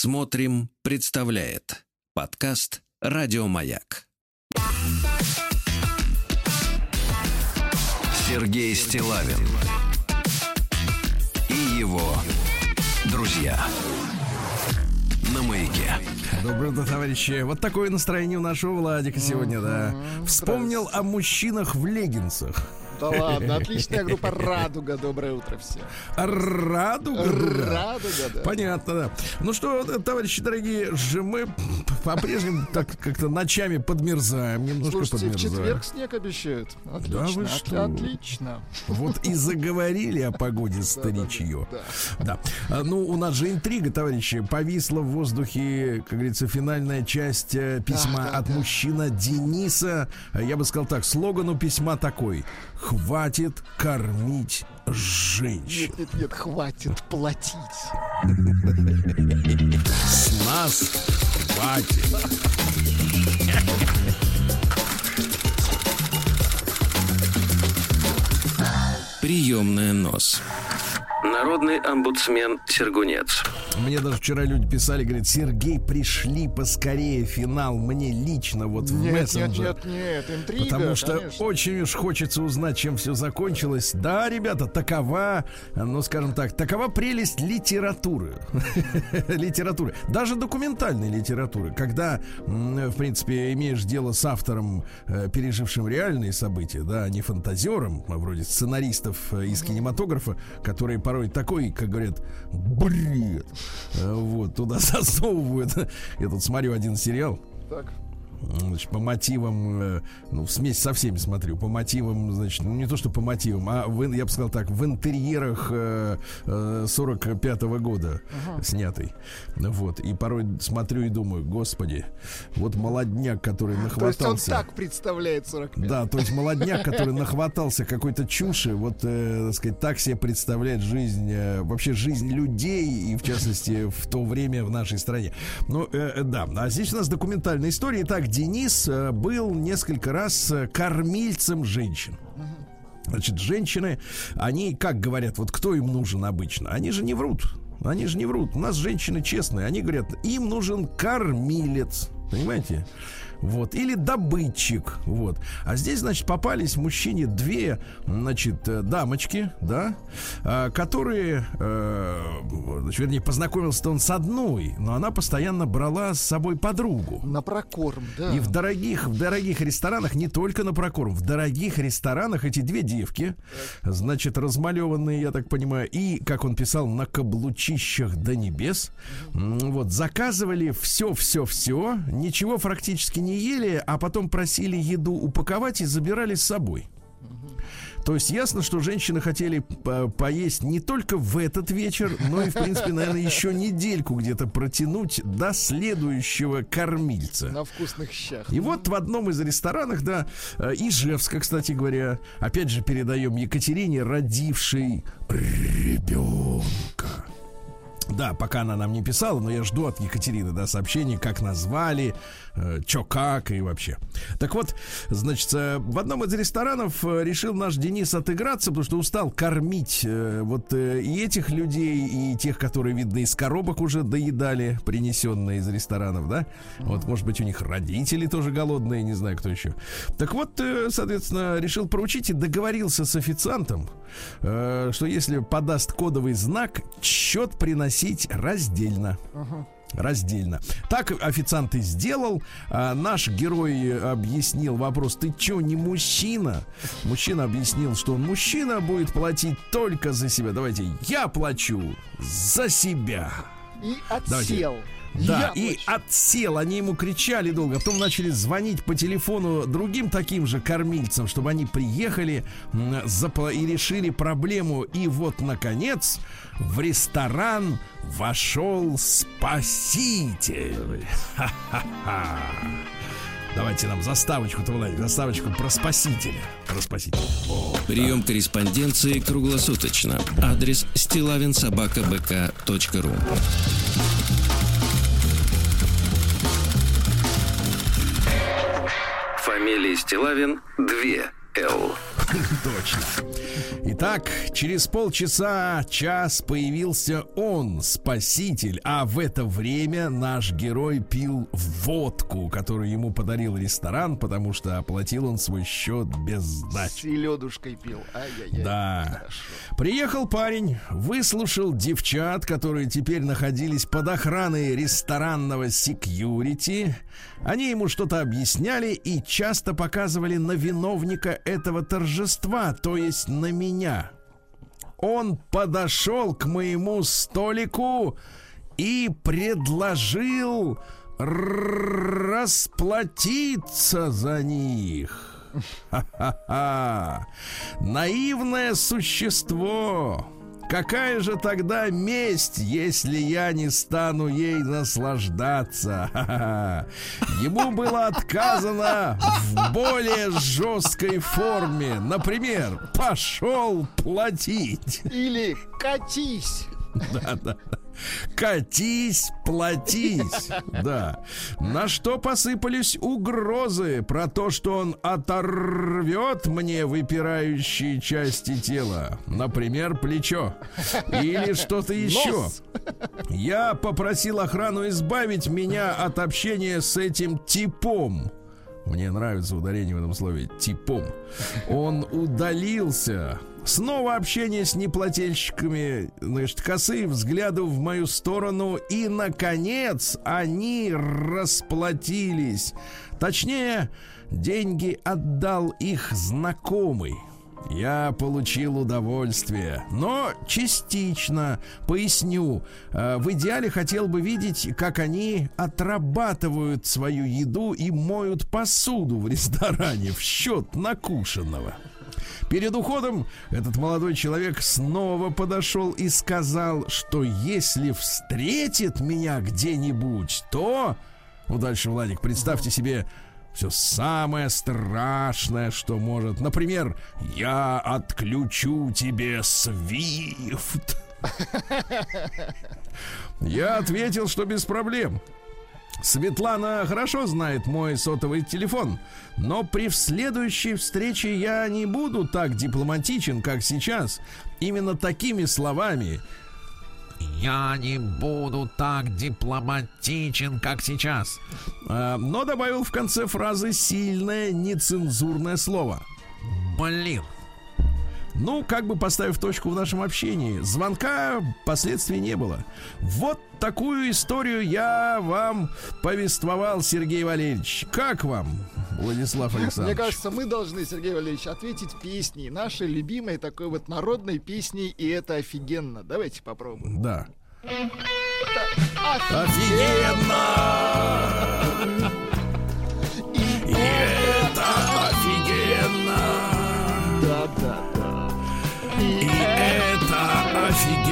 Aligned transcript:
Смотрим, 0.00 0.70
представляет 0.82 1.84
подкаст 2.14 2.82
Радиомаяк. 3.00 4.06
Сергей 8.28 8.76
Стилавин 8.76 9.44
и 11.48 11.80
его 11.80 12.14
друзья 13.10 13.58
на 15.34 15.42
маяке. 15.42 15.94
Доброе 16.44 16.70
утро, 16.70 16.84
товарищи. 16.84 17.42
Вот 17.42 17.60
такое 17.60 17.90
настроение 17.90 18.38
у 18.38 18.42
нашего 18.42 18.74
Владика 18.74 19.18
сегодня, 19.18 19.60
да. 19.60 19.96
Вспомнил 20.24 20.88
о 20.92 21.02
мужчинах 21.02 21.74
в 21.74 21.84
леггинсах. 21.86 22.70
Да 23.00 23.08
ладно, 23.10 23.56
отличная 23.56 24.04
группа 24.04 24.30
«Радуга». 24.30 24.96
Доброе 24.96 25.32
утро 25.34 25.56
всем. 25.58 25.82
Радуга. 26.16 27.24
«Радуга», 27.24 28.08
да. 28.34 28.40
Понятно, 28.42 28.94
да. 28.94 29.10
Ну 29.40 29.52
что, 29.52 29.84
товарищи 30.00 30.42
дорогие, 30.42 30.94
же 30.96 31.22
мы 31.22 31.46
по-прежнему 32.04 32.66
так 32.72 32.88
как-то 32.98 33.28
ночами 33.28 33.76
подмерзаем, 33.78 34.64
немножко 34.64 34.90
Слушайте, 35.04 35.16
в 35.16 35.32
подмерзаем. 35.32 35.54
четверг 35.56 35.84
снег 35.84 36.14
обещают. 36.14 36.68
Отлично, 36.92 37.26
вы 37.26 37.44
от- 37.44 37.50
что? 37.50 37.84
отлично. 37.84 38.60
Вот 38.88 39.26
и 39.26 39.34
заговорили 39.34 40.20
о 40.22 40.32
погоде 40.32 40.82
старичье. 40.82 41.66
Да. 41.70 41.78
Да. 42.24 42.38
А, 42.70 42.82
Ну, 42.82 43.06
у 43.06 43.16
нас 43.16 43.34
же 43.34 43.50
интрига, 43.50 43.90
товарищи. 43.90 44.40
Повисла 44.40 45.00
в 45.00 45.06
воздухе, 45.08 46.02
как 46.08 46.18
говорится, 46.18 46.46
финальная 46.48 47.02
часть 47.04 47.54
э, 47.54 47.82
письма 47.84 48.18
Да, 48.24 48.30
да, 48.32 48.38
от 48.38 48.46
да. 48.48 48.54
мужчина 48.54 49.10
Дениса. 49.10 50.08
Я 50.34 50.56
бы 50.56 50.64
сказал 50.64 50.86
так, 50.86 51.04
слоган 51.04 51.48
у 51.48 51.56
письма 51.56 51.96
такой. 51.96 52.44
Хватит 52.80 53.62
кормить 53.76 54.64
женщин. 54.86 55.90
Нет, 55.90 55.98
нет, 55.98 56.14
нет, 56.14 56.32
хватит 56.32 57.02
платить. 57.10 57.54
С 60.06 60.46
нас 60.46 60.92
хватит. 61.54 62.16
Приемная 69.20 69.92
нос. 69.92 70.40
Народный 71.28 71.78
омбудсмен 71.78 72.58
Сергунец. 72.66 73.42
Мне 73.78 74.00
даже 74.00 74.16
вчера 74.16 74.44
люди 74.44 74.68
писали, 74.68 75.04
говорят, 75.04 75.26
Сергей, 75.26 75.78
пришли 75.78 76.48
поскорее 76.48 77.24
финал 77.24 77.76
мне 77.76 78.12
лично 78.12 78.66
вот 78.66 78.88
в 78.90 78.94
Нет, 78.94 79.12
нет, 79.12 79.22
мессенджер. 79.22 79.64
нет, 79.66 79.84
нет, 79.84 80.30
интрига, 80.30 80.64
Потому 80.64 80.94
что 80.96 81.18
конечно. 81.18 81.44
очень 81.44 81.80
уж 81.80 81.94
хочется 81.94 82.42
узнать, 82.42 82.76
чем 82.76 82.96
все 82.96 83.14
закончилось. 83.14 83.92
Да, 83.94 84.28
ребята, 84.28 84.66
такова, 84.66 85.44
ну, 85.74 86.00
скажем 86.02 86.32
так, 86.32 86.56
такова 86.56 86.88
прелесть 86.88 87.40
литературы. 87.40 88.34
Литературы. 89.28 89.94
Даже 90.08 90.34
документальной 90.34 91.10
литературы. 91.10 91.72
Когда, 91.74 92.20
в 92.46 92.92
принципе, 92.96 93.52
имеешь 93.52 93.84
дело 93.84 94.12
с 94.12 94.24
автором, 94.24 94.84
э, 95.06 95.28
пережившим 95.32 95.86
реальные 95.88 96.32
события, 96.32 96.82
да, 96.82 97.04
а 97.04 97.08
не 97.08 97.20
фантазером, 97.22 98.04
а 98.08 98.16
вроде 98.18 98.44
сценаристов 98.44 99.16
э, 99.32 99.46
из 99.46 99.62
кинематографа, 99.62 100.36
которые 100.62 100.98
порой 100.98 101.17
такой, 101.26 101.70
как 101.70 101.88
говорят, 101.88 102.22
бред. 102.52 103.44
Э, 104.00 104.14
Вот, 104.14 104.54
туда 104.54 104.78
засовывают. 104.78 105.76
Я 106.20 106.28
тут 106.28 106.44
смотрю 106.44 106.72
один 106.72 106.94
сериал. 106.94 107.40
Так. 107.68 107.92
Значит, 108.40 108.90
по 108.90 108.98
мотивам, 108.98 109.82
э, 109.82 110.00
ну, 110.30 110.44
в 110.44 110.50
смесь 110.50 110.78
со 110.78 110.92
всеми 110.92 111.16
смотрю, 111.16 111.56
по 111.56 111.68
мотивам, 111.68 112.32
значит, 112.32 112.64
ну, 112.64 112.74
не 112.74 112.86
то, 112.86 112.96
что 112.96 113.10
по 113.10 113.20
мотивам, 113.20 113.68
а, 113.68 113.84
в, 113.86 114.02
я 114.12 114.24
бы 114.24 114.30
сказал 114.30 114.48
так, 114.48 114.70
в 114.70 114.84
интерьерах 114.84 115.68
э, 115.70 116.18
э, 116.46 116.84
45-го 116.86 117.78
года 117.78 118.20
снятый. 118.62 119.12
Ну, 119.56 119.70
Вот, 119.70 120.00
и 120.00 120.14
порой 120.14 120.46
смотрю 120.60 121.02
и 121.02 121.08
думаю, 121.08 121.44
господи, 121.44 122.04
вот 122.56 122.76
молодняк, 122.76 123.42
который 123.42 123.74
То 123.76 123.82
есть 123.82 123.96
он 123.98 124.04
нахватался... 124.04 124.50
так 124.50 124.74
представляет 124.74 125.46
45. 125.46 125.88
Да, 125.88 126.06
то 126.06 126.18
есть 126.18 126.30
молодняк, 126.30 126.84
который 126.84 127.12
нахватался 127.12 127.84
какой-то 127.84 128.26
чуши, 128.26 128.74
вот, 128.74 129.00
э, 129.02 129.46
так 129.46 129.54
сказать, 129.54 129.80
так 129.80 129.98
себе 129.98 130.16
представляет 130.16 130.80
жизнь, 130.80 131.30
э, 131.30 131.62
вообще 131.62 131.92
жизнь 131.92 132.30
людей, 132.30 133.12
и 133.12 133.16
в 133.16 133.22
частности 133.22 133.88
в 133.90 134.06
то 134.06 134.24
время 134.24 134.64
в 134.64 134.70
нашей 134.70 134.98
стране. 134.98 135.32
Ну, 135.66 135.88
э, 135.92 136.22
да, 136.22 136.48
а 136.56 136.68
здесь 136.68 136.92
у 136.92 136.96
нас 136.96 137.08
документальная 137.08 137.70
история. 137.70 138.02
Итак, 138.02 138.27
Денис 138.28 138.88
э, 138.88 139.10
был 139.10 139.54
несколько 139.54 140.12
раз 140.12 140.50
э, 140.50 140.68
кормильцем 140.68 141.64
женщин. 141.64 142.16
Значит, 143.06 143.38
женщины, 143.38 143.98
они, 144.34 144.74
как 144.74 145.00
говорят, 145.00 145.38
вот 145.38 145.50
кто 145.50 145.74
им 145.74 145.86
нужен 145.86 146.26
обычно? 146.26 146.70
Они 146.70 146.90
же 146.90 147.02
не 147.02 147.14
врут. 147.14 147.54
Они 147.82 148.06
же 148.06 148.18
не 148.18 148.26
врут. 148.26 148.50
У 148.54 148.58
нас 148.58 148.76
женщины 148.76 149.22
честные. 149.22 149.66
Они 149.66 149.80
говорят, 149.80 150.12
им 150.24 150.48
нужен 150.48 150.86
кормилец. 150.86 152.10
Понимаете? 152.30 152.86
Вот. 153.40 153.74
Или 153.74 153.94
добытчик. 153.94 154.98
Вот. 155.06 155.38
А 155.64 155.76
здесь, 155.76 156.00
значит, 156.00 156.26
попались 156.26 156.76
мужчине 156.76 157.26
две, 157.26 157.78
значит, 158.06 158.68
э, 158.68 158.82
дамочки, 158.82 159.52
да, 159.60 159.96
а, 160.44 160.70
которые, 160.70 161.46
э, 161.58 162.22
значит, 162.80 163.00
вернее, 163.00 163.20
познакомился 163.20 163.88
он 163.90 164.00
с 164.00 164.10
одной, 164.10 164.74
но 164.78 164.94
она 164.94 165.10
постоянно 165.10 165.66
брала 165.66 166.14
с 166.14 166.20
собой 166.20 166.56
подругу. 166.56 167.20
На 167.26 167.42
прокорм, 167.42 168.04
да. 168.16 168.34
И 168.34 168.40
в 168.40 168.50
дорогих, 168.50 169.06
в 169.06 169.18
дорогих 169.18 169.60
ресторанах, 169.60 170.14
не 170.14 170.28
только 170.28 170.64
на 170.64 170.72
прокорм, 170.72 171.14
в 171.14 171.22
дорогих 171.22 171.78
ресторанах 171.78 172.44
эти 172.44 172.60
две 172.60 172.82
девки, 172.82 173.34
значит, 173.82 174.38
размалеванные, 174.38 175.20
я 175.20 175.30
так 175.30 175.48
понимаю, 175.48 175.88
и, 175.90 176.22
как 176.24 176.44
он 176.44 176.56
писал, 176.56 176.86
на 176.86 177.06
каблучищах 177.06 178.16
до 178.16 178.36
небес, 178.36 178.90
вот, 179.32 179.92
заказывали 179.92 180.70
все-все-все, 180.70 181.98
ничего 182.08 182.58
практически 182.58 183.20
не 183.20 183.27
ели, 183.36 183.82
а 183.86 183.98
потом 183.98 184.28
просили 184.28 184.76
еду 184.76 185.12
упаковать 185.12 185.80
и 185.80 185.84
забирали 185.84 186.34
с 186.34 186.42
собой. 186.42 186.86
То 188.04 188.14
есть 188.14 188.30
ясно, 188.30 188.62
что 188.62 188.80
женщины 188.80 189.20
хотели 189.20 189.58
по- 189.58 190.08
поесть 190.08 190.62
не 190.62 190.80
только 190.80 191.18
в 191.18 191.36
этот 191.36 191.70
вечер, 191.70 192.16
но 192.30 192.42
и, 192.42 192.48
в 192.48 192.54
принципе, 192.54 192.92
наверное, 192.92 193.20
еще 193.20 193.52
недельку 193.52 194.14
где-то 194.14 194.46
протянуть 194.46 195.20
до 195.24 195.52
следующего 195.52 196.62
кормильца. 196.62 197.48
На 197.50 197.64
вкусных 197.64 198.10
щах. 198.12 198.50
И 198.50 198.60
вот 198.60 198.88
в 198.88 198.94
одном 198.94 199.28
из 199.28 199.38
ресторанов, 199.40 200.02
да, 200.02 200.26
э, 200.58 200.72
Ижевска, 200.74 201.40
кстати 201.40 201.72
говоря, 201.72 202.18
опять 202.38 202.70
же 202.70 202.82
передаем 202.82 203.36
Екатерине, 203.36 204.04
родившей 204.04 205.04
ребенка. 205.28 207.26
Да, 208.08 208.32
пока 208.32 208.62
она 208.62 208.74
нам 208.74 208.92
не 208.94 209.02
писала, 209.02 209.38
но 209.38 209.50
я 209.50 209.62
жду 209.64 209.86
от 209.86 210.00
Екатерины, 210.00 210.52
да, 210.52 210.66
сообщений, 210.66 211.18
как 211.18 211.42
назвали, 211.42 212.14
чё 212.86 213.04
как 213.04 213.50
и 213.50 213.60
вообще. 213.60 213.96
Так 214.38 214.54
вот, 214.54 214.74
значит, 215.10 215.52
э, 215.54 215.78
в 215.78 215.98
одном 215.98 216.24
из 216.24 216.32
ресторанов 216.32 217.04
э, 217.04 217.24
решил 217.24 217.54
наш 217.54 217.76
Денис 217.76 218.14
отыграться, 218.14 218.70
потому 218.70 218.84
что 218.84 218.98
устал 218.98 219.30
кормить 219.30 220.02
э, 220.04 220.40
вот 220.42 220.72
э, 220.72 221.00
и 221.00 221.22
этих 221.22 221.50
людей, 221.50 222.06
и 222.06 222.36
тех, 222.36 222.58
которые, 222.58 222.94
видно, 222.94 223.18
из 223.18 223.34
коробок 223.34 223.80
уже 223.80 224.02
доедали, 224.02 224.78
принесенные 224.84 225.58
из 225.58 225.68
ресторанов, 225.68 226.28
да. 226.28 226.46
Вот, 226.78 227.06
может 227.06 227.24
быть, 227.26 227.40
у 227.40 227.44
них 227.44 227.60
родители 227.62 228.26
тоже 228.26 228.50
голодные, 228.50 229.02
не 229.02 229.14
знаю, 229.14 229.36
кто 229.36 229.48
еще. 229.48 229.74
Так 230.18 230.34
вот, 230.34 230.60
э, 230.60 230.88
соответственно, 230.90 231.58
решил 231.58 231.88
поручить 231.88 232.30
и 232.30 232.32
договорился 232.32 233.04
с 233.04 233.16
официантом, 233.16 233.88
э, 234.40 234.90
что 234.92 235.06
если 235.06 235.38
подаст 235.38 235.92
кодовый 235.92 236.34
знак, 236.34 236.82
счет 237.02 237.58
приносить 237.58 238.28
раздельно. 238.30 239.18
Раздельно. 239.92 240.60
Так 240.88 241.12
официант 241.22 241.74
и 241.74 241.80
сделал. 241.80 242.42
А, 242.70 242.94
наш 242.94 243.28
герой 243.28 243.98
объяснил 243.98 244.76
вопрос: 244.76 245.16
ты 245.16 245.32
чё, 245.36 245.60
не 245.60 245.76
мужчина? 245.76 246.62
Мужчина 247.04 247.44
объяснил, 247.44 247.94
что 247.96 248.14
он 248.14 248.22
мужчина 248.22 248.80
будет 248.80 249.12
платить 249.12 249.56
только 249.72 250.12
за 250.12 250.28
себя. 250.28 250.52
Давайте, 250.52 250.84
я 251.02 251.28
плачу 251.28 251.96
за 252.18 252.68
себя. 252.68 253.32
И 253.82 253.96
отсел. 254.08 254.76
Да, 255.14 255.52
и 255.54 255.78
отсел. 255.86 256.58
Они 256.58 256.78
ему 256.78 256.94
кричали 256.94 257.50
долго. 257.50 257.76
а 257.76 257.78
Потом 257.78 257.98
начали 257.98 258.30
звонить 258.30 258.82
по 258.84 258.94
телефону 258.94 259.66
другим 259.66 260.10
таким 260.10 260.46
же 260.46 260.60
кормильцам, 260.60 261.26
чтобы 261.26 261.50
они 261.50 261.66
приехали 261.66 262.44
и 262.72 263.66
решили 263.66 264.10
проблему. 264.10 264.82
И 264.82 265.08
вот, 265.08 265.40
наконец, 265.40 266.18
в 266.58 266.80
ресторан 266.80 267.78
вошел 268.02 268.96
спаситель. 268.98 271.06
Ха-ха-ха. 271.36 272.38
Давайте 273.56 273.86
нам 273.88 274.02
заставочку-то, 274.02 274.72
Владик, 274.72 274.98
заставочку 274.98 275.50
про 275.50 275.68
спасителя. 275.70 276.40
Про 276.66 276.80
спасителя. 276.80 277.22
О, 277.48 277.76
Прием 277.88 278.22
корреспонденции 278.22 279.18
круглосуточно. 279.18 280.20
Адрес 280.40 280.86
стилавинсобакабк.ру 280.94 283.12
Фамилия 289.48 289.96
Стилавин 289.96 290.60
2 290.76 291.30
Л. 291.56 292.17
Точно. 292.64 293.00
Итак, 293.84 294.30
через 294.52 294.86
полчаса, 294.86 295.82
час 295.88 296.42
появился 296.42 297.22
он, 297.36 297.80
спаситель, 297.80 298.80
а 298.84 299.06
в 299.06 299.18
это 299.18 299.44
время 299.44 300.10
наш 300.10 300.52
герой 300.52 301.00
пил 301.00 301.48
водку, 301.52 302.50
которую 302.50 302.90
ему 302.90 303.12
подарил 303.12 303.56
ресторан, 303.56 304.18
потому 304.18 304.52
что 304.52 304.76
оплатил 304.76 305.26
он 305.26 305.38
свой 305.38 305.64
счет 305.64 306.06
без 306.26 306.42
сдачи. 306.42 306.90
С 306.90 307.00
селедушкой 307.00 307.76
пил. 307.76 308.00
Ай-яй-яй. 308.14 308.62
Да. 308.62 309.04
Хорошо. 309.20 309.76
Приехал 309.78 310.28
парень, 310.28 310.76
выслушал 310.90 311.72
девчат, 311.72 312.44
которые 312.44 312.90
теперь 312.90 313.22
находились 313.22 313.86
под 313.86 314.08
охраной 314.08 314.76
ресторанного 314.76 315.70
секьюрити. 315.70 316.94
Они 317.44 317.70
ему 317.70 317.88
что-то 317.88 318.20
объясняли 318.20 318.92
и 318.92 319.22
часто 319.22 319.72
показывали 319.72 320.36
на 320.36 320.52
виновника 320.52 321.40
этого 321.44 321.84
торжества, 321.84 322.17
то 322.74 322.96
есть 322.96 323.28
на 323.28 323.52
меня. 323.52 324.10
Он 324.96 325.36
подошел 325.36 326.34
к 326.34 326.46
моему 326.46 327.04
столику 327.04 328.18
и 328.76 329.08
предложил 329.22 330.80
расплатиться 331.18 334.10
за 334.10 334.42
них. 334.42 335.38
Наивное 337.80 338.74
существо. 338.74 340.26
Какая 340.68 341.20
же 341.20 341.36
тогда 341.36 341.88
месть, 341.88 342.58
если 342.58 343.16
я 343.16 343.52
не 343.52 343.70
стану 343.70 344.28
ей 344.28 344.58
наслаждаться? 344.58 346.10
Ему 347.42 347.72
было 347.72 348.06
отказано 348.06 349.18
в 349.20 349.72
более 349.72 350.30
жесткой 350.30 351.20
форме. 351.20 351.98
Например, 352.00 352.90
пошел 352.94 353.86
платить. 353.96 355.00
Или 355.04 355.56
катись. 355.80 356.66
Да, 357.12 357.38
да. 357.42 357.56
Катись, 358.36 359.30
платись. 359.44 360.48
Да. 360.82 361.24
На 361.60 361.88
что 361.88 362.18
посыпались 362.18 362.96
угрозы 363.00 364.02
про 364.02 364.28
то, 364.28 364.50
что 364.50 364.78
он 364.78 364.96
оторвет 365.02 366.46
мне 366.46 366.86
выпирающие 366.86 368.00
части 368.00 368.58
тела. 368.60 369.18
Например, 369.26 369.96
плечо. 369.96 370.54
Или 371.08 371.54
что-то 371.54 371.94
еще. 371.94 372.30
Нос. 372.30 372.62
Я 373.30 373.74
попросил 373.74 374.40
охрану 374.40 374.86
избавить 374.88 375.48
меня 375.48 375.92
от 375.94 376.18
общения 376.18 376.80
с 376.80 376.96
этим 376.96 377.38
типом. 377.38 378.30
Мне 378.86 379.10
нравится 379.10 379.54
ударение 379.56 379.94
в 379.94 379.98
этом 379.98 380.14
слове 380.14 380.48
типом. 380.58 381.02
Он 381.68 382.06
удалился. 382.10 383.38
Снова 383.64 384.16
общение 384.16 384.64
с 384.64 384.74
неплательщиками, 384.74 386.10
значит, 386.20 386.62
косые 386.62 387.06
взгляды 387.06 387.62
в 387.62 387.78
мою 387.78 388.06
сторону. 388.06 388.76
И, 388.88 389.08
наконец, 389.08 390.16
они 390.24 390.92
расплатились. 390.92 392.72
Точнее, 393.20 393.90
деньги 394.30 394.98
отдал 395.04 395.74
их 395.80 396.10
знакомый. 396.12 397.14
Я 397.70 398.14
получил 398.18 398.78
удовольствие, 398.78 399.84
но 399.90 400.30
частично. 400.46 401.58
Поясню. 401.86 402.62
Э, 402.92 403.18
В 403.18 403.30
идеале 403.32 403.68
хотел 403.68 404.08
бы 404.08 404.22
видеть, 404.22 404.74
как 404.76 404.98
они 404.98 405.50
отрабатывают 405.56 406.86
свою 406.86 407.24
еду 407.24 407.72
и 407.72 407.90
моют 407.90 408.48
посуду 408.48 409.18
в 409.18 409.28
ресторане 409.28 410.12
в 410.12 410.20
счет 410.20 410.74
накушенного. 410.74 411.74
Перед 412.50 412.74
уходом 412.74 413.26
этот 413.50 413.76
молодой 413.76 414.14
человек 414.14 414.62
снова 414.62 415.30
подошел 415.30 415.92
и 415.92 416.08
сказал, 416.08 416.88
что 416.88 417.22
если 417.22 417.92
встретит 417.92 419.00
меня 419.00 419.40
где-нибудь, 419.40 420.44
то... 420.50 420.96
Ну, 421.48 421.58
дальше, 421.58 421.90
Владик, 421.90 422.20
представьте 422.20 422.70
себе 422.70 423.06
все 423.52 423.70
самое 423.70 424.50
страшное, 424.50 425.70
что 425.70 425.98
может. 425.98 426.40
Например, 426.40 426.96
я 427.34 427.78
отключу 427.80 428.92
тебе 428.92 429.42
свифт. 429.42 430.96
Я 433.40 433.78
ответил, 433.78 434.28
что 434.28 434.44
без 434.44 434.64
проблем. 434.64 435.20
Светлана 436.02 436.84
хорошо 436.86 437.26
знает 437.26 437.66
мой 437.66 437.96
сотовый 437.96 438.42
телефон, 438.42 438.98
но 439.36 439.64
при 439.64 439.88
следующей 439.88 440.74
встрече 440.74 441.36
я 441.36 441.66
не 441.68 441.86
буду 441.86 442.26
так 442.26 442.54
дипломатичен, 442.54 443.42
как 443.42 443.62
сейчас. 443.62 444.20
Именно 444.60 444.96
такими 444.96 445.44
словами. 445.44 446.20
Я 447.40 447.76
не 447.78 447.98
буду 447.98 448.70
так 448.76 449.14
дипломатичен, 449.16 450.60
как 450.60 450.82
сейчас. 450.82 451.38
А, 451.88 452.16
но 452.16 452.44
добавил 452.44 452.84
в 452.84 452.92
конце 452.92 453.26
фразы 453.26 453.72
сильное 453.72 454.52
нецензурное 454.52 455.56
слово. 455.56 456.02
Блин. 456.78 457.22
Ну, 458.40 458.64
как 458.64 458.86
бы 458.86 458.96
поставив 458.96 459.38
точку 459.38 459.70
в 459.70 459.74
нашем 459.74 460.00
общении, 460.02 460.60
звонка 460.60 461.40
последствий 461.66 462.20
не 462.20 462.36
было. 462.36 462.64
Вот 463.00 463.40
такую 463.58 464.10
историю 464.10 464.60
я 464.62 465.18
вам 465.20 465.70
повествовал, 466.02 466.82
Сергей 466.82 467.24
Валерьевич. 467.24 467.84
Как 467.90 468.22
вам, 468.24 468.46
Владислав 469.00 469.52
Мне 469.54 469.64
Александрович? 469.64 469.98
кажется, 469.98 470.30
мы 470.30 470.46
должны, 470.46 470.84
Сергей 470.84 471.14
Валерьевич, 471.14 471.46
ответить 471.46 471.98
песней. 472.00 472.48
Нашей 472.50 472.86
любимой 472.86 473.38
такой 473.38 473.66
вот 473.68 473.88
народной 473.88 474.38
песней, 474.38 474.94
и 474.96 475.08
это 475.08 475.34
офигенно. 475.34 476.04
Давайте 476.04 476.42
попробуем. 476.42 477.02
Да. 477.02 477.26
Офигенно! 479.02 479.42
Офигенно! 481.58 482.17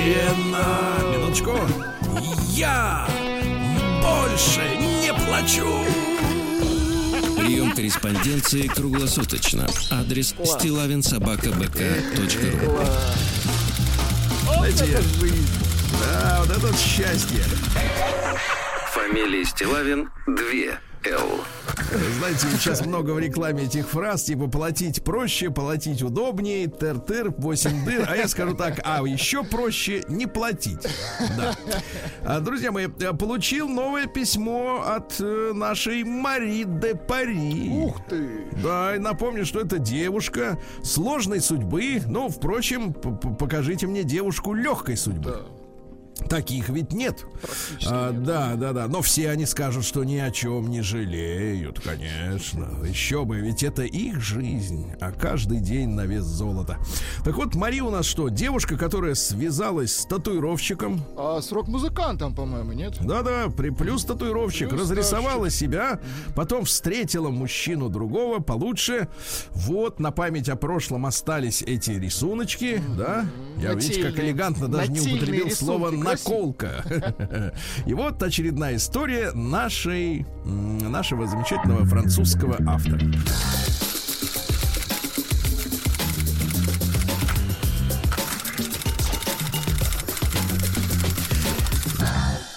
Офигенно! 0.06 0.66
Минуточку. 1.12 1.58
Я 2.50 3.08
больше 4.02 4.62
не 4.78 5.12
плачу! 5.12 5.84
Прием 7.36 7.72
корреспонденции 7.72 8.68
круглосуточно. 8.68 9.66
Адрес 9.90 10.34
стилавинсобакабк.ру 10.44 12.78
Знаете, 14.54 15.02
да, 16.00 16.40
вот 16.40 16.50
это 16.56 16.72
счастье. 16.76 17.42
Фамилия 18.92 19.44
Стилавин 19.44 20.10
2 20.26 20.36
Л. 20.36 20.76
Знаете, 22.18 22.46
сейчас 22.52 22.84
много 22.84 23.12
в 23.12 23.18
рекламе 23.18 23.64
этих 23.64 23.88
фраз, 23.88 24.24
типа 24.24 24.48
платить 24.48 25.02
проще, 25.02 25.50
платить 25.50 26.02
удобнее, 26.02 26.66
тер-тыр, 26.66 27.34
8 27.36 27.84
дыр. 27.84 28.06
А 28.08 28.16
я 28.16 28.28
скажу 28.28 28.54
так, 28.54 28.80
а 28.84 29.02
еще 29.06 29.44
проще 29.44 30.02
не 30.08 30.26
платить. 30.26 30.86
Да. 31.36 31.56
А, 32.22 32.40
друзья 32.40 32.72
мои, 32.72 32.88
э, 33.00 33.12
получил 33.12 33.68
новое 33.68 34.06
письмо 34.06 34.82
от 34.86 35.20
э, 35.20 35.52
нашей 35.54 36.04
Мари 36.04 36.64
де 36.64 36.94
Пари. 36.94 37.70
Ух 37.70 38.00
ты! 38.08 38.46
Да, 38.62 38.96
и 38.96 38.98
напомню, 38.98 39.44
что 39.46 39.60
это 39.60 39.78
девушка 39.78 40.58
сложной 40.82 41.40
судьбы. 41.40 42.02
Ну, 42.06 42.28
впрочем, 42.28 42.92
покажите 42.92 43.86
мне 43.86 44.02
девушку 44.02 44.52
легкой 44.52 44.96
судьбы. 44.96 45.30
Да. 45.30 45.55
Таких 46.28 46.70
ведь 46.70 46.92
нет. 46.92 47.24
А, 47.86 48.10
нет. 48.10 48.22
да, 48.24 48.54
да, 48.54 48.72
да. 48.72 48.88
Но 48.88 49.02
все 49.02 49.30
они 49.30 49.46
скажут, 49.46 49.84
что 49.84 50.02
ни 50.02 50.16
о 50.16 50.30
чем 50.30 50.68
не 50.68 50.80
жалеют, 50.80 51.80
конечно. 51.80 52.68
Еще 52.84 53.24
бы, 53.24 53.38
ведь 53.38 53.62
это 53.62 53.82
их 53.82 54.20
жизнь, 54.20 54.92
а 55.00 55.12
каждый 55.12 55.60
день 55.60 55.90
на 55.90 56.06
вес 56.06 56.24
золота. 56.24 56.78
Так 57.24 57.36
вот, 57.36 57.54
Мари 57.54 57.80
у 57.80 57.90
нас 57.90 58.06
что? 58.06 58.28
Девушка, 58.28 58.76
которая 58.76 59.14
связалась 59.14 59.94
с 59.94 60.06
татуировщиком. 60.06 61.04
А 61.16 61.40
с 61.40 61.52
рок-музыкантом, 61.52 62.34
по-моему, 62.34 62.72
нет? 62.72 62.94
Да-да, 63.00 63.48
при 63.56 63.70
плюс 63.70 64.04
татуировщик 64.04 64.70
Плюс 64.70 64.82
разрисовала 64.82 65.50
себя, 65.50 66.00
потом 66.34 66.64
встретила 66.64 67.28
мужчину 67.28 67.88
другого 67.88 68.40
получше. 68.40 69.08
Вот 69.52 70.00
на 70.00 70.10
память 70.10 70.48
о 70.48 70.56
прошлом 70.56 71.06
остались 71.06 71.62
эти 71.62 71.92
рисуночки, 71.92 72.82
да? 72.96 73.26
Я 73.58 73.74
видите, 73.74 74.02
как 74.02 74.18
элегантно 74.18 74.68
даже 74.68 74.90
не 74.90 75.00
употребил 75.00 75.46
рисунки, 75.46 75.54
слово. 75.54 75.90
Наколка. 76.06 77.52
И 77.86 77.94
вот 77.94 78.22
очередная 78.22 78.76
история 78.76 79.32
нашей 79.32 80.26
нашего 80.44 81.26
замечательного 81.26 81.84
французского 81.84 82.56
автора. 82.66 83.00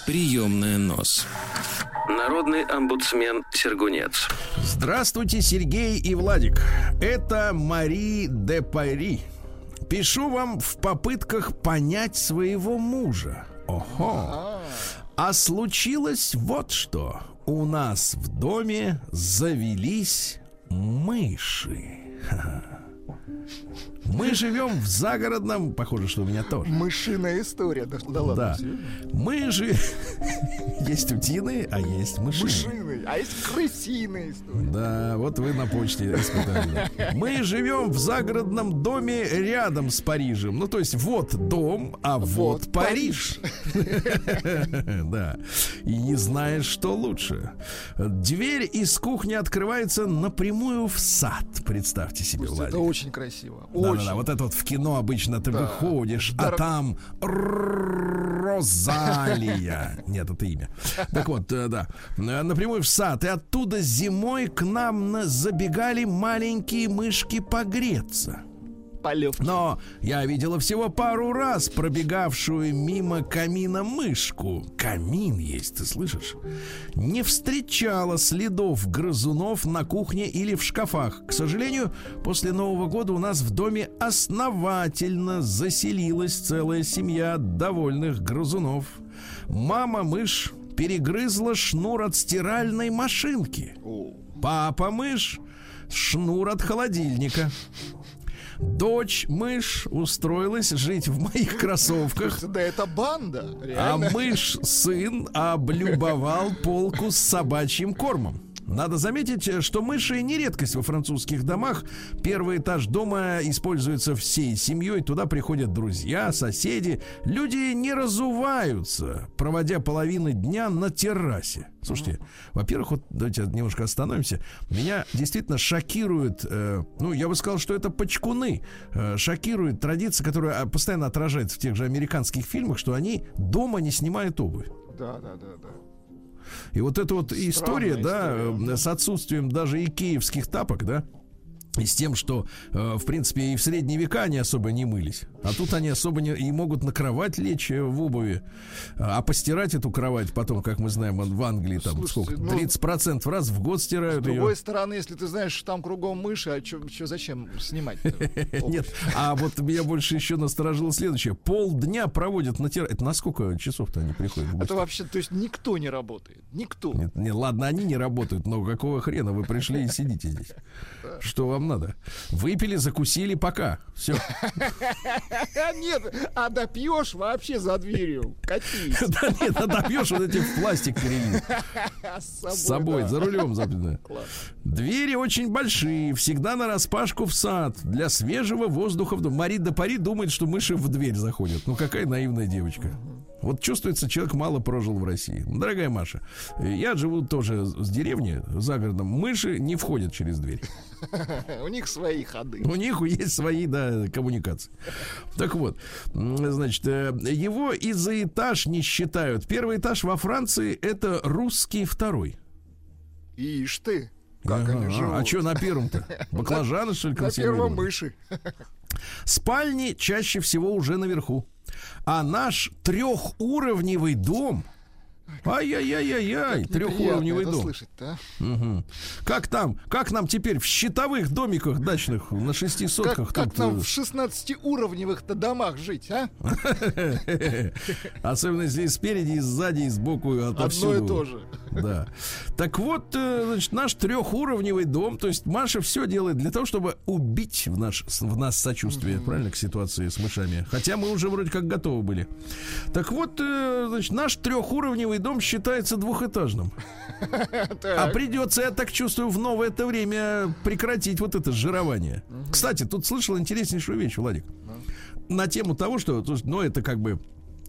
Приемная 0.06 0.78
нос. 0.78 1.26
Народный 2.08 2.64
омбудсмен 2.64 3.44
Сергунец. 3.52 4.28
Здравствуйте, 4.56 5.40
Сергей 5.40 5.98
и 5.98 6.16
Владик. 6.16 6.60
Это 7.00 7.52
Мари 7.52 8.26
де 8.28 8.60
Пари. 8.60 9.20
Пишу 9.90 10.30
вам 10.30 10.60
в 10.60 10.76
попытках 10.76 11.56
понять 11.56 12.16
своего 12.16 12.78
мужа. 12.78 13.44
Ого. 13.66 14.60
А 15.16 15.32
случилось 15.32 16.36
вот 16.36 16.70
что. 16.70 17.20
У 17.44 17.64
нас 17.64 18.14
в 18.14 18.28
доме 18.28 19.00
завелись 19.10 20.38
мыши. 20.68 21.98
Мы 24.12 24.34
живем 24.34 24.80
в 24.80 24.86
загородном, 24.86 25.72
похоже, 25.72 26.08
что 26.08 26.22
у 26.22 26.24
меня 26.24 26.42
тоже. 26.42 26.70
Мышиная 26.70 27.40
история. 27.40 27.86
Да, 27.86 27.98
да 28.08 28.22
ладно. 28.22 28.56
Да. 28.58 28.66
Мы 29.12 29.50
же... 29.50 29.74
Есть 30.86 31.12
утиные, 31.12 31.68
а 31.70 31.78
есть 31.78 32.18
мыши. 32.18 32.44
Мышиная. 32.44 33.04
А 33.06 33.18
есть 33.18 33.42
крысиная 33.42 34.30
история. 34.30 34.70
Да, 34.70 35.16
вот 35.16 35.38
вы 35.38 35.52
на 35.52 35.66
почте 35.66 36.12
испытали. 36.14 36.90
Мы 37.14 37.42
живем 37.42 37.90
в 37.90 37.98
загородном 37.98 38.82
доме 38.82 39.24
рядом 39.24 39.90
с 39.90 40.00
Парижем. 40.00 40.58
Ну, 40.58 40.66
то 40.68 40.78
есть 40.78 40.94
вот 40.94 41.34
дом, 41.48 41.96
а 42.02 42.18
вот, 42.18 42.62
Вот 42.62 42.72
Париж. 42.72 43.40
Да. 45.04 45.36
И 45.84 45.96
не 45.96 46.16
знаешь, 46.16 46.66
что 46.66 46.94
лучше. 46.94 47.52
Дверь 47.98 48.68
из 48.72 48.98
кухни 48.98 49.34
открывается 49.34 50.06
напрямую 50.06 50.86
в 50.86 50.98
сад. 50.98 51.44
Представьте 51.64 52.24
себе, 52.24 52.46
Владик. 52.46 52.68
Это 52.74 52.78
очень 52.78 53.10
красиво. 53.10 53.68
Очень. 53.72 53.99
Да, 54.00 54.10
да, 54.10 54.14
вот 54.14 54.28
это 54.28 54.44
вот 54.44 54.54
в 54.54 54.64
кино 54.64 54.96
обычно 54.96 55.40
ты 55.40 55.50
выходишь, 55.50 56.34
а 56.38 56.50
Дор- 56.50 56.56
там 56.56 56.96
Розалия. 58.50 60.02
Нет, 60.06 60.30
это 60.30 60.44
имя. 60.46 60.68
Так 61.12 61.28
вот, 61.28 61.50
э, 61.52 61.68
да, 61.68 61.86
Э, 62.18 62.42
напрямую 62.42 62.82
в 62.82 62.88
сад, 62.88 63.24
и 63.24 63.28
оттуда 63.28 63.80
зимой 63.80 64.46
к 64.48 64.62
нам 64.62 65.12
на- 65.12 65.24
забегали 65.26 66.04
маленькие 66.04 66.88
мышки 66.88 67.40
погреться. 67.40 68.40
Полевки. 69.02 69.42
Но 69.42 69.80
я 70.02 70.24
видела 70.26 70.58
всего 70.58 70.88
пару 70.88 71.32
раз 71.32 71.68
пробегавшую 71.68 72.74
мимо 72.74 73.22
камина 73.22 73.82
мышку. 73.82 74.66
Камин 74.76 75.38
есть, 75.38 75.76
ты 75.76 75.84
слышишь? 75.84 76.36
Не 76.94 77.22
встречала 77.22 78.18
следов 78.18 78.88
грызунов 78.88 79.64
на 79.64 79.84
кухне 79.84 80.28
или 80.28 80.54
в 80.54 80.62
шкафах. 80.62 81.26
К 81.26 81.32
сожалению, 81.32 81.92
после 82.24 82.52
Нового 82.52 82.86
года 82.86 83.12
у 83.12 83.18
нас 83.18 83.40
в 83.40 83.50
доме 83.50 83.88
основательно 84.00 85.42
заселилась 85.42 86.34
целая 86.34 86.82
семья 86.82 87.36
довольных 87.38 88.22
грызунов. 88.22 88.86
Мама-мышь 89.48 90.52
перегрызла 90.76 91.54
шнур 91.54 92.02
от 92.02 92.14
стиральной 92.14 92.90
машинки. 92.90 93.74
Папа-мышь 94.40 95.38
шнур 95.92 96.48
от 96.48 96.62
холодильника. 96.62 97.50
Дочь 98.60 99.26
мышь 99.28 99.86
устроилась 99.90 100.70
жить 100.70 101.08
в 101.08 101.20
моих 101.20 101.58
кроссовках. 101.58 102.42
да 102.46 102.60
это 102.60 102.86
банда. 102.86 103.56
А 103.62 103.66
Реально. 103.66 104.10
мышь 104.10 104.56
сын 104.62 105.28
облюбовал 105.34 106.52
полку 106.62 107.10
с 107.10 107.16
собачьим 107.16 107.94
кормом. 107.94 108.40
Надо 108.70 108.98
заметить, 108.98 109.64
что 109.64 109.82
мыши 109.82 110.22
не 110.22 110.38
редкость 110.38 110.76
во 110.76 110.82
французских 110.82 111.42
домах. 111.42 111.84
Первый 112.22 112.58
этаж 112.58 112.86
дома 112.86 113.40
используется 113.42 114.14
всей 114.14 114.54
семьей. 114.54 115.02
Туда 115.02 115.26
приходят 115.26 115.72
друзья, 115.72 116.32
соседи. 116.32 117.02
Люди 117.24 117.72
не 117.72 117.92
разуваются, 117.92 119.28
проводя 119.36 119.80
половину 119.80 120.32
дня 120.32 120.70
на 120.70 120.90
террасе. 120.90 121.68
Слушайте, 121.82 122.20
во-первых, 122.52 122.92
вот 122.92 123.04
давайте 123.10 123.42
немножко 123.42 123.84
остановимся. 123.84 124.40
Меня 124.70 125.04
действительно 125.14 125.58
шокирует, 125.58 126.46
э, 126.48 126.84
ну, 127.00 127.12
я 127.12 127.26
бы 127.26 127.34
сказал, 127.34 127.58
что 127.58 127.74
это 127.74 127.90
почкуны. 127.90 128.62
Э, 128.92 129.16
шокирует 129.16 129.80
традиция, 129.80 130.24
которая 130.24 130.60
а, 130.60 130.66
постоянно 130.66 131.06
отражается 131.06 131.56
в 131.56 131.58
тех 131.58 131.74
же 131.74 131.84
американских 131.84 132.44
фильмах, 132.44 132.78
что 132.78 132.94
они 132.94 133.26
дома 133.36 133.80
не 133.80 133.90
снимают 133.90 134.40
обувь. 134.40 134.68
Да, 134.96 135.18
да, 135.18 135.34
да, 135.34 135.56
да. 135.60 135.89
И 136.72 136.80
вот 136.80 136.98
эта 136.98 137.14
вот 137.14 137.32
история, 137.32 137.96
да, 137.96 138.36
история, 138.36 138.72
э, 138.72 138.76
с 138.76 138.86
отсутствием 138.86 139.50
даже 139.50 139.82
икеевских 139.84 140.46
тапок, 140.46 140.84
да, 140.84 141.04
и 141.78 141.86
с 141.86 141.94
тем, 141.94 142.14
что, 142.14 142.46
э, 142.72 142.96
в 142.96 143.04
принципе, 143.04 143.52
и 143.52 143.56
в 143.56 143.62
средние 143.62 143.98
века 143.98 144.22
они 144.22 144.38
особо 144.38 144.72
не 144.72 144.84
мылись. 144.84 145.24
А 145.42 145.52
тут 145.54 145.72
они 145.74 145.88
особо 145.88 146.20
не 146.20 146.34
и 146.34 146.52
могут 146.52 146.82
на 146.82 146.92
кровать 146.92 147.38
лечь 147.38 147.70
э, 147.70 147.82
в 147.82 148.00
обуви. 148.02 148.42
А 148.98 149.20
постирать 149.22 149.74
эту 149.74 149.90
кровать 149.90 150.32
потом, 150.32 150.62
как 150.62 150.78
мы 150.78 150.90
знаем, 150.90 151.18
в 151.18 151.42
Англии 151.42 151.78
там 151.78 152.06
Слушайте, 152.06 152.36
сколько? 152.36 152.42
ну, 152.42 152.58
30% 152.58 153.30
раз 153.30 153.48
в 153.48 153.60
год 153.60 153.80
С 153.80 153.84
стирают 153.84 154.26
ее. 154.26 154.34
другой 154.34 154.56
стороны, 154.56 154.94
если 154.94 155.14
ты 155.14 155.26
знаешь, 155.26 155.52
что 155.52 155.66
там 155.66 155.82
кругом 155.82 156.18
мыши, 156.18 156.50
а 156.50 156.60
чё, 156.60 156.86
чё, 156.88 157.06
зачем 157.06 157.48
снимать? 157.58 157.98
Нет, 158.04 158.86
а 159.16 159.34
вот 159.34 159.58
меня 159.60 159.82
больше 159.82 160.14
еще 160.14 160.36
насторожило 160.36 160.92
следующее. 160.92 161.34
Полдня 161.34 162.06
проводят 162.06 162.58
на 162.58 162.68
террасе. 162.68 162.94
Это 162.94 163.04
на 163.04 163.14
сколько 163.14 163.56
часов-то 163.58 164.00
они 164.00 164.12
приходят? 164.12 164.54
Это 164.60 164.74
вообще, 164.74 165.04
то 165.04 165.18
есть 165.18 165.30
никто 165.30 165.78
не 165.78 165.88
работает. 165.88 166.44
Никто. 166.52 166.92
Нет, 166.92 167.14
не, 167.14 167.32
ладно, 167.32 167.66
они 167.66 167.84
не 167.84 167.96
работают, 167.96 168.46
но 168.46 168.64
какого 168.64 169.00
хрена 169.00 169.32
вы 169.32 169.44
пришли 169.44 169.84
и 169.84 169.88
сидите 169.88 170.28
здесь? 170.28 170.52
Что 171.20 171.48
вам 171.48 171.66
надо? 171.68 171.94
Выпили, 172.30 172.76
закусили, 172.76 173.34
пока. 173.34 173.78
Все. 173.94 174.16
Нет, 175.76 176.30
а 176.34 176.48
допьешь 176.48 177.14
вообще 177.14 177.58
за 177.58 177.78
дверью. 177.78 178.36
Катись. 178.42 178.98
Да 179.00 179.28
нет, 179.40 179.56
а 179.56 179.66
допьешь 179.66 180.10
вот 180.10 180.22
эти 180.22 180.38
в 180.38 180.60
пластик 180.60 181.00
перелить. 181.00 181.42
С 182.18 182.66
собой, 182.66 183.06
за 183.06 183.20
рулем. 183.20 183.54
Двери 184.64 185.14
очень 185.14 185.50
большие, 185.50 186.14
всегда 186.14 186.56
на 186.56 186.66
распашку 186.66 187.24
в 187.24 187.34
сад, 187.34 187.76
для 187.84 188.08
свежего 188.08 188.66
воздуха. 188.66 189.16
Мари 189.16 189.58
до 189.58 189.72
Пари 189.72 189.98
думает, 189.98 190.30
что 190.30 190.46
мыши 190.46 190.74
в 190.76 190.88
дверь 190.88 191.14
заходят. 191.14 191.62
Ну, 191.66 191.76
какая 191.76 192.06
наивная 192.06 192.46
девочка. 192.46 192.90
Вот 193.42 193.60
чувствуется, 193.60 194.08
человек 194.08 194.34
мало 194.34 194.58
прожил 194.60 194.98
в 194.98 195.04
России. 195.04 195.44
Дорогая 195.46 195.88
Маша, 195.88 196.20
я 196.58 196.94
живу 196.94 197.22
тоже 197.24 197.64
с 197.64 197.88
деревни, 197.90 198.42
за 198.48 198.78
городом. 198.78 199.06
Мыши 199.06 199.58
не 199.58 199.76
входят 199.76 200.12
через 200.12 200.38
дверь. 200.38 200.62
У 201.62 201.68
них 201.68 201.88
свои 201.88 202.24
ходы. 202.24 202.62
У 202.64 202.74
них 202.74 203.00
есть 203.02 203.34
свои, 203.34 203.66
да, 203.66 204.06
коммуникации. 204.12 204.70
Так 205.36 205.54
вот, 205.54 205.78
значит, 206.12 206.86
э, 206.86 207.12
его 207.22 207.72
и 207.72 207.92
за 207.92 208.22
этаж 208.22 208.66
не 208.66 208.82
считают. 208.82 209.46
Первый 209.46 209.78
этаж 209.78 210.04
во 210.04 210.16
Франции 210.16 210.74
это 210.74 211.20
русский 211.24 211.84
второй. 211.84 212.36
Ишь 213.36 213.78
ты, 213.78 214.10
как 214.44 214.60
Ага, 214.68 214.72
они 214.72 214.90
живут. 214.90 215.14
А 215.14 215.24
что 215.24 215.42
на 215.42 215.54
первом-то? 215.54 216.06
Баклажаны, 216.30 216.94
что 216.94 217.08
ли, 217.08 217.16
На 217.18 217.30
первом 217.30 217.74
мыши. 217.74 218.14
Спальни 219.24 219.92
чаще 219.92 220.40
всего 220.40 220.72
уже 220.74 220.96
наверху. 220.96 221.46
А 222.04 222.22
наш 222.22 222.70
трехуровневый 222.82 224.14
дом... 224.14 224.64
Ай-яй-яй-яй-яй, 225.44 226.64
трехуровневый 226.64 227.44
дом. 227.44 227.62
слышать-то, 227.62 228.18
а? 228.38 228.42
Мгм. 228.42 228.84
Как 229.24 229.48
там, 229.48 229.78
как 229.88 230.10
нам 230.10 230.26
теперь 230.26 230.58
в 230.58 230.64
щитовых 230.64 231.30
домиках 231.30 231.80
дачных 231.80 232.30
на 232.30 232.52
шести 232.52 232.86
сотках 232.86 233.28
Как, 233.32 233.48
как 233.50 233.58
нам 233.58 233.76
э, 233.76 233.80
в 233.80 233.82
16-уровневых-то 233.82 235.34
домах 235.34 235.78
жить, 235.78 236.10
а? 236.10 236.28
Особенно 238.22 238.62
если 238.62 238.82
и 238.82 238.88
спереди, 238.88 239.32
и 239.32 239.40
сзади, 239.40 239.82
и 239.82 239.88
сбоку, 239.88 240.34
и 240.34 240.42
отовсюду. 240.42 240.90
Одно 240.92 241.04
и 241.04 241.08
то 241.08 241.24
же. 241.24 241.40
Да. 241.70 242.08
Так 242.56 242.78
вот, 242.78 243.14
э, 243.14 243.44
значит, 243.46 243.72
наш 243.72 243.94
трехуровневый 243.94 244.84
дом, 244.84 245.18
то 245.18 245.28
есть 245.28 245.46
Маша 245.46 245.80
все 245.80 246.06
делает 246.06 246.36
для 246.36 246.50
того, 246.50 246.66
чтобы 246.66 246.96
убить 247.06 247.66
в, 247.66 247.78
наш, 247.78 248.04
в 248.06 248.36
нас 248.36 248.58
сочувствие, 248.58 249.20
правильно, 249.20 249.50
к 249.50 249.56
ситуации 249.56 250.08
с 250.08 250.18
мышами. 250.18 250.66
Хотя 250.70 250.96
мы 250.96 251.10
уже 251.10 251.28
вроде 251.28 251.50
как 251.50 251.66
готовы 251.66 252.02
были. 252.02 252.28
Так 252.92 253.12
вот, 253.12 253.40
э, 253.40 253.86
значит, 253.88 254.12
наш 254.12 254.36
трехуровневый 254.36 255.18
дом 255.20 255.40
считается 255.40 255.96
двухэтажным. 255.96 256.72
А 257.82 258.08
придется, 258.08 258.62
я 258.62 258.70
так 258.70 258.90
чувствую, 258.90 259.28
в 259.28 259.38
новое 259.38 259.68
это 259.68 259.86
время 259.86 260.54
прекратить 260.64 261.20
вот 261.20 261.34
это 261.34 261.52
жирование. 261.52 262.22
Кстати, 262.50 262.84
тут 262.84 263.04
слышал 263.06 263.38
интереснейшую 263.38 263.98
вещь, 263.98 264.16
Владик. 264.16 264.44
На 265.28 265.46
тему 265.46 265.74
того, 265.74 265.98
что, 265.98 266.24
ну, 266.44 266.60
это 266.60 266.82
как 266.82 266.98
бы 266.98 267.20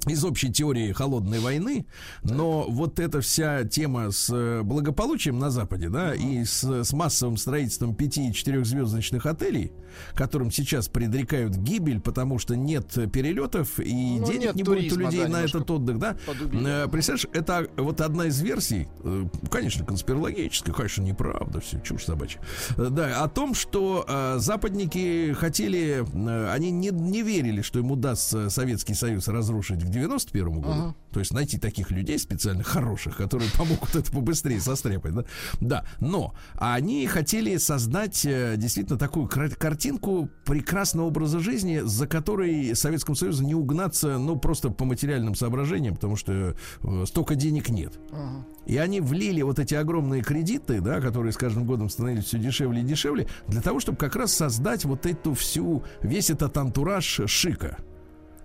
из 0.08 0.24
общей 0.26 0.52
теории 0.52 0.92
холодной 0.92 1.40
войны, 1.40 1.86
но 2.24 2.66
вот 2.68 3.00
эта 3.00 3.22
вся 3.22 3.64
тема 3.66 4.12
с 4.12 4.30
э, 4.34 4.62
благополучием 4.64 5.38
на 5.38 5.52
Западе, 5.52 5.90
да, 5.90 6.16
и 6.16 6.44
с, 6.44 6.64
с 6.64 6.94
массовым 6.94 7.38
строительством 7.38 7.94
пяти 7.94 8.30
и 8.30 8.34
четырехзвездочных 8.34 9.26
отелей, 9.26 9.72
которым 10.14 10.52
сейчас 10.52 10.88
предрекают 10.88 11.56
гибель, 11.56 12.00
потому 12.02 12.40
что 12.40 12.56
нет 12.56 12.88
перелетов 13.12 13.80
и 13.80 14.18
Ну, 14.20 14.26
денег 14.26 14.56
не 14.56 14.64
будет 14.64 14.92
у 14.92 14.96
туризма, 14.96 15.04
людей 15.04 15.24
да, 15.24 15.30
на 15.30 15.42
этот 15.44 15.70
отдых, 15.70 16.00
да. 16.00 16.18
подубили. 16.26 16.86
Э, 16.86 16.88
Представляешь, 16.88 17.28
это 17.34 17.68
вот 17.78 18.02
одна 18.02 18.26
из 18.26 18.42
версий, 18.42 18.88
э, 19.04 19.26
конечно, 19.52 19.86
конспирологическая, 19.86 20.74
конечно, 20.74 21.04
неправда, 21.04 21.60
все, 21.60 21.80
чушь 21.82 22.06
собачья. 22.06 22.42
Да, 22.76 23.24
о 23.24 23.28
том, 23.28 23.54
что 23.54 24.06
э, 24.08 24.36
западники 24.40 25.34
хотели, 25.34 26.04
э, 26.12 26.52
они 26.52 26.72
не, 26.72 26.90
не 26.90 27.22
верили, 27.22 27.62
что 27.62 27.80
им 27.80 27.92
удастся 27.92 28.50
Советский 28.50 28.96
Союз 28.96 29.28
разрушить 29.28 29.84
91 29.92 30.62
году. 30.62 30.72
Ага. 30.72 30.96
То 31.12 31.20
есть 31.20 31.34
найти 31.34 31.58
таких 31.58 31.92
людей 31.92 32.18
специально 32.18 32.64
хороших, 32.64 33.18
которые 33.18 33.50
помогут 33.58 33.96
это 33.96 34.12
побыстрее 34.12 34.60
состряпать. 34.60 35.14
Да, 35.14 35.26
да. 35.60 35.86
но 36.00 36.34
они 36.58 37.06
хотели 37.08 37.58
создать 37.58 38.26
э, 38.26 38.56
действительно 38.58 38.98
такую 38.98 39.28
картинку 39.28 40.30
прекрасного 40.46 41.08
образа 41.08 41.40
жизни, 41.40 41.82
за 41.84 42.08
которой 42.08 42.76
Советскому 42.76 43.16
Союзу 43.16 43.44
не 43.44 43.56
угнаться, 43.56 44.18
ну, 44.18 44.38
просто 44.38 44.70
по 44.70 44.86
материальным 44.86 45.36
соображениям, 45.36 45.96
потому 45.96 46.16
что 46.16 46.56
э, 46.84 47.06
столько 47.06 47.36
денег 47.36 47.70
нет. 47.70 48.00
Ага. 48.12 48.46
И 48.66 48.78
они 48.78 49.02
влили 49.02 49.42
вот 49.42 49.60
эти 49.60 49.76
огромные 49.76 50.22
кредиты, 50.22 50.82
да, 50.82 51.02
которые 51.02 51.34
с 51.34 51.38
каждым 51.38 51.66
годом 51.66 51.90
становились 51.90 52.26
все 52.26 52.38
дешевле 52.38 52.82
и 52.82 52.84
дешевле, 52.84 53.28
для 53.48 53.62
того, 53.62 53.80
чтобы 53.80 53.98
как 53.98 54.16
раз 54.16 54.34
создать 54.34 54.86
вот 54.86 55.06
эту 55.06 55.34
всю, 55.34 55.84
весь 56.02 56.30
этот 56.30 56.56
антураж 56.58 57.22
шика. 57.26 57.78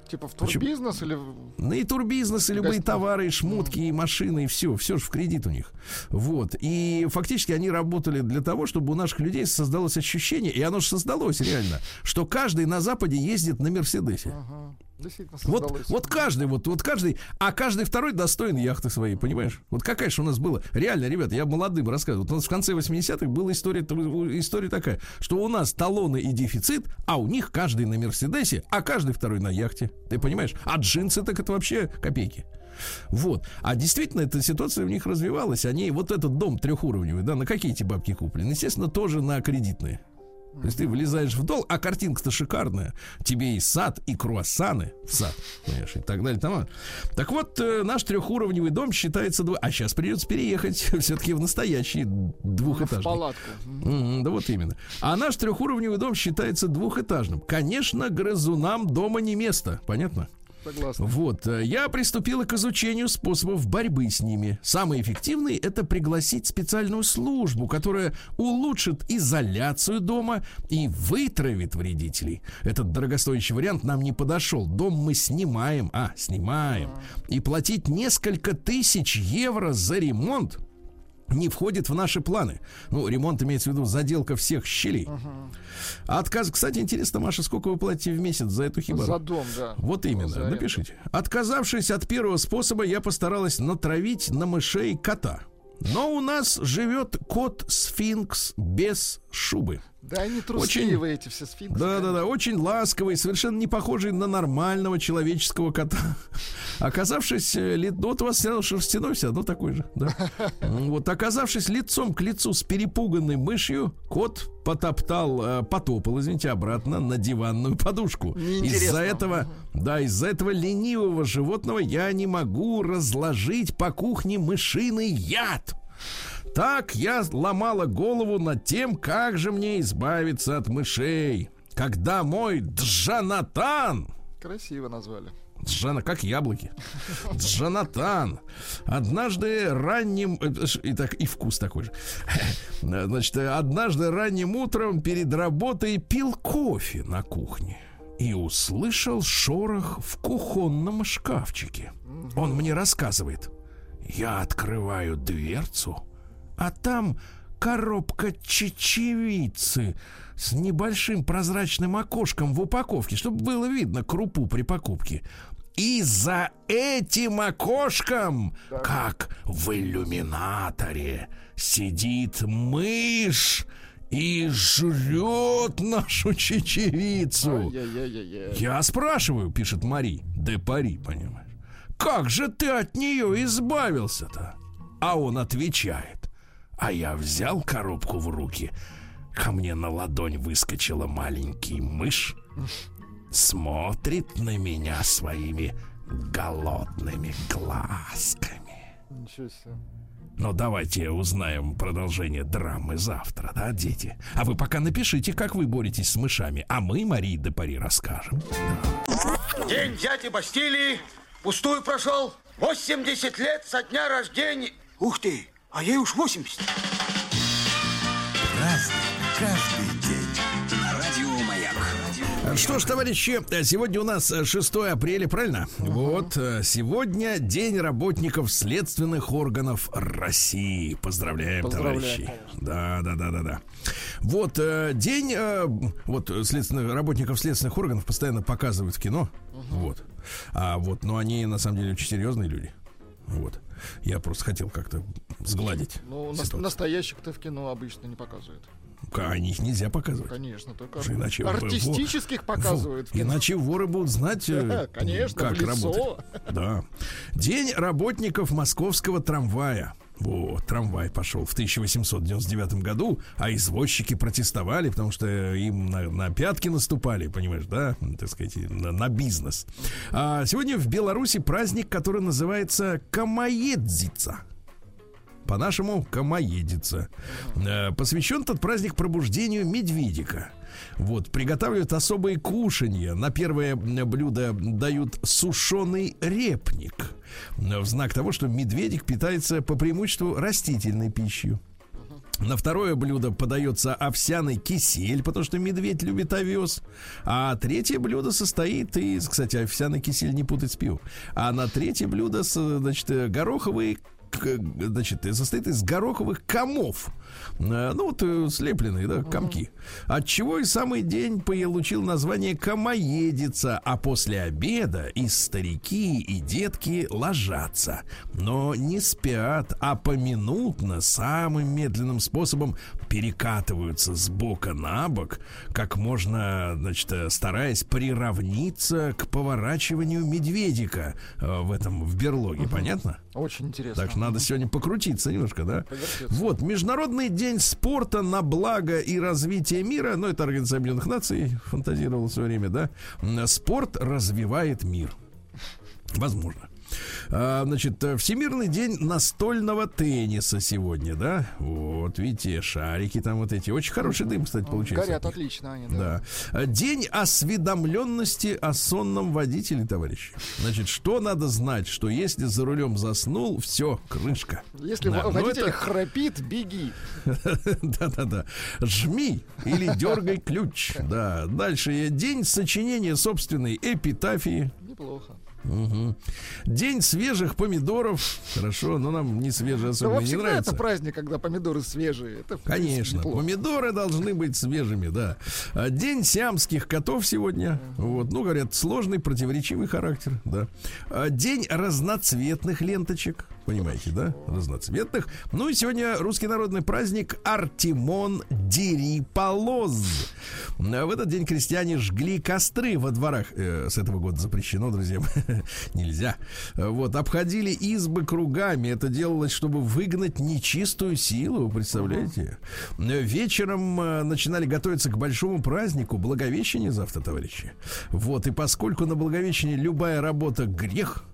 Типа 0.08 0.28
в 0.28 0.34
турбизнес 0.34 1.02
или... 1.02 1.14
в- 1.14 1.34
Ну 1.58 1.72
и 1.72 1.84
турбизнес, 1.84 2.48
и 2.50 2.54
любые 2.54 2.80
товары, 2.82 3.26
и 3.26 3.30
шмотки, 3.30 3.78
и 3.80 3.92
машины, 3.92 4.44
и 4.44 4.46
все. 4.46 4.76
Все 4.76 4.96
же 4.98 5.04
в 5.04 5.08
кредит 5.08 5.46
у 5.46 5.50
них. 5.50 5.72
Вот. 6.10 6.54
И 6.60 7.06
фактически 7.10 7.52
они 7.52 7.70
работали 7.70 8.20
для 8.20 8.40
того, 8.40 8.66
чтобы 8.66 8.92
у 8.92 8.96
наших 8.96 9.20
людей 9.20 9.46
создалось 9.46 9.96
ощущение, 9.96 10.52
и 10.52 10.62
оно 10.62 10.80
же 10.80 10.88
создалось 10.88 11.40
реально, 11.40 11.80
что 12.02 12.24
каждый 12.26 12.66
на 12.66 12.80
Западе 12.80 13.16
ездит 13.16 13.58
на 13.60 13.70
Мерседесе. 13.70 14.30
Ага. 14.30 14.76
Действительно 14.98 15.38
Вот, 15.44 15.62
создалось. 15.62 15.88
вот 15.90 16.06
каждый, 16.06 16.46
вот, 16.46 16.66
вот 16.66 16.82
каждый, 16.82 17.18
а 17.38 17.52
каждый 17.52 17.84
второй 17.84 18.12
достоин 18.12 18.56
яхты 18.56 18.88
своей, 18.88 19.16
понимаешь? 19.16 19.60
Вот 19.70 19.82
какая 19.82 20.08
же 20.08 20.22
у 20.22 20.24
нас 20.24 20.38
была, 20.38 20.62
реально, 20.72 21.06
ребята, 21.06 21.34
я 21.34 21.44
молодым 21.44 21.88
рассказываю, 21.88 22.22
вот 22.22 22.32
у 22.32 22.36
нас 22.36 22.44
в 22.44 22.48
конце 22.48 22.72
80-х 22.72 23.26
была 23.26 23.52
история, 23.52 23.80
история 23.80 24.68
такая, 24.68 25.00
что 25.20 25.36
у 25.36 25.48
нас 25.48 25.72
талоны 25.72 26.20
и 26.20 26.32
дефицит, 26.32 26.86
а 27.06 27.16
у 27.18 27.26
них 27.26 27.50
каждый 27.52 27.86
на 27.86 27.98
Мерседесе, 27.98 28.64
а 28.70 28.80
каждый 28.80 29.12
второй 29.12 29.40
на 29.40 29.48
яхте, 29.48 29.90
ты 30.08 30.18
понимаешь? 30.18 30.54
А 30.64 30.76
джинсы 30.78 31.22
так 31.22 31.38
это 31.38 31.52
вообще 31.52 31.88
копейки. 32.00 32.44
Вот. 33.10 33.46
А 33.62 33.74
действительно, 33.74 34.20
эта 34.22 34.42
ситуация 34.42 34.84
у 34.84 34.88
них 34.88 35.06
развивалась. 35.06 35.64
Они, 35.64 35.90
вот 35.90 36.10
этот 36.10 36.36
дом 36.38 36.58
трехуровневый, 36.58 37.22
да, 37.22 37.34
на 37.34 37.46
какие 37.46 37.72
эти 37.72 37.82
бабки 37.82 38.12
куплены? 38.12 38.50
Естественно, 38.50 38.88
тоже 38.88 39.22
на 39.22 39.40
кредитные. 39.40 40.00
То 40.60 40.66
есть 40.66 40.78
ты 40.78 40.88
влезаешь 40.88 41.34
в 41.34 41.42
долг, 41.44 41.66
а 41.68 41.78
картинка-то 41.78 42.30
шикарная. 42.30 42.94
Тебе 43.24 43.56
и 43.56 43.60
сад, 43.60 44.00
и 44.06 44.14
круассаны 44.16 44.92
в 45.06 45.12
сад, 45.12 45.34
понимаешь, 45.64 45.92
и 45.96 46.00
так 46.00 46.22
далее. 46.22 46.40
Там. 46.40 46.66
Так 47.14 47.30
вот, 47.30 47.60
э, 47.60 47.82
наш 47.82 48.02
трехуровневый 48.04 48.70
дом 48.70 48.90
считается... 48.92 49.42
дво- 49.42 49.58
А 49.60 49.70
сейчас 49.70 49.92
придется 49.94 50.26
переехать 50.26 50.76
все-таки 51.00 51.32
в 51.34 51.40
настоящий 51.40 52.04
В 52.04 52.32
двухэтажный. 52.42 53.04
палатку. 53.04 53.40
Мгм. 53.64 53.88
М, 54.18 54.22
Да 54.24 54.30
вот 54.30 54.48
именно. 54.48 54.76
А 55.00 55.16
наш 55.16 55.36
трехуровневый 55.36 55.98
дом 55.98 56.14
считается 56.14 56.68
двухэтажным. 56.68 57.40
Конечно, 57.40 58.08
грызунам 58.08 58.86
дома 58.86 59.20
не 59.20 59.34
место. 59.34 59.80
Понятно? 59.86 60.28
Согласен. 60.66 61.04
Вот, 61.04 61.46
э, 61.46 61.64
я 61.64 61.88
приступила 61.88 62.44
к 62.44 62.52
изучению 62.54 63.08
способов 63.08 63.66
борьбы 63.68 64.10
с 64.10 64.20
ними. 64.20 64.58
Самый 64.62 65.00
эффективный 65.00 65.56
это 65.56 65.84
пригласить 65.84 66.46
специальную 66.46 67.02
службу, 67.02 67.68
которая 67.68 68.14
улучшит 68.36 69.04
изоляцию 69.08 70.00
дома 70.00 70.44
и 70.68 70.88
вытравит 70.88 71.74
вредителей. 71.74 72.42
Этот 72.62 72.90
дорогостоящий 72.90 73.54
вариант 73.54 73.84
нам 73.84 74.02
не 74.02 74.12
подошел. 74.12 74.66
Дом 74.66 74.94
мы 74.94 75.14
снимаем, 75.14 75.90
а, 75.92 76.12
снимаем. 76.16 76.90
И 77.28 77.40
платить 77.40 77.88
несколько 77.88 78.54
тысяч 78.56 79.16
евро 79.16 79.72
за 79.72 79.98
ремонт 79.98 80.58
не 81.28 81.48
входит 81.48 81.88
в 81.88 81.94
наши 81.94 82.20
планы. 82.20 82.60
Ну, 82.90 83.08
ремонт 83.08 83.42
имеется 83.42 83.70
в 83.70 83.72
виду 83.72 83.84
заделка 83.84 84.36
всех 84.36 84.66
щелей. 84.66 85.08
А 86.06 86.18
Отказ, 86.18 86.50
кстати, 86.50 86.78
интересно, 86.78 87.20
Маша, 87.20 87.42
сколько 87.42 87.68
вы 87.68 87.76
платите 87.76 88.12
в 88.12 88.20
месяц 88.20 88.48
за 88.48 88.64
эту 88.64 88.80
хибару? 88.80 89.06
За 89.06 89.18
дом, 89.18 89.46
да. 89.56 89.74
Вот 89.78 90.06
именно, 90.06 90.28
За 90.28 90.48
напишите. 90.48 90.94
Отказавшись 91.12 91.90
от 91.90 92.06
первого 92.06 92.36
способа, 92.36 92.84
я 92.84 93.00
постаралась 93.00 93.58
натравить 93.58 94.30
на 94.30 94.46
мышей 94.46 94.96
кота. 94.96 95.40
Но 95.80 96.10
у 96.10 96.20
нас 96.20 96.58
живет 96.62 97.16
кот-сфинкс 97.28 98.54
без 98.56 99.20
шубы. 99.30 99.82
Да 100.10 100.22
они 100.22 100.40
трусливые 100.40 101.14
эти 101.14 101.28
все 101.28 101.46
сфинксы. 101.46 101.78
Да-да-да, 101.78 102.24
очень 102.24 102.56
ласковый, 102.56 103.16
совершенно 103.16 103.56
не 103.58 103.66
похожий 103.66 104.12
на 104.12 104.26
нормального 104.26 104.98
человеческого 104.98 105.72
кота. 105.72 105.98
Оказавшись, 106.78 107.56
э, 107.56 107.76
ли- 107.76 107.90
ну, 107.90 108.08
вот 108.08 108.22
у 108.22 108.26
вас 108.26 108.36
все 108.36 108.48
равно 108.48 108.62
шерстяной 108.62 109.14
все 109.14 109.28
равно 109.28 109.42
такой 109.42 109.74
же, 109.74 109.84
да? 109.94 110.14
Вот, 110.60 111.08
оказавшись 111.08 111.68
лицом 111.68 112.14
к 112.14 112.20
лицу 112.20 112.52
с 112.52 112.62
перепуганной 112.62 113.36
мышью, 113.36 113.94
кот 114.08 114.50
потоптал, 114.64 115.42
э, 115.44 115.62
потопал, 115.62 116.20
извините, 116.20 116.50
обратно 116.50 117.00
на 117.00 117.16
диванную 117.18 117.76
подушку. 117.76 118.32
Из-за 118.34 119.00
этого, 119.00 119.52
да, 119.74 120.00
из-за 120.00 120.28
этого 120.28 120.50
ленивого 120.50 121.24
животного 121.24 121.78
я 121.78 122.12
не 122.12 122.26
могу 122.26 122.82
разложить 122.82 123.76
по 123.76 123.90
кухне 123.90 124.38
мышиный 124.38 125.08
яд. 125.08 125.74
Так 126.56 126.94
я 126.94 127.22
ломала 127.32 127.84
голову 127.84 128.38
над 128.38 128.64
тем, 128.64 128.96
как 128.96 129.36
же 129.36 129.52
мне 129.52 129.78
избавиться 129.80 130.56
от 130.56 130.68
мышей. 130.68 131.50
Когда 131.74 132.22
мой 132.24 132.60
Джанатан, 132.60 134.08
Красиво 134.40 134.88
назвали. 134.88 135.30
Джана, 135.62 136.00
как 136.00 136.22
яблоки, 136.22 136.70
Джанатан, 137.34 138.40
однажды 138.86 139.68
ранним, 139.74 140.38
э, 140.40 140.66
ш- 140.66 140.80
и 140.82 140.94
так 140.94 141.12
и 141.14 141.26
вкус 141.26 141.58
такой 141.58 141.84
же, 141.84 141.92
значит, 142.82 143.36
э, 143.36 143.48
однажды 143.48 144.10
ранним 144.10 144.56
утром 144.56 145.02
перед 145.02 145.32
работой 145.34 145.98
пил 145.98 146.32
кофе 146.34 147.02
на 147.02 147.22
кухне 147.22 147.78
и 148.18 148.32
услышал 148.32 149.20
шорох 149.20 149.98
в 150.02 150.16
кухонном 150.22 151.04
шкафчике. 151.04 151.92
Он 152.34 152.54
мне 152.54 152.72
рассказывает. 152.72 153.50
Я 154.08 154.40
открываю 154.40 155.16
дверцу, 155.16 156.05
а 156.56 156.70
там 156.70 157.18
коробка 157.58 158.32
чечевицы 158.42 159.96
с 160.36 160.52
небольшим 160.52 161.24
прозрачным 161.24 161.96
окошком 161.96 162.54
в 162.54 162.60
упаковке, 162.60 163.16
чтобы 163.16 163.42
было 163.42 163.66
видно 163.66 164.04
крупу 164.04 164.46
при 164.46 164.62
покупке. 164.62 165.22
И 165.76 166.02
за 166.02 166.50
этим 166.68 167.40
окошком, 167.40 168.56
как 168.82 169.36
в 169.44 169.70
иллюминаторе, 169.72 171.28
сидит 171.54 172.42
мышь 172.42 173.66
и 174.10 174.48
жрет 174.48 175.80
нашу 175.80 176.34
чечевицу. 176.34 177.72
Я 178.54 178.82
спрашиваю, 178.82 179.50
пишет 179.50 179.84
Мари, 179.84 180.22
де 180.36 180.58
Пари, 180.58 180.98
понимаешь, 180.98 181.52
как 181.98 182.30
же 182.30 182.48
ты 182.48 182.68
от 182.68 182.94
нее 182.94 183.44
избавился-то? 183.44 184.54
А 185.00 185.18
он 185.18 185.38
отвечает, 185.38 186.25
а 186.78 186.92
я 186.92 187.16
взял 187.16 187.62
коробку 187.62 188.18
в 188.18 188.28
руки, 188.28 188.72
ко 189.34 189.52
мне 189.52 189.74
на 189.74 189.90
ладонь 189.90 190.38
выскочила 190.38 191.06
маленький 191.06 191.80
мышь, 191.80 192.36
смотрит 193.30 194.38
на 194.38 194.56
меня 194.56 195.02
своими 195.02 195.74
голодными 196.06 197.34
глазками. 197.50 198.96
Ничего 199.10 199.48
себе. 199.48 199.74
Но 200.38 200.52
давайте 200.52 201.10
узнаем 201.10 201.74
продолжение 201.76 202.44
драмы 202.44 202.98
завтра, 202.98 203.52
да, 203.54 203.72
дети? 203.72 204.18
А 204.34 204.44
вы 204.44 204.54
пока 204.54 204.80
напишите, 204.80 205.32
как 205.32 205.54
вы 205.54 205.66
боретесь 205.66 206.10
с 206.10 206.16
мышами, 206.16 206.66
а 206.68 206.80
мы 206.80 207.06
Марии 207.06 207.36
де 207.36 207.50
Пари 207.50 207.78
расскажем. 207.78 208.42
День 209.66 209.96
дяди 209.96 210.28
Бастилии 210.28 211.00
пустую 211.42 211.82
прошел. 211.82 212.34
80 212.58 213.38
лет 213.38 213.64
со 213.64 213.82
дня 213.82 214.08
рождения. 214.08 214.72
Ух 214.98 215.18
ты, 215.18 215.48
а 215.76 215.82
ей 215.82 215.98
уж 215.98 216.14
80. 216.14 216.58
каждый 219.38 220.08
день. 220.08 220.26
Радио 220.90 221.44
Маяк. 221.44 222.56
Что 222.56 222.78
ж, 222.78 222.84
товарищи, 222.84 223.38
сегодня 223.62 224.00
у 224.00 224.04
нас 224.04 224.32
6 224.32 224.76
апреля, 224.90 225.28
правильно? 225.28 225.66
Вот, 225.76 226.38
э, 226.38 226.62
сегодня 226.62 227.38
День 227.38 227.78
работников 227.78 228.50
следственных 228.50 229.32
органов 229.32 229.90
России. 229.92 230.94
Поздравляем, 230.94 231.64
Поздравляем, 231.64 232.00
товарищи. 232.00 232.30
Да, 232.54 233.00
да, 233.02 233.14
да, 233.14 233.30
да, 233.30 233.42
да. 233.42 233.60
Вот, 234.20 234.58
э, 234.58 234.92
день, 234.94 235.34
э, 235.36 235.66
вот, 236.06 236.32
следственных, 236.44 236.90
работников 236.94 237.38
следственных 237.38 237.76
органов 237.76 238.06
постоянно 238.06 238.40
показывают 238.40 238.96
в 238.96 238.98
кино. 238.98 239.28
Вот. 239.68 240.02
А 240.54 240.78
вот, 240.78 241.04
но 241.04 241.18
они, 241.18 241.44
на 241.44 241.58
самом 241.58 241.76
деле, 241.76 241.92
очень 241.92 242.08
серьезные 242.08 242.48
люди. 242.48 242.72
Вот. 243.26 243.60
Я 244.02 244.18
просто 244.20 244.44
хотел 244.44 244.70
как-то 244.70 245.02
сгладить. 245.40 246.00
Ну, 246.08 246.32
ситуацию. 246.34 246.60
настоящих-то 246.60 247.32
в 247.32 247.38
кино 247.38 247.68
обычно 247.70 248.06
не 248.06 248.16
показывают. 248.16 248.62
А 249.14 249.36
их 249.36 249.58
нельзя 249.60 249.88
показывать. 249.90 250.30
Конечно, 250.30 250.74
только 250.74 250.98
Потому 250.98 251.18
иначе 251.20 251.44
артистических 251.44 252.42
в- 252.42 252.44
показывают. 252.46 253.08
в 253.08 253.12
кино. 253.12 253.30
Иначе 253.32 253.54
воры 253.56 253.86
будут 253.86 254.10
знать, 254.10 254.48
э, 254.48 254.88
конечно, 254.92 255.38
как 255.38 255.60
работать. 255.60 256.24
Да. 256.50 256.84
День 257.34 257.72
работников 257.74 258.50
московского 258.50 259.20
трамвая. 259.20 259.94
Вот, 260.18 260.64
трамвай 260.66 261.10
пошел 261.10 261.44
в 261.44 261.52
1899 261.52 262.74
году, 262.82 263.20
а 263.36 263.52
извозчики 263.52 264.14
протестовали, 264.14 264.88
потому 264.88 265.10
что 265.10 265.54
им 265.54 265.86
на, 265.86 266.10
на 266.10 266.30
пятки 266.30 266.68
наступали, 266.68 267.26
понимаешь, 267.26 267.66
да, 267.66 267.96
так 268.18 268.28
сказать, 268.30 268.56
на, 268.70 268.92
на 268.92 269.08
бизнес. 269.08 269.66
А 270.12 270.46
сегодня 270.46 270.78
в 270.78 270.86
Беларуси 270.86 271.38
праздник, 271.38 271.88
который 271.88 272.22
называется 272.22 273.00
Камаедзица. 273.10 274.40
По-нашему, 275.46 276.04
Камаедица. 276.10 277.08
Э, 277.54 277.92
Посвящен 277.92 278.42
этот 278.42 278.60
праздник 278.60 278.96
пробуждению 278.96 279.66
медведика. 279.66 280.50
Вот, 280.98 281.30
приготавливают 281.30 281.92
особые 281.92 282.38
кушанья. 282.38 283.14
На 283.14 283.30
первое 283.30 283.76
блюдо 283.76 284.52
дают 284.52 285.18
сушеный 285.22 286.16
репник. 286.20 287.14
В 287.56 287.84
знак 287.84 288.14
того, 288.14 288.32
что 288.32 288.48
медведик 288.48 289.04
питается 289.04 289.62
по 289.62 289.76
преимуществу 289.76 290.34
растительной 290.34 291.10
пищей. 291.10 291.58
На 292.38 292.58
второе 292.58 292.94
блюдо 292.96 293.30
подается 293.30 293.94
овсяный 293.94 294.56
кисель, 294.56 295.22
потому 295.22 295.42
что 295.42 295.58
медведь 295.58 296.02
любит 296.02 296.34
овес. 296.34 296.82
А 297.24 297.56
третье 297.56 297.98
блюдо 297.98 298.30
состоит 298.30 298.94
из, 298.98 299.26
кстати, 299.26 299.56
овсяный 299.56 300.00
кисель 300.00 300.34
не 300.34 300.44
путать 300.44 300.72
с 300.72 300.76
пивом. 300.76 301.00
А 301.34 301.50
на 301.52 301.66
третье 301.66 302.06
блюдо, 302.06 302.42
значит, 302.42 303.30
гороховые 303.30 303.96
значит, 304.32 305.24
состоит 305.34 305.66
из 305.66 305.82
гороховых 305.82 306.44
комов. 306.46 307.08
Э, 307.58 307.92
Ну, 307.94 308.06
вот 308.06 308.22
э, 308.22 308.48
слепленные, 308.50 309.06
да, 309.06 309.22
комки. 309.22 309.70
От 310.06 310.26
чего 310.26 310.58
и 310.58 310.64
самый 310.64 311.02
день 311.02 311.40
получил 311.40 312.02
название 312.02 312.56
Комоедица, 312.56 313.78
а 313.84 313.96
после 313.96 314.42
обеда 314.42 315.06
и 315.06 315.28
старики, 315.28 316.20
и 316.20 316.40
детки 316.40 317.06
ложатся. 317.10 318.02
Но 318.34 318.74
не 318.74 319.00
спят, 319.00 319.74
а 319.80 319.94
поминутно 319.94 321.00
самым 321.00 321.74
медленным 321.74 322.20
способом 322.20 322.76
перекатываются 323.08 324.14
с 324.14 324.28
бока 324.28 324.74
на 324.74 325.08
бок, 325.08 325.40
как 325.72 325.96
можно, 325.96 326.74
значит, 326.76 327.10
э, 327.12 327.30
стараясь 327.30 327.84
приравниться 327.84 329.14
к 329.16 329.28
поворачиванию 329.28 330.24
медведика 330.24 331.14
э, 331.40 331.60
в 331.62 331.72
этом, 331.72 332.04
в 332.04 332.16
берлоге, 332.16 332.68
понятно? 332.68 333.18
Очень 333.34 333.68
интересно. 333.68 334.02
Так 334.02 334.10
что 334.12 334.20
надо 334.20 334.40
сегодня 334.40 334.68
покрутиться 334.68 335.32
немножко, 335.32 335.64
да? 335.64 335.84
Вот, 336.28 336.62
Международный 336.62 337.28
день 337.28 337.58
спорта 337.58 338.22
на 338.22 338.42
благо 338.42 338.98
и 338.98 339.18
развитие 339.18 339.82
мира, 339.82 340.16
ну, 340.16 340.26
это 340.28 340.44
Организация 340.44 340.78
Объединенных 340.78 341.06
Наций 341.06 341.58
фантазировал 341.66 342.26
в 342.26 342.32
свое 342.32 342.48
время, 342.48 342.68
да? 342.68 342.90
М, 343.22 343.46
Спорт 343.46 343.96
развивает 343.96 344.84
мир. 344.84 345.14
Возможно. 346.14 346.65
А, 347.30 347.64
значит, 347.64 348.02
э, 348.04 348.16
Всемирный 348.16 348.68
день 348.68 348.96
настольного 349.00 349.86
тенниса 349.86 350.60
сегодня, 350.60 351.14
да? 351.14 351.46
Вот, 351.58 352.18
видите, 352.18 352.60
шарики 352.62 353.20
там 353.20 353.38
вот 353.38 353.52
эти. 353.52 353.70
Очень 353.70 353.92
хороший 353.92 354.26
дым, 354.26 354.44
кстати, 354.44 354.64
получается. 354.66 355.06
Горят 355.06 355.26
отлично 355.26 355.72
они, 355.74 355.88
да. 355.88 356.22
Да. 356.52 356.66
День 356.66 357.06
осведомленности 357.10 358.58
о 358.60 358.72
сонном 358.72 359.32
водителе, 359.32 359.84
товарищи. 359.84 360.32
Значит, 360.58 360.88
что 360.88 361.20
надо 361.20 361.48
знать? 361.48 361.86
Что 361.88 362.08
если 362.08 362.44
за 362.44 362.64
рулем 362.64 362.96
заснул, 362.98 363.60
все, 363.60 364.00
крышка. 364.08 364.62
Если 364.78 365.10
Да, 365.10 365.22
ну 365.24 365.30
водитель 365.30 365.62
это- 365.62 365.72
храпит, 365.72 366.40
беги. 366.40 366.92
Да-да-да. 367.82 368.44
Жми 368.80 369.40
или 369.64 369.92
дергай 369.96 370.38
ключ. 370.38 370.92
Да. 371.06 371.46
Дальше. 371.46 372.08
День 372.10 372.44
сочинения 372.44 373.16
собственной 373.16 373.78
эпитафии. 373.80 374.70
Неплохо. 374.82 375.36
Мгм. 375.66 376.16
День 376.64 377.02
свежих 377.02 377.56
помидоров. 377.56 378.38
Хорошо, 378.54 378.98
но 378.98 379.10
нам 379.10 379.40
не 379.40 379.50
свежие 379.50 379.86
Да 379.86 379.90
особенно 379.90 380.14
вам 380.14 380.24
не 380.24 380.36
нравится. 380.36 380.70
это 380.70 380.76
праздник, 380.78 381.14
когда 381.14 381.38
помидоры 381.38 381.82
свежие. 381.82 382.40
Это, 382.40 382.58
Конечно, 382.64 383.18
неплохо. 383.18 383.38
помидоры 383.38 383.92
должны 383.92 384.32
быть 384.34 384.56
свежими, 384.56 385.08
да. 385.08 385.36
А, 385.74 385.90
День 385.90 386.24
сиамских 386.24 386.86
котов 386.86 387.26
сегодня. 387.26 387.80
Вот, 387.96 388.30
ну, 388.32 388.42
говорят, 388.44 388.74
сложный, 388.74 389.18
противоречивый 389.18 389.86
характер, 389.88 390.40
да. 390.44 390.68
А, 391.10 391.30
День 391.30 391.66
разноцветных 391.68 392.80
ленточек. 392.80 393.46
Понимаете, 393.66 394.10
да? 394.12 394.32
Разноцветных. 394.46 395.26
Ну 395.50 395.68
и 395.68 395.74
сегодня 395.74 396.16
русский 396.18 396.46
народный 396.46 396.82
праздник 396.82 397.36
Артемон 397.42 398.44
Дириполоз. 398.48 400.30
В 400.78 401.10
этот 401.10 401.28
день 401.28 401.44
крестьяне 401.44 401.98
жгли 401.98 402.38
костры 402.38 402.96
во 402.96 403.10
дворах. 403.10 403.46
Э, 403.56 403.88
с 403.90 403.98
этого 403.98 404.20
года 404.20 404.40
запрещено, 404.40 404.90
друзья. 404.92 405.18
Нельзя. 405.94 406.36
Вот, 406.74 407.16
обходили 407.16 407.70
избы 407.70 408.24
кругами. 408.24 408.88
Это 408.88 409.08
делалось, 409.08 409.50
чтобы 409.50 409.80
выгнать 409.80 410.38
нечистую 410.38 411.16
силу, 411.16 411.68
представляете? 411.68 412.58
Вечером 412.98 414.00
э, 414.00 414.22
начинали 414.22 414.66
готовиться 414.66 415.10
к 415.10 415.18
большому 415.18 415.60
празднику 415.60 416.18
Благовещение 416.18 416.92
завтра, 416.92 417.20
товарищи. 417.20 417.72
Вот, 418.10 418.46
и 418.46 418.52
поскольку 418.52 419.06
на 419.06 419.16
Благовещение 419.16 419.76
любая 419.76 420.20
работа 420.20 420.66
грех, 420.66 421.24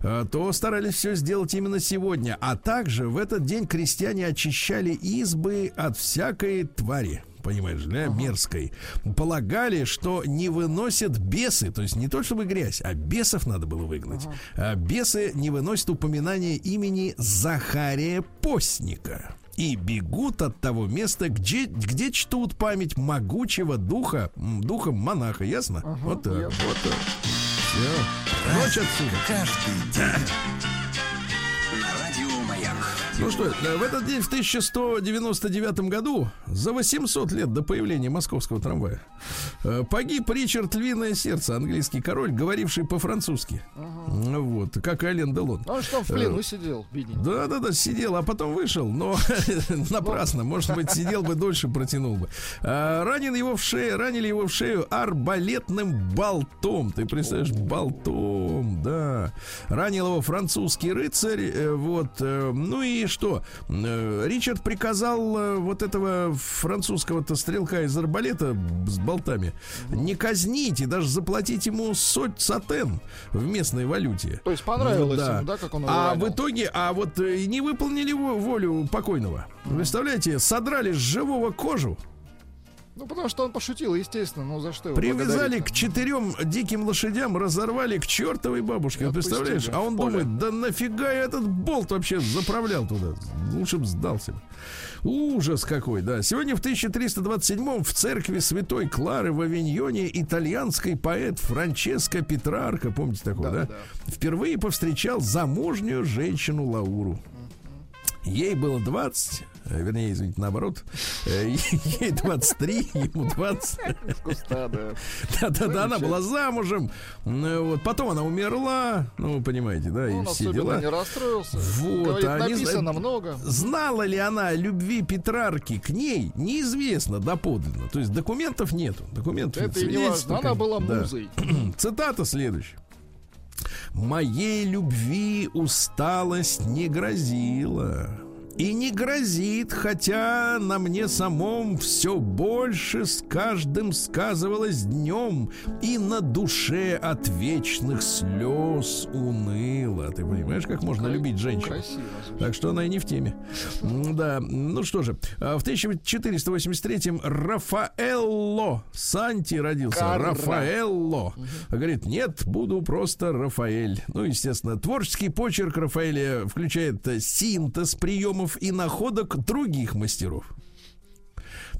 э, 0.00 0.24
то 0.30 0.52
старались 0.52 0.94
все 0.94 1.14
сделать 1.14 1.54
именно 1.54 1.80
сегодня. 1.80 2.36
А 2.40 2.56
также 2.56 3.08
в 3.08 3.16
этот 3.16 3.44
день 3.44 3.66
крестьяне 3.66 4.26
очищали 4.26 4.90
избы 4.90 5.72
от 5.76 5.96
всякой 5.96 6.64
твари 6.64 7.24
понимаешь, 7.48 7.84
да, 7.84 8.08
мерзкой, 8.08 8.72
полагали, 9.16 9.84
что 9.84 10.22
не 10.26 10.50
выносят 10.50 11.18
бесы, 11.18 11.70
то 11.70 11.80
есть 11.80 11.96
не 11.96 12.08
то 12.08 12.22
чтобы 12.22 12.44
грязь, 12.44 12.82
а 12.82 12.92
бесов 12.92 13.46
надо 13.46 13.66
было 13.66 13.84
выгнать. 13.84 14.26
А 14.54 14.74
бесы 14.74 15.32
не 15.34 15.48
выносят 15.48 15.88
упоминания 15.88 16.56
имени 16.56 17.14
Захария 17.16 18.22
Постника 18.42 19.34
и 19.56 19.74
бегут 19.74 20.40
от 20.42 20.60
того 20.60 20.86
места, 20.86 21.28
где, 21.28 21.64
где 21.64 22.12
чтут 22.12 22.56
память 22.56 22.96
могучего 22.96 23.76
духа, 23.76 24.30
духом 24.36 24.96
монаха, 24.96 25.44
ясно? 25.44 25.82
вот 26.02 26.22
так, 26.22 26.38
ясно. 26.38 26.64
вот 26.66 26.76
так. 26.84 27.57
Все. 27.78 28.54
Ночь 28.54 28.76
отсюда. 28.76 29.16
Каждый 29.28 29.74
день. 29.92 30.77
Ну 33.20 33.32
что, 33.32 33.46
э, 33.46 33.76
в 33.76 33.82
этот 33.82 34.06
день, 34.06 34.20
в 34.20 34.28
1199 34.28 35.88
году, 35.88 36.28
за 36.46 36.72
800 36.72 37.32
лет 37.32 37.52
до 37.52 37.62
появления 37.62 38.10
московского 38.10 38.60
трамвая, 38.60 39.02
э, 39.64 39.82
погиб 39.90 40.30
Ричард 40.30 40.76
Львиное 40.76 41.14
Сердце, 41.14 41.56
английский 41.56 42.00
король, 42.00 42.30
говоривший 42.30 42.86
по-французски. 42.86 43.60
Ну 43.76 44.44
Вот, 44.44 44.74
как 44.80 45.02
и 45.02 45.06
Ален 45.08 45.34
Делон. 45.34 45.62
Он 45.66 45.82
там 45.90 46.04
в 46.04 46.06
плену 46.06 46.42
сидел, 46.42 46.86
бедненький. 46.92 47.24
Да-да-да, 47.24 47.72
сидел, 47.72 48.14
а 48.14 48.22
потом 48.22 48.54
вышел, 48.54 48.86
но 48.88 49.16
напрасно. 49.90 50.44
Может 50.44 50.76
быть, 50.76 50.92
сидел 50.92 51.22
бы 51.24 51.34
дольше, 51.34 51.66
протянул 51.68 52.16
бы. 52.16 52.28
А, 52.62 53.04
ранен 53.04 53.34
его 53.34 53.56
в 53.56 53.62
шею, 53.62 53.98
ранили 53.98 54.28
его 54.28 54.46
в 54.46 54.52
шею 54.52 54.86
арбалетным 54.94 56.08
болтом. 56.10 56.92
Ты 56.92 57.04
представляешь, 57.04 57.50
болтом, 57.52 58.80
да. 58.84 59.32
Ранил 59.68 60.06
его 60.06 60.20
французский 60.20 60.92
рыцарь. 60.92 61.50
э, 61.52 61.72
Вот. 61.74 62.20
э, 62.20 62.52
Ну 62.54 62.82
и 62.82 63.07
что? 63.08 63.42
Э, 63.68 64.24
Ричард 64.26 64.62
приказал 64.62 65.36
э, 65.38 65.54
вот 65.56 65.82
этого 65.82 66.34
французского-то 66.34 67.34
стрелка 67.36 67.82
из 67.82 67.96
арбалета 67.96 68.56
с 68.86 68.98
болтами 68.98 69.52
не 69.90 70.14
казнить 70.14 70.80
и 70.80 70.86
даже 70.86 71.08
заплатить 71.08 71.66
ему 71.66 71.94
соть 71.94 72.40
сатен 72.40 73.00
в 73.32 73.44
местной 73.46 73.86
валюте. 73.86 74.40
То 74.44 74.50
есть 74.50 74.62
понравилось 74.62 75.20
Ну, 75.20 75.34
ему, 75.36 75.46
да, 75.46 75.56
как 75.56 75.74
он 75.74 75.82
его 75.82 75.92
А 75.92 76.10
ранил? 76.10 76.26
в 76.26 76.28
итоге, 76.30 76.70
а 76.72 76.92
вот 76.92 77.18
э, 77.18 77.44
не 77.46 77.60
выполнили 77.60 78.12
во- 78.12 78.34
волю 78.34 78.88
покойного. 78.90 79.46
Представляете, 79.64 80.38
содрали 80.38 80.92
с 80.92 80.96
живого 80.96 81.50
кожу, 81.50 81.96
Ну, 82.98 83.06
потому 83.06 83.28
что 83.28 83.44
он 83.44 83.52
пошутил, 83.52 83.94
естественно. 83.94 84.44
Ну, 84.44 84.58
за 84.58 84.72
что 84.72 84.88
его 84.88 84.96
привязали 84.96 85.60
к 85.60 85.70
четырем 85.70 86.34
диким 86.44 86.84
лошадям, 86.84 87.36
разорвали 87.36 87.98
к 87.98 88.06
чертовой 88.08 88.60
бабушке. 88.60 89.06
Вы 89.06 89.12
представляешь? 89.12 89.68
А 89.72 89.80
он 89.80 89.96
поле. 89.96 90.24
думает, 90.24 90.38
да 90.38 90.50
нафига 90.50 91.12
я 91.12 91.20
этот 91.20 91.48
болт 91.48 91.92
вообще 91.92 92.18
заправлял 92.18 92.88
туда? 92.88 93.14
Лучше 93.52 93.78
бы 93.78 93.86
сдался. 93.86 94.34
Ужас 95.04 95.64
какой, 95.64 96.02
да. 96.02 96.22
Сегодня 96.22 96.56
в 96.56 96.58
1327 96.58 97.84
в 97.84 97.92
церкви 97.92 98.40
Святой 98.40 98.88
Клары 98.88 99.32
в 99.32 99.42
Авиньоне 99.42 100.10
итальянский 100.20 100.96
поэт 100.96 101.38
Франческо 101.38 102.22
Петрарко, 102.22 102.90
помните 102.90 103.22
такого, 103.22 103.50
да? 103.50 103.64
Да, 103.66 103.74
Впервые 104.08 104.58
повстречал 104.58 105.20
замужнюю 105.20 106.04
женщину 106.04 106.68
Лауру. 106.68 107.20
Ей 108.24 108.54
было 108.54 108.80
20, 108.80 109.44
э, 109.66 109.82
вернее, 109.82 110.12
извините, 110.12 110.40
наоборот. 110.40 110.84
Э, 111.26 111.48
Ей 112.00 112.10
23, 112.10 112.88
ему 112.94 113.28
20. 113.30 113.78
С 113.78 114.20
куста, 114.22 114.68
да. 114.68 114.90
Да-да-да, 115.40 115.84
она 115.84 115.98
была 115.98 116.20
замужем. 116.20 116.90
Ну, 117.24 117.64
Вот, 117.70 117.82
потом 117.82 118.10
она 118.10 118.22
умерла. 118.22 119.06
Ну, 119.18 119.38
вы 119.38 119.42
понимаете, 119.42 119.90
да, 119.90 120.08
и 120.10 120.12
Он 120.12 120.26
все 120.26 120.52
дела. 120.52 120.80
не 120.80 120.88
расстроился. 120.88 121.58
Вот, 121.58 122.04
Говорит, 122.04 122.24
они 122.28 122.54
написано 122.54 122.92
много. 122.92 123.36
Знала 123.44 124.02
ли 124.02 124.18
она 124.18 124.48
о 124.48 124.54
любви 124.54 125.02
Петрарки 125.02 125.78
к 125.78 125.90
ней, 125.90 126.32
неизвестно 126.34 127.18
доподлинно. 127.20 127.88
То 127.88 128.00
есть 128.00 128.12
документов 128.12 128.72
нету. 128.72 129.04
Документов 129.12 129.62
Это 129.62 129.80
и 129.80 129.84
не 129.86 129.92
свидетельств 129.92 130.28
важно. 130.28 130.48
Она 130.48 130.54
была 130.54 130.80
да. 130.80 131.00
музой. 131.00 131.28
Цитата 131.78 132.24
следующая. 132.24 132.76
Моей 133.94 134.64
любви 134.64 135.48
усталость 135.52 136.66
не 136.66 136.88
грозила. 136.88 138.27
И 138.58 138.72
не 138.74 138.90
грозит, 138.90 139.72
хотя 139.72 140.58
на 140.58 140.80
мне 140.80 141.06
самом 141.06 141.78
все 141.78 142.16
больше 142.16 143.06
с 143.06 143.22
каждым 143.28 143.92
сказывалось 143.92 144.82
днем, 144.82 145.50
и 145.80 145.96
на 145.96 146.20
душе 146.20 146.96
от 146.96 147.28
вечных 147.28 148.02
слез 148.02 149.06
уныло. 149.12 150.10
Ты 150.10 150.24
понимаешь, 150.24 150.64
как 150.66 150.82
можно 150.82 151.06
любить 151.06 151.38
женщину? 151.38 151.74
Красиво. 151.74 152.02
звучит. 152.26 152.38
Так 152.40 152.54
что 152.54 152.70
она 152.70 152.84
и 152.84 152.88
не 152.88 152.98
в 152.98 153.04
теме. 153.04 153.36
Да, 153.80 154.40
ну 154.40 154.82
что 154.82 155.02
же, 155.02 155.16
а, 155.38 155.56
в 155.56 155.62
1483-м 155.62 157.20
Рафаэлло 157.22 158.82
Санти 158.92 159.54
родился. 159.54 160.18
Рафаэлло. 160.18 161.32
Говорит, 161.70 162.06
нет, 162.06 162.42
буду 162.44 162.82
просто 162.82 163.32
Рафаэль. 163.32 164.02
Ну, 164.08 164.24
естественно, 164.24 164.76
творческий 164.76 165.28
почерк 165.28 165.76
Рафаэля 165.76 166.48
включает 166.48 167.06
синтез 167.22 167.94
приемов 167.94 168.47
и 168.56 168.72
находок 168.72 169.36
других 169.44 169.94
мастеров. 169.94 170.44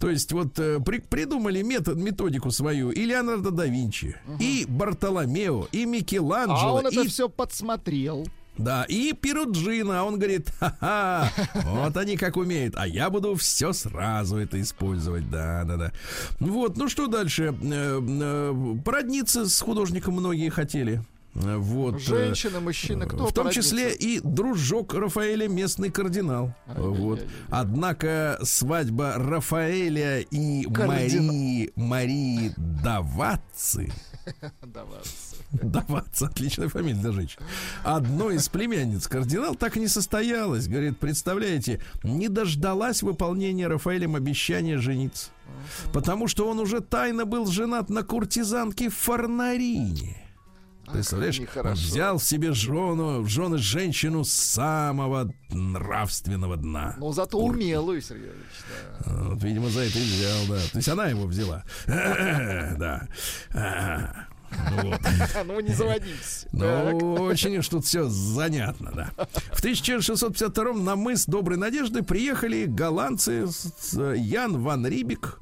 То 0.01 0.09
есть 0.11 0.31
вот 0.33 0.59
э, 0.61 0.79
при- 0.85 1.01
придумали 1.01 1.63
метод, 1.63 1.97
методику 1.99 2.51
свою 2.53 2.91
и 2.91 3.05
Леонардо 3.05 3.51
да 3.51 3.67
Винчи, 3.67 4.17
и 4.39 4.65
Бартоломео, 4.69 5.67
и 5.73 5.85
Микеланджело, 5.87 6.59
А 6.61 6.73
он 6.75 6.87
это 6.87 7.01
и 7.03 7.09
все 7.09 7.29
подсмотрел. 7.29 8.25
да, 8.57 8.85
и 8.85 9.13
Перуджина, 9.13 10.05
он 10.05 10.19
говорит, 10.19 10.51
ха-ха, 10.61 11.33
вот 11.65 11.97
они 11.97 12.17
как 12.17 12.37
умеют, 12.37 12.75
а 12.77 12.87
я 12.87 13.11
буду 13.11 13.35
все 13.35 13.73
сразу 13.73 14.37
это 14.37 14.61
использовать, 14.61 15.29
да-да-да. 15.31 15.93
Вот, 16.39 16.77
ну 16.77 16.89
что 16.89 17.09
дальше? 17.09 17.53
Э, 17.61 18.01
э, 18.01 18.77
Породниться 18.85 19.49
с 19.49 19.61
художником 19.61 20.15
многие 20.15 20.49
хотели. 20.51 21.03
Э, 21.45 21.57
Вот. 21.57 21.97
э, 21.97 21.99
Женщины, 21.99 22.61
мужчины, 22.61 23.07
кто 23.07 23.27
в 23.27 23.33
том 23.33 23.51
числе 23.51 23.95
и 23.95 24.21
дружок 24.21 24.95
Рафаэля, 24.95 25.49
местный 25.49 25.91
кардинал. 25.91 26.55
Вот. 26.67 27.23
Однако 27.49 28.39
свадьба 28.43 29.15
Рафаэля 29.17 30.21
и 30.21 30.65
Кардинал. 30.65 31.27
Марии, 31.27 31.73
Марии 31.77 32.53
Даватцы 32.57 33.93
Даваться. 34.63 35.37
Даваться, 35.53 36.27
отличная 36.27 36.69
фамилия 36.69 37.01
для 37.01 37.13
женщин. 37.13 37.41
Одной 37.83 38.37
из 38.37 38.49
племянниц 38.51 39.07
кардинал 39.09 39.55
так 39.55 39.77
и 39.79 39.81
не 39.81 39.89
состоялась. 39.89 40.69
Говорит, 40.69 40.99
представляете, 40.99 41.81
не 42.03 42.29
дождалась 42.29 43.03
выполнения 43.03 43.67
Рафаэлем 43.69 44.15
обещания 44.17 44.77
жениться. 44.77 45.31
Потому 45.95 46.29
что 46.29 46.47
он 46.49 46.59
уже 46.59 46.81
тайно 46.81 47.25
был 47.25 47.47
женат 47.47 47.89
на 47.89 48.03
куртизанке 48.03 48.91
Фарнарине. 48.91 50.28
Представляешь, 50.93 51.41
он 51.57 51.73
взял 51.73 52.21
себе 52.21 52.53
жену, 52.53 53.21
в 53.23 53.29
жены 53.29 53.59
женщину 53.59 54.25
с 54.25 54.33
самого 54.33 55.33
нравственного 55.51 56.57
дна. 56.57 56.95
Но 56.99 57.13
зато 57.13 57.39
умелую, 57.39 58.01
Сергей 58.01 58.27
Ильич, 58.31 59.05
да. 59.05 59.13
Вот, 59.25 59.43
видимо, 59.43 59.69
за 59.69 59.81
это 59.81 59.99
и 59.99 60.03
взял, 60.03 60.47
да. 60.49 60.61
То 60.73 60.77
есть 60.79 60.89
она 60.89 61.07
его 61.07 61.27
взяла. 61.27 61.65
Да. 62.79 63.09
А, 63.55 64.27
Вот. 64.83 65.01
Ну, 65.47 65.61
не 65.61 65.75
заводитесь. 65.75 66.47
Ну, 66.53 67.15
очень 67.15 67.59
уж 67.59 67.69
тут 67.69 67.85
все 67.85 68.05
занятно, 68.09 68.91
да. 68.95 69.11
В 69.53 69.59
1652 69.59 70.73
на 70.75 70.97
мыс 70.97 71.27
Доброй 71.27 71.59
Надежды 71.59 72.03
приехали 72.03 72.65
голландцы 72.65 73.47
Ян 74.17 74.63
Ван 74.63 74.87
Рибик. 74.87 75.39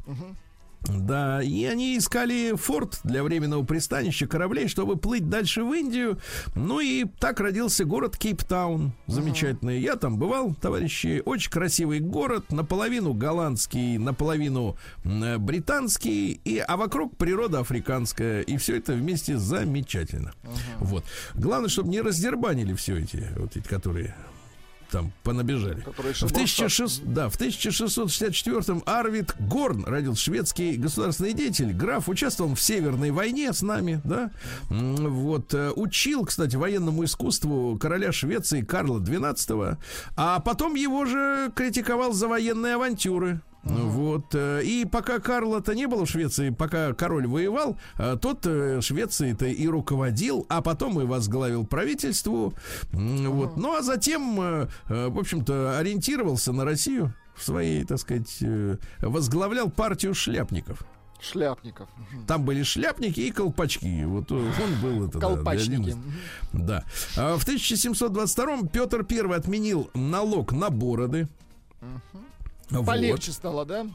Да, 0.83 1.43
и 1.43 1.65
они 1.65 1.99
искали 1.99 2.55
форт 2.57 3.01
для 3.03 3.23
временного 3.23 3.65
пристанища 3.65 4.27
кораблей, 4.27 4.69
чтобы 4.69 4.97
плыть 4.97 5.29
дальше 5.29 5.65
в 5.65 5.73
Индию. 5.73 6.19
Ну 6.55 6.81
и 6.81 7.05
так 7.19 7.41
родился 7.41 7.85
город 7.85 8.17
Кейптаун. 8.17 8.93
Замечательный. 9.07 9.81
Я 9.81 9.97
там 9.97 10.19
бывал, 10.19 10.55
товарищи. 10.55 11.23
Очень 11.25 11.51
красивый 11.51 12.01
город, 12.01 12.53
наполовину 12.53 13.15
голландский, 13.15 13.99
наполовину 13.99 14.77
э, 15.05 15.39
британский, 15.39 16.41
и, 16.45 16.59
а 16.59 16.77
вокруг 16.77 17.17
природа 17.17 17.61
африканская. 17.61 18.43
И 18.43 18.57
все 18.57 18.77
это 18.77 18.93
вместе 18.93 19.39
замечательно. 19.39 20.33
Вот. 20.79 21.05
Главное, 21.35 21.69
чтобы 21.69 21.89
не 21.89 22.01
раздербанили 22.01 22.75
все 22.75 22.99
эти, 22.99 23.27
вот 23.37 23.57
эти, 23.57 23.67
которые 23.67 24.15
там 24.91 25.13
понабежали. 25.23 25.83
В, 25.83 26.15
шибуршат. 26.15 26.31
1600, 26.33 27.13
да, 27.13 27.29
в 27.29 27.39
1664-м 27.39 28.83
Арвид 28.87 29.35
Горн 29.39 29.85
родился 29.85 30.23
шведский 30.23 30.77
государственный 30.77 31.33
деятель. 31.33 31.73
Граф 31.73 32.09
участвовал 32.09 32.55
в 32.55 32.61
Северной 32.61 33.11
войне 33.11 33.53
с 33.53 33.63
нами, 33.63 34.01
да. 34.05 34.31
Вот. 34.71 35.55
э, 35.55 35.73
Учил, 35.77 36.25
кстати, 36.25 36.57
военному 36.57 37.05
искусству 37.05 37.79
короля 37.79 38.13
Швеции 38.13 38.63
Карла 38.63 39.01
XII. 39.01 39.77
А 40.17 40.41
потом 40.41 40.75
его 40.75 41.05
же 41.05 41.51
критиковал 41.55 42.13
за 42.13 42.29
военные 42.29 42.75
авантюры. 42.75 43.41
Вот. 43.67 44.35
э, 44.35 44.63
И 44.65 44.85
пока 44.85 45.19
Карла-то 45.19 45.75
не 45.75 45.87
было 45.87 46.07
в 46.07 46.11
Швеции, 46.11 46.51
пока 46.51 46.95
король 46.95 47.27
воевал, 47.27 47.77
э, 47.99 48.17
тот 48.21 48.47
э, 48.47 48.81
Швецией-то 48.81 49.47
и 49.47 49.67
руководил, 49.67 50.47
а 50.49 50.63
потом 50.63 51.01
и 51.01 51.05
возглавил 51.05 51.67
правительству. 51.67 52.55
Вот. 52.93 53.57
Ну, 53.57 53.77
а 53.77 53.83
затем, 53.83 54.37
в 54.37 55.19
общем-то, 55.19 55.79
ориентировался 55.79 56.53
на 56.53 56.65
Россию 56.65 57.13
в 57.35 57.43
своей, 57.43 57.85
так 57.85 57.99
сказать, 57.99 58.39
возглавлял 59.01 59.69
партию 59.71 60.15
шляпников. 60.15 60.83
Шляпников. 61.21 61.89
Там 62.27 62.45
были 62.45 62.63
шляпники 62.63 63.21
и 63.21 63.31
колпачки. 63.31 64.05
Вот 64.05 64.31
он 64.31 64.51
был 64.83 65.09
это. 65.09 65.19
да, 65.19 65.29
Колпачники. 65.29 65.97
Да. 66.53 66.85
А 67.17 67.37
в 67.37 67.43
1722 67.43 68.69
Петр 68.69 69.05
I 69.11 69.35
отменил 69.35 69.91
налог 69.95 70.53
на 70.53 70.71
бороды. 70.71 71.27
Вот. 71.81 72.26
Полегче 72.85 73.33
стало, 73.33 73.65
да? 73.65 73.87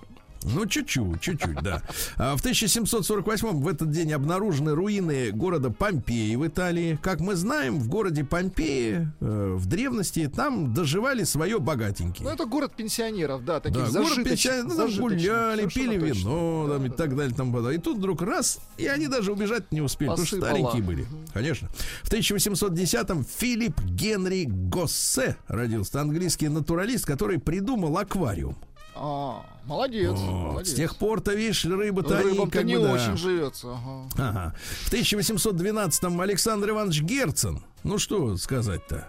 Ну, 0.44 0.66
чуть-чуть, 0.66 1.22
чуть-чуть, 1.22 1.62
да. 1.62 1.82
А 2.18 2.36
в 2.36 2.40
1748 2.40 3.62
в 3.62 3.68
этот 3.68 3.92
день 3.92 4.12
обнаружены 4.14 4.74
руины 4.74 5.32
города 5.32 5.70
Помпеи 5.70 6.36
в 6.36 6.48
Италии. 6.48 7.00
Как 7.02 7.20
мы 7.20 7.36
знаем, 7.36 7.80
в 7.80 7.88
городе 7.88 8.24
Помпеи 8.24 9.08
э, 9.20 9.54
в 9.56 9.66
древности 9.68 10.32
там 10.34 10.74
доживали 10.74 11.24
свое 11.24 11.60
богатенькие. 11.60 12.28
Ну, 12.28 12.34
это 12.34 12.46
город 12.46 12.74
пенсионеров, 12.76 13.46
да, 13.46 13.60
таких 13.60 13.92
Да, 13.92 14.02
город 14.02 14.24
пенсионеров, 14.24 14.70
ну, 14.70 14.76
там 14.76 14.96
гуляли, 14.96 15.68
пили 15.68 15.98
вино, 15.98 16.66
Да, 16.68 16.74
там, 16.76 16.86
и 16.86 16.90
да, 16.90 16.96
так 16.96 17.10
да. 17.12 17.16
далее. 17.16 17.36
Там, 17.36 17.70
и 17.72 17.78
тут 17.78 17.98
вдруг 17.98 18.22
раз, 18.22 18.60
и 18.78 18.88
они 18.88 19.08
даже 19.08 19.32
убежать 19.32 19.72
не 19.72 19.82
успели, 19.82 20.10
потому 20.10 20.26
что 20.26 20.38
старенькие 20.38 20.84
были. 20.84 21.06
Конечно. 21.34 21.70
В 22.04 22.12
1810-м 22.12 23.26
Филипп 23.26 23.80
Генри 23.82 24.46
Госсе 24.46 25.38
родился, 25.48 26.02
английский 26.02 26.50
натуралист, 26.50 27.06
который 27.06 27.40
придумал 27.40 27.98
аквариум. 27.98 28.58
А, 29.04 29.44
молодец, 29.66 30.12
Вот. 30.12 30.52
молодец. 30.52 30.74
С 30.74 30.76
тех 30.76 30.96
пор-то, 30.96 31.34
видишь, 31.34 31.66
рыба-то 31.66 32.20
они 32.20 32.46
как 32.48 32.64
не 32.66 32.78
бы, 32.78 32.84
да. 32.84 32.94
очень 32.94 33.18
живется. 33.18 33.70
Ага. 33.72 34.10
Ага. 34.18 34.56
В 34.86 34.94
1812-м 34.94 36.22
Александр 36.22 36.70
Иванович 36.70 37.02
Герцен, 37.02 37.64
ну 37.84 37.98
что 37.98 38.38
сказать-то, 38.38 39.08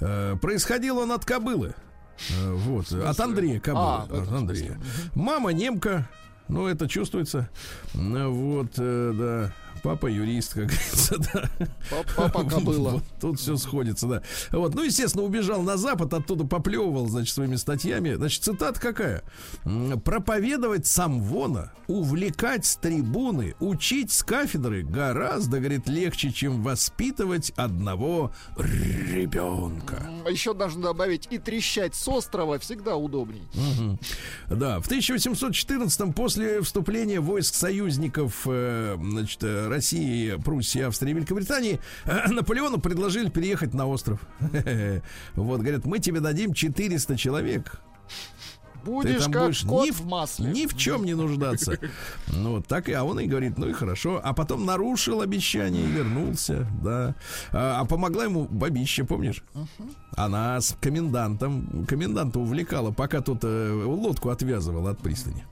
э, 0.00 0.36
происходил 0.40 0.98
он 0.98 1.10
от 1.10 1.24
кобылы. 1.24 1.74
Э, 2.30 2.52
вот, 2.52 2.92
от 2.92 3.18
Андрея 3.18 3.58
Кобылы. 3.58 3.84
А, 3.84 4.06
в 4.06 4.12
этом 4.12 4.22
от 4.22 4.32
Андрея. 4.42 4.80
Мама 5.16 5.52
немка, 5.52 6.08
ну 6.46 6.68
это 6.68 6.88
чувствуется. 6.88 7.48
Ну, 7.94 8.30
Вот, 8.32 8.74
э, 8.78 9.12
да. 9.12 9.52
Папа 9.82 10.06
юрист, 10.06 10.54
как 10.54 10.66
говорится, 10.66 11.16
да. 11.18 11.50
Па- 11.90 12.28
Папа 12.28 12.44
кобыла. 12.48 12.90
Вот 12.90 13.02
тут 13.20 13.40
все 13.40 13.56
сходится, 13.56 14.06
да. 14.06 14.22
Вот, 14.50 14.74
ну, 14.74 14.82
естественно, 14.84 15.24
убежал 15.24 15.62
на 15.62 15.76
Запад, 15.76 16.14
оттуда 16.14 16.44
поплевывал, 16.44 17.08
значит, 17.08 17.34
своими 17.34 17.56
статьями. 17.56 18.14
Значит, 18.14 18.44
цитата 18.44 18.78
какая? 18.80 19.22
Проповедовать 20.04 20.86
самвона, 20.86 21.72
увлекать 21.88 22.64
с 22.64 22.76
трибуны, 22.76 23.54
учить 23.60 24.12
с 24.12 24.22
кафедры 24.22 24.82
гораздо, 24.82 25.58
говорит, 25.58 25.88
легче, 25.88 26.30
чем 26.32 26.62
воспитывать 26.62 27.50
одного 27.56 28.32
ребенка. 28.56 30.02
М, 30.06 30.32
Еще 30.32 30.54
должен 30.54 30.80
добавить, 30.82 31.26
и 31.30 31.38
трещать 31.38 31.94
с 31.94 32.06
острова 32.08 32.58
всегда 32.58 32.96
удобней. 32.96 33.42
Мгм. 33.54 33.98
Да, 34.48 34.80
в 34.80 34.86
1814 34.86 36.12
после 36.14 36.62
вступления 36.62 37.20
войск 37.20 37.54
союзников 37.54 38.42
э, 38.46 38.96
значит, 39.00 39.42
России, 39.72 40.36
Пруссии, 40.36 40.82
Австрии 40.82 41.12
Великобритании 41.12 41.80
э, 42.04 42.28
Наполеону 42.28 42.78
предложили 42.78 43.28
переехать 43.30 43.74
на 43.74 43.86
остров. 43.86 44.20
Вот, 45.34 45.60
говорят, 45.60 45.84
мы 45.86 45.98
тебе 45.98 46.20
дадим 46.20 46.54
400 46.54 47.16
человек. 47.16 47.80
Ты 48.84 48.90
Будешь 48.90 49.22
там 49.22 49.32
как 49.32 49.42
будешь 49.44 49.62
кот 49.62 49.86
ни, 49.86 49.90
в 49.92 50.00
в- 50.00 50.06
масле. 50.06 50.50
ни 50.52 50.66
в 50.66 50.76
чем 50.76 51.04
не 51.04 51.14
нуждаться. 51.14 51.78
Ну, 52.26 52.56
вот 52.56 52.66
так 52.66 52.88
и, 52.88 52.92
а 52.92 53.04
он 53.04 53.20
и 53.20 53.26
говорит, 53.26 53.56
ну 53.56 53.68
и 53.68 53.72
хорошо. 53.72 54.20
А 54.24 54.32
потом 54.32 54.66
нарушил 54.66 55.20
обещание 55.20 55.84
и 55.84 55.86
вернулся, 55.86 56.66
да. 56.82 57.14
А, 57.52 57.80
а 57.80 57.84
помогла 57.84 58.24
ему 58.24 58.48
бабища, 58.50 59.04
помнишь? 59.04 59.44
Она 60.16 60.60
с 60.60 60.76
комендантом, 60.80 61.86
коменданта 61.86 62.40
увлекала, 62.40 62.90
пока 62.90 63.20
тот 63.20 63.44
э, 63.44 63.72
лодку 63.86 64.30
отвязывал 64.30 64.88
от 64.88 64.98
пристани. 64.98 65.44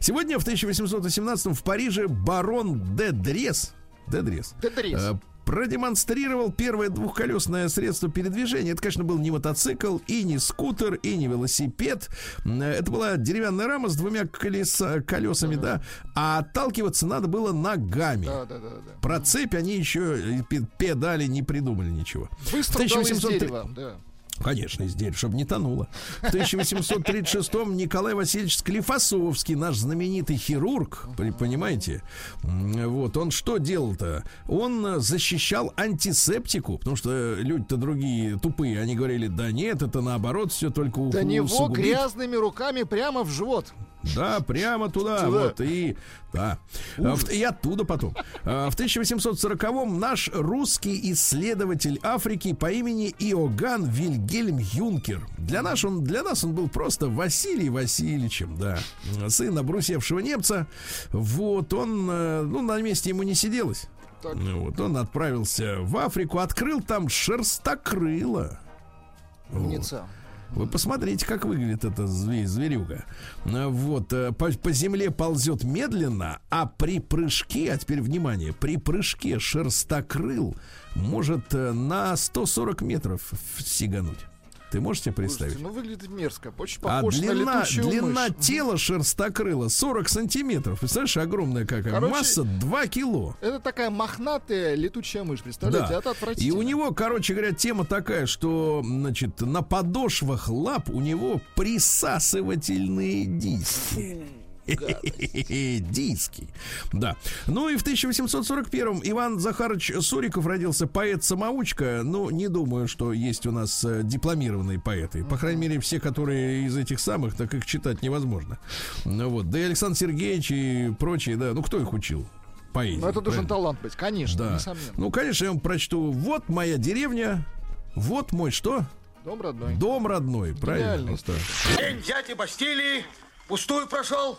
Сегодня, 0.00 0.38
в 0.38 0.42
1818 0.42 1.46
в 1.58 1.62
Париже, 1.62 2.08
барон 2.08 2.96
де 2.96 3.12
Дрес, 3.12 3.72
де 4.08 4.22
Дрес, 4.22 4.54
Тетрис. 4.60 4.98
э, 5.00 5.14
продемонстрировал 5.44 6.50
первое 6.52 6.88
двухколесное 6.88 7.68
средство 7.68 8.10
передвижения. 8.10 8.72
Это, 8.72 8.82
конечно, 8.82 9.04
был 9.04 9.18
не 9.18 9.30
мотоцикл, 9.30 9.98
и 10.08 10.24
не 10.24 10.38
скутер, 10.38 10.94
и 10.94 11.16
не 11.16 11.28
велосипед. 11.28 12.08
Это 12.44 12.90
была 12.90 13.16
деревянная 13.16 13.66
рама 13.68 13.88
с 13.88 13.96
двумя 13.96 14.26
колеса, 14.26 15.00
колесами, 15.02 15.54
да. 15.54 15.82
А 16.16 16.38
отталкиваться 16.38 17.06
надо 17.06 17.28
было 17.28 17.52
ногами. 17.52 18.26
Да, 18.26 18.44
да, 18.44 18.58
да, 18.58 18.68
да. 18.70 18.92
Про 19.00 19.20
цепь 19.20 19.54
они 19.54 19.76
еще 19.76 20.18
э, 20.40 20.42
пе- 20.48 20.66
педали 20.78 21.26
не 21.26 21.42
придумали 21.44 21.90
ничего. 21.90 22.28
Быстро 22.52 22.82
В 22.84 22.88
дал 22.88 23.00
из 23.02 23.24
1803 23.24 23.38
дерева, 23.38 23.70
да. 23.74 23.94
Конечно, 24.42 24.84
из 24.84 24.94
дерева, 24.94 25.16
чтобы 25.16 25.36
не 25.36 25.44
тонуло. 25.44 25.88
В 26.20 26.34
1836-м 26.34 27.76
Николай 27.76 28.14
Васильевич 28.14 28.56
Склифосовский, 28.58 29.54
наш 29.54 29.76
знаменитый 29.76 30.36
хирург, 30.36 31.08
понимаете, 31.38 32.02
вот, 32.42 33.16
он 33.16 33.30
что 33.30 33.58
делал-то? 33.58 34.24
Он 34.48 34.86
э, 34.86 34.98
защищал 34.98 35.72
антисептику, 35.76 36.78
потому 36.78 36.96
что 36.96 37.34
люди-то 37.34 37.76
другие 37.76 38.38
тупые, 38.38 38.80
они 38.80 38.94
говорили, 38.94 39.28
да 39.28 39.50
нет, 39.50 39.82
это 39.82 40.00
наоборот, 40.00 40.52
все 40.52 40.70
только 40.70 41.00
До 41.00 41.24
него 41.24 41.46
усугубит». 41.46 41.84
грязными 41.84 42.36
руками 42.36 42.82
прямо 42.82 43.22
в 43.22 43.30
живот. 43.30 43.72
Да, 44.14 44.40
прямо 44.40 44.90
туда, 44.90 45.24
Туда. 45.24 45.28
вот, 45.44 45.60
и, 45.60 45.96
да. 46.32 46.58
А, 46.98 47.14
в- 47.16 47.30
И 47.30 47.42
оттуда 47.42 47.84
потом. 47.84 48.14
А, 48.44 48.70
В 48.70 48.76
1840-м 48.76 49.98
наш 49.98 50.30
русский 50.32 51.12
исследователь 51.12 51.98
Африки 52.02 52.52
по 52.52 52.70
имени 52.70 53.14
Иоганн 53.18 53.84
Вильгельм 53.84 54.58
Юнкер. 54.58 55.26
Для 55.38 55.62
нас 55.62 55.84
он, 55.84 56.04
для 56.04 56.22
нас 56.22 56.44
он 56.44 56.54
был 56.54 56.68
просто 56.68 57.08
Василий 57.08 57.68
Васильевичем, 57.70 58.56
да. 58.58 58.78
Сын 59.28 59.56
обрусевшего 59.58 60.20
немца. 60.20 60.66
Вот, 61.12 61.72
он, 61.74 62.08
э, 62.10 62.42
ну, 62.42 62.62
на 62.62 62.80
месте 62.82 63.10
ему 63.10 63.22
не 63.22 63.34
сиделось. 63.34 63.86
Так. 64.22 64.34
Вот, 64.36 64.80
он 64.80 64.96
отправился 64.96 65.76
в 65.80 65.96
Африку, 65.98 66.38
открыл 66.38 66.80
там 66.80 67.08
шерстокрыло. 67.08 68.58
Вот. 69.50 69.70
Вы 70.50 70.66
посмотрите, 70.66 71.26
как 71.26 71.44
выглядит 71.44 71.84
эта 71.84 72.06
зве- 72.06 72.46
зверюга. 72.46 73.04
А, 73.44 73.68
Вот, 73.68 74.12
э, 74.12 74.32
по, 74.32 74.50
по 74.52 74.72
земле 74.72 75.10
ползет 75.10 75.64
медленно, 75.64 76.38
а 76.50 76.66
при 76.66 76.98
прыжке, 77.00 77.72
а 77.72 77.76
теперь 77.76 78.00
внимание, 78.00 78.52
при 78.52 78.76
прыжке 78.76 79.38
шерстокрыл 79.38 80.56
может 80.94 81.52
э, 81.52 81.72
на 81.72 82.16
140 82.16 82.80
метров 82.82 83.32
сигануть. 83.58 84.18
Ты 84.70 84.80
можешь 84.80 85.02
себе 85.04 85.12
представить? 85.14 85.54
Слушайте, 85.54 85.74
ну 85.74 85.80
выглядит 85.80 86.08
мерзко. 86.10 86.52
Очень 86.58 86.78
А 86.82 86.96
похож 86.98 87.14
на 87.20 87.32
длина, 87.34 87.60
летучую 87.60 87.88
длина 87.88 88.26
мышь. 88.28 88.44
тела 88.44 88.76
шерстокрыла 88.76 89.68
40 89.68 90.08
сантиметров. 90.08 90.80
Представляешь, 90.80 91.16
огромная 91.16 91.64
какая. 91.64 91.92
Короче, 91.92 92.12
Масса 92.12 92.42
2 92.42 92.86
кило. 92.88 93.36
Это 93.40 93.60
такая 93.60 93.90
махнатая 93.90 94.74
летучая 94.74 95.22
мышь, 95.24 95.42
представляете? 95.42 95.88
Да. 95.92 95.98
Это 96.00 96.08
И 96.08 96.12
отвратительно. 96.12 96.58
у 96.58 96.62
него, 96.62 96.90
короче 96.92 97.34
говоря, 97.34 97.52
тема 97.52 97.84
такая, 97.84 98.26
что, 98.26 98.82
значит, 98.84 99.40
на 99.40 99.62
подошвах 99.62 100.48
лап 100.48 100.90
у 100.90 101.00
него 101.00 101.40
присасывательные 101.54 103.24
диски. 103.26 104.24
Диски. 104.66 106.48
Да. 106.92 107.16
Ну 107.46 107.68
и 107.68 107.76
в 107.76 107.84
1841-м 107.84 109.00
Иван 109.04 109.38
Захарович 109.38 109.92
Суриков 110.00 110.46
родился 110.46 110.86
поэт-самоучка. 110.86 112.02
Ну, 112.04 112.30
не 112.30 112.48
думаю, 112.48 112.88
что 112.88 113.12
есть 113.12 113.46
у 113.46 113.52
нас 113.52 113.84
э, 113.84 114.02
дипломированные 114.02 114.80
поэты. 114.80 115.24
По 115.24 115.36
крайней 115.38 115.60
мере, 115.60 115.80
все, 115.80 116.00
которые 116.00 116.66
из 116.66 116.76
этих 116.76 117.00
самых, 117.00 117.34
так 117.36 117.54
их 117.54 117.66
читать 117.66 118.02
невозможно. 118.02 118.58
Ну 119.04 119.28
вот. 119.28 119.50
Да 119.50 119.58
и 119.58 119.62
Александр 119.62 119.96
Сергеевич 119.96 120.50
и 120.50 120.92
прочие, 120.98 121.36
да. 121.36 121.52
Ну, 121.52 121.62
кто 121.62 121.78
их 121.80 121.92
учил? 121.92 122.26
Поэзии. 122.72 123.00
Ну, 123.00 123.08
это 123.08 123.20
должен 123.20 123.46
правильно? 123.46 123.48
талант 123.48 123.80
быть, 123.80 123.96
конечно, 123.96 124.44
Да. 124.48 124.54
несомненно. 124.54 124.92
Ну, 124.96 125.10
конечно, 125.10 125.44
я 125.44 125.50
вам 125.50 125.60
прочту. 125.60 126.10
Вот 126.10 126.48
моя 126.48 126.76
деревня. 126.76 127.46
Вот 127.94 128.32
мой 128.32 128.50
что? 128.50 128.84
Дом 129.24 129.40
родной. 129.40 129.74
Дом 129.76 130.06
родной. 130.06 130.54
Правильно? 130.54 130.84
Гениально. 130.98 131.06
Просто. 131.08 131.32
День 131.78 132.02
дяди 132.06 132.34
Бастилии 132.34 133.04
пустую 133.48 133.86
прошел. 133.88 134.38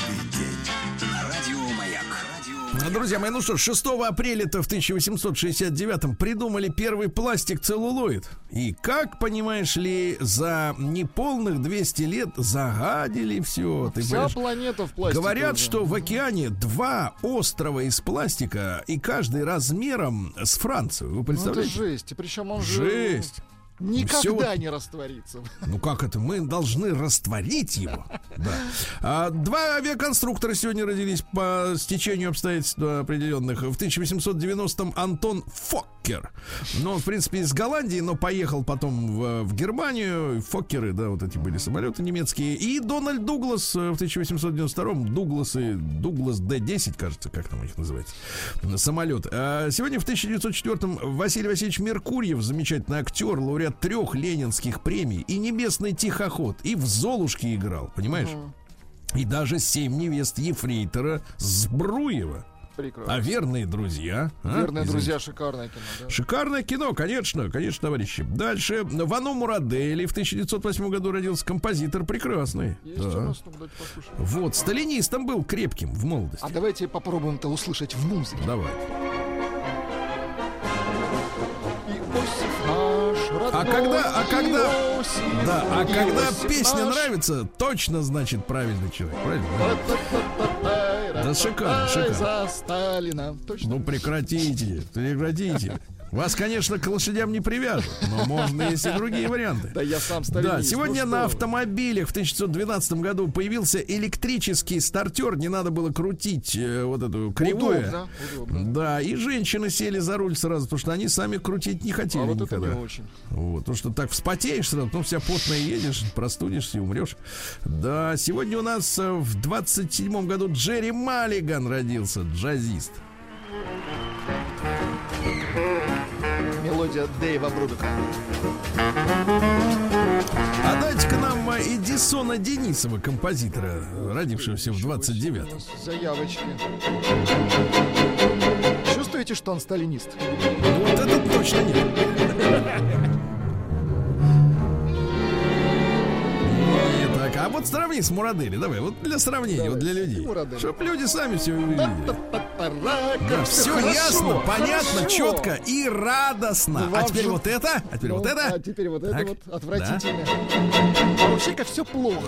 Друзья 2.91 3.19
мои, 3.19 3.29
ну 3.29 3.41
что, 3.41 3.55
ж, 3.55 3.61
6 3.61 3.85
апреля-то 4.07 4.61
в 4.61 4.67
1869-м 4.67 6.15
придумали 6.15 6.69
первый 6.69 7.07
пластик 7.09 7.61
целлулоид. 7.61 8.29
И 8.51 8.73
как, 8.73 9.17
понимаешь 9.17 9.75
ли, 9.77 10.17
за 10.19 10.75
неполных 10.77 11.61
200 11.61 12.01
лет 12.03 12.29
загадили 12.35 13.39
все. 13.39 13.91
Ты 13.95 14.01
Вся 14.01 14.09
понимаешь? 14.11 14.33
планета 14.33 14.87
в 14.87 14.91
пластике. 14.91 15.21
Говорят, 15.21 15.53
уже. 15.53 15.63
что 15.63 15.85
в 15.85 15.93
океане 15.93 16.49
два 16.49 17.13
острова 17.21 17.79
из 17.81 18.01
пластика, 18.01 18.83
и 18.87 18.99
каждый 18.99 19.45
размером 19.45 20.35
с 20.41 20.57
Францию. 20.57 21.09
Вы 21.11 21.15
Ну, 21.15 21.21
это 21.21 21.31
представляете? 21.31 21.69
жесть. 21.73 22.11
И 22.11 22.15
причем 22.15 22.51
он 22.51 22.61
же 22.61 22.83
Жесть. 22.83 23.35
Никогда 23.81 24.49
вот- 24.49 24.57
не 24.57 24.69
растворится. 24.69 25.39
Ну 25.65 25.77
как 25.79 26.03
это? 26.03 26.19
Мы 26.19 26.41
должны 26.41 26.93
растворить 26.93 27.77
его. 27.77 28.05
Да. 28.37 28.51
А, 29.01 29.29
два 29.29 29.75
авиаконструктора 29.75 30.53
сегодня 30.55 30.85
родились 30.85 31.21
по 31.33 31.73
стечению 31.77 32.29
обстоятельств 32.29 32.79
определенных. 32.79 33.61
В 33.61 33.77
1890-м 33.77 34.93
Антон 34.95 35.43
Фоккер. 35.53 36.31
Ну, 36.81 36.97
в 36.97 37.03
принципе, 37.03 37.39
из 37.39 37.53
Голландии, 37.53 37.99
но 37.99 38.15
поехал 38.15 38.63
потом 38.63 39.17
в, 39.17 39.43
в 39.43 39.53
Германию. 39.53 40.41
Фоккеры, 40.41 40.93
да, 40.93 41.09
вот 41.09 41.21
эти 41.23 41.37
были 41.37 41.57
самолеты 41.57 42.01
немецкие. 42.03 42.55
И 42.55 42.79
Дональд 42.79 43.25
Дуглас 43.25 43.75
э, 43.75 43.91
в 43.91 44.01
1892-м. 44.01 45.13
Дугласы, 45.13 45.73
Дуглас 45.75 46.39
Д-10, 46.39 46.95
кажется, 46.97 47.29
как 47.29 47.47
там 47.49 47.59
у 47.59 47.63
них 47.63 47.77
называется. 47.77 48.13
Самолет. 48.77 49.27
А 49.31 49.69
сегодня 49.71 49.99
в 49.99 50.05
1904-м 50.05 51.15
Василий 51.15 51.47
Васильевич 51.49 51.79
Меркурьев, 51.79 52.41
замечательный 52.41 52.99
актер, 52.99 53.39
лауреат 53.39 53.70
трех 53.71 54.15
ленинских 54.15 54.81
премий 54.81 55.21
и 55.27 55.37
небесный 55.37 55.93
тихоход, 55.93 56.57
и 56.63 56.75
в 56.75 56.85
Золушке 56.85 57.55
играл, 57.55 57.91
понимаешь? 57.95 58.29
И 59.15 59.25
даже 59.25 59.59
семь 59.59 59.97
невест 59.97 60.37
Ефрейтора 60.39 61.21
Збруева. 61.37 62.45
Прекрасно. 62.77 63.13
А 63.13 63.19
верные 63.19 63.65
друзья. 63.65 64.31
а? 64.43 64.47
Верные 64.61 64.83
Извините. 64.85 64.91
друзья, 64.91 65.19
шикарное 65.19 65.67
кино. 65.67 65.81
да. 65.99 66.09
Шикарное 66.09 66.63
кино, 66.63 66.93
конечно, 66.93 67.51
конечно, 67.51 67.81
товарищи. 67.81 68.23
Дальше. 68.23 68.83
Вану 68.85 69.33
Мурадели 69.33 70.05
в 70.05 70.11
1908 70.11 70.89
году 70.89 71.11
родился 71.11 71.45
композитор 71.45 72.05
прекрасный. 72.05 72.77
Есть 72.85 73.01
Да. 73.11 73.17
у 73.17 73.21
нас, 73.21 73.41
ну, 73.45 73.51
давайте 73.51 73.73
послушаем. 73.77 74.15
Вот, 74.17 74.55
сталинистом 74.55 75.25
был 75.25 75.43
крепким 75.43 75.93
в 75.93 76.05
молодости. 76.05 76.45
А 76.45 76.49
давайте 76.49 76.87
попробуем 76.87 77.35
это 77.35 77.49
услышать 77.49 77.93
в 77.93 78.05
музыке. 78.07 78.41
Давай. 78.45 78.71
А 83.61 83.65
когда, 83.65 84.01
а 84.15 84.23
когда, 84.23 85.03
да, 85.45 85.63
а 85.69 85.85
когда 85.85 86.47
песня 86.47 86.85
нравится, 86.85 87.47
точно 87.59 88.01
значит 88.01 88.43
правильный 88.47 88.89
человек, 88.89 89.19
правильно? 89.21 89.47
Да 91.13 91.33
шикарно, 91.35 91.87
шикарно. 91.87 92.49
Ну 93.67 93.79
прекратите, 93.79 94.81
прекратите. 94.91 95.79
Вас, 96.11 96.35
конечно, 96.35 96.77
к 96.77 96.87
лошадям 96.87 97.31
не 97.31 97.39
привяжут, 97.39 97.89
но 98.09 98.25
можно 98.25 98.63
есть 98.63 98.85
и 98.85 98.91
другие 98.91 99.29
варианты. 99.29 99.71
Да 99.73 99.81
я 99.81 99.97
сам 99.99 100.23
Да, 100.23 100.41
сталинист. 100.41 100.69
сегодня 100.69 101.05
ну 101.05 101.11
на 101.11 101.23
автомобилях 101.25 102.09
в 102.09 102.11
1912 102.11 102.93
году 102.93 103.29
появился 103.29 103.79
электрический 103.79 104.79
стартер. 104.81 105.37
Не 105.37 105.47
надо 105.47 105.71
было 105.71 105.91
крутить 105.91 106.55
э, 106.57 106.83
вот 106.83 107.01
эту 107.01 107.31
кривую. 107.31 107.85
Да, 108.49 108.99
и 108.99 109.15
женщины 109.15 109.69
сели 109.69 109.99
за 109.99 110.17
руль 110.17 110.35
сразу, 110.35 110.65
потому 110.65 110.79
что 110.79 110.91
они 110.91 111.07
сами 111.07 111.37
крутить 111.37 111.83
не 111.85 111.91
хотели 111.93 112.23
А 112.23 112.33
никогда. 112.33 112.67
не 112.73 112.79
очень. 112.79 113.05
Вот, 113.29 113.59
потому 113.59 113.77
что 113.77 113.89
так 113.91 114.11
вспотеешь 114.11 114.67
сразу, 114.69 114.87
потом 114.87 115.03
вся 115.03 115.19
потная 115.21 115.59
едешь, 115.59 116.03
простудишься 116.13 116.77
и 116.77 116.81
умрешь. 116.81 117.15
Да, 117.63 118.17
сегодня 118.17 118.59
у 118.59 118.61
нас 118.61 118.99
э, 118.99 119.11
в 119.13 119.39
27 119.41 120.27
году 120.27 120.49
Джерри 120.51 120.91
Маллиган 120.91 121.67
родился, 121.67 122.21
джазист. 122.35 122.91
Мелодия 126.63 127.07
Дэйва 127.19 127.49
Брубика. 127.49 127.85
А 130.63 130.81
дайте-ка 130.81 131.17
нам 131.17 131.49
э, 131.49 131.61
Эдисона 131.61 132.37
Денисова, 132.37 132.99
композитора, 132.99 133.83
родившегося 134.13 134.71
в 134.71 134.79
29 134.79 135.41
У 135.41 135.55
нас 135.55 135.69
Заявочки. 135.83 136.45
Чувствуете, 138.95 139.35
что 139.35 139.51
он 139.51 139.59
сталинист? 139.59 140.09
Вот 140.79 140.99
это 140.99 141.19
точно 141.33 141.61
нет. 141.61 143.17
А 147.43 147.49
вот 147.49 147.65
сравни 147.67 148.01
с 148.01 148.11
Мурадели. 148.11 148.55
Давай, 148.57 148.79
вот 148.79 149.01
для 149.01 149.17
сравнения, 149.19 149.69
вот 149.69 149.79
для 149.79 149.93
людей. 149.93 150.25
Мурадели. 150.25 150.59
Чтоб 150.59 150.79
люди 150.81 151.05
сами 151.05 151.37
все 151.37 151.53
увидели. 151.53 151.77
Да, 151.77 153.43
все 153.45 153.71
хорошо, 153.71 153.87
ясно, 153.89 154.41
понятно, 154.45 154.99
хорошо. 154.99 155.09
четко 155.09 155.55
и 155.65 155.89
радостно. 155.89 156.81
Ну, 156.81 156.85
а 156.85 156.89
вам 156.89 157.05
теперь 157.09 157.23
же- 157.23 157.29
вот 157.31 157.47
это, 157.47 157.81
а 157.91 157.97
теперь 157.97 158.09
Ну, 158.11 158.17
вот 158.17 158.25
это. 158.27 158.47
А 158.53 158.59
теперь 158.59 158.89
вот 158.89 159.03
это 159.03 159.25
вот 159.25 159.53
отвратительно. 159.53 160.23
А 161.23 161.29
вообще 161.29 161.53
как 161.53 161.67
все 161.67 161.83
плохо. 161.83 162.21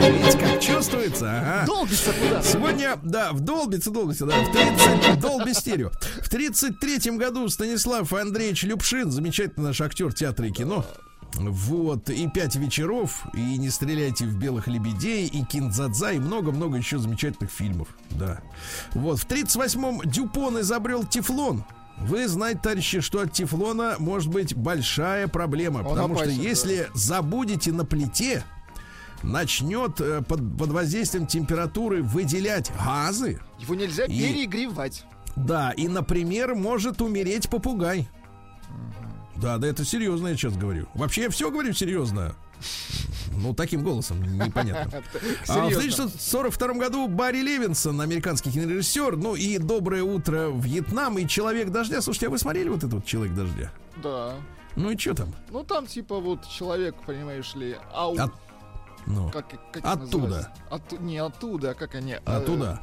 Видите, 0.00 0.38
как 0.38 0.60
чувствуется? 0.60 1.30
Ага. 1.30 1.66
Долбится 1.66 2.12
куда? 2.12 2.42
Сегодня, 2.42 2.98
да, 3.04 3.32
в 3.32 3.40
Долбице, 3.40 3.90
Долбице, 3.90 4.26
да, 4.26 4.34
в 4.34 4.52
30, 4.52 5.20
Долби 5.20 5.54
стерео. 5.54 5.90
В 6.22 6.28
33-м 6.32 7.18
году 7.18 7.48
Станислав 7.48 8.12
Андреевич 8.12 8.64
Любшин, 8.64 9.10
замечательный 9.10 9.66
наш 9.66 9.80
актер 9.80 10.12
театра 10.12 10.46
и 10.48 10.50
кино, 10.50 10.84
вот, 11.34 12.10
и 12.10 12.28
пять 12.28 12.56
вечеров, 12.56 13.24
и 13.34 13.56
не 13.58 13.70
стреляйте 13.70 14.26
в 14.26 14.36
белых 14.36 14.68
лебедей, 14.68 15.26
и 15.26 15.44
Киндзадза, 15.44 16.12
и 16.12 16.18
много-много 16.18 16.76
еще 16.76 16.98
замечательных 16.98 17.50
фильмов. 17.50 17.88
Да. 18.10 18.40
Вот, 18.92 19.18
в 19.20 19.26
38-м 19.26 20.02
Дюпон 20.10 20.60
изобрел 20.60 21.04
тефлон. 21.04 21.64
Вы 21.98 22.28
знаете, 22.28 22.60
товарищи, 22.62 23.00
что 23.00 23.20
от 23.20 23.32
тефлона 23.32 23.96
может 23.98 24.30
быть 24.30 24.56
большая 24.56 25.28
проблема. 25.28 25.78
Он 25.78 25.90
потому 25.90 26.14
опасен, 26.14 26.32
что 26.32 26.42
да. 26.42 26.48
если 26.48 26.88
забудете 26.94 27.72
на 27.72 27.84
плите, 27.84 28.42
начнет 29.22 30.00
э, 30.00 30.22
под, 30.22 30.56
под 30.56 30.70
воздействием 30.70 31.26
температуры 31.26 32.02
выделять 32.02 32.72
газы. 32.84 33.40
Его 33.58 33.74
нельзя 33.74 34.04
И- 34.04 34.18
перегревать. 34.18 35.04
Да, 35.36 35.70
и, 35.72 35.88
например, 35.88 36.54
может 36.54 37.00
умереть 37.02 37.48
попугай. 37.48 38.08
Да, 39.40 39.58
да, 39.58 39.66
это 39.66 39.84
серьезно, 39.84 40.28
я 40.28 40.36
сейчас 40.36 40.56
говорю. 40.56 40.86
Вообще 40.94 41.22
я 41.22 41.30
все 41.30 41.50
говорю 41.50 41.72
серьезно. 41.72 42.34
Ну, 43.32 43.54
таким 43.54 43.82
голосом, 43.82 44.22
непонятно. 44.22 45.02
А 45.48 45.66
в 45.66 45.70
Серьезно. 45.72 46.04
1942 46.04 46.74
году 46.74 47.08
Барри 47.08 47.40
Левинсон, 47.40 48.00
американский 48.00 48.50
кинорежиссер, 48.50 49.16
ну 49.16 49.34
и 49.34 49.56
«Доброе 49.58 50.02
утро, 50.02 50.50
Вьетнам» 50.50 51.16
и 51.18 51.26
«Человек 51.26 51.70
дождя». 51.70 52.02
Слушайте, 52.02 52.26
а 52.26 52.30
вы 52.30 52.38
смотрели 52.38 52.68
вот 52.68 52.84
этот 52.84 53.04
«Человек 53.06 53.34
дождя»? 53.34 53.70
Да. 54.02 54.34
Ну 54.76 54.90
и 54.90 54.98
что 54.98 55.14
там? 55.14 55.34
Ну 55.50 55.64
там 55.64 55.86
типа 55.86 56.18
вот 56.20 56.46
человек, 56.48 56.94
понимаешь 57.06 57.54
ли, 57.54 57.76
ау... 57.94 58.16
От- 58.18 58.32
Ну, 59.06 59.30
Как, 59.30 59.46
как 59.72 59.84
Оттуда. 59.84 60.52
Отту- 60.70 61.00
не 61.02 61.18
оттуда, 61.18 61.70
а 61.70 61.74
как 61.74 61.94
они? 61.94 62.14
а, 62.24 62.36
оттуда. 62.36 62.80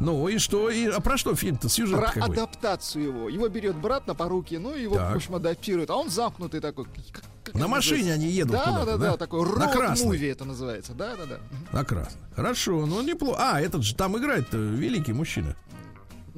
Ну 0.00 0.28
и 0.28 0.38
что? 0.38 0.70
И, 0.70 0.86
а 0.86 1.00
про 1.00 1.18
что 1.18 1.34
фильм-то? 1.34 1.68
Сюжет 1.68 1.98
Про 1.98 2.12
какой? 2.12 2.34
адаптацию 2.34 3.04
его. 3.04 3.28
Его 3.28 3.48
берет 3.48 3.76
брат 3.76 4.06
на 4.06 4.14
поруки, 4.14 4.54
ну 4.54 4.74
и 4.74 4.82
его, 4.82 4.96
Так. 4.96 5.12
в 5.12 5.16
общем, 5.16 5.34
адаптируют. 5.34 5.90
А 5.90 5.96
он 5.96 6.08
замкнутый 6.10 6.60
такой. 6.60 6.84
как- 7.12 7.24
как 7.44 7.54
На 7.54 7.66
машине 7.66 7.98
называется? 8.10 8.24
они 8.24 8.32
едут 8.32 8.52
да, 8.52 8.62
куда-то, 8.64 8.84
да, 8.86 8.96
да? 8.98 9.10
да, 9.12 9.16
такой 9.16 9.40
На 9.46 9.64
роуд 9.64 9.72
красной. 9.72 10.06
муви 10.06 10.26
это 10.28 10.44
называется. 10.44 10.92
Да, 10.92 11.16
да, 11.16 11.24
да. 11.26 11.38
На 11.72 11.84
красный. 11.84 12.20
Хорошо, 12.36 12.84
ну 12.86 13.00
неплохо. 13.02 13.38
А, 13.40 13.60
этот 13.60 13.82
же 13.84 13.94
там 13.94 14.16
играет 14.18 14.48
э, 14.52 14.56
великий 14.58 15.12
мужчина. 15.14 15.56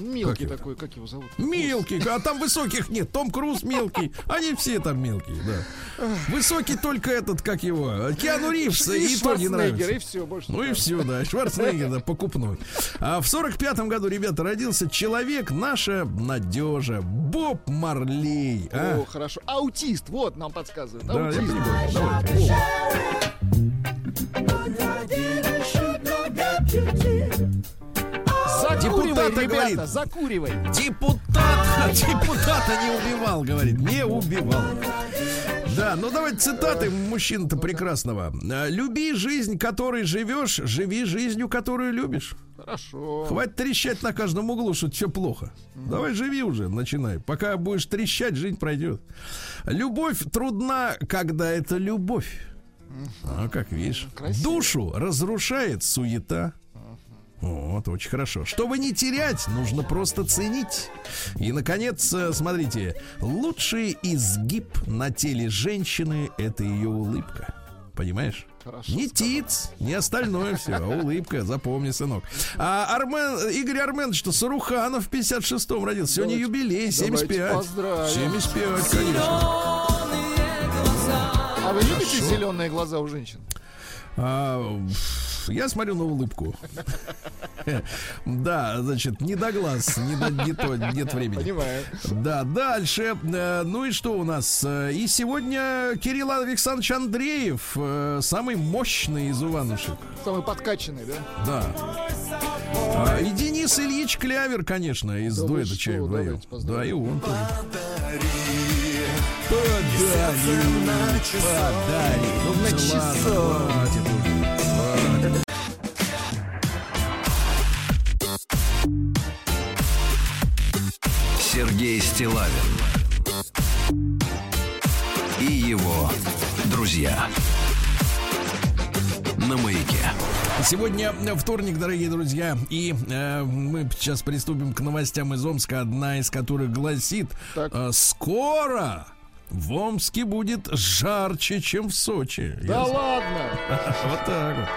Мелкий 0.00 0.44
его 0.44 0.56
такой, 0.56 0.76
как 0.76 0.96
его 0.96 1.06
зовут? 1.06 1.26
Мелкий, 1.38 2.00
а 2.08 2.18
там 2.20 2.38
высоких 2.40 2.88
нет. 2.88 3.12
Том 3.12 3.30
Круз 3.30 3.62
мелкий. 3.62 4.12
Они 4.26 4.54
все 4.54 4.80
там 4.80 5.00
мелкие, 5.02 5.36
да. 5.46 6.06
Высокий 6.28 6.76
только 6.76 7.10
этот, 7.10 7.42
как 7.42 7.62
его, 7.62 8.10
Киану 8.20 8.50
Ривз, 8.50 8.88
И 8.88 9.14
и, 9.14 9.16
то 9.18 9.34
не 9.36 9.48
нравится. 9.48 9.90
и 9.90 9.98
все, 9.98 10.26
больше 10.26 10.50
Ну 10.52 10.62
и 10.62 10.72
все, 10.72 11.02
да, 11.02 11.24
Шварценеггер, 11.24 11.90
да, 11.90 12.00
покупной. 12.00 12.58
А 12.98 13.20
в 13.20 13.28
сорок 13.28 13.58
пятом 13.58 13.88
году, 13.88 14.08
ребята, 14.08 14.42
родился 14.42 14.88
человек, 14.88 15.50
наша 15.50 16.04
надежа, 16.04 17.00
Боб 17.02 17.66
Марлей. 17.68 18.68
а? 18.72 19.00
О, 19.00 19.04
хорошо. 19.04 19.40
Аутист, 19.46 20.08
вот 20.08 20.36
нам 20.36 20.52
подсказывают. 20.52 21.06
Да, 21.06 21.14
я 21.20 21.26
Аутист. 21.26 21.46
понимаю. 21.46 21.90
Давай. 21.92 22.24
Закуривай, 28.90 29.08
Депутата 29.30 29.40
ребята, 29.40 29.56
говорит. 29.74 29.90
закуривай. 29.90 30.52
Депутат, 30.74 31.92
депутата 31.92 32.78
не 32.82 33.14
убивал, 33.14 33.42
говорит, 33.44 33.78
не 33.78 34.04
убивал. 34.04 34.62
Да, 35.76 35.96
ну 35.96 36.10
давайте 36.10 36.38
цитаты 36.38 36.90
мужчины-то 36.90 37.56
прекрасного. 37.56 38.32
А, 38.50 38.68
Люби 38.68 39.14
жизнь, 39.14 39.56
которой 39.58 40.02
живешь, 40.04 40.56
живи 40.56 41.04
жизнью, 41.04 41.48
которую 41.48 41.92
любишь. 41.92 42.34
Хорошо. 42.56 43.24
Хватит 43.26 43.56
трещать 43.56 44.02
на 44.02 44.12
каждом 44.12 44.50
углу, 44.50 44.74
что 44.74 44.90
все 44.90 45.08
плохо. 45.08 45.52
Давай 45.74 46.12
живи 46.12 46.42
уже, 46.42 46.68
начинай. 46.68 47.18
Пока 47.20 47.56
будешь 47.56 47.86
трещать, 47.86 48.34
жизнь 48.36 48.58
пройдет. 48.58 49.00
Любовь 49.64 50.18
трудна, 50.30 50.96
когда 51.08 51.50
это 51.50 51.76
любовь. 51.78 52.40
А 53.24 53.48
как 53.48 53.70
видишь. 53.72 54.08
Красиво. 54.14 54.42
Душу 54.42 54.92
разрушает 54.94 55.82
суета. 55.84 56.52
Вот, 57.40 57.88
очень 57.88 58.10
хорошо. 58.10 58.44
Чтобы 58.44 58.78
не 58.78 58.92
терять, 58.92 59.48
нужно 59.48 59.82
просто 59.82 60.24
ценить. 60.24 60.90
И, 61.36 61.52
наконец, 61.52 62.12
э, 62.12 62.32
смотрите, 62.34 63.00
лучший 63.20 63.96
изгиб 64.02 64.66
на 64.86 65.10
теле 65.10 65.48
женщины– 65.48 66.30
это 66.38 66.64
ее 66.64 66.88
улыбка. 66.88 67.54
Понимаешь? 67.94 68.46
Хорошо 68.62 68.92
не 68.92 69.08
сказал. 69.08 69.26
тиц, 69.26 69.70
не 69.80 69.94
остальное 69.94 70.56
все, 70.56 70.74
а 70.74 70.86
улыбка, 70.86 71.42
запомни, 71.44 71.90
сынок. 71.92 72.24
А 72.58 72.94
Армен, 72.94 73.48
Игорь 73.50 73.78
Арменович, 73.78 74.18
что 74.18 74.32
Саруханов 74.32 75.06
в 75.06 75.10
56-м 75.10 75.82
родился. 75.84 76.14
Сегодня 76.16 76.36
Давайте- 76.36 76.58
юбилей, 76.60 76.76
давайте 76.92 76.96
75. 77.26 77.52
поздравим. 77.54 78.10
75, 78.14 78.90
конечно. 78.90 79.22
А 81.62 81.72
вы 81.72 81.80
любите 81.82 82.20
зеленые 82.20 82.68
глаза 82.68 82.98
у 82.98 83.06
женщин? 83.08 83.40
А, 84.16 84.58
я 85.48 85.68
смотрю 85.68 85.94
на 85.94 86.04
улыбку. 86.04 86.54
Да, 88.24 88.80
значит, 88.82 89.20
не 89.20 89.34
до 89.34 89.52
глаз, 89.52 89.96
не, 89.98 90.16
до, 90.16 90.30
не 90.30 90.54
то, 90.54 90.76
нет 90.76 91.12
времени. 91.12 91.42
Понимаю. 91.42 91.84
Да, 92.04 92.42
дальше. 92.44 93.14
Э, 93.22 93.62
Ну 93.64 93.84
и 93.84 93.92
что 93.92 94.14
у 94.18 94.24
нас? 94.24 94.62
Э, 94.64 94.90
И 94.92 95.06
сегодня 95.06 95.94
Кирилл 96.02 96.30
Александрович 96.30 96.90
Андреев, 96.92 97.72
э, 97.76 98.20
самый 98.22 98.56
мощный 98.56 99.28
из 99.28 99.42
Иванушек. 99.42 99.94
Самый 100.24 100.42
подкачанный, 100.42 101.04
да? 101.04 101.14
Да. 101.46 101.64
А, 102.96 103.18
И 103.20 103.30
Денис 103.30 103.78
Ильич 103.78 104.16
Клявер, 104.16 104.64
конечно, 104.64 105.12
из 105.12 105.36
Да 105.36 105.46
дуэта 105.46 105.76
«Чай 105.76 106.00
вдвоем». 106.00 106.40
Да, 106.50 106.84
и 106.84 106.92
он 106.92 107.20
тоже. 107.20 107.36
Подари, 107.60 108.20
подари. 109.48 109.70
Ну, 112.44 112.52
на 112.62 112.70
Да 112.70 112.76
Сергей 121.80 122.00
Стилавин 122.02 122.50
и 125.40 125.44
его 125.50 126.10
друзья 126.66 127.26
на 129.48 129.56
маяке. 129.56 130.12
Сегодня 130.62 131.10
вторник, 131.36 131.78
дорогие 131.78 132.10
друзья, 132.10 132.58
и 132.68 132.94
э, 133.08 133.44
мы 133.44 133.88
сейчас 133.98 134.20
приступим 134.20 134.74
к 134.74 134.80
новостям 134.80 135.32
из 135.32 135.42
Омска, 135.42 135.80
одна 135.80 136.18
из 136.18 136.28
которых 136.28 136.70
гласит, 136.70 137.28
Так. 137.54 137.72
э, 137.74 137.88
скоро 137.94 139.06
в 139.48 139.72
Омске 139.72 140.26
будет 140.26 140.68
жарче, 140.70 141.62
чем 141.62 141.88
в 141.88 141.94
Сочи. 141.94 142.58
Да 142.62 142.80
Ясно? 142.80 142.94
ладно. 142.94 143.50
Вот 144.04 144.24
так 144.26 144.56
вот. 144.58 144.68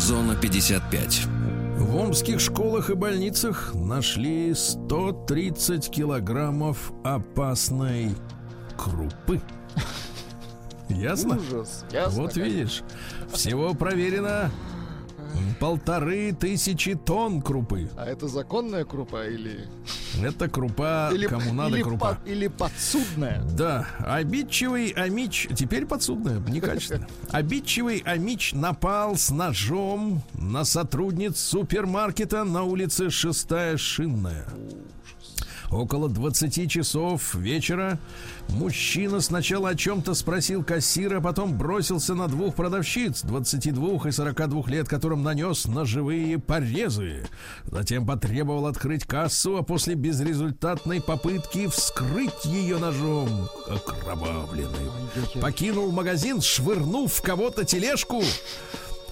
Зона 0.00 0.36
55. 0.36 1.26
В 1.78 1.96
омских 1.96 2.40
школах 2.40 2.90
и 2.90 2.94
больницах 2.94 3.72
нашли 3.74 4.52
130 4.54 5.90
килограммов 5.90 6.92
опасной 7.02 8.14
крупы. 8.76 9.40
Ясно? 10.90 11.36
Ужас. 11.36 11.84
Ясно. 11.90 12.22
Вот 12.22 12.36
видишь, 12.36 12.82
всего 13.32 13.72
проверено 13.74 14.50
полторы 15.60 16.32
тысячи 16.32 16.94
тонн 16.94 17.40
крупы. 17.42 17.88
А 17.96 18.04
это 18.06 18.28
законная 18.28 18.84
крупа 18.84 19.26
или... 19.26 19.68
Это 20.22 20.48
крупа, 20.48 21.10
или 21.12 21.26
кому 21.26 21.52
надо 21.52 21.76
или 21.76 21.82
крупа. 21.82 22.14
под- 22.14 22.28
или 22.28 22.48
подсудная? 22.48 23.42
Да, 23.42 23.86
обидчивый 23.98 24.88
Амич, 24.90 25.48
теперь 25.54 25.86
подсудное, 25.86 26.38
некачественно. 26.48 27.06
Обидчивый 27.30 27.98
Амич 28.06 28.52
напал 28.54 29.16
с 29.16 29.30
ножом 29.30 30.22
на 30.34 30.64
сотрудниц 30.64 31.38
супермаркета 31.38 32.44
на 32.44 32.62
улице 32.64 33.10
Шестая 33.10 33.76
Шинная. 33.76 34.46
Около 35.70 36.08
20 36.08 36.70
часов 36.70 37.34
вечера 37.34 37.98
мужчина 38.48 39.20
сначала 39.20 39.70
о 39.70 39.74
чем-то 39.74 40.14
спросил 40.14 40.62
кассира, 40.62 41.20
потом 41.20 41.58
бросился 41.58 42.14
на 42.14 42.28
двух 42.28 42.54
продавщиц 42.54 43.22
22 43.22 44.08
и 44.08 44.12
42 44.12 44.62
лет, 44.68 44.88
которым 44.88 45.22
нанес 45.22 45.66
ножевые 45.66 46.38
порезы. 46.38 47.26
Затем 47.64 48.06
потребовал 48.06 48.66
открыть 48.66 49.04
кассу, 49.04 49.56
а 49.56 49.62
после 49.62 49.94
безрезультатной 49.94 51.02
попытки 51.02 51.66
вскрыть 51.66 52.44
ее 52.44 52.78
ножом, 52.78 53.48
окровавленный, 53.68 54.90
покинул 55.40 55.90
магазин, 55.90 56.40
швырнув 56.40 57.12
в 57.12 57.22
кого-то 57.22 57.64
тележку. 57.64 58.22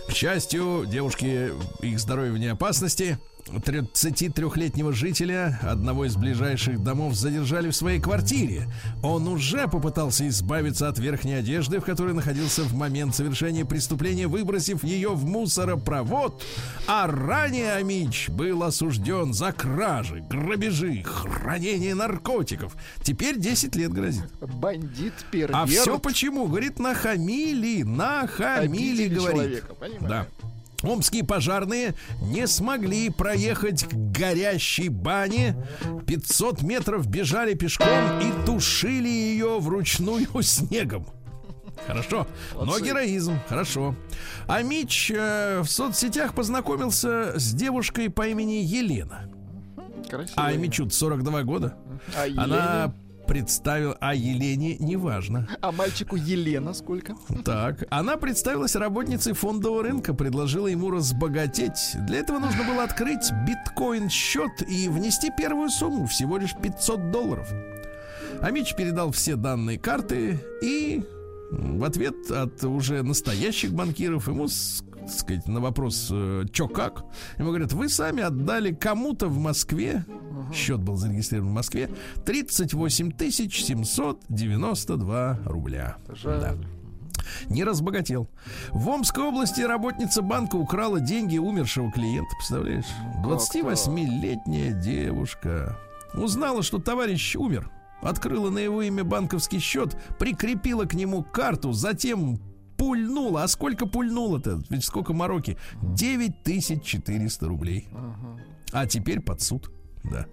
К 0.08 0.12
счастью, 0.12 0.84
девушки, 0.86 1.52
их 1.80 1.98
здоровье 1.98 2.32
вне 2.32 2.52
опасности. 2.52 3.18
33-летнего 3.46 4.92
жителя 4.92 5.58
одного 5.62 6.06
из 6.06 6.16
ближайших 6.16 6.82
домов 6.82 7.14
задержали 7.14 7.70
в 7.70 7.76
своей 7.76 8.00
квартире. 8.00 8.68
Он 9.02 9.28
уже 9.28 9.68
попытался 9.68 10.26
избавиться 10.28 10.88
от 10.88 10.98
верхней 10.98 11.34
одежды, 11.34 11.80
в 11.80 11.84
которой 11.84 12.14
находился 12.14 12.62
в 12.62 12.74
момент 12.74 13.14
совершения 13.14 13.64
преступления, 13.64 14.26
выбросив 14.26 14.82
ее 14.84 15.10
в 15.10 15.24
мусоропровод. 15.24 16.42
А 16.86 17.06
ранее 17.06 17.74
Амич 17.74 18.28
был 18.30 18.62
осужден 18.62 19.34
за 19.34 19.52
кражи, 19.52 20.24
грабежи, 20.28 21.02
хранение 21.02 21.94
наркотиков. 21.94 22.74
Теперь 23.02 23.38
10 23.38 23.76
лет 23.76 23.92
грозит. 23.92 24.24
Бандит, 24.40 25.14
перверт. 25.30 25.54
А 25.54 25.66
все 25.66 25.98
почему? 25.98 26.46
Говорит, 26.46 26.78
нахамили, 26.78 27.82
нахамили, 27.82 29.04
Обидели 29.04 29.14
говорит. 29.14 29.34
человека. 29.34 29.74
Да. 30.00 30.26
Омские 30.84 31.24
пожарные 31.24 31.94
не 32.22 32.46
смогли 32.46 33.10
проехать 33.10 33.84
к 33.84 33.92
горящей 33.94 34.88
бане. 34.88 35.56
500 36.06 36.62
метров 36.62 37.06
бежали 37.08 37.54
пешком 37.54 38.20
и 38.20 38.46
тушили 38.46 39.08
ее 39.08 39.58
вручную 39.58 40.28
снегом. 40.42 41.06
Хорошо. 41.86 42.26
Но 42.54 42.66
Молодцы. 42.66 42.84
героизм. 42.86 43.38
Хорошо. 43.48 43.96
А 44.46 44.62
Мич 44.62 45.10
э, 45.14 45.60
в 45.62 45.66
соцсетях 45.68 46.34
познакомился 46.34 47.38
с 47.38 47.52
девушкой 47.52 48.10
по 48.10 48.26
имени 48.28 48.62
Елена. 48.62 49.28
Красиво. 50.08 50.34
А 50.36 50.52
Мичу 50.52 50.88
42 50.88 51.42
года. 51.42 51.76
А 52.16 52.26
Она 52.36 52.94
Елене? 53.24 53.26
представила... 53.26 53.96
А 54.00 54.14
Елене 54.14 54.76
неважно. 54.78 55.48
А 55.60 55.72
мальчику 55.72 56.16
Елена 56.16 56.74
сколько? 56.74 57.16
Так, 57.44 57.84
она 57.90 58.16
представилась 58.16 58.76
работницей 58.76 59.32
фондового 59.32 59.82
рынка, 59.82 60.14
предложила 60.14 60.66
ему 60.66 60.90
разбогатеть. 60.90 61.96
Для 62.06 62.18
этого 62.18 62.38
нужно 62.38 62.64
было 62.64 62.84
открыть 62.84 63.30
биткоин-счет 63.46 64.68
и 64.68 64.88
внести 64.88 65.30
первую 65.36 65.70
сумму, 65.70 66.06
всего 66.06 66.38
лишь 66.38 66.54
500 66.54 67.10
долларов. 67.10 67.48
Амич 68.40 68.74
передал 68.74 69.10
все 69.12 69.36
данные 69.36 69.78
карты 69.78 70.38
и 70.62 71.02
в 71.50 71.84
ответ 71.84 72.30
от 72.30 72.64
уже 72.64 73.02
настоящих 73.02 73.72
банкиров 73.72 74.28
ему 74.28 74.48
так 75.04 75.14
сказать, 75.14 75.46
на 75.48 75.60
вопрос, 75.60 76.08
э, 76.10 76.44
чё 76.52 76.68
как, 76.68 77.04
ему 77.38 77.50
говорят, 77.50 77.72
вы 77.72 77.88
сами 77.88 78.22
отдали 78.22 78.72
кому-то 78.72 79.28
в 79.28 79.38
Москве, 79.38 80.04
счет 80.52 80.80
был 80.80 80.96
зарегистрирован 80.96 81.50
в 81.50 81.54
Москве, 81.54 81.90
38 82.24 83.12
тысяч 83.12 83.64
792 83.64 85.40
рубля. 85.44 85.96
Жаль. 86.08 86.40
Да. 86.40 86.54
Не 87.48 87.64
разбогател. 87.64 88.28
В 88.70 88.88
Омской 88.88 89.24
области 89.24 89.60
работница 89.60 90.22
банка 90.22 90.56
украла 90.56 91.00
деньги 91.00 91.38
умершего 91.38 91.90
клиента. 91.90 92.30
Представляешь? 92.36 92.84
28-летняя 93.24 94.72
девушка. 94.72 95.78
Узнала, 96.14 96.62
что 96.62 96.78
товарищ 96.78 97.36
умер. 97.36 97.70
Открыла 98.02 98.50
на 98.50 98.58
его 98.58 98.82
имя 98.82 99.02
банковский 99.04 99.58
счет, 99.58 99.96
прикрепила 100.18 100.84
к 100.84 100.94
нему 100.94 101.22
карту, 101.22 101.72
затем 101.72 102.38
пульнула. 102.76 103.44
А 103.44 103.48
сколько 103.48 103.86
пульнула-то? 103.86 104.62
Ведь 104.70 104.84
сколько 104.84 105.12
мороки? 105.12 105.56
9400 105.82 107.46
рублей. 107.46 107.88
А 108.72 108.86
теперь 108.86 109.20
под 109.20 109.40
суд. 109.40 109.70
Да. 110.02 110.26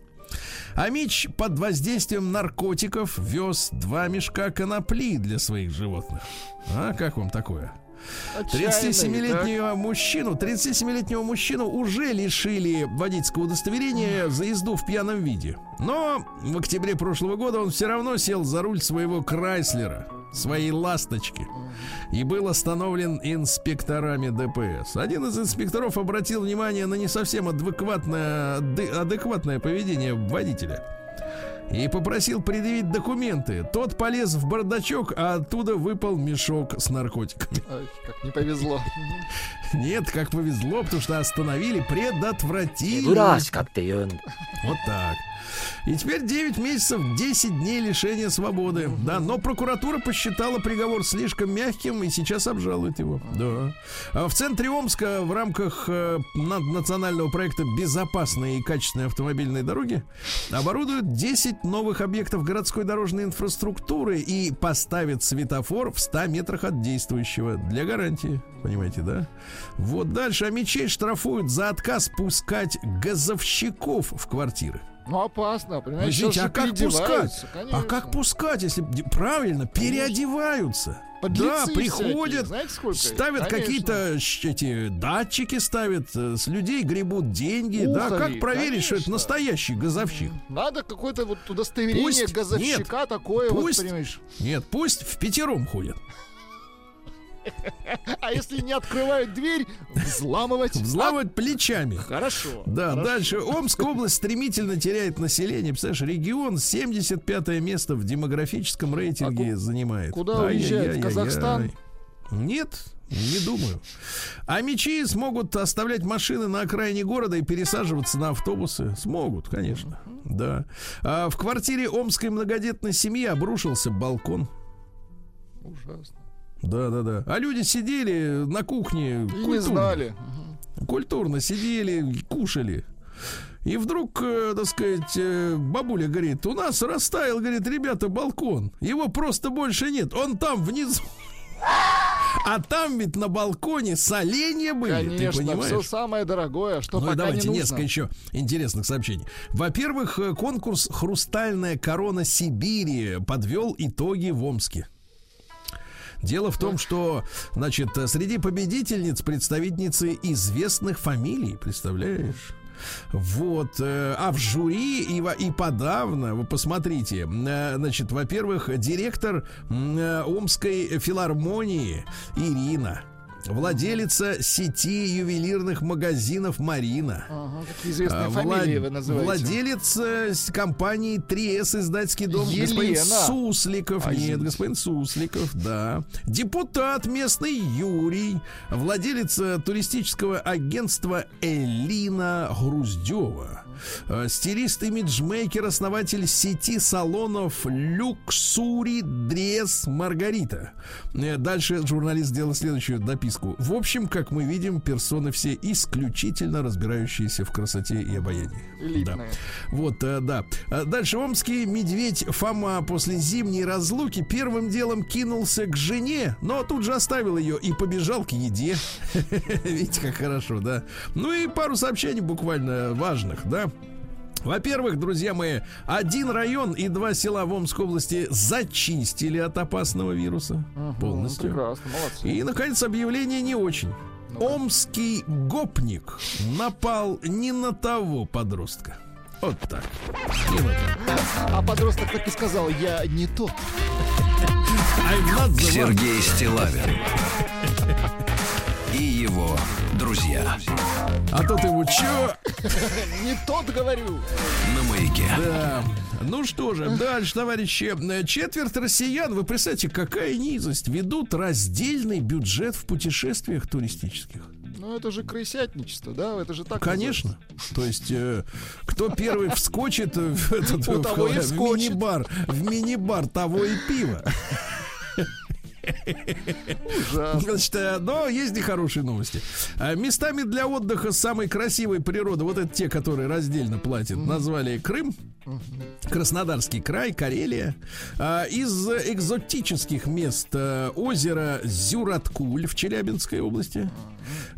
А 0.75 0.89
Мич 0.89 1.27
под 1.37 1.59
воздействием 1.59 2.31
наркотиков 2.31 3.17
вез 3.17 3.69
два 3.71 4.07
мешка 4.07 4.49
конопли 4.49 5.17
для 5.17 5.39
своих 5.39 5.71
животных. 5.71 6.21
А 6.75 6.93
как 6.93 7.17
вам 7.17 7.29
такое? 7.29 7.73
Отчаянный, 8.39 8.89
37-летнего 8.89 9.75
мужчину, 9.75 10.31
37-летнего 10.31 11.21
мужчину 11.21 11.67
уже 11.67 12.13
лишили 12.13 12.87
водительского 12.89 13.43
удостоверения 13.43 14.27
за 14.29 14.45
езду 14.45 14.75
в 14.75 14.85
пьяном 14.85 15.23
виде. 15.23 15.57
Но 15.79 16.25
в 16.41 16.57
октябре 16.57 16.95
прошлого 16.95 17.35
года 17.35 17.59
он 17.59 17.69
все 17.69 17.87
равно 17.87 18.17
сел 18.17 18.43
за 18.43 18.61
руль 18.61 18.81
своего 18.81 19.21
Крайслера, 19.21 20.07
своей 20.31 20.71
ласточки, 20.71 21.47
и 22.11 22.23
был 22.23 22.47
остановлен 22.47 23.19
инспекторами 23.23 24.29
ДПС. 24.29 24.95
Один 24.95 25.25
из 25.25 25.37
инспекторов 25.37 25.97
обратил 25.97 26.41
внимание 26.41 26.85
на 26.85 26.95
не 26.95 27.07
совсем 27.07 27.47
адекватное, 27.47 28.57
адекватное 28.57 29.59
поведение 29.59 30.13
водителя 30.13 30.83
и 31.71 31.87
попросил 31.87 32.41
предъявить 32.41 32.91
документы. 32.91 33.65
Тот 33.71 33.97
полез 33.97 34.35
в 34.35 34.45
бардачок, 34.45 35.13
а 35.15 35.35
оттуда 35.35 35.75
выпал 35.75 36.15
мешок 36.17 36.75
с 36.77 36.89
наркотиками. 36.89 37.63
Ой, 37.69 37.87
как 38.05 38.23
не 38.23 38.31
повезло. 38.31 38.81
Нет, 39.73 40.11
как 40.11 40.31
повезло, 40.31 40.83
потому 40.83 41.01
что 41.01 41.19
остановили, 41.19 41.85
предотвратили. 41.87 43.05
Дурас, 43.05 43.49
как 43.49 43.69
ты 43.69 43.95
он. 43.95 44.11
Вот 44.65 44.77
так. 44.85 45.15
И 45.85 45.95
теперь 45.95 46.25
9 46.25 46.57
месяцев, 46.57 47.01
10 47.17 47.59
дней 47.59 47.79
лишения 47.79 48.29
свободы. 48.29 48.87
Угу. 48.87 48.97
Да, 49.03 49.19
но 49.19 49.37
прокуратура 49.37 49.99
посчитала 49.99 50.59
приговор 50.59 51.03
слишком 51.03 51.51
мягким 51.51 52.03
и 52.03 52.09
сейчас 52.09 52.47
обжалует 52.47 52.99
его. 52.99 53.15
Угу. 53.15 53.23
Да. 53.33 53.73
А 54.13 54.27
в 54.27 54.33
центре 54.33 54.69
Омска 54.69 55.21
в 55.21 55.31
рамках 55.31 55.85
э, 55.87 56.19
национального 56.35 57.29
проекта 57.29 57.63
«Безопасные 57.77 58.59
и 58.59 58.61
качественные 58.61 59.07
автомобильные 59.07 59.63
дороги» 59.63 60.03
оборудуют 60.51 61.13
9 61.13 61.30
10 61.31 61.63
новых 61.63 62.01
объектов 62.01 62.43
городской 62.43 62.83
дорожной 62.83 63.23
инфраструктуры 63.23 64.19
и 64.19 64.51
поставят 64.51 65.23
светофор 65.23 65.93
в 65.93 65.97
100 65.97 66.27
метрах 66.27 66.65
от 66.65 66.81
действующего 66.81 67.55
для 67.55 67.85
гарантии. 67.85 68.41
Понимаете, 68.63 69.01
да? 69.01 69.29
Вот 69.77 70.11
дальше. 70.11 70.43
А 70.43 70.49
мечей 70.49 70.89
штрафуют 70.89 71.49
за 71.49 71.69
отказ 71.69 72.09
пускать 72.17 72.77
газовщиков 73.01 74.11
в 74.11 74.27
квартиры. 74.27 74.81
Ну, 75.07 75.19
опасно, 75.21 75.81
понимаешь? 75.81 76.15
Подождите, 76.15 76.41
а 76.41 76.49
как 76.49 76.69
пускать? 76.69 76.77
переодеваются, 76.77 77.47
А 77.47 77.57
конечно. 77.57 77.81
как 77.83 78.11
пускать, 78.11 78.63
если 78.63 78.85
правильно 79.11 79.65
переодеваются? 79.67 81.01
Подлецы 81.21 81.43
да, 81.45 81.63
всякие, 81.65 81.75
приходят, 81.75 82.47
знаете, 82.47 82.69
сколько 82.69 82.97
их? 82.97 83.03
ставят 83.03 83.47
Конечно. 83.47 83.57
какие-то 83.59 84.15
эти 84.15 84.87
датчики, 84.87 85.59
ставят 85.59 86.07
э, 86.15 86.35
с 86.35 86.47
людей 86.47 86.81
гребут 86.81 87.31
деньги. 87.31 87.85
да, 87.85 88.07
Ухари, 88.07 88.33
как 88.33 88.39
проверить, 88.39 88.83
что 88.83 88.95
это 88.95 89.03
конечно. 89.05 89.13
настоящий 89.13 89.75
газовщик? 89.75 90.31
Надо 90.49 90.81
какое-то 90.81 91.25
вот 91.25 91.37
удостоверение 91.47 92.03
Пусть- 92.03 92.33
газовщика 92.33 93.05
такое, 93.05 93.49
пусть- 93.51 93.77
вот, 93.77 93.85
понимаешь. 93.85 94.19
Нет, 94.39 94.65
пусть 94.71 95.03
в 95.03 95.17
пятером 95.19 95.67
ходят. 95.67 95.95
А 98.21 98.31
если 98.31 98.61
не 98.61 98.71
открывают 98.73 99.33
дверь, 99.33 99.65
взламывать. 99.95 100.75
Взламывать 100.75 101.33
плечами. 101.35 101.95
Хорошо. 101.95 102.63
Да, 102.65 102.91
хорошо. 102.91 103.03
дальше. 103.07 103.37
Омская 103.39 103.87
область 103.87 104.15
стремительно 104.15 104.79
теряет 104.79 105.19
население. 105.19 105.73
Представляешь, 105.73 106.01
регион 106.01 106.57
75 106.57 107.47
место 107.61 107.95
в 107.95 108.03
демографическом 108.03 108.95
рейтинге 108.95 109.53
А 109.53 109.57
занимает. 109.57 110.13
куда 110.13 110.41
уезжает? 110.43 110.69
В 110.69 110.73
Ай-яй-яй-яй-яй. 110.73 111.01
Казахстан? 111.01 111.71
Нет, 112.31 112.85
не 113.09 113.43
думаю. 113.43 113.81
А 114.45 114.61
мечи 114.61 115.05
смогут 115.05 115.53
оставлять 115.57 116.03
машины 116.03 116.47
на 116.47 116.61
окраине 116.61 117.03
города 117.03 117.35
и 117.35 117.41
пересаживаться 117.41 118.17
на 118.17 118.29
автобусы. 118.29 118.95
Смогут, 118.97 119.49
конечно. 119.49 119.99
Да. 120.23 120.63
А 121.01 121.29
в 121.29 121.35
квартире 121.35 121.89
омской 121.89 122.29
многодетной 122.29 122.93
семьи 122.93 123.25
обрушился 123.25 123.89
балкон. 123.91 124.47
Ужасно. 125.63 126.17
Да, 126.61 126.89
да, 126.89 127.01
да. 127.01 127.23
А 127.27 127.39
люди 127.39 127.61
сидели 127.63 128.43
на 128.45 128.63
кухне. 128.63 129.23
И 129.23 129.23
не 129.23 129.29
культурно. 129.29 129.61
знали. 129.61 130.13
Культурно 130.87 131.39
сидели, 131.41 132.15
кушали. 132.29 132.85
И 133.63 133.77
вдруг, 133.77 134.19
э, 134.23 134.53
так 134.55 134.65
сказать, 134.65 135.11
э, 135.15 135.55
бабуля 135.55 136.07
говорит, 136.07 136.45
у 136.47 136.53
нас 136.53 136.81
растаял, 136.81 137.39
говорит, 137.39 137.67
ребята, 137.67 138.07
балкон. 138.07 138.71
Его 138.81 139.07
просто 139.07 139.49
больше 139.51 139.91
нет. 139.91 140.13
Он 140.15 140.37
там 140.37 140.63
внизу. 140.63 141.03
А 142.47 142.59
там 142.59 142.97
ведь 142.97 143.15
на 143.15 143.27
балконе 143.27 143.95
соленья 143.95 144.73
были, 144.73 145.09
ты 145.09 145.17
Конечно, 145.17 145.31
все 145.31 145.51
понимаешь? 145.51 145.87
самое 145.87 146.25
дорогое, 146.25 146.81
что 146.81 146.99
Ну 146.99 147.05
пока 147.05 147.17
давайте 147.17 147.41
не 147.41 147.47
нужно. 147.49 147.61
несколько 147.61 147.81
еще 147.83 148.09
интересных 148.31 148.85
сообщений. 148.87 149.25
Во-первых, 149.51 150.17
э, 150.17 150.33
конкурс 150.33 150.89
«Хрустальная 150.91 151.77
корона 151.77 152.23
Сибири» 152.25 153.17
подвел 153.27 153.75
итоги 153.77 154.31
в 154.31 154.43
Омске. 154.43 154.87
Дело 156.21 156.51
в 156.51 156.57
том, 156.57 156.77
что, 156.77 157.23
значит, 157.53 157.89
среди 158.07 158.37
победительниц 158.37 159.21
представительницы 159.21 160.17
известных 160.21 160.99
фамилий, 160.99 161.57
представляешь? 161.57 162.53
Вот, 163.11 163.79
э, 163.79 164.15
а 164.17 164.31
в 164.31 164.37
жюри 164.37 165.03
и, 165.03 165.23
и 165.39 165.51
подавно, 165.51 166.35
вы 166.35 166.45
посмотрите, 166.45 167.27
э, 167.29 167.75
значит, 167.75 168.11
во-первых, 168.11 168.75
директор 168.79 169.47
э, 169.69 170.23
Омской 170.25 170.99
филармонии 170.99 172.05
Ирина. 172.35 173.03
Владелица 173.47 174.41
сети 174.41 175.05
ювелирных 175.07 175.81
магазинов 175.81 176.59
Марина. 176.59 177.25
Ага, 177.29 177.65
какие 177.67 177.91
известные 177.91 178.25
А, 178.25 178.29
фамилии 178.29 178.77
влад- 178.77 178.79
вы 178.81 178.89
называете. 178.89 179.25
Владелец 179.25 179.97
э, 179.97 180.33
компании 180.53 181.19
3С 181.19 181.79
издательский 181.79 182.27
дом 182.27 182.45
господин 182.45 182.91
Елена. 182.93 183.03
Сусликов. 183.27 184.05
А, 184.05 184.11
Нет, 184.11 184.19
извините. 184.21 184.43
господин 184.45 184.75
Сусликов, 184.75 185.53
да. 185.55 186.03
Депутат 186.25 187.05
местный 187.05 187.53
Юрий. 187.57 188.37
Владелец 188.69 189.35
туристического 189.63 190.39
агентства 190.39 191.25
Элина 191.41 192.49
Груздева. 192.59 193.63
Э, 194.07 194.27
Стилист, 194.27 194.83
имиджмейкер, 194.83 195.65
основатель 195.65 196.27
сети 196.27 196.79
салонов 196.79 197.65
Люксури 197.65 199.01
Дрес 199.01 199.87
Маргарита. 199.87 200.73
Э, 201.13 201.37
Дальше 201.37 201.85
журналист 201.85 202.29
сделал 202.29 202.53
следующую 202.53 202.99
дописку. 202.99 203.55
В 203.57 203.73
общем, 203.73 204.07
как 204.07 204.31
мы 204.31 204.43
видим, 204.43 204.81
персоны 204.81 205.31
все 205.31 205.57
исключительно 205.61 206.61
разбирающиеся 206.61 207.45
в 207.45 207.51
красоте 207.51 208.01
и 208.01 208.15
обаянии. 208.15 208.71
Элитные. 208.81 209.31
Вот, 209.71 210.03
э, 210.03 210.19
да. 210.21 210.45
Дальше 210.85 211.17
омский 211.17 211.65
медведь 211.65 212.25
Фома 212.27 212.81
после 212.83 213.17
зимней 213.17 213.65
разлуки 213.65 214.25
первым 214.27 214.69
делом 214.69 215.03
кинулся 215.03 215.65
к 215.65 215.75
жене, 215.75 216.35
но 216.41 216.63
тут 216.63 216.83
же 216.83 216.93
оставил 216.93 217.37
ее 217.37 217.57
и 217.61 217.73
побежал 217.73 218.23
к 218.23 218.31
еде. 218.31 218.75
Видите, 219.63 220.01
как 220.01 220.15
хорошо, 220.15 220.59
да? 220.59 220.83
Ну 221.15 221.33
и 221.33 221.47
пару 221.47 221.75
сообщений 221.75 222.21
буквально 222.21 222.93
важных, 222.93 223.47
да? 223.47 223.70
Во-первых, 224.43 224.97
друзья 224.99 225.33
мои, 225.33 225.59
один 225.85 226.29
район 226.29 226.73
и 226.73 226.87
два 226.87 227.13
села 227.13 227.45
в 227.45 227.53
Омской 227.53 227.85
области 227.85 228.27
зачистили 228.29 229.37
от 229.37 229.57
опасного 229.57 230.11
вируса 230.13 230.63
полностью. 230.99 231.49
Прекрасно, 231.49 231.91
молодцы. 231.91 232.27
И, 232.27 232.43
наконец, 232.43 232.81
объявление 232.83 233.41
не 233.41 233.55
очень. 233.55 233.93
Омский 234.39 235.23
гопник 235.27 236.17
напал 236.57 237.19
не 237.23 237.51
на 237.51 237.73
того 237.73 238.25
подростка. 238.25 238.97
Вот 239.41 239.59
так. 239.59 239.83
Не 240.51 240.59
на 240.59 240.73
того. 240.73 241.57
А 241.57 241.61
подросток 241.61 242.11
так 242.11 242.27
и 242.27 242.31
сказал, 242.31 242.69
я 242.69 243.05
не 243.05 243.27
тот. 243.27 243.51
I'm 245.09 245.25
not 245.35 245.49
the 245.49 245.55
one. 245.55 245.71
Сергей 245.71 246.21
Стилавин 246.21 246.97
и 248.93 249.03
его 249.03 249.57
друзья 250.11 250.57
А 251.31 251.43
то 251.43 251.55
ты 251.55 251.69
вот 251.69 251.87
чё? 251.89 252.33
Не 253.23 253.39
тот, 253.47 253.65
говорю. 253.67 254.19
на 254.75 254.83
маяке. 254.89 255.23
Да. 255.37 255.83
Ну 256.21 256.43
что 256.43 256.73
же, 256.73 256.89
дальше, 256.97 257.33
товарищи. 257.33 257.95
Четверть 258.25 258.75
россиян, 258.75 259.33
вы 259.33 259.45
представляете, 259.45 259.89
какая 259.89 260.35
низость, 260.35 260.89
ведут 260.89 261.33
раздельный 261.33 262.19
бюджет 262.19 262.75
в 262.75 262.85
путешествиях 262.85 263.67
туристических. 263.69 264.41
Ну 264.79 264.97
это 264.97 265.11
же 265.11 265.23
крысятничество, 265.23 266.13
да? 266.13 266.41
Это 266.41 266.53
же 266.53 266.65
так 266.65 266.81
Конечно. 266.81 267.37
То 267.73 267.85
есть, 267.85 268.11
э, 268.11 268.43
кто 268.85 269.07
первый 269.09 269.49
вскочит 269.51 270.17
в, 270.17 270.53
этот, 270.53 270.87
в- 270.87 271.01
в 271.01 271.53
мини-бар, 271.53 272.27
в 272.47 272.69
мини-бар 272.69 273.27
того 273.27 273.63
и 273.63 273.77
пиво. 273.87 274.21
Значит, 277.11 277.75
э, 277.75 277.97
но 277.99 278.27
есть 278.27 278.57
и 278.57 278.61
хорошие 278.61 279.03
новости. 279.03 279.41
А, 279.79 279.95
Местами 279.95 280.43
для 280.43 280.67
отдыха 280.67 281.11
самой 281.11 281.47
красивой 281.47 282.01
природы, 282.01 282.43
вот 282.43 282.57
это 282.57 282.73
те, 282.73 282.89
которые 282.89 283.27
раздельно 283.27 283.77
платят, 283.77 284.17
назвали 284.17 284.77
Крым, 284.77 285.13
Краснодарский 286.09 286.81
край, 286.81 287.13
Карелия. 287.13 287.75
А, 288.19 288.43
Из 288.43 288.87
экзотических 288.87 290.05
мест 290.05 290.49
э, 290.53 290.89
озеро 290.95 291.59
Зюраткуль 291.63 292.67
в 292.67 292.75
Челябинской 292.75 293.39
области. 293.39 293.89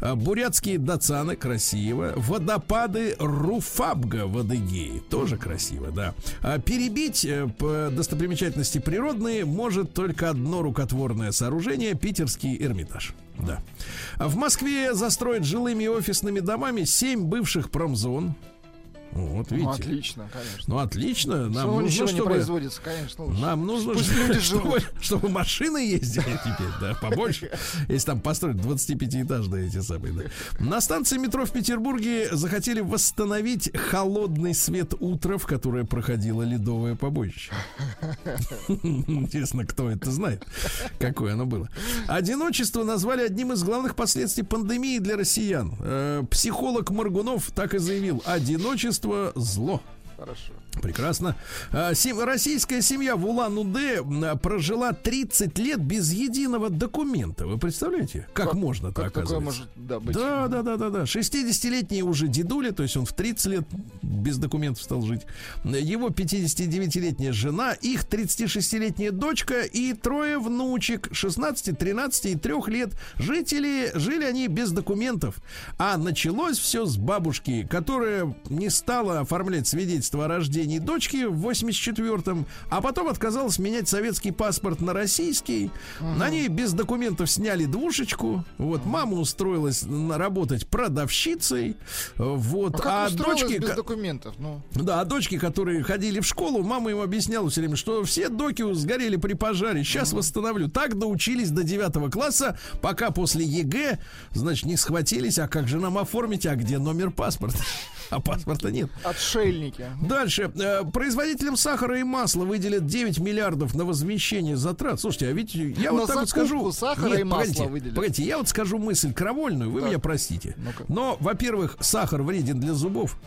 А, 0.01 0.15
Бурятские 0.15 0.77
Дацаны, 0.77 1.35
красиво. 1.35 2.13
Водопады 2.15 3.15
Руфабга 3.19 4.27
в 4.27 4.37
Адыгее, 4.37 5.01
тоже 5.09 5.37
красиво, 5.37 5.91
да. 5.91 6.13
А 6.41 6.59
Перебить 6.59 7.25
э, 7.25 7.47
по 7.57 7.89
достопримечательности 7.91 8.79
природные 8.79 9.45
может 9.45 9.93
только 9.93 10.29
одно 10.29 10.61
рукотворное 10.61 11.31
сооружение 11.31 11.93
Питерский 11.93 12.57
Эрмитаж. 12.61 13.13
Да. 13.39 13.61
А 14.17 14.27
В 14.27 14.35
Москве 14.35 14.93
застроят 14.93 15.43
жилыми 15.43 15.85
и 15.85 15.87
офисными 15.87 16.39
домами 16.39 16.83
семь 16.83 17.23
бывших 17.23 17.71
промзон. 17.71 18.35
Вот, 19.15 19.51
Ну, 19.51 19.57
видите. 19.57 19.69
отлично, 19.83 20.29
конечно. 20.31 20.63
Ну, 20.67 20.77
отлично. 20.79 21.35
Нам 21.43 21.51
Всего 21.51 21.71
нужно, 21.81 21.85
ничего 21.87 22.05
не 22.07 22.13
чтобы... 22.13 22.29
производится, 22.31 22.81
конечно. 22.81 23.25
лучше. 23.25 23.41
Нам 23.41 23.65
нужно, 23.65 23.93
Пусть 23.93 24.05
чтобы, 24.11 24.27
люди 24.27 24.39
чтобы, 24.39 24.79
чтобы 25.01 25.29
машины 25.29 25.77
ездили 25.77 26.23
теперь, 26.43 26.71
да, 26.81 26.95
побольше. 27.01 27.51
Если 27.87 28.05
там 28.07 28.19
построить 28.21 28.57
25-этажные 28.57 29.67
эти 29.67 29.81
самые, 29.81 30.13
да. 30.13 30.23
На 30.59 30.81
станции 30.81 31.17
метро 31.17 31.45
в 31.45 31.51
Петербурге 31.51 32.29
захотели 32.31 32.79
восстановить 32.81 33.75
холодный 33.77 34.53
свет 34.53 34.93
утра, 34.99 35.37
в 35.37 35.45
которое 35.45 35.83
проходило 35.85 36.41
ледовое 36.43 36.95
побоище. 36.95 37.51
Интересно, 38.67 39.65
кто 39.65 39.89
это 39.89 40.11
знает, 40.11 40.45
какое 40.99 41.33
оно 41.33 41.45
было. 41.45 41.69
Одиночество 42.07 42.83
назвали 42.83 43.23
одним 43.25 43.53
из 43.53 43.63
главных 43.63 43.95
последствий 43.95 44.43
пандемии 44.43 44.99
для 44.99 45.17
россиян. 45.17 45.75
Э, 45.79 46.23
Психолог 46.29 46.89
Маргунов 46.91 47.51
так 47.51 47.73
и 47.73 47.77
заявил, 47.77 48.21
одиночество 48.25 49.02
зло. 49.35 49.81
Хорошо. 50.17 50.53
Прекрасно. 50.81 51.35
А, 51.71 51.93
Российская 52.25 52.81
семья 52.81 53.15
в 53.15 53.25
Улан-Удэ 53.25 54.03
прожила 54.41 54.93
30 54.93 55.57
лет 55.59 55.79
без 55.79 56.11
единого 56.11 56.69
документа. 56.69 57.45
Вы 57.45 57.57
представляете? 57.57 58.27
Как, 58.33 58.51
Как 58.51 59.13
такое 59.13 59.23
оказывается? 59.23 59.61
может 59.61 59.69
да, 59.75 59.99
быть? 59.99 60.15
Да, 60.15 60.47
да, 60.47 60.61
да, 60.61 60.77
да, 60.77 60.89
да. 60.89 61.03
60-летний 61.03 62.03
уже 62.03 62.27
дедуля, 62.27 62.71
то 62.71 62.83
есть 62.83 62.97
он 62.97 63.05
в 63.05 63.13
30 63.13 63.45
лет 63.47 63.67
без 64.01 64.37
документов 64.37 64.83
стал 64.83 65.01
жить. 65.03 65.21
Его 65.63 66.09
59-летняя 66.09 67.31
жена, 67.31 67.73
их 67.73 68.05
36-летняя 68.05 69.11
дочка 69.11 69.61
и 69.61 69.93
трое 69.93 70.39
внучек 70.39 71.09
16, 71.11 71.77
13 71.77 72.25
и 72.25 72.35
3 72.35 72.53
лет. 72.67 72.93
Жители, 73.17 73.91
жили 73.95 74.25
они 74.25 74.47
без 74.47 74.71
документов. 74.71 75.35
А 75.77 75.97
началось 75.97 76.57
все 76.57 76.85
с 76.85 76.97
бабушки, 76.97 77.67
которая 77.69 78.35
не 78.49 78.69
стала 78.69 79.19
оформлять 79.19 79.67
свидетельство 79.67 80.25
о 80.25 80.27
рождении 80.27 80.62
дочки 80.79 81.25
в 81.25 81.47
84-м, 81.47 82.45
а 82.69 82.81
потом 82.81 83.07
отказалась 83.07 83.59
менять 83.59 83.87
советский 83.87 84.31
паспорт 84.31 84.81
на 84.81 84.93
российский. 84.93 85.71
На 85.99 86.29
ней 86.29 86.47
без 86.47 86.73
документов 86.73 87.29
сняли 87.29 87.65
двушечку. 87.65 88.43
Вот 88.57 88.85
мама 88.85 89.19
устроилась 89.19 89.83
работать 89.83 90.67
продавщицей. 90.67 91.75
Вот, 92.17 92.81
а 92.85 93.07
устроилась 93.07 93.41
дочки, 93.41 93.57
без 93.59 93.75
документов? 93.75 94.35
Ну, 94.37 94.61
да, 94.73 95.01
а 95.01 95.05
дочки, 95.05 95.37
которые 95.37 95.83
ходили 95.83 96.19
в 96.19 96.25
школу, 96.25 96.63
мама 96.63 96.91
им 96.91 97.01
объясняла 97.01 97.49
все 97.49 97.61
время, 97.61 97.75
что 97.75 98.03
все 98.03 98.29
доки 98.29 98.63
сгорели 98.73 99.15
при 99.15 99.33
пожаре. 99.33 99.83
Сейчас 99.83 100.13
восстановлю. 100.13 100.69
Так 100.69 100.97
доучились 100.97 101.49
до 101.49 101.63
9 101.63 102.11
класса, 102.11 102.57
пока 102.81 103.11
после 103.11 103.45
ЕГЭ, 103.45 103.99
значит, 104.33 104.65
не 104.65 104.77
схватились. 104.77 105.39
А 105.39 105.47
как 105.47 105.67
же 105.67 105.79
нам 105.79 105.97
оформить? 105.97 106.45
А 106.45 106.55
где 106.55 106.77
номер 106.77 107.11
паспорта? 107.11 107.59
А 108.15 108.19
паспорта 108.19 108.71
нет. 108.71 108.89
отшельники. 109.03 109.85
Дальше. 110.01 110.51
Э, 110.55 110.83
Производителям 110.83 111.57
сахара 111.57 111.99
и 111.99 112.03
масла 112.03 112.45
выделят 112.45 112.85
9 112.85 113.19
миллиардов 113.19 113.73
на 113.75 113.85
возмещение 113.85 114.55
затрат. 114.55 114.99
Слушайте, 114.99 115.27
а 115.29 115.31
ведь 115.31 115.55
я 115.55 115.91
вот 115.91 116.07
так 116.07 116.17
вот 116.17 116.29
скажу... 116.29 116.71
сахара 116.71 117.17
и 117.19 117.23
масла 117.23 117.39
погодите, 117.43 117.67
выделят. 117.67 117.95
погодите, 117.95 118.23
я 118.23 118.37
вот 118.37 118.47
скажу 118.49 118.77
мысль 118.77 119.13
кровольную, 119.13 119.71
вы 119.71 119.81
Так. 119.81 119.89
меня 119.89 119.99
простите. 119.99 120.55
Ну-ка. 120.57 120.85
Но, 120.87 121.17
во-первых, 121.19 121.77
сахар 121.79 122.21
вреден 122.21 122.59
для 122.59 122.73
зубов. 122.73 123.17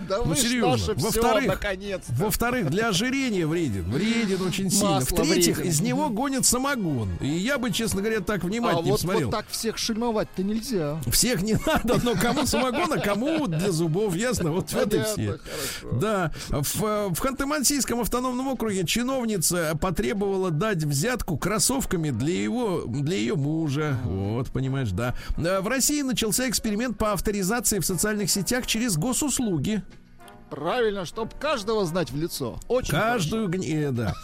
Да 0.00 0.18
Ну, 0.18 0.24
вы 0.24 0.36
серьезно. 0.36 0.94
Во-вторых. 0.96 1.60
Во-вторых, 2.08 2.70
для 2.70 2.88
ожирения 2.88 3.46
вреден. 3.46 3.84
Вреден 3.90 4.42
очень 4.42 4.70
сильно. 4.70 5.00
В-третьих, 5.00 5.60
из 5.64 5.80
него 5.80 6.08
гонят 6.08 6.44
самогон. 6.46 7.10
И 7.20 7.26
я 7.28 7.58
бы, 7.58 7.70
честно 7.70 8.00
говоря, 8.00 8.20
так 8.20 8.44
А 8.44 8.46
внимательнее 8.46 8.92
вот, 8.92 9.00
смотрел. 9.00 9.28
вот 9.28 9.36
так 9.36 9.46
всех 9.48 9.78
шельмовать-то 9.78 10.42
нельзя. 10.42 11.00
Всех 11.10 11.42
не 11.42 11.56
надо, 11.66 12.00
но 12.02 12.14
кому 12.14 12.46
самогон, 12.46 12.92
а 12.92 12.98
кому 12.98 13.46
для 13.46 13.70
зубов, 13.70 14.14
ясно? 14.14 14.50
Вот 14.52 14.72
вот 14.72 14.94
и 14.94 15.00
все. 15.02 15.14
Понятно, 15.14 15.38
хорошо. 15.82 15.98
Да, 16.00 16.32
в, 16.50 16.80
в 17.14 17.20
Ханты-Мансийском 17.20 18.00
автономном 18.00 18.48
округе 18.48 18.84
чиновница 18.84 19.76
потребовала 19.80 20.50
дать 20.50 20.82
взятку 20.84 21.36
кроссовками 21.38 22.10
для 22.10 22.34
его, 22.42 22.82
для 22.86 23.16
ее 23.16 23.34
мужа. 23.36 23.98
Вот, 24.04 24.50
понимаешь, 24.50 24.90
да. 24.90 25.14
Э, 25.36 25.60
В 25.60 25.68
России 25.68 26.02
начался 26.02 26.48
эксперимент 26.48 26.98
по 26.98 27.12
авторизации 27.12 27.78
в 27.78 27.86
социальных 27.86 28.30
сетях 28.30 28.66
через 28.66 28.96
госуслуги. 28.96 29.82
Правильно, 30.50 31.04
чтоб 31.04 31.34
каждого 31.38 31.84
знать 31.84 32.10
в 32.10 32.16
лицо. 32.16 32.60
Очень 32.68 32.90
Каждую 32.92 33.48
гни... 33.48 33.88
да. 33.90 34.14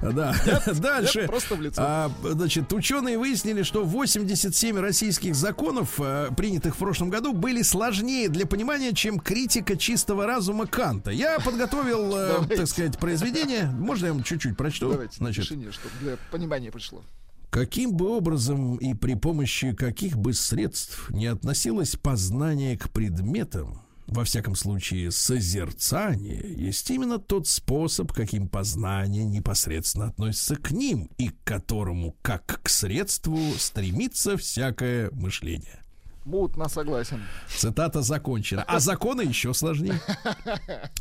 Да. 0.02 0.34
Дальше. 0.74 1.26
просто 1.26 1.54
в 1.54 1.60
лицо. 1.60 1.80
А, 1.84 2.10
значит, 2.24 2.72
ученые 2.72 3.18
выяснили, 3.18 3.62
что 3.62 3.84
87 3.84 4.78
российских 4.78 5.34
законов, 5.34 6.00
э, 6.00 6.30
принятых 6.36 6.74
в 6.74 6.78
прошлом 6.78 7.10
году, 7.10 7.32
были 7.32 7.62
сложнее 7.62 8.28
для 8.28 8.46
понимания, 8.46 8.92
чем 8.92 9.20
критика 9.20 9.76
чистого 9.76 10.26
разума 10.26 10.66
Канта. 10.66 11.10
Я 11.10 11.38
подготовил, 11.38 12.16
э, 12.16 12.28
Давайте. 12.32 12.56
так 12.56 12.66
сказать, 12.68 12.98
произведение. 12.98 13.66
Можно 13.66 14.06
я 14.06 14.12
вам 14.12 14.22
чуть-чуть 14.22 14.56
прочту? 14.56 14.90
Давайте, 14.90 15.16
Значит, 15.18 15.44
тишине, 15.44 15.70
чтобы 15.72 15.94
для 16.00 16.16
понимания 16.30 16.70
пришло. 16.72 17.02
Каким 17.50 17.92
бы 17.92 18.08
образом 18.10 18.76
и 18.76 18.92
при 18.94 19.14
помощи 19.14 19.72
каких 19.72 20.16
бы 20.18 20.34
средств 20.34 21.08
не 21.10 21.26
относилось 21.26 21.96
познание 21.96 22.76
к 22.76 22.90
предметам, 22.90 23.80
во 24.06 24.24
всяком 24.24 24.54
случае, 24.54 25.10
созерцание 25.10 26.42
есть 26.56 26.90
именно 26.90 27.18
тот 27.18 27.48
способ, 27.48 28.12
каким 28.12 28.48
познание 28.48 29.24
непосредственно 29.24 30.06
относится 30.06 30.56
к 30.56 30.70
ним 30.70 31.10
и 31.18 31.28
к 31.28 31.42
которому, 31.44 32.16
как 32.22 32.60
к 32.62 32.68
средству, 32.68 33.38
стремится 33.58 34.36
всякое 34.36 35.10
мышление. 35.10 35.82
Мутно 36.26 36.68
согласен. 36.68 37.22
Цитата 37.56 38.02
закончена. 38.02 38.64
А 38.66 38.80
законы 38.80 39.22
еще 39.22 39.54
сложнее. 39.54 40.00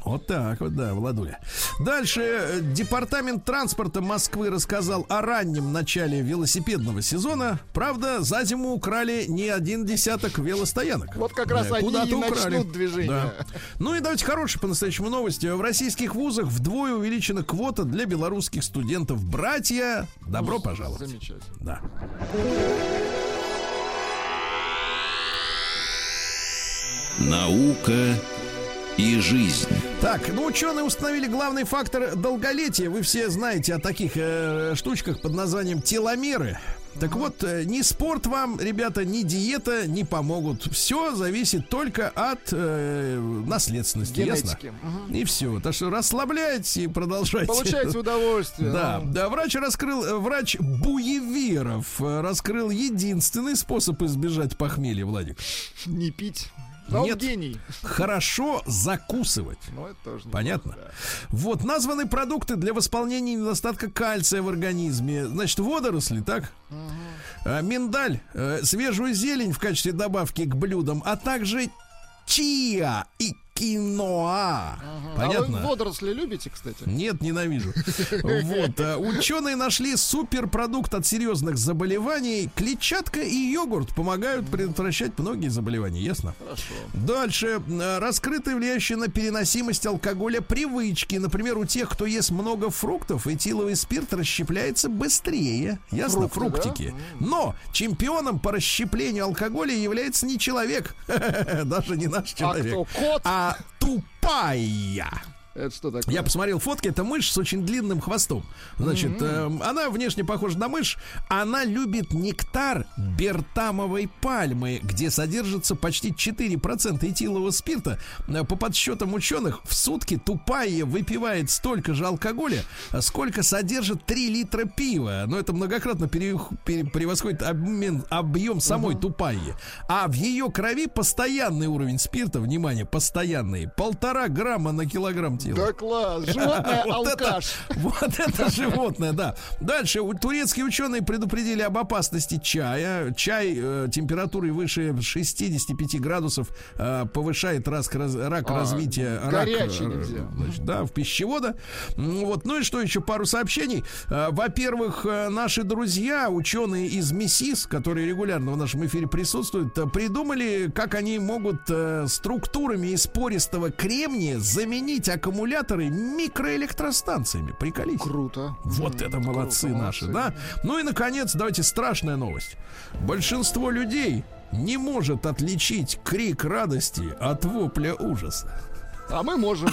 Вот 0.05 0.27
так 0.27 0.59
вот, 0.61 0.75
да, 0.75 0.93
Владуля. 0.93 1.39
Дальше. 1.83 2.59
Департамент 2.61 3.43
транспорта 3.43 4.01
Москвы 4.01 4.51
рассказал 4.51 5.03
о 5.09 5.21
раннем 5.21 5.73
начале 5.73 6.21
велосипедного 6.21 7.01
сезона. 7.01 7.59
Правда, 7.73 8.21
за 8.21 8.43
зиму 8.43 8.73
украли 8.73 9.25
не 9.27 9.49
один 9.49 9.83
десяток 9.83 10.37
велостоянок. 10.37 11.15
Вот 11.15 11.33
как 11.33 11.49
раз 11.49 11.69
Да, 11.69 11.77
они 11.77 11.89
и 12.07 12.13
украли. 12.13 12.57
начнут 12.57 12.71
движение. 12.71 13.07
Да. 13.09 13.33
Ну 13.79 13.95
и 13.95 13.99
давайте 13.99 14.23
хорошие 14.25 14.61
по-настоящему 14.61 15.09
новости. 15.09 15.47
В 15.47 15.59
российских 15.61 16.13
вузах 16.13 16.45
вдвое 16.45 16.93
увеличена 16.93 17.43
квота 17.43 17.83
для 17.83 18.05
белорусских 18.05 18.63
студентов. 18.63 19.23
Братья, 19.25 20.07
добро 20.27 20.59
пожаловать. 20.59 20.99
Замечательно. 20.99 21.41
Да. 21.61 21.81
Наука 27.19 28.15
и 28.97 29.19
жизнь. 29.19 29.67
Так, 30.01 30.29
ну 30.33 30.45
ученые 30.45 30.83
установили 30.83 31.27
главный 31.27 31.63
фактор 31.63 32.15
долголетия. 32.15 32.89
Вы 32.89 33.01
все 33.01 33.29
знаете 33.29 33.73
о 33.75 33.79
таких 33.79 34.13
э, 34.15 34.73
штучках 34.75 35.21
под 35.21 35.33
названием 35.33 35.81
теломеры. 35.81 36.59
Так 36.99 37.13
вот, 37.15 37.43
э, 37.43 37.63
ни 37.65 37.81
спорт 37.81 38.25
вам, 38.25 38.59
ребята, 38.59 39.03
ни 39.03 39.23
диета 39.23 39.85
не 39.87 40.03
помогут. 40.05 40.63
Все 40.71 41.13
зависит 41.15 41.69
только 41.69 42.09
от 42.09 42.49
э, 42.51 43.19
наследственности, 43.45 44.21
Генетики. 44.21 44.65
ясно? 44.67 44.79
Мгм. 44.81 45.13
И 45.13 45.23
все. 45.25 45.59
Так 45.59 45.73
что 45.73 45.89
расслабляйтесь 45.89 46.77
и 46.77 46.87
продолжайте. 46.87 47.47
Получайте 47.47 47.97
удовольствие. 47.97 48.71
Да, 48.71 49.01
Ну, 49.03 49.11
да, 49.11 49.29
врач 49.29 49.55
раскрыл, 49.55 50.03
э, 50.05 50.15
врач 50.19 50.57
Буеверов 50.59 51.99
э, 52.01 52.21
раскрыл 52.21 52.69
единственный 52.69 53.55
способ 53.57 54.01
избежать 54.03 54.57
похмелья, 54.57 55.05
Владик. 55.05 55.37
Не 55.85 56.11
пить. 56.11 56.47
Но 56.87 57.05
Нет. 57.05 57.17
гений. 57.17 57.59
Хорошо 57.81 58.61
закусывать. 58.65 59.57
Ну, 59.75 59.87
это 59.87 59.97
тоже. 60.03 60.29
Понятно? 60.29 60.71
неплохо, 60.71 60.91
Вот, 61.29 61.63
названы 61.63 62.07
продукты 62.07 62.55
для 62.55 62.73
восполнения 62.73 63.35
недостатка 63.35 63.89
кальция 63.89 64.41
в 64.41 64.49
организме. 64.49 65.25
Значит, 65.25 65.59
водоросли, 65.59 66.21
так? 66.21 66.51
А, 67.43 67.61
миндаль, 67.61 68.19
э, 68.33 68.59
свежую 68.63 69.13
зелень 69.13 69.51
в 69.51 69.59
качестве 69.59 69.91
добавки 69.91 70.45
к 70.45 70.55
блюдам, 70.55 71.01
а 71.05 71.15
также 71.15 71.69
чиа 72.25 73.05
и 73.19 73.35
киноа. 73.55 74.75
да. 74.79 75.13
А 75.15 75.17
Понятно? 75.17 75.59
вы 75.61 75.67
водоросли 75.69 76.13
любите, 76.13 76.49
кстати? 76.49 76.77
Нет, 76.85 77.21
ненавижу. 77.21 77.73
Вот. 78.23 78.79
а, 78.79 78.97
Ученые 78.97 79.55
нашли 79.55 79.95
суперпродукт 79.95 80.93
от 80.93 81.05
серьезных 81.05 81.57
заболеваний. 81.57 82.49
Клетчатка 82.55 83.21
и 83.21 83.35
йогурт 83.35 83.95
помогают 83.95 84.47
предотвращать 84.49 85.17
многие 85.17 85.47
заболевания, 85.47 86.01
ясно? 86.01 86.35
Хорошо. 86.43 86.73
Дальше. 86.93 87.61
а, 87.81 87.99
Раскрыты 87.99 88.55
влияющие 88.55 88.97
на 88.97 89.07
переносимость 89.07 89.85
алкоголя 89.85 90.41
привычки. 90.41 91.15
Например, 91.15 91.57
у 91.57 91.65
тех, 91.65 91.89
кто 91.89 92.05
ест 92.05 92.31
много 92.31 92.69
фруктов, 92.69 93.25
этиловый 93.25 93.75
спирт 93.77 94.13
расщепляется 94.13 94.89
быстрее. 94.89 95.79
Ясно? 95.91 96.27
Фрукты, 96.27 96.57
да? 96.57 96.61
Фруктики. 96.63 96.93
Но 97.21 97.55
чемпионом 97.71 98.39
по 98.39 98.51
расщеплению 98.51 99.25
алкоголя 99.25 99.73
является 99.73 100.25
не 100.25 100.37
человек. 100.37 100.93
Даже 101.63 101.95
не 101.95 102.07
наш 102.07 102.33
А 102.33 102.37
человек. 102.37 102.67
кто? 102.73 102.83
Кот? 102.99 103.21
А 103.23 103.44
тупая. 103.79 105.34
Это 105.55 105.73
что 105.73 105.89
такое? 105.89 106.13
Я 106.13 106.21
посмотрел 106.21 106.59
фотки, 106.59 106.89
это 106.89 107.03
мышь 107.05 107.31
с 107.31 107.37
очень 107.37 107.65
длинным 107.65 108.01
хвостом. 108.01 108.43
Значит, 108.77 109.21
эм, 109.21 109.61
она 109.63 109.89
внешне 109.89 110.25
похожа 110.25 110.57
на 110.57 110.67
мышь. 110.67 110.97
Она 111.29 111.63
любит 111.63 112.11
нектар 112.13 112.85
бертамовой 112.97 114.09
пальмы, 114.21 114.79
где 114.83 115.09
содержится 115.09 115.75
почти 115.75 116.11
4% 116.11 117.03
этилового 117.09 117.51
спирта. 117.51 117.99
Э, 118.27 118.43
По 118.43 118.55
подсчетам 118.57 119.13
ученых, 119.13 119.61
в 119.63 119.73
сутки 119.73 120.17
тупая 120.23 120.83
выпивает 120.83 121.49
столько 121.49 121.93
же 121.93 122.05
алкоголя, 122.05 122.63
э, 122.91 122.99
сколько 123.01 123.41
содержит 123.41 124.05
3 124.05 124.29
литра 124.29 124.65
пива. 124.65 125.23
Но 125.27 125.39
это 125.39 125.53
многократно 125.53 126.07
пере- 126.09 126.37
пере- 126.65 126.83
превосходит 126.85 127.41
обмен, 127.41 128.03
объем 128.09 128.59
самой 128.59 128.95
тупаи. 128.95 129.39
А 129.87 130.07
в 130.07 130.13
ее 130.13 130.51
крови 130.51 130.87
постоянный 130.87 131.67
уровень 131.67 131.97
спирта, 131.99 132.39
внимание, 132.41 132.85
постоянный, 132.85 133.69
полтора 133.69 134.27
грамма 134.27 134.71
на 134.73 134.85
килограмм 134.85 135.37
тела. 135.45 135.67
Да 135.67 135.73
класс. 135.73 136.25
Животное 136.25 136.83
алкаш. 136.91 137.53
Вот 137.75 138.19
это 138.19 138.49
животное, 138.49 139.13
да. 139.13 139.35
Дальше 139.61 139.99
турецкие 140.21 140.65
ученые 140.65 141.01
предупредили 141.01 141.61
об 141.61 141.77
опасности 141.77 142.39
чая. 142.43 143.13
Чай 143.13 143.53
э, 143.57 143.87
температурой 143.91 144.51
выше 144.51 144.95
65 144.99 146.01
градусов 146.01 146.49
э, 146.77 147.05
повышает 147.13 147.67
рак, 147.67 147.85
А, 147.95 148.55
развития 148.59 149.19
горячий 149.29 149.83
э, 149.83 149.87
нельзя. 149.87 150.63
да, 150.63 150.83
в 150.83 150.91
пищевода. 150.91 151.55
Вот. 151.95 152.45
Ну 152.45 152.59
и 152.59 152.63
что 152.63 152.81
еще? 152.81 153.01
Пару 153.01 153.25
сообщений. 153.25 153.83
Во-первых, 154.09 155.05
наши 155.05 155.63
друзья, 155.63 156.29
ученые 156.29 156.87
из 156.87 157.11
МИСИС, 157.11 157.67
которые 157.67 158.07
регулярно 158.07 158.51
в 158.51 158.57
нашем 158.57 158.85
эфире 158.85 159.07
присутствуют, 159.07 159.73
придумали, 159.91 160.71
как 160.73 160.95
они 160.95 161.19
могут 161.19 161.61
структурами 162.07 162.87
из 162.87 163.07
пористого 163.07 163.69
кремния 163.71 164.39
заменить 164.39 165.09
аккумуляторы 165.35 165.89
микроэлектростанциями. 165.89 167.53
Приколись. 167.59 167.99
Круто. 167.99 168.55
Вот 168.63 169.01
это 169.01 169.19
молодцы 169.19 169.67
Круто, 169.67 169.83
наши, 169.83 170.05
молодцы. 170.05 170.33
да? 170.33 170.59
Ну 170.63 170.79
и, 170.79 170.83
наконец, 170.83 171.33
давайте 171.33 171.61
страшная 171.63 172.15
новость. 172.15 172.55
Большинство 173.01 173.69
людей 173.69 174.23
не 174.53 174.77
может 174.77 175.25
отличить 175.25 175.99
крик 176.05 176.45
радости 176.45 177.03
от 177.19 177.43
вопля 177.43 177.95
ужаса. 177.95 178.49
А 179.09 179.23
мы 179.23 179.37
можем. 179.37 179.69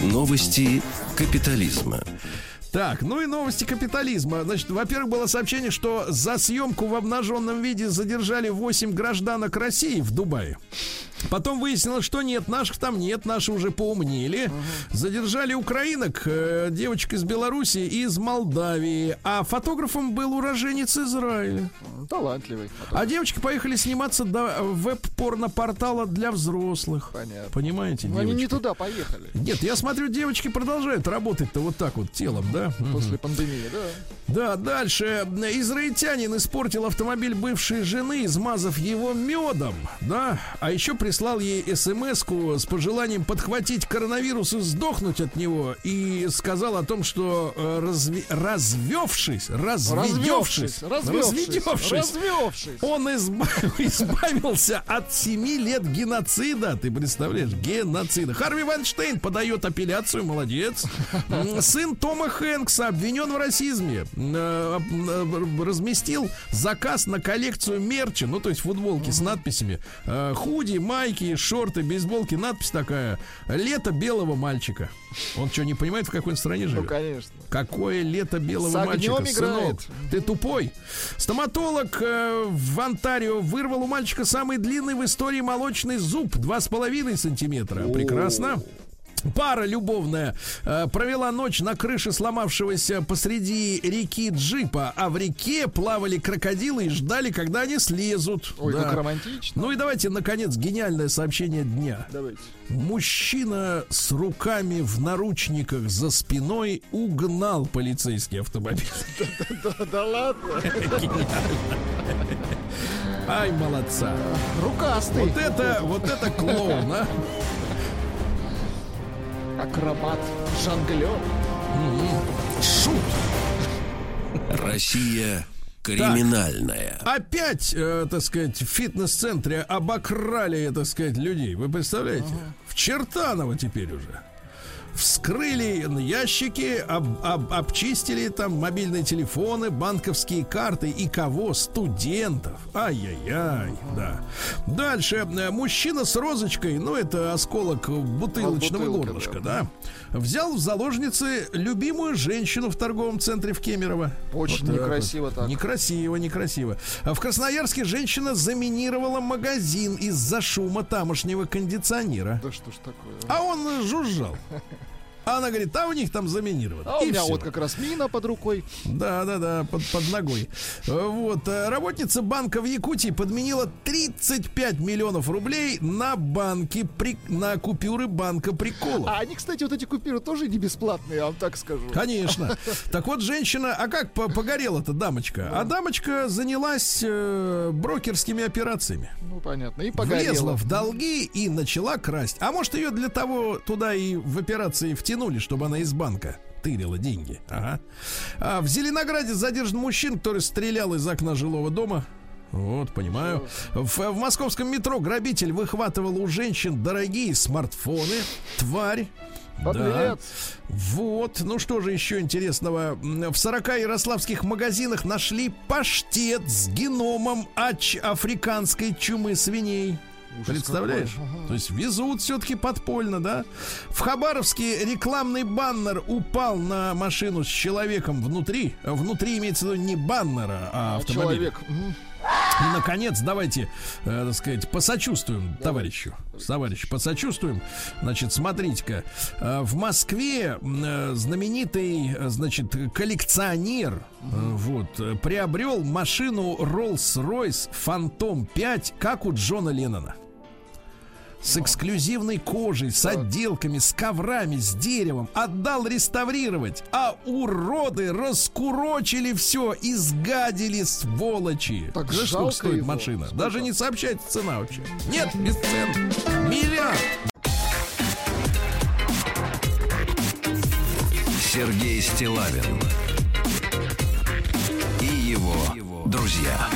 Новости 0.00 0.80
капитализма. 1.16 2.00
Так, 2.74 3.02
ну 3.02 3.20
и 3.20 3.26
новости 3.26 3.62
капитализма. 3.62 4.42
Значит, 4.42 4.68
во-первых, 4.68 5.08
было 5.08 5.26
сообщение, 5.26 5.70
что 5.70 6.06
за 6.08 6.38
съемку 6.38 6.88
в 6.88 6.96
обнаженном 6.96 7.62
виде 7.62 7.88
задержали 7.88 8.48
8 8.48 8.90
гражданок 8.94 9.56
России 9.56 10.00
в 10.00 10.10
Дубае. 10.10 10.58
Потом 11.30 11.60
выяснилось, 11.60 12.04
что 12.04 12.22
нет, 12.22 12.48
наших 12.48 12.78
там 12.78 12.98
нет, 12.98 13.24
наши 13.24 13.52
уже 13.52 13.70
поумнели. 13.70 14.50
Задержали 14.92 15.54
украинок, 15.54 16.22
э, 16.26 16.68
девочек 16.70 17.14
из 17.14 17.24
Беларуси 17.24 17.78
и 17.78 18.04
из 18.04 18.18
Молдавии. 18.18 19.16
А 19.24 19.42
фотографом 19.42 20.14
был 20.14 20.34
уроженец 20.34 20.96
Израиля. 20.96 21.70
Талантливый. 22.08 22.70
А 22.90 23.06
девочки 23.06 23.38
поехали 23.40 23.76
сниматься 23.76 24.24
до 24.24 24.62
веб-порно-портала 24.62 26.06
для 26.06 26.30
взрослых. 26.32 27.10
Понятно. 27.12 27.50
Понимаете, 27.52 28.08
Но 28.08 28.18
они 28.18 28.32
не 28.32 28.38
девочки? 28.38 28.56
туда 28.56 28.74
поехали. 28.74 29.30
Нет, 29.34 29.62
я 29.62 29.76
смотрю, 29.76 30.08
девочки 30.08 30.48
продолжают 30.48 31.06
работать-то 31.08 31.60
вот 31.60 31.76
так 31.76 31.96
вот 31.96 32.12
телом, 32.12 32.46
да? 32.52 32.72
После 32.92 33.18
пандемии, 33.18 33.70
да. 33.72 33.78
Да, 34.26 34.56
дальше. 34.56 35.26
Израильтянин 35.54 36.36
испортил 36.36 36.86
автомобиль 36.86 37.34
бывшей 37.34 37.82
жены, 37.82 38.24
измазав 38.24 38.78
его 38.78 39.12
медом, 39.12 39.74
да, 40.00 40.40
а 40.60 40.72
еще 40.72 40.94
прислал 41.14 41.38
ей 41.38 41.64
смс 41.76 42.24
с 42.60 42.66
пожеланием 42.66 43.24
подхватить 43.24 43.86
коронавирус 43.86 44.52
и 44.52 44.58
сдохнуть 44.60 45.20
от 45.20 45.36
него, 45.36 45.76
и 45.84 46.26
сказал 46.28 46.76
о 46.76 46.82
том, 46.82 47.04
что 47.04 47.54
э, 47.56 47.78
разви- 47.80 48.24
развевшись, 48.28 49.48
разведевшись, 49.48 50.82
Развевшись. 50.82 50.82
Развевшись. 50.82 51.92
Развевшись. 51.92 52.82
он 52.82 53.06
изба- 53.08 53.46
избавился 53.78 54.82
от 54.88 55.12
7 55.12 55.46
лет 55.60 55.86
геноцида. 55.86 56.76
Ты 56.82 56.90
представляешь? 56.90 57.50
Геноцида. 57.52 58.34
Харви 58.34 58.64
Вайнштейн 58.64 59.20
подает 59.20 59.64
апелляцию. 59.64 60.24
Молодец. 60.24 60.84
Сын 61.60 61.94
Тома 61.94 62.28
Хэнкса 62.28 62.88
обвинен 62.88 63.32
в 63.32 63.36
расизме. 63.36 64.04
Э, 64.16 64.80
Разместил 65.64 66.28
заказ 66.50 67.06
на 67.06 67.20
коллекцию 67.20 67.80
мерча, 67.80 68.26
ну 68.26 68.40
то 68.40 68.48
есть 68.48 68.62
футболки 68.62 69.10
с 69.10 69.20
надписями. 69.20 69.78
э, 70.06 70.32
Худи, 70.34 70.78
майки, 71.04 71.36
шорты, 71.36 71.82
бейсболки. 71.82 72.34
Надпись 72.34 72.70
такая. 72.70 73.18
Лето 73.48 73.92
белого 73.92 74.34
мальчика. 74.34 74.88
Он 75.36 75.50
что, 75.50 75.64
не 75.64 75.74
понимает, 75.74 76.06
в 76.08 76.10
какой 76.10 76.36
стране 76.36 76.64
Ну, 76.64 76.70
живет? 76.70 76.88
конечно. 76.88 77.30
Какое 77.50 78.02
лето 78.02 78.38
белого 78.38 78.70
С 78.70 78.86
мальчика, 78.86 79.12
играет. 79.22 79.34
сынок. 79.34 79.80
Ты 80.10 80.20
тупой. 80.20 80.72
Стоматолог 81.18 81.98
э, 82.00 82.44
в 82.48 82.80
Онтарио 82.80 83.40
вырвал 83.40 83.82
у 83.82 83.86
мальчика 83.86 84.24
самый 84.24 84.58
длинный 84.58 84.94
в 84.94 85.04
истории 85.04 85.40
молочный 85.40 85.98
зуб. 85.98 86.36
Два 86.36 86.60
с 86.60 86.68
половиной 86.68 87.16
сантиметра. 87.16 87.86
Прекрасно. 87.88 88.60
Пара 89.34 89.64
любовная 89.64 90.34
э, 90.64 90.86
провела 90.92 91.32
ночь 91.32 91.60
на 91.60 91.74
крыше 91.74 92.12
сломавшегося 92.12 93.02
посреди 93.02 93.80
реки 93.82 94.30
джипа, 94.30 94.92
а 94.96 95.08
в 95.08 95.16
реке 95.16 95.66
плавали 95.68 96.18
крокодилы 96.18 96.86
и 96.86 96.88
ждали, 96.88 97.30
когда 97.30 97.62
они 97.62 97.78
слезут. 97.78 98.54
Ой, 98.58 98.72
Да. 98.72 98.82
как 98.82 98.92
романтично. 98.94 99.62
Ну 99.62 99.72
и 99.72 99.76
давайте, 99.76 100.10
наконец, 100.10 100.56
гениальное 100.56 101.08
сообщение 101.08 101.62
дня. 101.64 102.06
Давайте. 102.12 102.38
Мужчина 102.68 103.84
с 103.90 104.10
руками 104.12 104.80
в 104.80 105.00
наручниках 105.00 105.88
за 105.90 106.10
спиной 106.10 106.82
угнал 106.92 107.66
полицейский 107.66 108.40
автомобиль. 108.40 108.88
Да, 109.92 110.04
ладно. 110.04 110.62
Ай, 113.28 113.52
молодца. 113.52 114.14
Рукастый. 114.62 115.24
Вот 115.24 115.36
это, 115.38 115.78
вот 115.82 116.04
это 116.04 116.30
клоун, 116.30 116.92
а? 116.92 117.06
Акробат. 119.64 120.18
Жонглер. 120.62 121.18
Шут. 122.60 122.94
Россия 124.50 125.46
криминальная. 125.82 126.98
Опять, 127.04 127.72
э, 127.74 128.06
так 128.10 128.20
сказать, 128.20 128.60
в 128.60 128.66
фитнес-центре 128.66 129.62
обокрали, 129.62 130.70
так 130.74 130.84
сказать, 130.84 131.16
людей. 131.16 131.54
Вы 131.54 131.70
представляете? 131.70 132.28
В 132.66 132.74
Чертаново 132.74 133.56
теперь 133.56 133.90
уже. 133.92 134.20
Вскрыли 134.94 135.84
ящики, 136.00 136.76
об- 136.86 137.18
об- 137.24 137.52
обчистили 137.52 138.28
там 138.28 138.58
мобильные 138.58 139.02
телефоны, 139.02 139.70
банковские 139.70 140.44
карты 140.44 140.88
и 140.88 141.08
кого? 141.08 141.52
Студентов. 141.52 142.58
Ай-яй-яй, 142.74 143.72
да. 143.96 144.20
Дальше. 144.66 145.26
Мужчина 145.50 146.04
с 146.04 146.14
розочкой, 146.16 146.78
ну 146.78 146.94
это 146.94 147.32
осколок 147.32 147.88
бутылочного 147.90 148.84
горлышка, 148.86 149.40
да. 149.40 149.66
Взял 150.14 150.54
в 150.54 150.60
заложницы 150.60 151.48
любимую 151.52 152.14
женщину 152.14 152.70
в 152.70 152.76
торговом 152.76 153.18
центре 153.18 153.52
в 153.52 153.60
Кемерово. 153.60 154.12
Очень 154.32 154.66
Вот 154.66 154.74
некрасиво 154.74 155.30
так. 155.32 155.48
Некрасиво, 155.48 156.14
некрасиво. 156.16 156.76
А 157.02 157.14
в 157.14 157.20
Красноярске 157.20 157.84
женщина 157.84 158.36
заминировала 158.36 159.18
магазин 159.18 159.96
из-за 159.96 160.40
шума 160.40 160.84
тамошнего 160.84 161.46
кондиционера. 161.46 162.40
Да 162.44 162.52
что 162.52 162.70
ж 162.70 162.74
такое? 162.76 163.14
А 163.26 163.42
он 163.42 163.66
э, 163.66 163.82
жужжал. 163.82 164.36
А 165.24 165.38
она 165.38 165.48
говорит, 165.48 165.74
а 165.76 165.86
у 165.88 165.92
них 165.92 166.10
там 166.10 166.28
заминировано. 166.28 166.90
А 166.90 166.98
у 166.98 167.04
И 167.04 167.10
меня 167.10 167.22
всё. 167.22 167.32
вот 167.32 167.42
как 167.42 167.56
раз 167.56 167.78
мина 167.78 168.08
под 168.08 168.24
рукой. 168.26 168.64
Да, 168.84 169.24
да, 169.24 169.38
да, 169.38 169.66
под, 169.70 169.82
под 169.86 170.10
ногой. 170.12 170.48
Вот. 170.86 171.46
э, 171.48 171.68
Работница 171.68 172.22
банка 172.22 172.60
в 172.60 172.64
Якутии 172.66 173.10
подменила 173.10 173.70
35 173.84 174.80
миллионов 174.80 175.28
рублей 175.28 175.78
на 175.80 176.16
банки, 176.16 176.86
при, 176.98 177.16
на 177.28 177.56
купюры 177.56 178.06
банка 178.06 178.54
приколов. 178.54 179.06
А 179.08 179.18
они, 179.20 179.34
кстати, 179.34 179.62
вот 179.62 179.72
эти 179.72 179.84
купюры 179.84 180.20
тоже 180.20 180.48
не 180.48 180.58
бесплатные, 180.58 181.16
я 181.16 181.26
вам 181.26 181.34
так 181.34 181.56
скажу. 181.56 181.88
Конечно. 181.92 182.56
Так 182.90 183.06
вот, 183.06 183.20
женщина, 183.22 183.74
а 183.74 183.88
как 183.88 184.12
по- 184.12 184.28
погорела-то 184.28 184.92
дамочка? 184.92 185.50
А 185.52 185.64
дамочка 185.64 186.28
занялась 186.28 187.00
э, 187.02 187.70
брокерскими 187.72 188.44
операциями. 188.44 189.10
Ну, 189.22 189.40
понятно. 189.40 189.82
И 189.82 189.90
Влезла 189.90 190.02
погорело. 190.04 190.56
в 190.56 190.68
долги 190.68 191.24
и 191.24 191.48
начала 191.48 191.96
красть. 191.96 192.36
А 192.40 192.52
может, 192.52 192.74
ее 192.74 192.90
для 192.90 193.08
того 193.08 193.58
туда 193.58 193.94
и 193.94 194.16
в 194.16 194.38
операции 194.38 194.94
втянули, 195.14 195.38
чтобы 195.38 195.66
она 195.66 195.78
из 195.78 195.92
банка 195.92 196.38
тырила 196.62 196.98
деньги. 196.98 197.40
Ага. 197.48 197.80
А 198.40 198.60
в 198.60 198.66
Зеленограде 198.66 199.34
задержан 199.34 199.78
мужчина, 199.78 200.16
который 200.16 200.40
стрелял 200.40 200.94
из 200.94 201.06
окна 201.06 201.34
жилого 201.36 201.70
дома. 201.70 202.04
Вот, 202.50 202.92
понимаю. 202.92 203.46
В, 203.74 203.98
в 203.98 204.16
московском 204.16 204.70
метро 204.70 204.98
грабитель 205.00 205.52
выхватывал 205.52 206.20
у 206.20 206.26
женщин 206.26 206.82
дорогие 206.82 207.34
смартфоны. 207.34 208.22
Тварь. 208.58 209.06
Да. 209.62 210.18
Вот, 210.68 211.40
ну 211.40 211.60
что 211.60 211.80
же 211.80 211.92
еще 211.92 212.18
интересного? 212.18 212.98
В 213.00 213.36
40 213.36 213.68
ярославских 213.78 214.42
магазинах 214.42 215.04
нашли 215.04 215.52
паштет 215.68 216.42
с 216.48 216.68
геномом 216.68 217.48
ач 217.54 217.96
африканской 217.96 218.94
чумы 218.98 219.36
свиней. 219.36 219.96
Представляешь? 220.46 221.10
какой. 221.12 221.48
То 221.48 221.54
есть 221.54 221.70
везут 221.70 222.20
все-таки 222.20 222.54
подпольно, 222.54 223.22
да? 223.22 223.44
В 223.90 224.00
Хабаровске 224.00 224.84
рекламный 224.84 225.44
баннер 225.44 226.02
упал 226.06 226.56
на 226.56 226.94
машину 226.94 227.44
с 227.44 227.48
человеком 227.48 228.22
внутри. 228.22 228.74
Внутри 228.82 229.38
имеется 229.38 229.66
в 229.66 229.72
виду 229.72 229.82
не 229.82 229.96
баннера, 229.96 230.70
а 230.72 230.96
автомобиля. 230.96 231.50
Человек. 231.50 231.60
И, 232.60 232.64
наконец, 232.72 233.20
давайте, 233.20 233.68
э, 234.04 234.24
так 234.26 234.34
сказать, 234.34 234.70
посочувствуем 234.70 235.56
товарищу. 235.56 236.14
Товарищ, 236.46 236.88
посочувствуем. 236.88 237.60
Значит, 238.00 238.32
смотрите-ка. 238.32 239.04
э, 239.40 239.60
в 239.60 239.74
Москве 239.74 240.58
э, 240.62 241.12
знаменитый, 241.14 242.14
э, 242.16 242.28
значит, 242.28 242.74
коллекционер 242.94 243.94
э, 243.94 244.26
вот, 244.30 244.98
э, 245.00 245.16
приобрел 245.16 245.82
машину 245.84 246.56
Rolls-Royce 246.58 247.68
Phantom 247.84 248.46
5, 248.54 248.94
как 248.98 249.26
у 249.26 249.34
Джона 249.34 249.70
Леннона. 249.70 250.14
С 251.44 251.58
эксклюзивной 251.58 252.38
кожей, 252.38 252.90
с 252.90 253.04
отделками, 253.04 253.76
с 253.76 253.92
коврами, 253.92 254.56
с 254.56 254.74
деревом. 254.74 255.28
Отдал 255.34 255.86
реставрировать. 255.86 256.82
А 256.90 257.16
уроды 257.26 258.14
раскурочили 258.14 259.34
все, 259.34 259.74
изгадили 259.82 260.82
сволочи. 260.84 261.90
Так 261.92 262.10
Знаешь, 262.10 262.30
жалко 262.30 262.50
сколько 262.50 262.68
стоит 262.68 262.76
его. 262.78 262.86
машина? 262.94 263.26
Сколько? 263.26 263.44
Даже 263.44 263.60
не 263.60 263.72
сообщается 263.74 264.26
цена 264.30 264.58
вообще. 264.58 264.82
Нет, 265.10 265.28
без 265.36 265.54
цен. 265.56 266.48
Миллиард. 266.48 266.98
Сергей 271.52 272.00
Стилавин 272.00 272.80
и 275.00 275.04
его 275.06 275.54
друзья. 276.06 276.68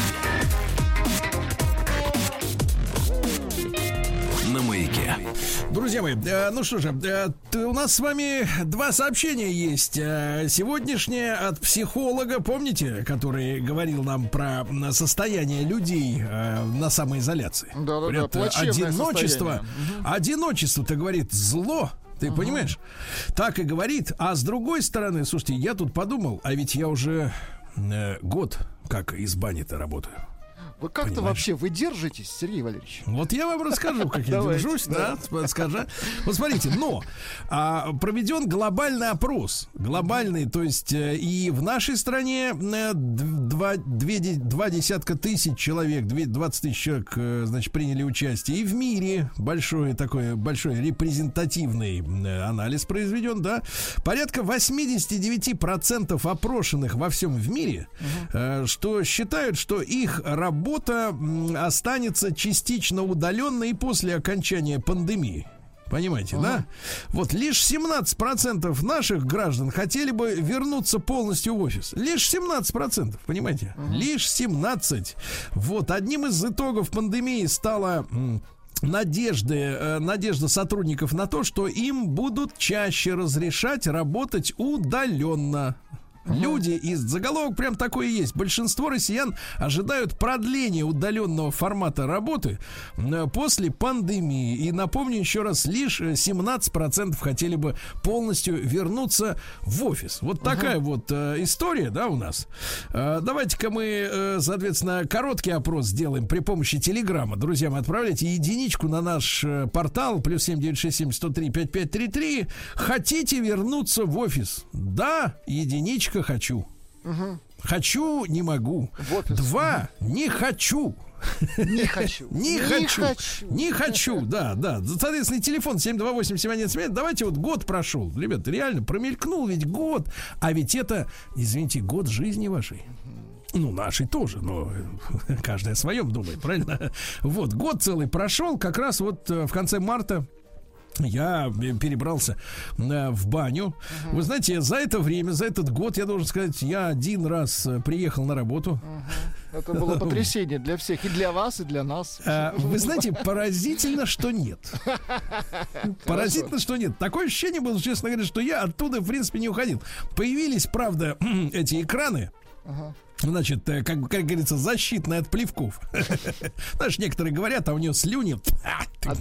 Маяке. 5.09 5.26
Друзья 5.70 6.02
мои, 6.02 6.14
э, 6.14 6.50
ну 6.50 6.64
что 6.64 6.78
же, 6.78 6.94
э, 7.02 7.28
у 7.64 7.72
нас 7.72 7.94
с 7.94 8.00
вами 8.00 8.46
два 8.64 8.92
сообщения 8.92 9.50
есть. 9.52 9.98
Э, 9.98 10.46
Сегодняшнее 10.48 11.34
от 11.34 11.61
психолога, 11.61 12.40
помните, 12.40 13.04
который 13.06 13.61
говорил 13.61 14.02
нам 14.02 14.28
про 14.28 14.66
состояние 14.92 15.64
людей 15.64 16.18
на 16.22 16.90
самоизоляции. 16.90 17.72
Говорят, 17.74 18.34
э, 18.34 18.38
плачевное 18.38 18.70
одиночество, 18.88 19.62
состояние. 19.62 20.04
одиночество-то 20.04 20.96
говорит 20.96 21.32
зло. 21.32 21.90
Ты 22.20 22.32
понимаешь? 22.32 22.78
Так 23.36 23.59
и 23.61 23.62
говорит. 23.62 24.12
А 24.18 24.34
с 24.34 24.42
другой 24.42 24.82
стороны, 24.82 25.24
слушайте, 25.24 25.54
я 25.54 25.74
тут 25.74 25.92
подумал, 25.94 26.40
а 26.42 26.52
ведь 26.54 26.74
я 26.74 26.88
уже 26.88 27.32
э, 27.76 28.16
год 28.22 28.59
как 28.88 29.12
из 29.12 29.36
бани-то 29.36 29.78
работаю. 29.78 30.16
Вы 30.81 30.91
как-то 30.91 31.14
Понимаешь? 31.16 31.29
вообще 31.31 31.55
вы 31.55 31.70
держитесь, 31.70 32.31
Сергей 32.31 32.62
Валерьевич? 32.62 33.03
Вот 33.07 33.33
я 33.33 33.47
вам 33.47 33.62
расскажу, 33.62 34.09
как 34.09 34.29
я 34.29 34.41
держусь, 34.43 34.87
да, 34.87 35.14
сп- 35.14 35.49
скажи. 35.49 35.89
Вот 36.24 36.37
смотрите, 36.37 36.70
но 36.79 37.03
а, 37.51 37.93
проведен 37.95 38.49
глобальный 38.49 39.09
опрос, 39.11 39.68
глобальный, 39.74 40.49
то 40.49 40.62
есть 40.62 40.93
э, 40.93 41.16
и 41.16 41.51
в 41.51 41.62
нашей 41.62 41.97
стране 41.97 42.53
э, 42.55 42.93
два, 42.95 43.74
две 43.76 44.20
де- 44.20 44.35
два 44.37 44.70
десятка 44.70 45.16
тысяч 45.16 45.59
человек, 45.59 46.05
две- 46.07 46.26
20 46.26 46.62
тысяч 46.62 46.76
человек, 46.79 47.12
э, 47.16 47.43
значит, 47.47 47.72
приняли 47.72 48.05
участие, 48.05 48.59
и 48.59 48.64
в 48.64 48.72
мире 48.74 49.33
большой 49.37 49.95
такой 49.95 50.37
большой 50.37 50.76
репрезентативный 50.81 51.99
анализ 52.47 52.85
произведен, 52.85 53.43
да, 53.43 53.62
порядка 54.05 54.43
89% 54.43 56.24
опрошенных 56.31 56.95
во 56.95 57.11
всем 57.11 57.35
в 57.35 57.51
мире, 57.51 57.89
что 58.66 59.03
считают, 59.03 59.59
что 59.59 59.83
их 59.83 60.22
работа 60.24 60.68
м, 61.11 61.57
останется 61.57 62.35
частично 62.35 63.03
удаленной 63.03 63.71
и 63.71 63.75
после 63.75 64.16
окончания 64.16 64.79
пандемии. 64.79 65.47
Понимаете, 65.91 66.37
да? 66.37 66.66
Вот 67.09 67.33
лишь 67.33 67.62
17% 67.62 68.83
наших 68.83 69.25
граждан 69.25 69.71
хотели 69.71 70.11
бы 70.11 70.35
вернуться 70.35 70.99
полностью 70.99 71.55
в 71.55 71.62
офис. 71.62 71.93
Лишь 71.95 72.29
17%, 72.29 73.19
понимаете? 73.27 73.75
Лишь 73.91 74.31
17. 74.31 75.16
Вот 75.53 75.91
одним 75.91 76.27
из 76.27 76.45
итогов 76.45 76.91
пандемии 76.91 77.47
стала 77.47 78.07
м, 78.11 78.43
надежды, 78.83 79.57
э, 79.57 79.99
надежда 79.99 80.49
сотрудников 80.49 81.12
на 81.12 81.27
то, 81.27 81.43
что 81.43 81.66
им 81.66 82.09
будут 82.11 82.59
чаще 82.59 83.14
разрешать 83.14 83.87
работать 83.87 84.53
удаленно. 84.59 85.77
Люди, 86.25 86.71
и 86.71 86.95
заголовок 86.95 87.57
прям 87.57 87.75
такой 87.75 88.09
и 88.11 88.12
есть. 88.12 88.37
Большинство 88.37 88.91
россиян 88.91 89.35
ожидают 89.57 90.19
продления 90.19 90.85
удаленного 90.85 91.51
формата 91.51 92.07
работы 92.07 92.59
э, 92.97 93.27
после 93.33 93.71
пандемии. 93.71 94.57
И 94.57 94.73
напомню 94.73 95.19
еще 95.19 95.43
раз, 95.43 95.64
лишь 95.64 96.01
17% 96.01 97.16
хотели 97.19 97.57
бы 97.57 97.77
полностью 98.03 98.57
вернуться 98.57 99.39
в 99.62 99.85
офис. 99.85 100.19
Вот 100.21 100.43
такая 100.43 100.79
вот 100.79 101.11
э, 101.11 101.37
история, 101.39 101.91
да, 101.91 102.09
у 102.09 102.16
нас. 102.16 102.47
Э, 102.93 103.21
давайте-ка 103.23 103.71
мы, 103.71 103.85
э, 103.85 104.39
соответственно, 104.41 105.07
короткий 105.07 105.51
опрос 105.51 105.87
сделаем 105.87 106.27
при 106.27 106.41
помощи 106.41 106.79
телеграмма. 106.79 107.37
Друзья, 107.37 107.71
мы 107.71 107.79
отправляйте 107.79 108.27
единичку 108.27 108.89
на 108.89 109.01
наш 109.01 109.45
э, 109.45 109.66
портал 109.73 110.21
плюс 110.21 110.45
7967 110.45 111.12
103 111.12 111.51
5533. 111.51 112.47
Хотите 112.75 113.41
вернуться 113.41 114.05
в 114.05 114.19
офис? 114.19 114.64
Да, 114.73 115.37
единичка 115.47 116.18
хочу. 116.23 116.66
Хочу, 117.62 118.25
не 118.27 118.43
могу. 118.43 118.91
В 118.99 119.14
офис. 119.14 119.37
Два, 119.37 119.89
не 120.01 120.29
хочу. 120.29 120.95
Не 121.57 121.85
хочу. 121.85 122.29
Не, 122.31 122.59
хочу. 122.59 123.03
Не 123.51 123.73
хочу, 123.73 124.21
да, 124.21 124.55
да. 124.55 124.81
Соответственно, 124.85 125.41
телефон 125.41 125.77
728-7179. 125.77 126.89
Давайте 126.91 127.25
вот 127.25 127.37
год 127.37 127.66
прошел. 127.66 128.12
Ребят, 128.16 128.47
реально 128.47 128.83
промелькнул 128.83 129.47
ведь 129.47 129.66
год. 129.66 130.09
А 130.41 130.53
ведь 130.53 130.77
это, 130.77 131.09
извините, 131.35 131.81
год 131.81 132.07
жизни 132.09 132.47
вашей. 132.47 132.83
Ну, 133.55 133.73
нашей 133.73 134.07
тоже, 134.07 134.39
но 134.39 134.71
каждый 135.43 135.73
о 135.73 135.77
своем 135.77 136.11
думает, 136.11 136.41
правильно? 136.41 136.93
Вот, 137.23 137.55
год 137.55 137.83
целый 137.83 138.07
прошел, 138.07 138.59
как 138.59 138.79
раз 138.79 139.01
вот 139.01 139.31
э, 139.31 139.47
в 139.47 139.53
конце 139.53 139.81
марта 139.81 140.27
я 141.07 141.53
перебрался 141.80 142.36
э, 142.76 143.11
в 143.11 143.26
баню. 143.26 143.74
Вы 144.12 144.22
знаете, 144.22 144.61
за 144.61 144.76
это 144.76 144.99
время, 144.99 145.32
за 145.32 145.46
этот 145.46 145.70
год, 145.70 145.96
я 145.96 146.07
должен 146.07 146.26
сказать, 146.26 146.61
я 146.62 146.88
один 146.88 147.26
раз 147.26 147.66
э, 147.66 147.80
приехал 147.80 148.24
на 148.24 148.34
работу. 148.34 148.80
Это 149.53 149.72
было 149.74 149.94
потрясение 149.99 150.59
для 150.59 150.76
всех, 150.76 151.05
и 151.05 151.09
для 151.09 151.32
вас, 151.32 151.61
и 151.61 151.64
для 151.64 151.82
нас. 151.84 152.20
А, 152.26 152.55
Вы 152.57 152.78
знаете, 152.78 153.12
поразительно, 153.12 154.07
что 154.07 154.30
нет. 154.30 154.59
Поразительно, 156.05 156.59
что 156.59 156.76
нет. 156.76 156.99
Такое 156.99 157.26
ощущение 157.26 157.61
было, 157.61 157.80
честно 157.80 158.11
говоря, 158.11 158.26
что 158.26 158.40
я 158.40 158.62
оттуда, 158.62 159.01
в 159.01 159.07
принципе, 159.07 159.38
не 159.38 159.49
уходил. 159.49 159.82
Появились, 160.16 160.66
правда, 160.66 161.16
эти 161.53 161.82
экраны. 161.82 162.30
Значит, 163.21 163.69
э, 163.69 163.83
как, 163.83 164.09
как 164.09 164.27
говорится, 164.27 164.57
защитная 164.57 165.21
от 165.21 165.29
плевков. 165.29 165.81
Знаешь, 166.75 166.99
некоторые 166.99 167.35
говорят, 167.35 167.69
а 167.69 167.75
у 167.75 167.79
него 167.79 167.93
слюни 167.93 168.37
а, 168.64 169.11
От 169.11 169.19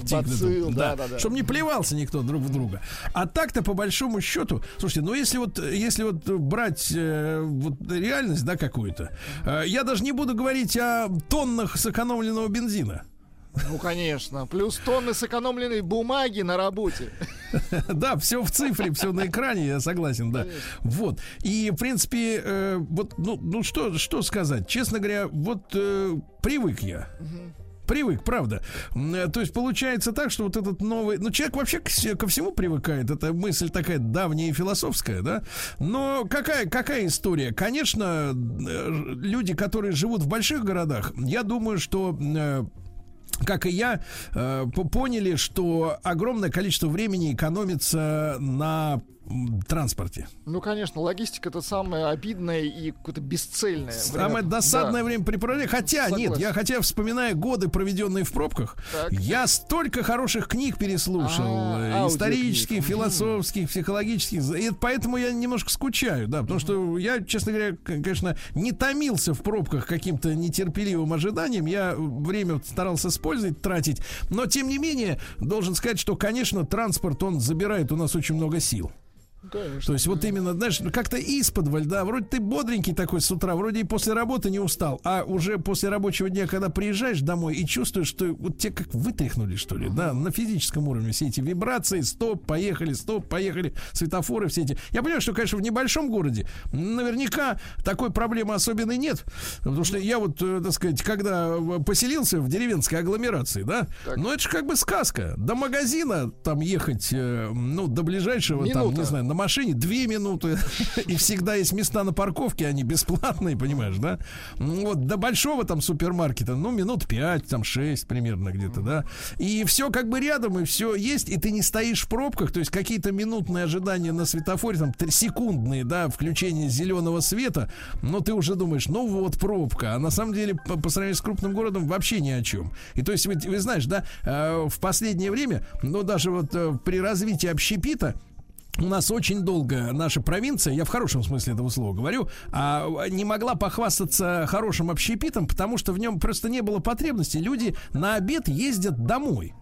да, 0.97 1.17
чтобы 1.17 1.35
не 1.35 1.43
плевался 1.43 1.95
никто 1.95 2.21
друг 2.21 2.43
в 2.43 2.51
друга. 2.51 2.81
А 3.13 3.25
так-то 3.25 3.63
по 3.63 3.73
большому 3.73 4.21
счету, 4.21 4.61
слушайте, 4.77 5.01
ну 5.01 5.13
если 5.13 5.37
вот 5.37 5.57
если 5.59 6.03
вот 6.03 6.29
брать 6.29 6.91
э, 6.95 7.41
вот 7.41 7.75
реальность, 7.89 8.45
да, 8.45 8.55
какую-то, 8.55 9.17
э, 9.45 9.63
я 9.65 9.83
даже 9.83 10.03
не 10.03 10.11
буду 10.11 10.35
говорить 10.35 10.77
о 10.77 11.07
тоннах 11.29 11.77
сэкономленного 11.77 12.49
бензина. 12.49 13.03
Ну, 13.69 13.77
конечно. 13.77 14.45
Плюс 14.47 14.77
тонны 14.77 15.13
сэкономленной 15.13 15.81
бумаги 15.81 16.41
на 16.41 16.57
работе. 16.57 17.11
Да, 17.87 18.17
все 18.17 18.43
в 18.43 18.51
цифре, 18.51 18.91
все 18.91 19.13
на 19.13 19.27
экране, 19.27 19.67
я 19.67 19.79
согласен, 19.79 20.31
да. 20.31 20.45
Вот. 20.81 21.21
И, 21.43 21.71
в 21.71 21.77
принципе, 21.77 22.41
э, 22.43 22.75
вот, 22.77 23.17
ну, 23.17 23.39
ну 23.41 23.63
что, 23.63 23.97
что 23.97 24.21
сказать? 24.21 24.67
Честно 24.67 24.99
говоря, 24.99 25.27
вот 25.27 25.71
э, 25.73 26.15
привык 26.41 26.81
я. 26.81 27.07
Привык, 27.87 28.23
правда. 28.23 28.61
Э, 28.93 29.27
То 29.31 29.39
есть 29.39 29.53
получается 29.53 30.11
так, 30.11 30.29
что 30.29 30.43
вот 30.43 30.57
этот 30.57 30.81
новый... 30.81 31.17
Ну, 31.17 31.31
человек 31.31 31.55
вообще 31.55 31.79
ко 31.79 32.27
всему 32.27 32.51
привыкает. 32.51 33.09
Это 33.09 33.31
мысль 33.31 33.69
такая 33.69 33.97
давняя 33.97 34.49
и 34.49 34.53
философская, 34.53 35.21
да? 35.21 35.43
Но 35.79 36.25
какая, 36.29 36.67
какая 36.67 37.07
история? 37.07 37.53
Конечно, 37.53 38.33
люди, 38.33 39.53
которые 39.53 39.93
живут 39.93 40.21
в 40.21 40.27
больших 40.27 40.65
городах, 40.65 41.13
я 41.15 41.43
думаю, 41.43 41.79
что 41.79 42.17
как 43.45 43.65
и 43.65 43.69
я, 43.69 44.01
э, 44.33 44.65
по- 44.73 44.83
поняли, 44.87 45.35
что 45.35 45.97
огромное 46.03 46.49
количество 46.49 46.87
времени 46.87 47.33
экономится 47.33 48.37
на 48.39 49.01
транспорте. 49.67 50.27
Ну, 50.45 50.61
конечно, 50.61 51.01
логистика 51.01 51.49
это 51.49 51.61
самое 51.61 52.05
обидное 52.07 52.61
и 52.61 52.91
какое-то 52.91 53.21
бесцельное. 53.21 53.91
Самое 53.91 54.35
время. 54.35 54.49
досадное 54.49 55.01
Да. 55.01 55.05
времяпрепровождение. 55.05 55.67
Хотя, 55.69 56.09
нет, 56.09 56.19
Согласен. 56.19 56.41
я 56.41 56.53
хотя 56.53 56.81
вспоминая 56.81 57.33
годы, 57.33 57.67
проведенные 57.67 58.23
в 58.23 58.31
пробках, 58.31 58.77
Так. 58.91 59.11
я 59.13 59.45
столько 59.47 60.03
хороших 60.03 60.47
книг 60.47 60.77
переслушал. 60.77 61.45
А, 61.47 62.05
э, 62.05 62.07
исторических, 62.07 62.83
философских, 62.83 63.69
психологических. 63.69 64.43
И 64.57 64.71
поэтому 64.71 65.17
я 65.17 65.31
немножко 65.31 65.69
скучаю, 65.69 66.27
да. 66.27 66.41
Потому 66.41 66.59
что 66.59 66.97
я, 66.97 67.21
честно 67.23 67.51
говоря, 67.51 67.75
конечно, 67.85 68.37
не 68.55 68.71
томился 68.71 69.33
в 69.33 69.41
пробках 69.41 69.87
каким-то 69.87 70.33
нетерпеливым 70.35 71.11
ожиданием. 71.13 71.65
Я 71.65 71.95
время 71.97 72.61
старался 72.65 73.09
использовать, 73.09 73.61
тратить. 73.61 74.01
Но, 74.29 74.45
тем 74.45 74.67
не 74.67 74.77
менее, 74.77 75.19
должен 75.39 75.75
сказать, 75.75 75.99
что, 75.99 76.15
конечно, 76.15 76.65
транспорт, 76.65 77.21
он 77.23 77.39
забирает 77.39 77.91
у 77.91 77.95
нас 77.95 78.15
очень 78.15 78.35
много 78.35 78.59
сил. 78.59 78.91
Конечно. 79.51 79.81
То 79.87 79.93
есть 79.93 80.07
вот 80.07 80.23
именно, 80.25 80.53
знаешь, 80.53 80.79
ну, 80.79 80.91
как-то 80.91 81.17
исподволь, 81.17 81.85
да, 81.85 82.05
вроде 82.05 82.25
ты 82.25 82.39
бодренький 82.39 82.93
такой 82.93 83.21
с 83.21 83.31
утра, 83.31 83.55
вроде 83.55 83.81
и 83.81 83.83
после 83.83 84.13
работы 84.13 84.49
не 84.49 84.59
устал, 84.59 84.99
а 85.03 85.23
уже 85.23 85.57
после 85.57 85.89
рабочего 85.89 86.29
дня, 86.29 86.47
когда 86.47 86.69
приезжаешь 86.69 87.21
домой 87.21 87.55
и 87.55 87.65
чувствуешь, 87.65 88.07
что 88.07 88.33
вот 88.33 88.57
тебя 88.57 88.73
как 88.73 88.93
вытряхнули, 88.93 89.55
что 89.55 89.77
ли, 89.77 89.89
да, 89.89 90.13
на 90.13 90.31
физическом 90.31 90.87
уровне 90.87 91.11
все 91.11 91.27
эти 91.27 91.41
вибрации, 91.41 92.01
стоп, 92.01 92.45
поехали, 92.45 92.93
стоп, 92.93 93.27
поехали, 93.27 93.73
светофоры 93.93 94.47
все 94.47 94.61
эти. 94.61 94.77
Я 94.91 95.01
понимаю, 95.01 95.21
что, 95.21 95.33
конечно, 95.33 95.57
в 95.57 95.61
небольшом 95.61 96.09
городе 96.09 96.47
наверняка 96.71 97.59
такой 97.83 98.11
проблемы 98.11 98.53
особенной 98.53 98.97
нет, 98.97 99.23
потому 99.59 99.83
что 99.83 99.97
я 99.97 100.19
вот, 100.19 100.41
э, 100.41 100.61
так 100.63 100.73
сказать, 100.73 101.01
когда 101.01 101.55
э, 101.57 101.79
поселился 101.85 102.39
в 102.39 102.49
деревенской 102.49 102.99
агломерации, 102.99 103.63
да, 103.63 103.87
ну 104.15 104.31
это 104.31 104.41
же 104.43 104.49
как 104.49 104.65
бы 104.65 104.75
сказка. 104.75 105.35
До 105.37 105.55
магазина 105.55 106.31
там 106.31 106.59
ехать, 106.59 107.09
э, 107.11 107.49
ну, 107.53 107.87
до 107.87 108.03
ближайшего, 108.03 108.67
там, 108.67 108.83
Минута. 108.83 108.99
не 108.99 109.05
знаю, 109.05 109.25
на 109.25 109.33
машине 109.37 109.73
две 109.73 110.07
минуты, 110.07 110.57
и 111.07 111.15
всегда 111.15 111.55
есть 111.55 111.73
места 111.73 112.03
на 112.03 112.13
парковке, 112.13 112.67
они 112.67 112.83
бесплатные, 112.83 113.57
понимаешь, 113.57 113.97
да? 113.97 114.19
Ну, 114.57 114.87
Вот 114.87 115.05
до 115.05 115.17
большого 115.17 115.63
там 115.63 115.81
супермаркета, 115.81 116.55
ну, 116.55 116.71
минут 116.71 117.07
пять, 117.07 117.47
там 117.47 117.63
шесть 117.63 118.07
примерно 118.07 118.51
где-то, 118.51 118.81
да? 118.81 119.05
И 119.37 119.63
все 119.65 119.89
как 119.89 120.09
бы 120.09 120.19
рядом, 120.19 120.59
и 120.59 120.65
все 120.65 120.95
есть, 120.95 121.29
и 121.29 121.37
ты 121.37 121.51
не 121.51 121.61
стоишь 121.61 122.03
в 122.03 122.09
пробках, 122.09 122.51
то 122.51 122.59
есть 122.59 122.71
какие-то 122.71 123.11
минутные 123.11 123.63
ожидания 123.63 124.11
на 124.11 124.25
светофоре, 124.25 124.77
там, 124.77 124.93
секундные, 125.09 125.85
да, 125.85 126.09
включение 126.09 126.69
зеленого 126.69 127.19
света, 127.21 127.71
но 128.01 128.19
ты 128.19 128.33
уже 128.33 128.55
думаешь, 128.55 128.87
ну 128.87 129.07
вот 129.07 129.37
пробка, 129.37 129.95
а 129.95 129.99
на 129.99 130.09
самом 130.09 130.33
деле 130.33 130.55
по, 130.55 130.77
по 130.77 130.89
сравнению 130.89 131.15
с 131.15 131.21
крупным 131.21 131.53
городом 131.53 131.87
вообще 131.87 132.19
ни 132.19 132.31
о 132.31 132.41
чем. 132.43 132.71
И 132.95 133.01
то 133.01 133.11
есть, 133.11 133.27
вы, 133.27 133.35
вы 133.35 133.59
знаешь, 133.59 133.85
да, 133.85 134.03
э, 134.23 134.67
в 134.67 134.79
последнее 134.79 135.31
время, 135.31 135.65
ну, 135.83 136.03
даже 136.03 136.31
вот 136.31 136.53
э, 136.53 136.77
при 136.83 136.99
развитии 136.99 137.47
общепита, 137.47 138.15
у 138.79 138.85
нас 138.85 139.11
очень 139.11 139.41
долго 139.41 139.91
наша 139.91 140.21
провинция, 140.21 140.73
я 140.73 140.85
в 140.85 140.89
хорошем 140.89 141.23
смысле 141.23 141.53
этого 141.53 141.69
слова 141.69 141.93
говорю, 141.93 142.29
а, 142.51 143.07
не 143.09 143.25
могла 143.25 143.55
похвастаться 143.55 144.45
хорошим 144.47 144.89
общепитом, 144.91 145.47
потому 145.47 145.77
что 145.77 145.93
в 145.93 145.99
нем 145.99 146.19
просто 146.19 146.49
не 146.49 146.61
было 146.61 146.79
потребности. 146.79 147.37
Люди 147.37 147.75
на 147.93 148.15
обед 148.15 148.47
ездят 148.47 149.05
домой. 149.05 149.53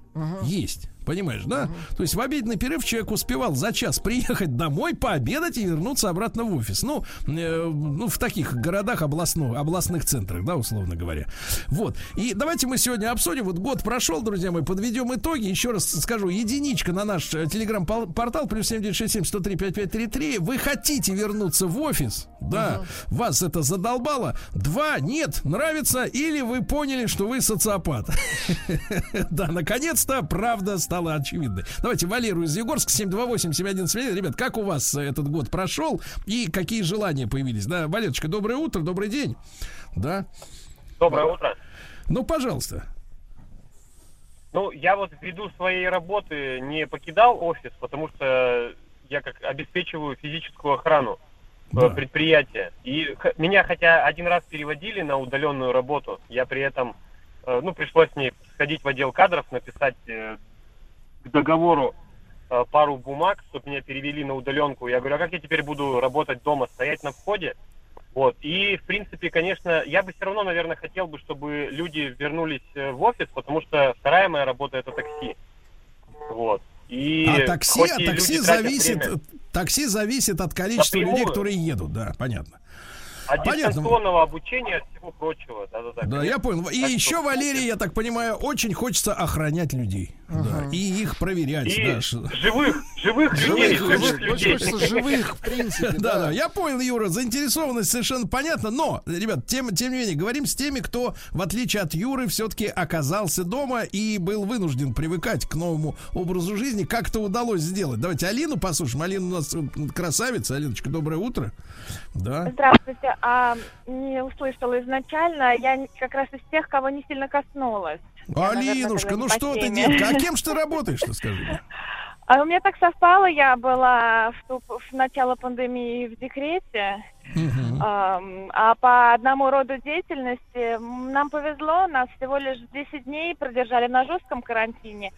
Есть. 0.44 0.90
Понимаешь, 1.06 1.44
да? 1.46 1.70
То 1.96 2.04
есть 2.04 2.16
в 2.16 2.22
обеденный 2.22 2.58
перерыв 2.58 2.84
человек 2.84 3.12
успевал 3.12 3.56
за 3.56 3.72
час 3.72 4.00
приехать 4.00 4.56
домой, 4.56 4.96
пообедать 4.96 5.58
и 5.58 5.66
вернуться 5.66 6.10
обратно 6.10 6.44
в 6.44 6.56
офис. 6.56 6.84
Ну, 6.84 7.06
э, 7.28 7.66
ну 7.66 8.08
в 8.08 8.18
таких 8.18 8.56
городах 8.56 9.02
областно, 9.02 9.60
областных 9.60 10.06
центрах, 10.06 10.44
да, 10.46 10.56
условно 10.56 10.96
говоря. 10.96 11.28
Вот. 11.68 11.98
И 12.16 12.34
давайте 12.34 12.68
мы 12.68 12.78
сегодня 12.78 13.12
обсудим. 13.12 13.46
Вот 13.46 13.60
год 13.60 13.84
прошел, 13.84 14.22
друзья 14.22 14.52
мои, 14.52 14.64
подведем 14.64 15.14
итоги. 15.14 15.46
Еще 15.46 15.72
раз 15.72 15.90
скажу, 15.90 16.30
единичка 16.30 16.92
на 16.92 17.06
наш 17.06 17.34
э, 17.34 17.46
телеграм-портал, 17.46 18.48
плюс 18.48 18.68
7967 18.68 19.26
103 19.26 19.56
5533. 19.56 20.40
Вы 20.40 20.58
хотите 20.58 21.14
вернуться 21.14 21.68
в 21.68 21.80
офис, 21.80 22.28
да, 22.42 22.82
вас 23.08 23.42
это 23.42 23.62
задолбало. 23.62 24.36
Два, 24.54 25.00
нет, 25.00 25.42
нравится, 25.44 26.04
или 26.04 26.42
вы 26.42 26.64
поняли, 26.64 27.06
что 27.06 27.28
вы 27.28 27.42
социопат. 27.42 28.10
Да, 29.32 29.48
наконец-то 29.48 30.22
правда 30.24 30.78
стала 30.78 30.95
очевидной. 31.02 31.64
Давайте 31.82 32.08
Валеру 32.08 32.44
из 32.44 32.56
Егорска 32.56 32.90
728-7171. 32.92 34.16
Ребят, 34.16 34.36
как 34.36 34.58
у 34.58 34.64
вас 34.64 34.94
э, 34.96 35.02
этот 35.04 35.28
год 35.30 35.50
прошел 35.50 36.02
и 36.26 36.50
какие 36.50 36.82
желания 36.82 37.28
появились? 37.28 37.66
Да, 37.66 37.88
Валерочка, 37.88 38.28
доброе 38.28 38.56
утро, 38.58 38.82
добрый 38.82 39.10
день. 39.10 39.36
Да. 39.96 40.26
Доброе 41.00 41.26
утро. 41.26 41.56
Ну, 42.08 42.24
пожалуйста. 42.24 42.86
Ну, 44.54 44.72
я 44.72 44.96
вот 44.96 45.12
ввиду 45.22 45.50
своей 45.58 45.90
работы 45.90 46.62
не 46.62 46.88
покидал 46.88 47.44
офис, 47.44 47.72
потому 47.80 48.08
что 48.10 48.72
я 49.10 49.22
как 49.22 49.36
обеспечиваю 49.44 50.16
физическую 50.16 50.76
охрану 50.76 51.20
э, 51.74 51.76
Да. 51.82 51.90
предприятия. 51.90 52.72
И 52.86 53.16
меня 53.38 53.64
хотя 53.64 54.06
один 54.06 54.28
раз 54.28 54.44
переводили 54.50 55.02
на 55.02 55.18
удаленную 55.18 55.74
работу, 55.74 56.22
я 56.30 56.46
при 56.46 56.62
этом, 56.62 56.96
э, 57.46 57.60
ну, 57.62 57.74
пришлось 57.74 58.10
мне 58.16 58.32
сходить 58.54 58.82
в 58.84 58.88
отдел 58.88 59.12
кадров, 59.12 59.52
написать 59.52 59.96
к 61.26 61.32
договору 61.32 61.94
э, 62.50 62.64
пару 62.72 62.98
бумаг, 62.98 63.44
чтобы 63.50 63.70
меня 63.70 63.82
перевели 63.82 64.24
на 64.24 64.36
удаленку. 64.36 64.88
Я 64.88 65.00
говорю, 65.00 65.16
а 65.16 65.20
как 65.20 65.34
я 65.34 65.40
теперь 65.40 65.64
буду 65.64 66.00
работать 66.00 66.44
дома, 66.44 66.68
стоять 66.74 67.04
на 67.04 67.12
входе? 67.12 67.56
Вот. 68.14 68.38
И, 68.42 68.78
в 68.78 68.84
принципе, 68.84 69.30
конечно, 69.30 69.84
я 69.86 70.02
бы 70.04 70.14
все 70.14 70.26
равно, 70.26 70.44
наверное, 70.44 70.78
хотел 70.78 71.08
бы, 71.08 71.18
чтобы 71.20 71.68
люди 71.72 72.16
вернулись 72.18 72.62
э, 72.76 72.92
в 72.92 73.02
офис, 73.04 73.28
потому 73.34 73.62
что 73.62 73.94
вторая 74.00 74.30
моя 74.30 74.46
работа 74.46 74.78
это 74.78 74.92
такси. 74.92 75.36
Вот. 76.30 76.62
И 76.88 77.26
а 77.28 77.46
такси, 77.48 77.82
а 77.82 78.06
такси 78.06 78.38
зависит, 78.40 78.98
время- 78.98 79.20
такси 79.52 79.86
зависит 79.88 80.40
от 80.40 80.54
количества 80.54 80.98
Напрямую. 81.00 81.18
людей, 81.18 81.26
которые 81.28 81.58
едут, 81.58 81.92
да, 81.92 82.14
понятно. 82.18 82.60
От 83.28 83.44
Понятно. 83.44 83.70
дистанционного 83.70 84.22
обучения, 84.22 84.76
от 84.76 84.84
всего 84.92 85.12
прочего. 85.12 85.68
Да-да-да. 85.72 86.02
Да, 86.04 86.18
конечно. 86.18 86.24
я 86.30 86.38
понял. 86.38 86.70
И 86.70 86.82
Так 86.82 86.90
еще, 86.92 87.16
что- 87.16 87.24
Валерий, 87.24 87.66
я 87.66 87.76
так 87.76 87.92
понимаю, 87.96 88.36
очень 88.36 88.72
хочется 88.76 89.16
охранять 89.16 89.74
людей. 89.74 90.12
Да, 90.28 90.68
и 90.72 90.78
их 90.78 91.18
проверять. 91.18 91.68
И 91.68 91.86
да, 91.86 92.02
живых, 92.02 92.84
живых 92.98 93.36
Живых, 93.36 93.36
живых 93.38 94.20
людей. 94.20 94.54
хочется 94.58 94.88
живых, 94.88 95.36
в 95.36 95.40
принципе. 95.40 95.92
Да, 96.00 96.20
да, 96.20 96.32
я 96.32 96.50
понял, 96.50 96.80
Юра, 96.80 97.10
заинтересованность 97.10 97.92
совершенно 97.92 98.26
понятна, 98.28 98.72
но, 98.72 99.04
ребят, 99.06 99.46
тем, 99.46 99.74
тем 99.76 99.92
не 99.92 100.00
менее, 100.00 100.16
говорим 100.16 100.46
с 100.46 100.56
теми, 100.56 100.80
кто, 100.80 101.16
в 101.32 101.42
отличие 101.42 101.84
от 101.84 101.94
Юры, 101.94 102.28
все-таки 102.28 102.66
оказался 102.66 103.44
дома 103.44 103.84
и 103.84 104.18
был 104.18 104.46
вынужден 104.46 104.94
привыкать 104.94 105.46
к 105.46 105.56
новому 105.56 105.96
образу 106.14 106.58
жизни. 106.58 106.84
Как 106.86 107.10
это 107.10 107.20
удалось 107.20 107.62
сделать? 107.62 108.00
Давайте 108.02 108.28
Алину 108.28 108.58
послушаем. 108.58 109.04
Алина 109.04 109.26
у 109.26 109.30
нас 109.30 109.54
э, 109.54 109.62
красавица. 109.94 110.56
Алиночка, 110.56 110.90
доброе 110.90 111.18
утро. 111.18 111.52
Да. 112.16 112.50
Здравствуйте. 112.52 113.16
А, 113.22 113.56
не 113.86 114.24
услышала 114.24 114.82
изначально. 114.82 115.54
Я 115.60 115.86
как 116.00 116.14
раз 116.16 116.28
из 116.34 116.40
тех, 116.50 116.68
кого 116.68 116.90
не 116.90 117.04
сильно 117.08 117.28
коснулась. 117.28 118.00
Я, 118.28 118.50
Алинушка, 118.50 119.16
ну 119.18 119.30
что 119.30 119.54
ты, 119.54 119.70
детка, 119.70 120.10
а 120.10 120.14
кем 120.20 120.36
ж 120.36 120.42
ты 120.42 120.54
работаешь-то, 120.54 121.14
скажи? 121.14 121.42
мне? 121.44 121.62
А 122.28 122.42
у 122.42 122.46
меня 122.46 122.60
так 122.60 122.76
совпало, 122.78 123.26
я 123.28 123.56
была 123.56 124.32
в, 124.32 124.48
ту- 124.48 124.64
в 124.68 124.94
начало 124.94 125.36
пандемии 125.36 126.08
в 126.08 126.20
декрете, 126.20 127.04
ам, 127.80 128.50
а 128.52 128.74
по 128.76 129.14
одному 129.14 129.52
роду 129.52 129.78
деятельности 129.78 130.80
нам 131.12 131.30
повезло, 131.30 131.86
нас 131.88 132.10
всего 132.18 132.38
лишь 132.38 132.58
10 132.74 133.04
дней 133.04 133.36
продержали 133.36 133.88
на 133.88 134.06
жестком 134.06 134.42
карантине, 134.42 135.12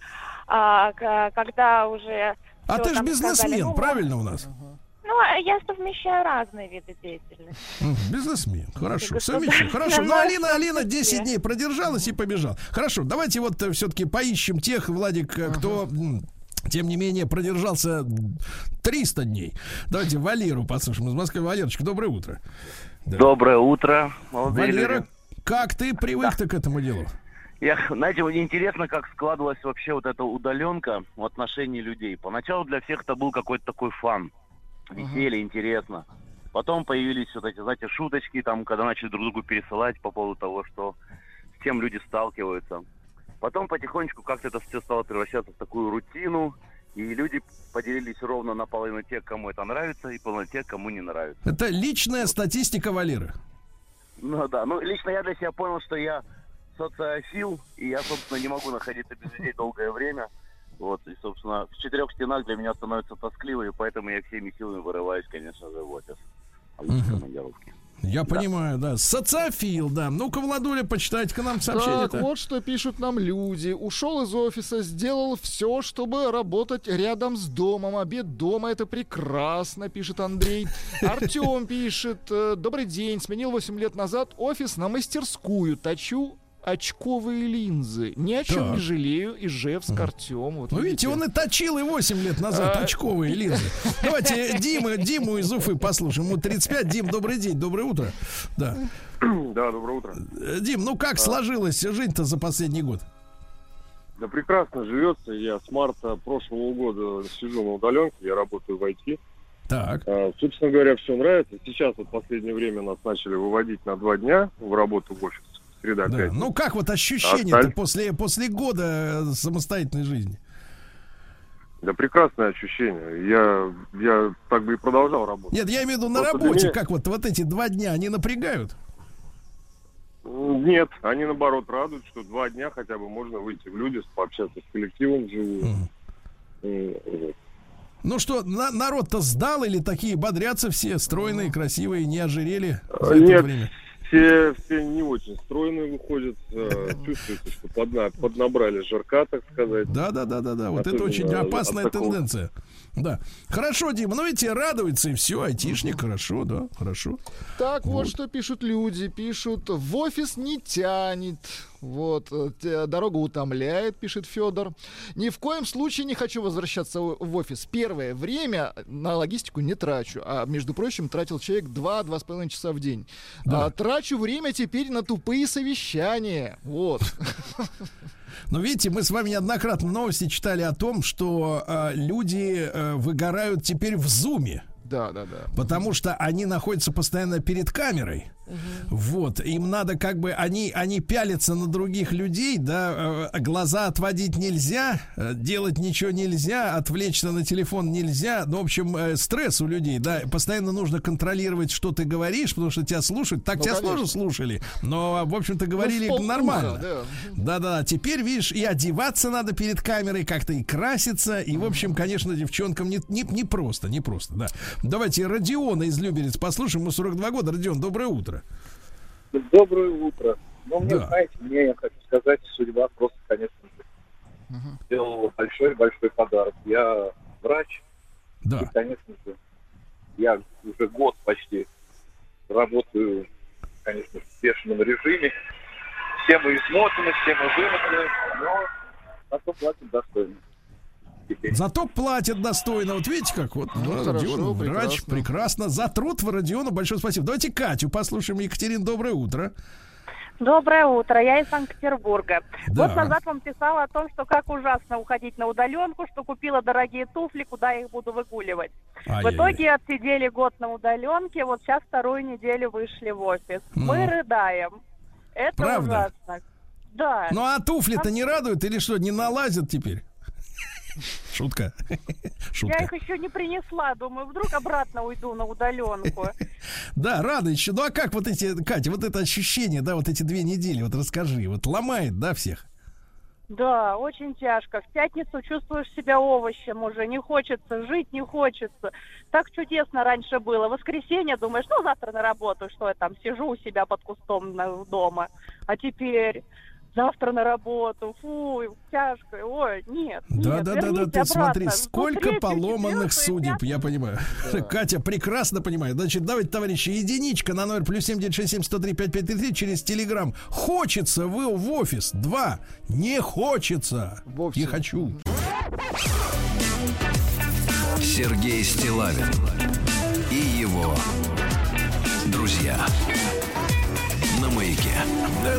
а, 0.47 0.91
когда 1.31 1.87
уже... 1.87 2.35
А 2.67 2.77
ты 2.79 2.89
же 2.89 2.95
там 2.95 3.07
сказали, 3.07 3.07
бизнесмен, 3.07 3.61
ну, 3.67 3.73
правильно 3.73 4.17
у 4.17 4.23
нас? 4.23 4.49
Ну, 5.07 5.13
а 5.19 5.37
я 5.37 5.57
совмещаю 5.65 6.23
разные 6.25 6.67
виды 6.67 6.93
деятельности. 7.01 8.11
Бизнесмен, 8.11 8.67
хорошо, 8.75 9.19
совмещу, 9.21 9.69
хорошо. 9.69 10.01
Ну, 10.01 10.13
Алина, 10.13 10.53
Алина 10.53 10.83
10 10.83 11.05
числе. 11.09 11.23
дней 11.23 11.39
продержалась 11.39 12.07
и 12.09 12.11
побежал. 12.11 12.57
Хорошо, 12.71 13.03
давайте 13.03 13.39
вот 13.39 13.61
все-таки 13.73 14.03
поищем 14.03 14.59
тех, 14.59 14.89
Владик, 14.89 15.39
э, 15.39 15.53
кто, 15.53 15.87
тем 16.69 16.89
не 16.89 16.97
менее, 16.97 17.25
продержался 17.25 18.03
300 18.83 19.23
дней. 19.23 19.53
Давайте 19.89 20.17
Валеру 20.17 20.65
послушаем 20.65 21.07
из 21.09 21.13
Москвы. 21.13 21.41
Валерочка, 21.41 21.85
доброе 21.85 22.09
утро. 22.09 22.41
Да. 23.05 23.17
Доброе 23.17 23.57
утро, 23.59 24.11
молодые 24.33 24.67
Валера, 24.73 24.93
люди. 24.95 25.05
как 25.45 25.73
ты 25.75 25.93
привык-то 25.93 26.49
к 26.49 26.53
этому 26.53 26.81
делу? 26.81 27.05
Я, 27.61 27.77
знаете, 27.89 28.23
мне 28.25 28.43
интересно, 28.43 28.89
как 28.89 29.07
складывалась 29.13 29.63
вообще 29.63 29.93
вот 29.93 30.05
эта 30.05 30.25
удаленка 30.25 31.03
в 31.15 31.23
отношении 31.23 31.79
людей. 31.79 32.17
Поначалу 32.17 32.65
для 32.65 32.81
всех 32.81 33.03
это 33.03 33.15
был 33.15 33.31
какой-то 33.31 33.65
такой 33.65 33.89
фан. 33.91 34.31
Веселье, 34.89 35.41
интересно. 35.41 36.05
Потом 36.51 36.85
появились 36.85 37.33
вот 37.35 37.45
эти, 37.45 37.59
знаете, 37.59 37.87
шуточки, 37.87 38.41
там, 38.41 38.65
когда 38.65 38.85
начали 38.85 39.09
друг 39.09 39.21
другу 39.21 39.43
пересылать 39.43 39.99
по 40.01 40.11
поводу 40.11 40.39
того, 40.39 40.63
что 40.63 40.95
с 41.59 41.63
чем 41.63 41.81
люди 41.81 41.99
сталкиваются. 42.07 42.83
Потом 43.39 43.67
потихонечку 43.67 44.23
как-то 44.23 44.47
это 44.47 44.59
все 44.61 44.81
стало 44.81 45.03
превращаться 45.03 45.51
в 45.51 45.55
такую 45.55 45.91
рутину, 45.91 46.55
и 46.95 47.13
люди 47.13 47.41
поделились 47.73 48.21
ровно 48.21 48.55
на 48.55 48.65
половину 48.65 49.03
тех, 49.03 49.23
кому 49.23 49.49
это 49.51 49.63
нравится, 49.63 50.09
и 50.09 50.17
половину 50.17 50.47
тех, 50.51 50.65
кому 50.65 50.89
не 50.89 51.01
нравится. 51.01 51.41
Это 51.47 51.67
личная 51.67 52.25
статистика 52.25 52.91
Валеры. 52.91 53.33
Ну 54.19 54.47
да, 54.47 54.65
ну 54.65 54.79
лично 54.79 55.11
я 55.11 55.21
для 55.21 55.35
себя 55.35 55.51
понял, 55.51 55.79
что 55.81 55.95
я 55.95 56.23
социофил, 56.75 57.59
и 57.75 57.89
я, 57.89 57.99
собственно, 57.99 58.39
не 58.39 58.47
могу 58.47 58.71
находиться 58.71 59.15
без 59.15 59.31
людей 59.33 59.53
долгое 59.53 59.91
время. 59.91 60.27
Вот, 60.79 61.01
и, 61.07 61.15
собственно, 61.21 61.67
в 61.71 61.77
четырех 61.77 62.11
стенах 62.11 62.45
для 62.45 62.55
меня 62.55 62.73
становится 62.73 63.15
тоскливо, 63.15 63.63
и 63.67 63.71
поэтому 63.75 64.09
я 64.09 64.21
всеми 64.23 64.53
силами 64.57 64.79
вырываюсь, 64.81 65.25
конечно 65.29 65.69
же, 65.71 65.83
в 65.83 65.91
офис. 65.91 66.15
А 66.77 66.81
лучше 66.83 67.03
Мгм. 67.05 67.19
командировки. 67.19 67.73
Я 68.03 68.25
понимаю, 68.25 68.77
да. 68.77 68.95
Социофил, 68.95 69.89
да. 69.89 70.11
Ну-ка, 70.11 70.39
Владуля, 70.39 70.83
почитайте-ка 70.83 71.41
нам 71.41 71.59
сообщение 71.59 72.07
Так, 72.07 72.21
вот 72.21 72.37
что 72.37 72.61
пишут 72.61 72.99
нам 72.99 73.17
люди. 73.17 73.71
Ушел 73.71 74.21
из 74.21 74.35
офиса, 74.35 74.83
сделал 74.83 75.35
все, 75.35 75.81
чтобы 75.81 76.31
работать 76.31 76.87
рядом 76.87 77.35
с 77.35 77.47
домом. 77.47 77.97
Обед 77.97 78.37
дома 78.37 78.69
это 78.69 78.85
прекрасно, 78.85 79.89
пишет 79.89 80.19
Андрей. 80.19 80.67
Артем 81.01 81.65
пишет. 81.65 82.19
э, 82.29 82.53
Добрый 82.55 82.85
день. 82.85 83.19
Сменил 83.19 83.49
8 83.49 83.79
лет 83.79 83.95
назад 83.95 84.35
офис 84.37 84.77
на 84.77 84.89
мастерскую. 84.89 85.75
Точу 85.75 86.37
очковые 86.63 87.47
линзы. 87.47 88.13
Ни 88.15 88.33
о 88.33 88.43
чем 88.43 88.63
Так. 88.65 88.71
не 88.73 88.77
жалею. 88.79 89.35
Ижевск, 89.45 89.97
Артем. 89.99 90.51
Вот 90.57 90.71
Ну, 90.71 90.79
видите, 90.81 91.07
он 91.07 91.23
и 91.23 91.31
точил 91.31 91.77
и 91.77 91.83
8 91.83 92.17
лет 92.21 92.39
назад 92.41 92.75
А. 92.77 92.79
очковые 92.83 93.33
линзы. 93.35 93.63
Давайте 94.03 94.57
Дима, 94.59 94.97
Диму 94.97 95.37
из 95.37 95.51
Уфы 95.51 95.75
послушаем. 95.75 96.27
Ему 96.27 96.37
35. 96.37 96.87
Дим, 96.89 97.07
добрый 97.07 97.37
день, 97.39 97.57
доброе 97.59 97.83
утро. 97.83 98.11
Да. 98.57 98.77
Да, 99.21 99.71
доброе 99.71 99.97
утро. 99.97 100.15
Э, 100.39 100.59
Дим, 100.59 100.83
ну 100.83 100.95
как 100.97 101.19
сложилась 101.19 101.81
жизнь-то 101.81 102.23
за 102.23 102.37
последний 102.37 102.83
год? 102.83 102.99
Да 104.19 104.27
прекрасно 104.27 104.83
живется. 104.85 105.31
Я 105.31 105.59
с 105.59 105.71
марта 105.71 106.15
прошлого 106.17 106.73
года 106.73 107.27
сижу 107.39 107.63
на 107.63 107.73
удаленке, 107.73 108.15
я 108.21 108.35
работаю 108.35 108.77
в 108.77 108.83
IT. 108.83 109.19
Так. 109.69 110.03
А, 110.07 110.31
собственно 110.39 110.71
говоря, 110.71 110.95
все 110.95 111.15
нравится. 111.15 111.55
Сейчас 111.65 111.93
вот 111.97 112.07
в 112.07 112.11
последнее 112.11 112.53
время 112.55 112.81
нас 112.81 112.97
начали 113.03 113.35
выводить 113.35 113.85
на 113.85 113.95
два 113.97 114.17
дня 114.17 114.49
в 114.59 114.73
работу 114.73 115.13
в 115.13 115.23
офис. 115.23 115.41
Среда, 115.81 116.07
Да. 116.07 116.29
Ну 116.31 116.53
как 116.53 116.75
вот 116.75 116.89
ощущения-то 116.89 117.59
Осталь- 117.59 117.73
после, 117.73 118.13
после 118.13 118.49
года 118.49 119.23
э, 119.29 119.33
самостоятельной 119.33 120.03
жизни? 120.05 120.39
Да 121.81 121.93
прекрасное 121.93 122.47
ощущение. 122.49 123.29
Я, 123.29 123.73
я 124.01 124.33
так 124.49 124.65
бы 124.65 124.73
и 124.73 124.77
продолжал 124.77 125.25
работать. 125.27 125.53
Нет, 125.53 125.69
я 125.69 125.83
имею 125.83 125.99
в 125.99 126.01
виду 126.01 126.09
на 126.09 126.21
Просто 126.23 126.37
работе, 126.45 126.65
меня- 126.65 126.73
как 126.73 126.89
вот, 126.89 127.07
вот 127.07 127.25
эти 127.25 127.43
два 127.43 127.69
дня, 127.69 127.91
они 127.91 128.09
напрягают? 128.09 128.75
Нет, 130.25 130.89
они 131.03 131.23
наоборот 131.25 131.69
радуют, 131.69 132.03
что 132.07 132.23
два 132.23 132.49
дня 132.49 132.69
хотя 132.69 132.97
бы 132.97 133.07
можно 133.07 133.39
выйти 133.39 133.69
в 133.69 133.77
люди, 133.77 134.01
пообщаться 134.15 134.59
с 134.59 134.71
коллективом 134.73 135.25
вживую. 135.25 135.87
Вот. 136.63 137.35
Ну 138.03 138.19
что, 138.19 138.43
на- 138.43 138.71
народ-то 138.71 139.21
сдал 139.21 139.63
или 139.63 139.79
такие 139.79 140.15
бодрятся 140.15 140.69
все, 140.71 140.97
стройные, 140.97 141.51
красивые, 141.51 142.05
не 142.05 142.19
ожирели 142.19 142.81
за 143.01 143.15
это 143.15 143.19
нет. 143.19 143.43
время? 143.43 143.71
Все, 144.07 144.53
все 144.65 144.83
не 144.83 145.03
очень 145.03 145.35
стройные 145.45 145.91
выходят. 145.91 146.37
э, 146.51 146.91
Чувствуется, 147.05 147.51
что 147.51 147.67
подна- 147.67 148.11
поднабрали 148.19 148.79
жирка, 148.87 149.25
так 149.29 149.43
сказать. 149.51 149.91
Да, 149.91 150.11
да, 150.11 150.25
да, 150.25 150.41
да, 150.41 150.55
да. 150.55 150.71
Вот 150.71 150.81
это 150.81 150.89
Особенно 150.91 151.05
очень 151.05 151.25
от 151.33 151.47
опасная 151.47 151.83
такого. 151.85 152.05
тенденция. 152.13 152.51
Да. 152.95 153.19
Хорошо, 153.49 153.91
Дима, 153.91 154.15
ну 154.15 154.25
и 154.25 154.33
радуется, 154.53 155.09
и 155.09 155.13
все, 155.13 155.41
айтишник, 155.41 155.99
хорошо, 156.01 156.45
да, 156.45 156.67
хорошо. 156.77 157.19
Так 157.57 157.85
вот 157.85 158.07
что 158.07 158.27
пишут 158.27 158.63
люди. 158.63 159.07
Пишут, 159.07 159.69
в 159.69 159.95
офис 159.97 160.37
не 160.37 160.59
тянет. 160.59 161.35
Вот, 161.81 162.29
э, 162.31 162.87
дорога 162.87 163.17
утомляет, 163.17 163.97
пишет 163.97 164.25
Федор. 164.25 164.73
Ни 165.15 165.29
в 165.29 165.39
коем 165.39 165.65
случае 165.65 166.05
не 166.05 166.15
хочу 166.15 166.41
возвращаться 166.41 166.99
в 166.99 167.27
в 167.27 167.35
офис. 167.35 167.67
Первое 167.69 168.15
время 168.15 168.73
на 168.85 169.15
логистику 169.15 169.61
не 169.61 169.75
трачу. 169.75 170.21
А, 170.25 170.45
между 170.45 170.73
прочим, 170.73 171.09
тратил 171.09 171.39
человек 171.39 171.65
2-2,5 171.69 172.49
часа 172.49 172.71
в 172.71 172.79
день. 172.79 173.07
Да. 173.45 173.65
А, 173.65 173.71
трачу 173.71 174.17
время 174.17 174.53
теперь 174.53 174.89
на 174.91 175.03
тупые 175.03 175.47
совещания. 175.47 176.57
Вот. 176.63 177.01
Но 178.51 178.59
видите, 178.59 178.89
мы 178.89 179.03
с 179.03 179.11
вами 179.11 179.29
неоднократно 179.29 179.91
новости 179.91 180.27
читали 180.27 180.61
о 180.61 180.73
том, 180.73 181.01
что 181.01 181.63
э, 181.67 181.91
люди 181.95 182.69
э, 182.71 182.93
выгорают 182.93 183.63
теперь 183.63 183.97
в 183.97 184.07
зуме. 184.07 184.63
Да, 184.83 185.11
да, 185.11 185.25
да. 185.25 185.47
Потому 185.55 185.93
что 185.93 186.15
они 186.15 186.45
находятся 186.45 186.91
постоянно 186.91 187.39
перед 187.39 187.71
камерой. 187.71 188.31
Вот, 188.89 189.39
им 189.39 189.69
надо 189.69 189.97
как 189.97 190.19
бы, 190.19 190.31
они, 190.31 190.71
они 190.73 190.99
пялятся 190.99 191.55
на 191.55 191.67
других 191.67 192.11
людей, 192.11 192.57
да, 192.57 193.29
э, 193.33 193.39
глаза 193.39 193.87
отводить 193.87 194.37
нельзя, 194.37 194.99
э, 195.17 195.33
делать 195.35 195.77
ничего 195.77 196.11
нельзя, 196.11 196.75
отвлечься 196.75 197.31
на 197.31 197.43
телефон 197.45 197.91
нельзя. 197.91 198.45
Ну, 198.47 198.57
в 198.59 198.61
общем, 198.63 198.95
э, 198.95 199.17
стресс 199.17 199.59
у 199.61 199.67
людей, 199.67 199.99
да, 199.99 200.21
постоянно 200.31 200.71
нужно 200.71 201.01
контролировать, 201.01 201.71
что 201.71 201.91
ты 201.91 202.05
говоришь, 202.05 202.51
потому 202.51 202.71
что 202.71 202.83
тебя 202.85 203.01
слушают. 203.01 203.43
Так 203.43 203.57
Ну, 203.57 203.63
тебя 203.63 203.75
конечно. 203.75 203.95
тоже 203.97 204.07
слушали, 204.09 204.61
но, 204.81 205.23
в 205.25 205.35
общем-то, 205.35 205.65
говорили 205.67 206.07
Ну, 206.07 206.13
в 206.13 206.17
полуха, 206.17 206.33
нормально. 206.35 206.79
да. 206.81 206.97
Да-да, 207.35 207.83
теперь, 207.83 208.21
видишь, 208.21 208.51
и 208.51 208.63
одеваться 208.63 209.29
надо 209.29 209.53
перед 209.53 209.81
камерой, 209.81 210.25
как-то 210.25 210.53
и 210.53 210.63
краситься. 210.63 211.41
И, 211.41 211.57
в 211.57 211.65
общем, 211.65 211.93
конечно, 211.93 212.35
девчонкам 212.35 212.89
не, 212.89 212.99
не, 213.09 213.23
не 213.23 213.43
просто, 213.43 213.89
не 213.89 214.01
просто, 214.01 214.35
да. 214.35 214.47
Давайте 214.83 215.27
Родиона 215.27 215.83
из 215.83 215.99
Люберец 215.99 216.37
послушаем. 216.37 216.83
Ему 216.83 216.91
42 216.91 217.31
года. 217.31 217.51
Родион, 217.51 217.79
доброе 217.79 218.07
утро. 218.07 218.36
Доброе 219.51 219.89
утро. 219.89 220.37
Ну, 220.65 220.79
мне, 220.79 220.97
Да. 220.97 221.07
знаете, 221.07 221.33
мне, 221.39 221.65
я 221.67 221.75
хочу 221.75 221.95
сказать, 222.05 222.39
судьба 222.55 222.87
просто, 222.89 223.17
конечно, 223.27 223.55
же, 223.77 223.83
сделала 224.85 225.31
большой-большой 225.35 226.09
подарок. 226.11 226.55
Я 226.65 227.11
врач. 227.41 227.81
Да. 228.43 228.59
И, 228.59 228.65
конечно 228.73 229.13
же, 229.25 229.35
я 230.17 230.41
уже 230.63 230.87
год 230.87 231.15
почти 231.25 231.67
работаю, 232.49 233.27
конечно, 233.83 234.19
в 234.19 234.41
бешеном 234.41 234.81
режиме. 234.81 235.31
Все 236.23 236.39
мы 236.39 236.55
измотаны, 236.55 237.11
все 237.23 237.35
мы 237.35 237.55
вымотаны, 237.55 238.09
но 238.39 238.65
зато 239.31 239.53
платят 239.53 239.89
достойно. 239.89 240.35
Теперь. 241.27 241.53
Зато 241.55 241.87
платят 241.87 242.41
достойно. 242.41 242.93
Вот 242.95 243.07
видите, 243.07 243.33
как 243.35 243.55
вот 243.55 243.69
Ну, 243.75 243.81
да, 243.97 244.03
хорошо, 244.03 244.11
Родион, 244.13 244.53
врач, 244.53 245.03
прекрасно. 245.03 245.13
прекрасно. 245.15 245.69
За 245.69 245.87
труд 245.89 246.23
Родиону 246.23 246.71
большое 246.71 246.99
спасибо. 246.99 247.25
Давайте 247.25 247.51
Катю 247.51 247.89
послушаем. 247.89 248.39
Екатерина, 248.39 248.83
доброе 248.85 249.13
утро. 249.13 249.51
Доброе 250.39 250.85
утро, 250.85 251.19
я 251.19 251.39
из 251.39 251.47
Санкт-Петербурга. 251.49 252.41
Да. 252.67 252.87
Год 252.87 252.95
назад 252.95 253.25
вам 253.25 253.39
писала 253.39 253.81
о 253.83 253.87
том, 253.87 254.07
что 254.13 254.23
как 254.23 254.47
ужасно 254.49 254.99
уходить 254.99 255.35
на 255.39 255.47
удаленку, 255.47 256.05
что 256.13 256.23
купила 256.23 256.61
дорогие 256.61 257.07
туфли, 257.07 257.43
куда 257.43 257.71
я 257.71 257.81
их 257.81 257.89
буду 257.89 258.13
выгуливать. 258.13 258.69
В 259.05 259.09
Ай-яй-яй. 259.09 259.33
итоге 259.35 259.71
отсидели 259.73 260.27
год 260.27 260.53
на 260.59 260.67
удаленке, 260.73 261.43
вот 261.43 261.59
сейчас 261.63 261.81
вторую 261.87 262.23
неделю 262.23 262.69
вышли 262.69 263.09
в 263.09 263.21
офис. 263.23 263.61
Мы 263.73 263.97
Ну. 264.05 264.09
рыдаем. 264.11 264.69
Это 265.33 265.55
Правда? 265.55 266.11
ужасно. 266.27 266.45
Да. 266.93 267.27
Ну 267.31 267.41
а 267.43 267.59
туфли-то 267.59 268.11
не 268.11 268.23
радуют 268.23 268.63
или 268.63 268.77
что, 268.77 268.97
не 268.97 269.09
налазят 269.11 269.69
теперь? 269.69 270.03
Шутка. 271.33 271.73
Я 271.89 271.97
Шутка. 272.53 272.83
их 272.83 273.01
еще 273.01 273.17
не 273.17 273.29
принесла, 273.29 273.95
думаю, 273.95 274.27
вдруг 274.27 274.53
обратно 274.53 275.03
уйду 275.03 275.33
на 275.33 275.45
удаленку. 275.45 276.27
Да, 276.95 277.21
еще. 277.45 277.71
Ну 277.71 277.83
а 277.83 277.91
как 277.91 278.13
вот 278.13 278.27
эти, 278.27 278.61
Катя, 278.63 278.91
вот 278.91 279.03
это 279.03 279.19
ощущение, 279.19 279.81
да, 279.81 279.95
вот 279.95 280.07
эти 280.07 280.23
две 280.23 280.43
недели, 280.43 280.81
вот 280.81 280.95
расскажи, 280.95 281.47
вот 281.47 281.65
ломает, 281.65 282.19
да, 282.19 282.33
всех? 282.33 282.65
Да, 283.49 283.95
очень 283.95 284.35
тяжко. 284.35 284.81
В 284.81 284.91
пятницу 284.91 285.41
чувствуешь 285.41 285.89
себя 285.95 286.19
овощем 286.19 286.83
уже, 286.83 287.07
не 287.07 287.17
хочется, 287.17 287.85
жить 287.85 288.11
не 288.11 288.21
хочется. 288.21 288.91
Так 289.31 289.49
чудесно 289.51 290.03
раньше 290.03 290.39
было. 290.39 290.67
В 290.67 290.71
воскресенье 290.71 291.37
думаешь, 291.37 291.65
ну 291.69 291.81
завтра 291.81 292.11
на 292.11 292.21
работу, 292.21 292.69
что 292.69 292.89
я 292.89 292.93
там 292.93 293.15
сижу 293.23 293.47
у 293.47 293.55
себя 293.55 293.85
под 293.85 294.01
кустом 294.01 294.53
дома. 294.89 295.29
А 295.65 295.77
теперь 295.77 296.43
завтра 296.97 297.31
на 297.31 297.43
работу, 297.43 298.15
фу, 298.21 298.75
тяжко, 298.91 299.37
ой, 299.45 299.83
нет, 299.87 300.23
Да, 300.29 300.55
нет, 300.55 300.63
да, 300.63 300.75
да, 300.75 300.91
да, 300.91 301.05
ты 301.05 301.25
смотри, 301.25 301.65
обратно. 301.65 301.83
сколько 301.83 302.19
Внутри 302.19 302.39
поломанных 302.39 303.13
судеб, 303.13 303.61
я 303.61 303.79
понимаю. 303.79 304.17
Катя 304.69 304.99
прекрасно 304.99 305.61
понимает. 305.61 305.95
Значит, 305.95 306.25
давайте, 306.25 306.49
товарищи, 306.49 306.89
единичка 306.89 307.53
на 307.53 307.65
номер 307.67 307.85
плюс 307.85 308.05
семь 308.05 308.19
девять 308.19 308.33
шесть 308.33 308.49
семь 308.49 308.63
сто 308.63 308.79
три 308.79 308.93
пять 308.93 309.11
пять 309.11 309.27
три 309.27 309.35
три 309.35 309.53
через 309.53 309.83
телеграм. 309.83 310.33
Хочется 310.47 311.27
вы 311.27 311.55
в 311.55 311.71
офис. 311.71 312.11
Два. 312.13 312.59
Не 312.89 313.21
хочется. 313.21 314.23
Вовсе. 314.25 314.61
Не 314.61 314.65
хочу. 314.65 315.11
Сергей 318.01 318.63
Стилавин 318.63 319.27
и 320.31 320.35
его 320.35 320.95
друзья 322.31 322.77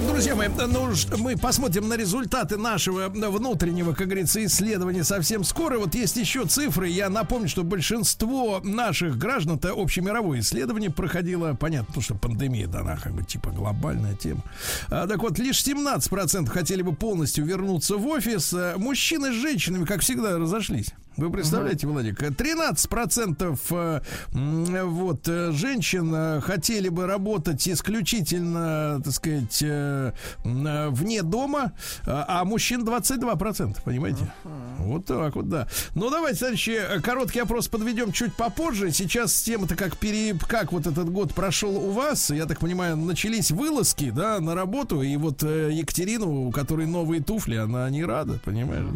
Друзья 0.07 0.35
мои, 0.35 0.49
э, 0.49 0.67
ну, 0.67 0.93
мы 1.19 1.37
посмотрим 1.37 1.89
на 1.89 1.95
результаты 1.95 2.57
нашего 2.57 3.03
э, 3.03 3.29
внутреннего, 3.29 3.93
как 3.93 4.07
говорится, 4.07 4.45
исследования 4.45 5.05
совсем 5.05 5.45
скоро. 5.45 5.79
Вот 5.79 5.95
есть 5.95 6.17
еще 6.17 6.45
цифры. 6.45 6.89
Я 6.89 7.09
напомню, 7.09 7.49
что 7.49 7.63
большинство 7.63 8.61
наших 8.63 9.17
граждан, 9.17 9.57
это 9.57 9.73
общемировое 9.77 10.41
исследование 10.41 10.91
проходило, 10.91 11.55
понятно, 11.55 11.87
потому 11.87 12.03
что 12.03 12.15
пандемия 12.15 12.67
дана, 12.67 12.97
как 12.97 13.13
бы, 13.13 13.23
типа, 13.23 13.51
глобальная 13.51 14.15
тема. 14.15 14.43
А, 14.89 15.07
так 15.07 15.23
вот, 15.23 15.39
лишь 15.39 15.63
17% 15.65 16.47
хотели 16.49 16.83
бы 16.83 16.95
полностью 16.95 17.45
вернуться 17.45 17.97
в 17.97 18.07
офис. 18.07 18.53
Э, 18.53 18.75
Мужчины 18.77 19.33
с 19.33 19.37
женщинами, 19.37 19.85
как 19.85 20.01
всегда, 20.01 20.37
разошлись. 20.39 20.89
Вы 21.19 21.31
представляете, 21.31 21.89
Владик, 21.89 22.23
13% 22.23 23.59
э, 23.71 24.01
м, 24.33 24.89
вот, 24.89 25.27
э, 25.27 25.51
женщин 25.51 26.15
э, 26.15 26.41
хотели 26.41 26.89
бы 26.89 27.07
работать 27.07 27.69
исключительно, 27.69 29.01
так 29.05 29.13
сказать, 29.13 29.61
э, 29.61 30.13
вне 30.45 31.23
дома, 31.25 31.73
а 32.07 32.45
мужчин 32.45 32.85
22%, 32.85 33.83
понимаете? 33.85 34.33
Вот 34.79 35.07
так 35.07 35.35
вот, 35.35 35.49
да. 35.49 35.67
Ну, 35.97 36.09
давайте, 36.09 36.39
товарищи, 36.39 36.81
короткий 37.03 37.41
опрос 37.41 37.67
подведем 37.67 38.13
чуть 38.13 38.35
попозже. 38.37 38.93
Сейчас 38.93 39.43
тема-то 39.43 39.75
как, 39.75 39.97
пере... 39.97 40.39
как 40.47 40.73
вот 40.73 40.87
этот 40.87 41.11
год 41.11 41.35
прошел 41.35 41.77
у 41.77 41.91
вас. 41.91 42.31
Я 42.31 42.47
так 42.47 42.61
понимаю, 42.61 42.97
начались 42.97 43.51
вылазки, 43.51 44.11
да, 44.11 44.39
на 44.39 44.55
работу. 44.55 45.03
И 45.03 45.17
вот 45.17 45.43
Екатерину, 45.43 46.47
у 46.47 46.53
которой 46.53 46.87
новые 46.87 47.21
туфли, 47.21 47.57
она 47.57 47.91
не 47.91 48.05
рада, 48.05 48.39
понимаешь? 48.45 48.87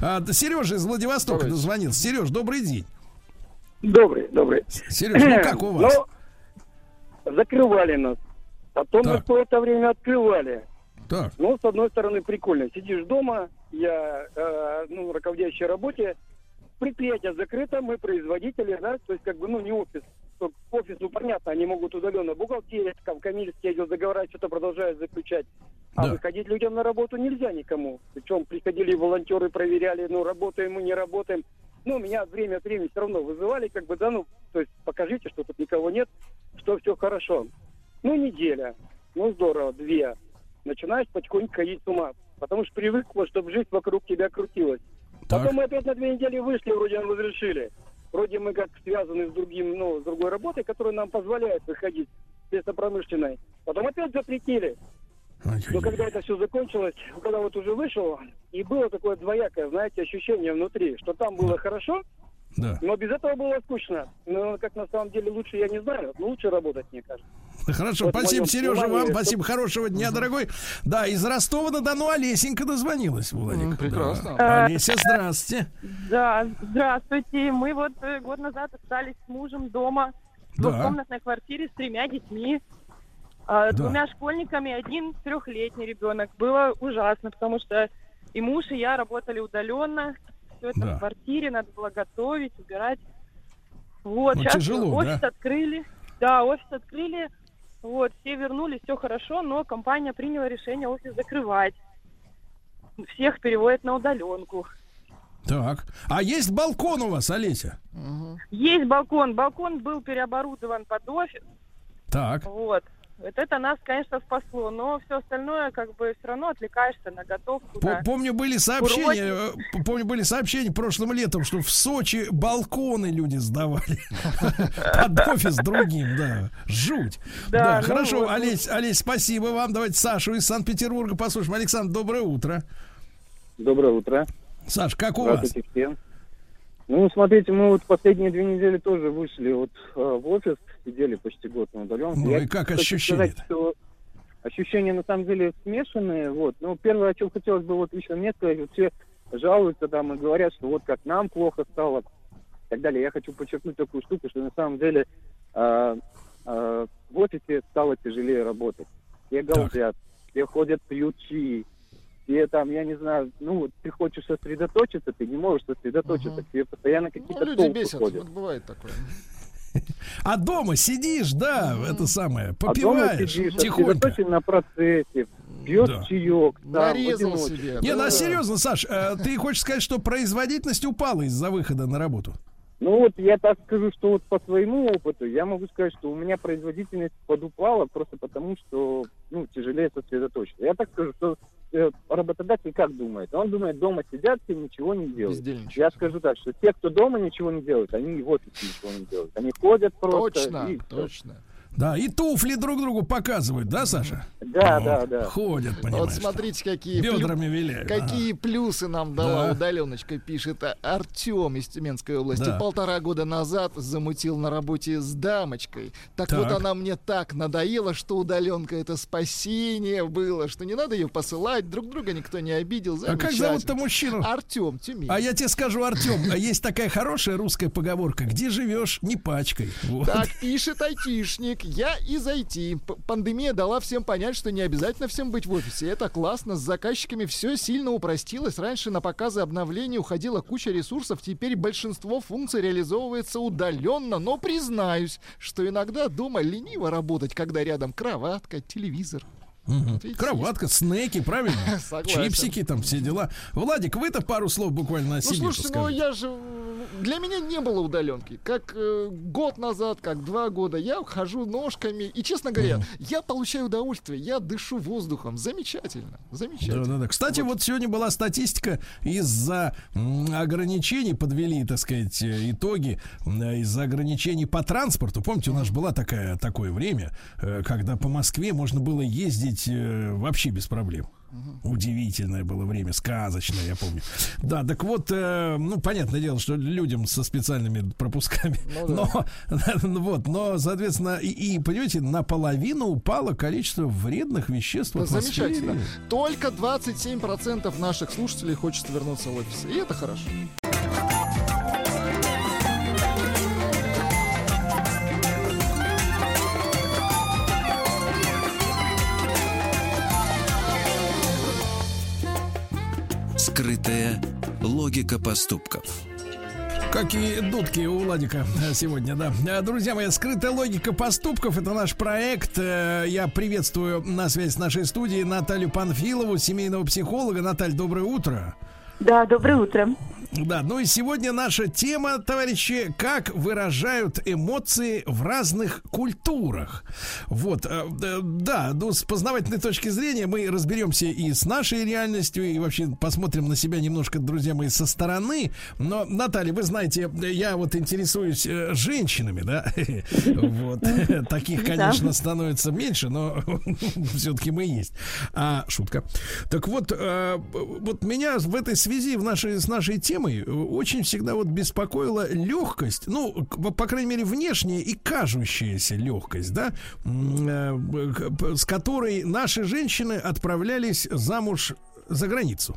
А, 0.00 0.24
Сережа 0.32 0.76
из 0.76 0.86
Владивостока 0.86 1.57
Дозвонился. 1.58 2.00
Сереж, 2.00 2.30
добрый 2.30 2.60
день. 2.60 2.84
Добрый, 3.82 4.28
добрый. 4.28 4.64
Сереж, 4.68 5.20
ну 5.22 5.36
как 5.42 5.60
у 5.60 5.72
вас? 5.72 5.92
Ну, 7.24 7.34
закрывали 7.34 7.96
нас. 7.96 8.16
Потом 8.74 9.02
Так. 9.02 9.20
какое-то 9.22 9.60
время 9.60 9.90
открывали. 9.90 10.64
Так, 11.08 11.32
Ну, 11.38 11.58
с 11.60 11.64
одной 11.64 11.88
стороны, 11.90 12.22
прикольно. 12.22 12.68
Сидишь 12.72 13.04
дома, 13.06 13.48
я, 13.72 14.26
э, 14.36 14.86
ну, 14.88 15.12
руководящей 15.12 15.66
работе, 15.66 16.16
предприятие 16.78 17.34
закрыто, 17.34 17.80
мы 17.80 17.98
производители, 17.98 18.78
да, 18.80 18.98
то 19.06 19.14
есть, 19.14 19.24
как 19.24 19.36
бы, 19.38 19.48
ну, 19.48 19.58
не 19.58 19.72
офис. 19.72 20.02
То 20.38 20.52
Офис, 20.70 20.96
ну, 21.00 21.08
понятно, 21.08 21.52
они 21.52 21.66
могут 21.66 21.94
удаленно 21.94 22.34
бухгалтерия, 22.34 22.94
там, 23.04 23.18
коммерческие 23.20 23.74
договора, 23.74 24.26
что-то 24.28 24.48
продолжают 24.48 24.98
заключать. 24.98 25.46
А 25.96 26.06
Да. 26.06 26.12
выходить 26.12 26.46
людям 26.46 26.74
на 26.74 26.82
работу 26.84 27.16
нельзя 27.16 27.52
никому. 27.52 27.98
Причем 28.14 28.44
приходили 28.44 28.94
волонтеры, 28.94 29.48
проверяли, 29.50 30.06
ну, 30.08 30.22
работаем 30.22 30.72
мы, 30.74 30.82
не 30.82 30.94
работаем. 30.94 31.42
Ну, 31.84 31.98
меня 31.98 32.24
время 32.26 32.56
от 32.58 32.64
времени 32.64 32.88
все 32.90 33.00
равно 33.00 33.22
вызывали, 33.22 33.68
как 33.68 33.86
бы, 33.86 33.96
да, 33.96 34.10
ну, 34.10 34.26
то 34.52 34.60
есть, 34.60 34.70
покажите, 34.84 35.28
что 35.30 35.42
тут 35.42 35.58
никого 35.58 35.90
нет, 35.90 36.08
что 36.58 36.78
все 36.78 36.94
хорошо. 36.94 37.46
Ну, 38.02 38.14
неделя. 38.14 38.76
Ну, 39.16 39.32
здорово, 39.32 39.72
две. 39.72 40.14
Начинаешь 40.64 41.08
потихоньку 41.08 41.54
ходить 41.54 41.80
с 41.82 41.88
ума. 41.88 42.12
Потому 42.38 42.64
что 42.64 42.74
привыкла, 42.74 43.26
чтобы 43.26 43.50
жизнь 43.50 43.68
вокруг 43.72 44.04
тебя 44.04 44.28
крутилась. 44.28 44.80
так. 45.28 45.40
Потом 45.42 45.56
мы 45.56 45.64
опять 45.64 45.84
на 45.84 45.94
две 45.96 46.14
недели 46.14 46.38
вышли, 46.38 46.70
вроде 46.70 47.00
нам 47.00 47.10
разрешили. 47.10 47.70
Вроде 48.12 48.38
мы 48.38 48.52
как 48.52 48.70
связаны 48.82 49.28
с 49.28 49.32
другим, 49.32 49.78
ну, 49.78 50.00
с 50.00 50.04
другой 50.04 50.30
работой, 50.30 50.64
которая 50.64 50.94
нам 50.94 51.10
позволяет 51.10 51.62
выходить 51.66 52.08
лесопромышленной. 52.50 53.38
Потом 53.64 53.86
опять 53.86 54.12
запретили. 54.12 54.76
Но 55.44 55.80
когда 55.80 56.08
это 56.08 56.20
все 56.20 56.36
закончилось, 56.36 56.94
когда 57.22 57.38
вот 57.38 57.54
уже 57.56 57.72
вышел, 57.74 58.18
и 58.50 58.62
было 58.64 58.88
такое 58.88 59.16
двоякое, 59.16 59.68
знаете, 59.68 60.02
ощущение 60.02 60.52
внутри, 60.52 60.96
что 60.98 61.12
там 61.12 61.36
было 61.36 61.56
хорошо, 61.56 62.02
Да. 62.58 62.78
но 62.82 62.96
без 62.96 63.10
этого 63.10 63.34
было 63.36 63.56
скучно. 63.64 64.06
Но 64.26 64.58
как 64.58 64.74
на 64.76 64.86
самом 64.88 65.10
деле 65.10 65.30
лучше, 65.30 65.56
я 65.56 65.68
не 65.68 65.80
знаю, 65.80 66.12
но 66.18 66.26
лучше 66.28 66.50
работать, 66.50 66.86
мне 66.92 67.02
кажется. 67.02 67.30
Хорошо, 67.72 68.06
Вот 68.06 68.14
спасибо, 68.16 68.46
Сережа, 68.46 68.74
вам. 68.82 68.90
понимании, 68.90 69.12
Спасибо, 69.12 69.44
хорошего 69.44 69.88
дня, 69.90 70.10
дорогой. 70.10 70.48
Да, 70.84 71.06
из 71.06 71.24
Ростова-на-Дону 71.24 72.08
Олесенька 72.08 72.64
дозвонилась, 72.64 73.32
Владик. 73.32 73.62
М, 73.64 73.76
прекрасно. 73.76 74.36
Да. 74.36 74.64
Олеся, 74.66 74.94
здравствуйте. 74.96 75.66
Да, 76.10 76.46
здравствуйте. 76.62 77.52
Мы 77.52 77.74
вот 77.74 77.92
э, 78.02 78.20
год 78.20 78.38
назад 78.38 78.70
остались 78.74 79.14
с 79.26 79.28
мужем 79.28 79.68
дома 79.70 80.12
в 80.56 80.62
Да. 80.62 80.70
двухкомнатной 80.70 81.20
квартире 81.20 81.68
с 81.68 81.72
тремя 81.76 82.08
детьми. 82.08 82.60
а, 83.46 83.70
Да. 83.72 83.76
Двумя 83.76 84.06
школьниками, 84.08 84.72
один 84.72 85.14
трехлетний 85.24 85.86
ребенок. 85.86 86.30
Было 86.38 86.74
ужасно, 86.80 87.30
потому 87.30 87.58
что 87.60 87.88
и 88.34 88.40
муж, 88.40 88.66
и 88.70 88.76
я 88.76 88.96
работали 88.96 89.40
удаленно. 89.40 90.14
Все 90.58 90.70
это 90.70 90.80
Да. 90.80 90.96
в 90.96 90.98
квартире, 90.98 91.50
надо 91.50 91.70
было 91.72 91.90
готовить, 91.90 92.52
убирать. 92.58 92.98
Вот, 94.04 94.36
Ну, 94.36 94.42
сейчас 94.42 94.54
тяжело, 94.54 94.94
офис 94.96 95.20
да? 95.20 95.28
открыли. 95.28 95.84
Да, 96.20 96.44
офис 96.44 96.66
открыли. 96.70 97.28
Вот, 97.82 98.12
все 98.20 98.34
вернулись, 98.36 98.80
все 98.82 98.96
хорошо, 98.96 99.42
но 99.42 99.64
компания 99.64 100.12
приняла 100.12 100.48
решение 100.48 100.88
офис 100.88 101.14
закрывать. 101.14 101.74
Всех 103.14 103.40
переводят 103.40 103.84
на 103.84 103.94
удаленку. 103.94 104.66
Так. 105.46 105.86
А 106.10 106.20
есть 106.22 106.50
балкон 106.50 107.02
у 107.02 107.08
вас, 107.10 107.30
Олеся? 107.30 107.78
Есть 108.50 108.86
балкон. 108.86 109.34
Балкон 109.34 109.78
был 109.78 110.02
переоборудован 110.02 110.84
под 110.84 111.08
офис. 111.08 111.42
Так. 112.10 112.44
Вот. 112.44 112.82
Вот 113.18 113.32
это 113.34 113.58
нас, 113.58 113.76
конечно, 113.84 114.20
спасло, 114.20 114.70
но 114.70 115.00
все 115.04 115.18
остальное, 115.18 115.72
как 115.72 115.92
бы, 115.96 116.14
все 116.18 116.28
равно 116.28 116.50
отвлекаешься 116.50 117.10
на 117.10 117.24
готовку. 117.24 117.84
На- 117.84 118.00
Помню, 118.04 118.32
были 118.32 118.58
сообщения, 118.58 119.32
э, 119.34 119.50
п- 119.72 119.82
помню, 119.84 120.04
были 120.04 120.22
сообщения 120.22 120.70
прошлым 120.70 121.12
летом, 121.12 121.42
что 121.42 121.60
в 121.60 121.68
Сочи 121.68 122.26
балконы 122.30 123.06
люди 123.10 123.36
сдавали 123.36 123.98
под 124.94 125.28
офис 125.28 125.56
другим, 125.56 126.16
да. 126.16 126.50
Жуть. 126.66 127.18
Да, 127.50 127.58
Да, 127.58 127.80
ну 127.80 127.86
хорошо, 127.88 128.20
вот. 128.20 128.30
Олесь, 128.30 128.68
Олесь, 128.68 128.98
спасибо 128.98 129.46
вам. 129.46 129.72
Давайте 129.72 129.94
Сашу 129.98 130.34
из 130.34 130.46
Санкт-Петербурга 130.46 131.16
послушаем. 131.16 131.54
Александр, 131.54 131.92
доброе 131.92 132.22
утро. 132.22 132.62
Доброе 133.58 133.92
утро. 133.94 134.26
Саш, 134.68 134.94
как 134.94 135.18
у 135.18 135.24
вас? 135.24 135.38
Здравствуйте 135.38 135.68
всем. 135.72 135.96
Ну, 136.88 137.08
смотрите, 137.10 137.52
мы 137.52 137.68
вот 137.68 137.82
последние 137.84 138.30
две 138.30 138.44
недели 138.44 138.78
тоже 138.78 139.10
вышли 139.10 139.52
вот 139.52 139.70
э, 139.94 140.00
в 140.00 140.26
офис, 140.26 140.56
сидели 140.86 141.16
почти 141.16 141.46
год 141.48 141.68
на 141.74 141.82
удаленке. 141.82 142.20
Ну 142.24 142.30
Я 142.30 142.38
и 142.38 142.46
как 142.46 142.70
ощущения? 142.70 143.28
сказать, 143.28 143.44
что 143.44 143.74
ощущения 144.42 144.94
на 144.94 145.02
самом 145.02 145.26
деле 145.26 145.52
смешанные. 145.62 146.30
Вот. 146.30 146.56
Ну, 146.60 146.76
первое, 146.80 147.10
о 147.10 147.14
чем 147.14 147.28
хотелось 147.30 147.64
бы 147.64 147.74
вот 147.74 147.92
лично 147.92 148.16
мне 148.16 148.32
сказать, 148.32 148.58
вот 148.58 148.72
все 148.72 148.90
жалуются 149.32 149.86
там 149.86 150.14
и 150.14 150.16
говорят, 150.18 150.54
что 150.54 150.68
вот 150.68 150.82
как 150.86 151.00
нам 151.04 151.28
плохо 151.28 151.64
стало. 151.72 152.00
и 152.00 152.70
так 152.70 152.80
далее. 152.80 153.02
Я 153.02 153.10
хочу 153.10 153.32
подчеркнуть 153.32 153.76
такую 153.76 154.02
штуку, 154.02 154.30
что 154.30 154.40
на 154.40 154.50
самом 154.56 154.78
деле 154.78 155.06
э, 155.54 155.96
э, 156.46 156.86
в 157.10 157.18
офисе 157.18 157.60
стало 157.70 157.96
тяжелее 157.96 158.44
работать. 158.44 158.86
Все 159.26 159.42
галдят, 159.42 159.94
все 160.30 160.46
ходят 160.46 160.80
пьют 160.88 161.16
чаи, 161.28 161.66
все 162.28 162.46
там, 162.46 162.70
я 162.70 162.84
не 162.84 162.94
знаю, 162.96 163.32
ну, 163.40 163.60
вот 163.60 163.70
ты 163.82 163.90
хочешь 163.90 164.24
сосредоточиться, 164.26 165.12
ты 165.16 165.26
не 165.26 165.36
можешь 165.36 165.66
сосредоточиться, 165.66 166.44
тебе 166.52 166.66
постоянно 166.66 167.10
какие-то 167.10 167.44
Ну, 167.44 167.50
люди 167.52 167.62
толки 167.62 167.78
бесят, 167.78 168.00
ходят. 168.00 168.22
вот 168.24 168.32
бывает 168.32 168.64
такое. 168.64 168.92
А 170.24 170.36
дома 170.36 170.76
сидишь, 170.76 171.32
да, 171.32 171.76
это 171.88 172.06
самое, 172.06 172.48
А 172.48 172.52
дома 172.52 172.56
попиваешь 172.74 173.32
сидишь, 173.32 173.54
тихонько. 173.56 174.10
на 174.28 174.40
процессе, 174.40 175.26
пьешь 175.64 175.88
Да. 175.88 176.04
чаек, 176.04 176.58
там, 176.60 176.72
Нарезал 176.72 177.36
себе. 177.38 177.78
Не, 177.82 177.94
ну 177.94 178.00
а 178.00 178.04
да. 178.04 178.10
серьезно, 178.10 178.56
Саш, 178.56 178.86
э, 178.88 179.16
ты 179.22 179.36
хочешь 179.36 179.60
сказать, 179.60 179.82
что 179.82 179.98
производительность 179.98 180.84
упала 180.84 181.22
из-за 181.22 181.50
выхода 181.50 181.86
на 181.86 181.98
работу? 181.98 182.32
Ну 182.80 182.98
вот 183.00 183.12
я 183.18 183.38
так 183.38 183.58
скажу, 183.66 183.90
что 183.92 184.10
вот 184.12 184.22
по 184.24 184.38
своему 184.40 184.86
опыту 184.86 185.24
я 185.26 185.44
могу 185.44 185.66
сказать, 185.68 185.92
что 185.98 186.10
у 186.10 186.14
меня 186.16 186.36
производительность 186.38 187.14
подупала 187.26 187.86
просто 187.86 188.16
потому, 188.16 188.56
что 188.56 189.04
ну, 189.30 189.46
тяжелее 189.54 189.90
сосредоточиться. 189.94 190.64
Я 190.64 190.74
так 190.74 190.88
скажу, 190.92 191.12
что 191.18 191.36
работодатель 192.08 192.72
как 192.72 192.96
думает? 192.96 193.34
Он 193.34 193.50
думает, 193.50 193.78
дома 193.78 194.02
сидят 194.10 194.40
и 194.48 194.54
ничего 194.54 194.94
не 194.94 195.08
делают. 195.08 195.44
Я 195.76 195.90
скажу 195.90 196.20
так, 196.20 196.36
что 196.38 196.52
те, 196.52 196.72
кто 196.72 196.88
дома 196.88 197.18
ничего 197.18 197.50
не 197.50 197.62
делают, 197.62 197.92
они 197.94 198.18
и 198.18 198.22
в 198.22 198.30
офисе 198.30 198.50
ничего 198.62 198.98
не 198.98 199.06
делают. 199.06 199.32
Они 199.34 199.50
ходят 199.58 199.94
просто. 199.94 200.44
Точно, 200.44 200.66
и 200.68 200.78
точно. 200.88 201.36
Да, 201.78 201.96
и 201.96 202.08
туфли 202.08 202.56
друг 202.56 202.80
другу 202.80 203.02
показывают, 203.04 203.68
да, 203.68 203.86
Саша? 203.86 204.26
Да, 204.40 204.80
Вот, 204.80 204.84
да, 204.84 205.06
да. 205.06 205.24
Ходят, 205.26 205.74
Вот 205.74 205.82
понимаешь. 205.82 206.12
смотрите, 206.12 206.64
какие, 206.64 207.00
плю- 207.00 207.18
Бедрами 207.18 207.46
виляют. 207.46 207.86
какие 207.86 208.32
плюсы 208.32 208.88
нам 208.88 209.14
дала 209.14 209.46
Да. 209.46 209.52
удаленочка, 209.52 210.18
пишет 210.18 210.64
Артем 210.82 211.54
из 211.54 211.68
Тюменской 211.68 212.16
области. 212.16 212.46
Да. 212.46 212.58
Полтора 212.58 212.98
года 212.98 213.24
назад 213.24 213.74
замутил 213.76 214.36
на 214.38 214.50
работе 214.50 215.00
с 215.00 215.14
дамочкой. 215.14 215.92
Так, 216.16 216.28
Так. 216.30 216.38
вот 216.40 216.50
она 216.50 216.74
мне 216.74 216.96
так 216.96 217.32
надоела, 217.34 217.94
что 217.94 218.16
удаленка 218.18 218.74
это 218.74 218.96
спасение 218.96 220.04
было, 220.08 220.48
что 220.48 220.64
не 220.64 220.74
надо 220.74 220.96
ее 220.96 221.06
посылать, 221.06 221.70
друг 221.70 221.88
друга 221.90 222.12
никто 222.12 222.40
не 222.40 222.50
обидел. 222.50 222.98
А 223.06 223.16
как 223.16 223.30
зовут-то 223.32 223.76
мужчину? 223.76 224.20
Артем, 224.24 224.80
Тюмень. 224.80 225.06
А 225.08 225.20
я 225.20 225.32
тебе 225.32 225.48
скажу, 225.48 225.84
Артем, 225.84 226.28
а 226.32 226.36
есть 226.36 226.60
такая 226.60 226.88
хорошая 226.88 227.36
русская 227.36 227.68
поговорка: 227.68 228.24
где 228.24 228.50
живешь, 228.50 228.98
не 229.02 229.14
пачкай. 229.14 229.70
Вот. 229.84 230.06
Так 230.06 230.28
пишет 230.40 230.82
айтишник. 230.82 231.67
Я 231.70 231.96
из 231.98 232.26
IT. 232.26 232.78
П- 232.78 232.94
Пандемия 233.06 233.52
дала 233.52 233.78
всем 233.80 234.02
понять, 234.02 234.34
что 234.36 234.50
не 234.50 234.62
обязательно 234.62 235.06
всем 235.06 235.30
быть 235.30 235.44
в 235.44 235.52
офисе. 235.52 235.88
Это 235.88 236.08
классно. 236.08 236.56
С 236.56 236.60
заказчиками 236.60 237.26
все 237.26 237.56
сильно 237.56 237.90
упростилось. 237.90 238.58
Раньше 238.58 238.90
на 238.90 239.02
показы 239.02 239.40
обновлений 239.40 239.98
уходила 239.98 240.40
куча 240.40 240.70
ресурсов. 240.70 241.20
Теперь 241.20 241.56
большинство 241.56 242.20
функций 242.20 242.62
реализовывается 242.62 243.38
удаленно. 243.38 244.18
Но 244.18 244.38
признаюсь, 244.38 245.20
что 245.38 245.68
иногда 245.68 246.08
дома 246.08 246.40
лениво 246.40 246.90
работать, 246.90 247.34
когда 247.34 247.62
рядом 247.62 247.92
кроватка, 247.92 248.60
телевизор. 248.62 249.22
Вот 249.68 250.02
видите, 250.04 250.18
Кроватка, 250.18 250.66
снеки, 250.68 251.20
правильно? 251.20 251.56
Согласен. 251.78 252.24
Чипсики, 252.24 252.62
там 252.64 252.82
все 252.82 253.00
дела. 253.00 253.30
Владик, 253.52 253.96
вы-то 253.96 254.22
пару 254.22 254.48
слов 254.48 254.72
буквально 254.72 255.08
на 255.08 255.14
Ну, 255.16 255.20
себе 255.20 255.46
ну 255.46 255.52
скажите. 255.52 255.98
я 255.98 256.12
же... 256.12 256.34
Для 257.00 257.18
меня 257.18 257.38
не 257.38 257.60
было 257.60 257.80
удаленки. 257.80 258.40
Как 258.42 258.72
э, 258.74 259.08
год 259.10 259.58
назад, 259.58 259.98
как 260.00 260.24
два 260.24 260.48
года. 260.48 260.78
Я 260.78 261.02
хожу 261.04 261.44
ножками. 261.44 262.04
И, 262.04 262.22
честно 262.22 262.50
говоря, 262.50 262.80
я 262.98 263.20
получаю 263.22 263.66
удовольствие. 263.66 264.18
Я 264.18 264.40
дышу 264.40 264.78
воздухом. 264.78 265.36
Замечательно. 265.36 266.18
Замечательно. 266.32 266.84
Да, 266.84 266.90
да, 266.92 266.98
да. 266.98 267.08
Кстати, 267.08 267.40
вот. 267.42 267.62
сегодня 267.62 267.88
была 267.88 268.10
статистика 268.10 268.80
из-за 269.02 269.74
ограничений, 270.34 271.14
подвели, 271.14 271.64
так 271.64 271.78
сказать, 271.78 272.22
э, 272.22 272.50
итоги 272.50 273.00
из-за 273.26 273.82
ограничений 273.82 274.46
по 274.46 274.62
транспорту. 274.62 275.20
Помните, 275.20 275.50
у 275.50 275.54
нас 275.54 275.70
была 275.70 275.92
такая, 275.92 276.36
такое 276.36 276.72
время, 276.72 277.12
э, 277.40 277.62
когда 277.64 277.96
по 277.96 278.08
Москве 278.08 278.52
можно 278.52 278.80
было 278.80 279.02
ездить 279.02 279.57
э, 279.66 280.12
вообще 280.12 280.50
без 280.50 280.66
проблем. 280.66 281.06
Удивительное 281.62 282.42
было 282.42 282.64
время, 282.64 282.94
сказочное, 282.94 283.62
я 283.66 283.76
помню. 283.76 284.00
Да, 284.42 284.64
так 284.64 284.82
вот, 284.82 285.10
э, 285.10 285.56
ну, 285.58 285.78
понятное 285.78 286.20
дело, 286.20 286.38
что 286.38 286.54
людям 286.54 287.06
со 287.06 287.22
специальными 287.22 287.90
пропусками. 287.90 288.58
Ну 288.74 288.86
да. 288.96 289.26
Но, 289.82 290.00
вот, 290.00 290.26
но, 290.26 290.58
соответственно, 290.58 291.16
и, 291.16 291.28
и, 291.28 291.58
понимаете, 291.58 292.00
наполовину 292.00 292.86
упало 292.86 293.34
количество 293.34 293.86
вредных 293.86 294.48
веществ 294.48 294.94
в 294.94 294.98
Да, 294.98 295.04
атмосфере. 295.04 295.54
замечательно. 295.54 295.80
Только 296.08 296.48
27% 296.48 297.78
наших 297.78 298.10
слушателей 298.10 298.54
хочется 298.54 298.90
вернуться 298.92 299.28
в 299.28 299.36
офис. 299.36 299.66
И 299.66 299.74
это 299.76 299.92
хорошо. 299.92 300.22
Скрытая 313.58 314.20
логика 314.62 315.18
поступков. 315.18 315.82
Какие 316.92 317.40
дудки 317.40 317.86
у 317.86 317.98
Владика 317.98 318.46
сегодня, 318.72 319.16
да. 319.16 319.62
Друзья 319.62 319.96
мои, 319.96 320.08
скрытая 320.10 320.52
логика 320.52 320.92
поступков 320.92 321.58
это 321.58 321.72
наш 321.74 321.96
проект. 321.96 322.56
Э, 322.56 323.04
Я 323.08 323.26
приветствую 323.26 324.04
на 324.04 324.28
связи 324.28 324.50
с 324.50 324.58
нашей 324.58 324.84
студией 324.84 325.24
Наталью 325.24 325.70
Панфилову, 325.70 326.38
семейного 326.38 326.84
психолога. 326.84 327.42
Наталья, 327.42 327.74
доброе 327.74 328.04
утро. 328.04 328.54
Да, 329.00 329.26
доброе 329.26 329.56
утро. 329.56 329.88
Да, 330.32 330.62
ну 330.62 330.78
и 330.78 330.84
сегодня 330.84 331.32
наша 331.32 331.68
тема, 331.68 332.18
товарищи, 332.18 332.94
как 332.98 333.34
выражают 333.34 334.20
эмоции 334.26 335.02
в 335.06 335.22
разных 335.22 335.82
культурах. 335.90 336.84
Вот, 337.28 337.64
э, 337.64 337.84
э, 338.02 338.20
да, 338.22 338.72
ну 338.74 338.92
с 338.92 339.04
познавательной 339.04 339.58
точки 339.58 339.88
зрения 339.88 340.26
мы 340.26 340.46
разберемся 340.50 341.06
и 341.06 341.32
с 341.32 341.46
нашей 341.46 341.84
реальностью, 341.84 342.44
и 342.44 342.58
вообще 342.58 342.88
посмотрим 342.88 343.48
на 343.48 343.56
себя 343.56 343.80
немножко, 343.80 344.18
друзья 344.18 344.54
мои, 344.54 344.68
со 344.68 344.86
стороны. 344.86 345.50
Но, 345.78 346.04
Наталья, 346.04 346.52
вы 346.52 346.62
знаете, 346.62 347.10
я 347.14 347.56
вот 347.56 347.74
интересуюсь 347.74 348.46
э, 348.46 348.74
женщинами, 348.74 349.40
да, 349.40 349.72
вот, 350.26 350.80
таких, 351.30 351.64
конечно, 351.64 352.12
становится 352.12 352.70
меньше, 352.70 353.08
но 353.08 353.42
все-таки 354.14 354.50
мы 354.50 354.64
есть. 354.64 354.92
А, 355.32 355.64
шутка. 355.68 356.04
Так 356.50 356.68
вот, 356.68 356.92
вот 356.92 358.02
меня 358.04 358.38
в 358.38 358.54
этой 358.54 358.76
связи, 358.76 359.16
в 359.16 359.22
нашей, 359.22 359.58
с 359.58 359.68
нашей 359.68 359.98
темой, 359.98 360.17
э, 360.26 360.50
очень 360.50 361.02
всегда 361.02 361.34
вот 361.34 361.46
беспокоила 361.46 362.30
легкость, 362.32 363.06
ну, 363.06 363.44
по 363.44 363.86
крайней 363.86 364.08
мере, 364.08 364.24
внешняя 364.24 364.80
и 364.80 364.94
кажущаяся 364.94 365.94
легкость, 365.94 366.52
да, 366.52 366.72
э, 367.04 368.54
с 368.54 368.64
которой 368.64 369.24
наши 369.24 369.64
женщины 369.64 370.14
отправлялись 370.14 371.06
замуж 371.10 371.74
за 372.08 372.26
границу. 372.26 372.76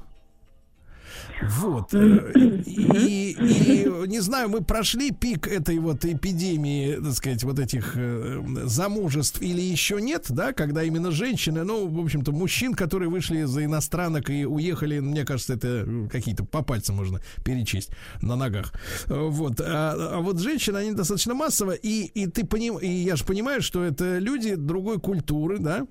Вот. 1.44 1.94
э, 1.94 2.62
И, 2.66 3.36
и, 3.40 4.08
не 4.08 4.20
знаю, 4.20 4.50
мы 4.50 4.62
прошли 4.62 5.12
пик 5.12 5.48
этой 5.48 5.80
вот 5.80 6.06
эпидемии, 6.06 6.96
так 6.96 7.14
сказать, 7.14 7.44
вот 7.44 7.60
этих 7.60 7.94
э, 7.96 8.42
замужеств 8.66 9.42
или 9.42 9.62
еще 9.62 10.02
нет, 10.02 10.26
да, 10.30 10.54
когда 10.54 10.84
именно 10.84 11.12
женщины, 11.12 11.64
ну, 11.64 11.88
в 11.88 12.00
общем-то, 12.04 12.32
мужчин, 12.32 12.74
которые 12.74 13.10
вышли 13.10 13.44
за 13.44 13.66
иностранок 13.66 14.30
и 14.30 14.46
уехали, 14.46 15.00
мне 15.00 15.26
кажется, 15.26 15.54
это 15.54 15.86
э, 15.88 16.08
какие-то 16.12 16.46
по 16.46 16.62
пальцам 16.62 16.96
можно 16.98 17.22
перечесть 17.44 17.92
на 18.22 18.36
ногах. 18.36 18.74
Вот. 19.08 19.60
А, 19.62 20.18
а 20.18 20.20
вот 20.20 20.40
женщины, 20.40 20.78
они 20.78 20.92
достаточно 20.94 21.34
массово, 21.34 21.72
и, 21.72 22.06
и 22.06 22.28
ты 22.28 22.46
поним, 22.46 22.78
и 22.78 22.88
я 22.88 23.16
же 23.16 23.26
понимаю, 23.26 23.62
что 23.62 23.84
это 23.84 24.20
люди 24.20 24.56
другой 24.56 25.00
культуры, 25.00 25.60
да, 25.60 25.88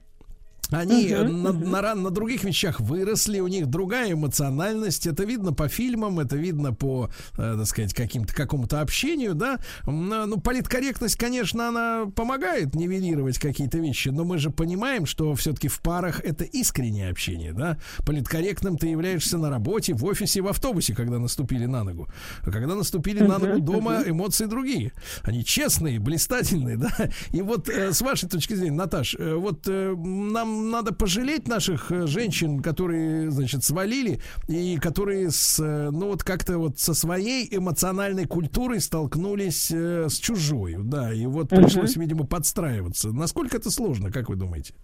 они 0.70 1.08
э, 1.08 1.22
на, 1.22 1.52
на, 1.52 1.94
на 1.94 2.10
других 2.10 2.44
вещах 2.44 2.80
выросли, 2.80 3.40
у 3.40 3.48
них 3.48 3.66
другая 3.66 4.12
эмоциональность. 4.12 5.06
Это 5.06 5.24
видно 5.24 5.52
по 5.52 5.68
фильмам, 5.68 6.20
это 6.20 6.36
видно 6.36 6.72
по, 6.72 7.10
э, 7.36 7.56
так 7.58 7.66
сказать, 7.66 7.94
каким-то 7.94 8.34
какому-то 8.34 8.80
общению, 8.80 9.34
да. 9.34 9.58
Ну, 9.86 10.40
политкорректность, 10.40 11.16
конечно, 11.16 11.68
она 11.68 12.06
помогает 12.14 12.74
нивелировать 12.74 13.38
какие-то 13.38 13.78
вещи, 13.78 14.08
но 14.08 14.24
мы 14.24 14.38
же 14.38 14.50
понимаем, 14.50 15.06
что 15.06 15.34
все-таки 15.34 15.68
в 15.68 15.80
парах 15.80 16.20
это 16.24 16.44
искреннее 16.44 17.10
общение, 17.10 17.52
да. 17.52 17.78
Политкорректным 18.06 18.76
ты 18.76 18.88
являешься 18.88 19.38
на 19.38 19.50
работе, 19.50 19.94
в 19.94 20.04
офисе, 20.04 20.40
в 20.40 20.48
автобусе, 20.48 20.94
когда 20.94 21.18
наступили 21.18 21.66
на 21.66 21.84
ногу. 21.84 22.08
А 22.42 22.50
когда 22.50 22.74
наступили 22.74 23.22
на 23.22 23.38
ногу 23.38 23.60
дома, 23.60 24.02
эмоции 24.06 24.46
другие. 24.46 24.92
Они 25.22 25.44
честные, 25.44 25.98
блистательные, 25.98 26.76
да. 26.76 26.90
И 27.32 27.42
вот 27.42 27.68
э, 27.68 27.92
с 27.92 28.00
вашей 28.02 28.28
точки 28.28 28.54
зрения, 28.54 28.76
Наташ, 28.76 29.16
э, 29.18 29.34
вот 29.34 29.66
э, 29.66 29.94
нам 29.96 30.59
надо 30.60 30.94
пожалеть 30.94 31.48
наших 31.48 31.90
э, 31.90 32.06
женщин, 32.06 32.60
которые, 32.60 33.30
значит, 33.30 33.64
свалили 33.64 34.20
и 34.48 34.78
которые 34.78 35.30
с, 35.30 35.58
э, 35.58 35.90
ну 35.90 36.08
вот 36.08 36.22
как-то 36.22 36.58
вот 36.58 36.78
со 36.78 36.94
своей 36.94 37.48
эмоциональной 37.50 38.26
культурой 38.26 38.80
столкнулись 38.80 39.70
э, 39.70 40.08
с 40.08 40.18
чужой, 40.18 40.76
да, 40.78 41.12
и 41.12 41.26
вот 41.26 41.48
пришлось, 41.48 41.96
видимо, 41.96 42.26
подстраиваться. 42.26 43.12
Насколько 43.12 43.56
это 43.56 43.70
сложно, 43.70 44.12
как 44.12 44.28
вы 44.28 44.36
думаете? 44.36 44.74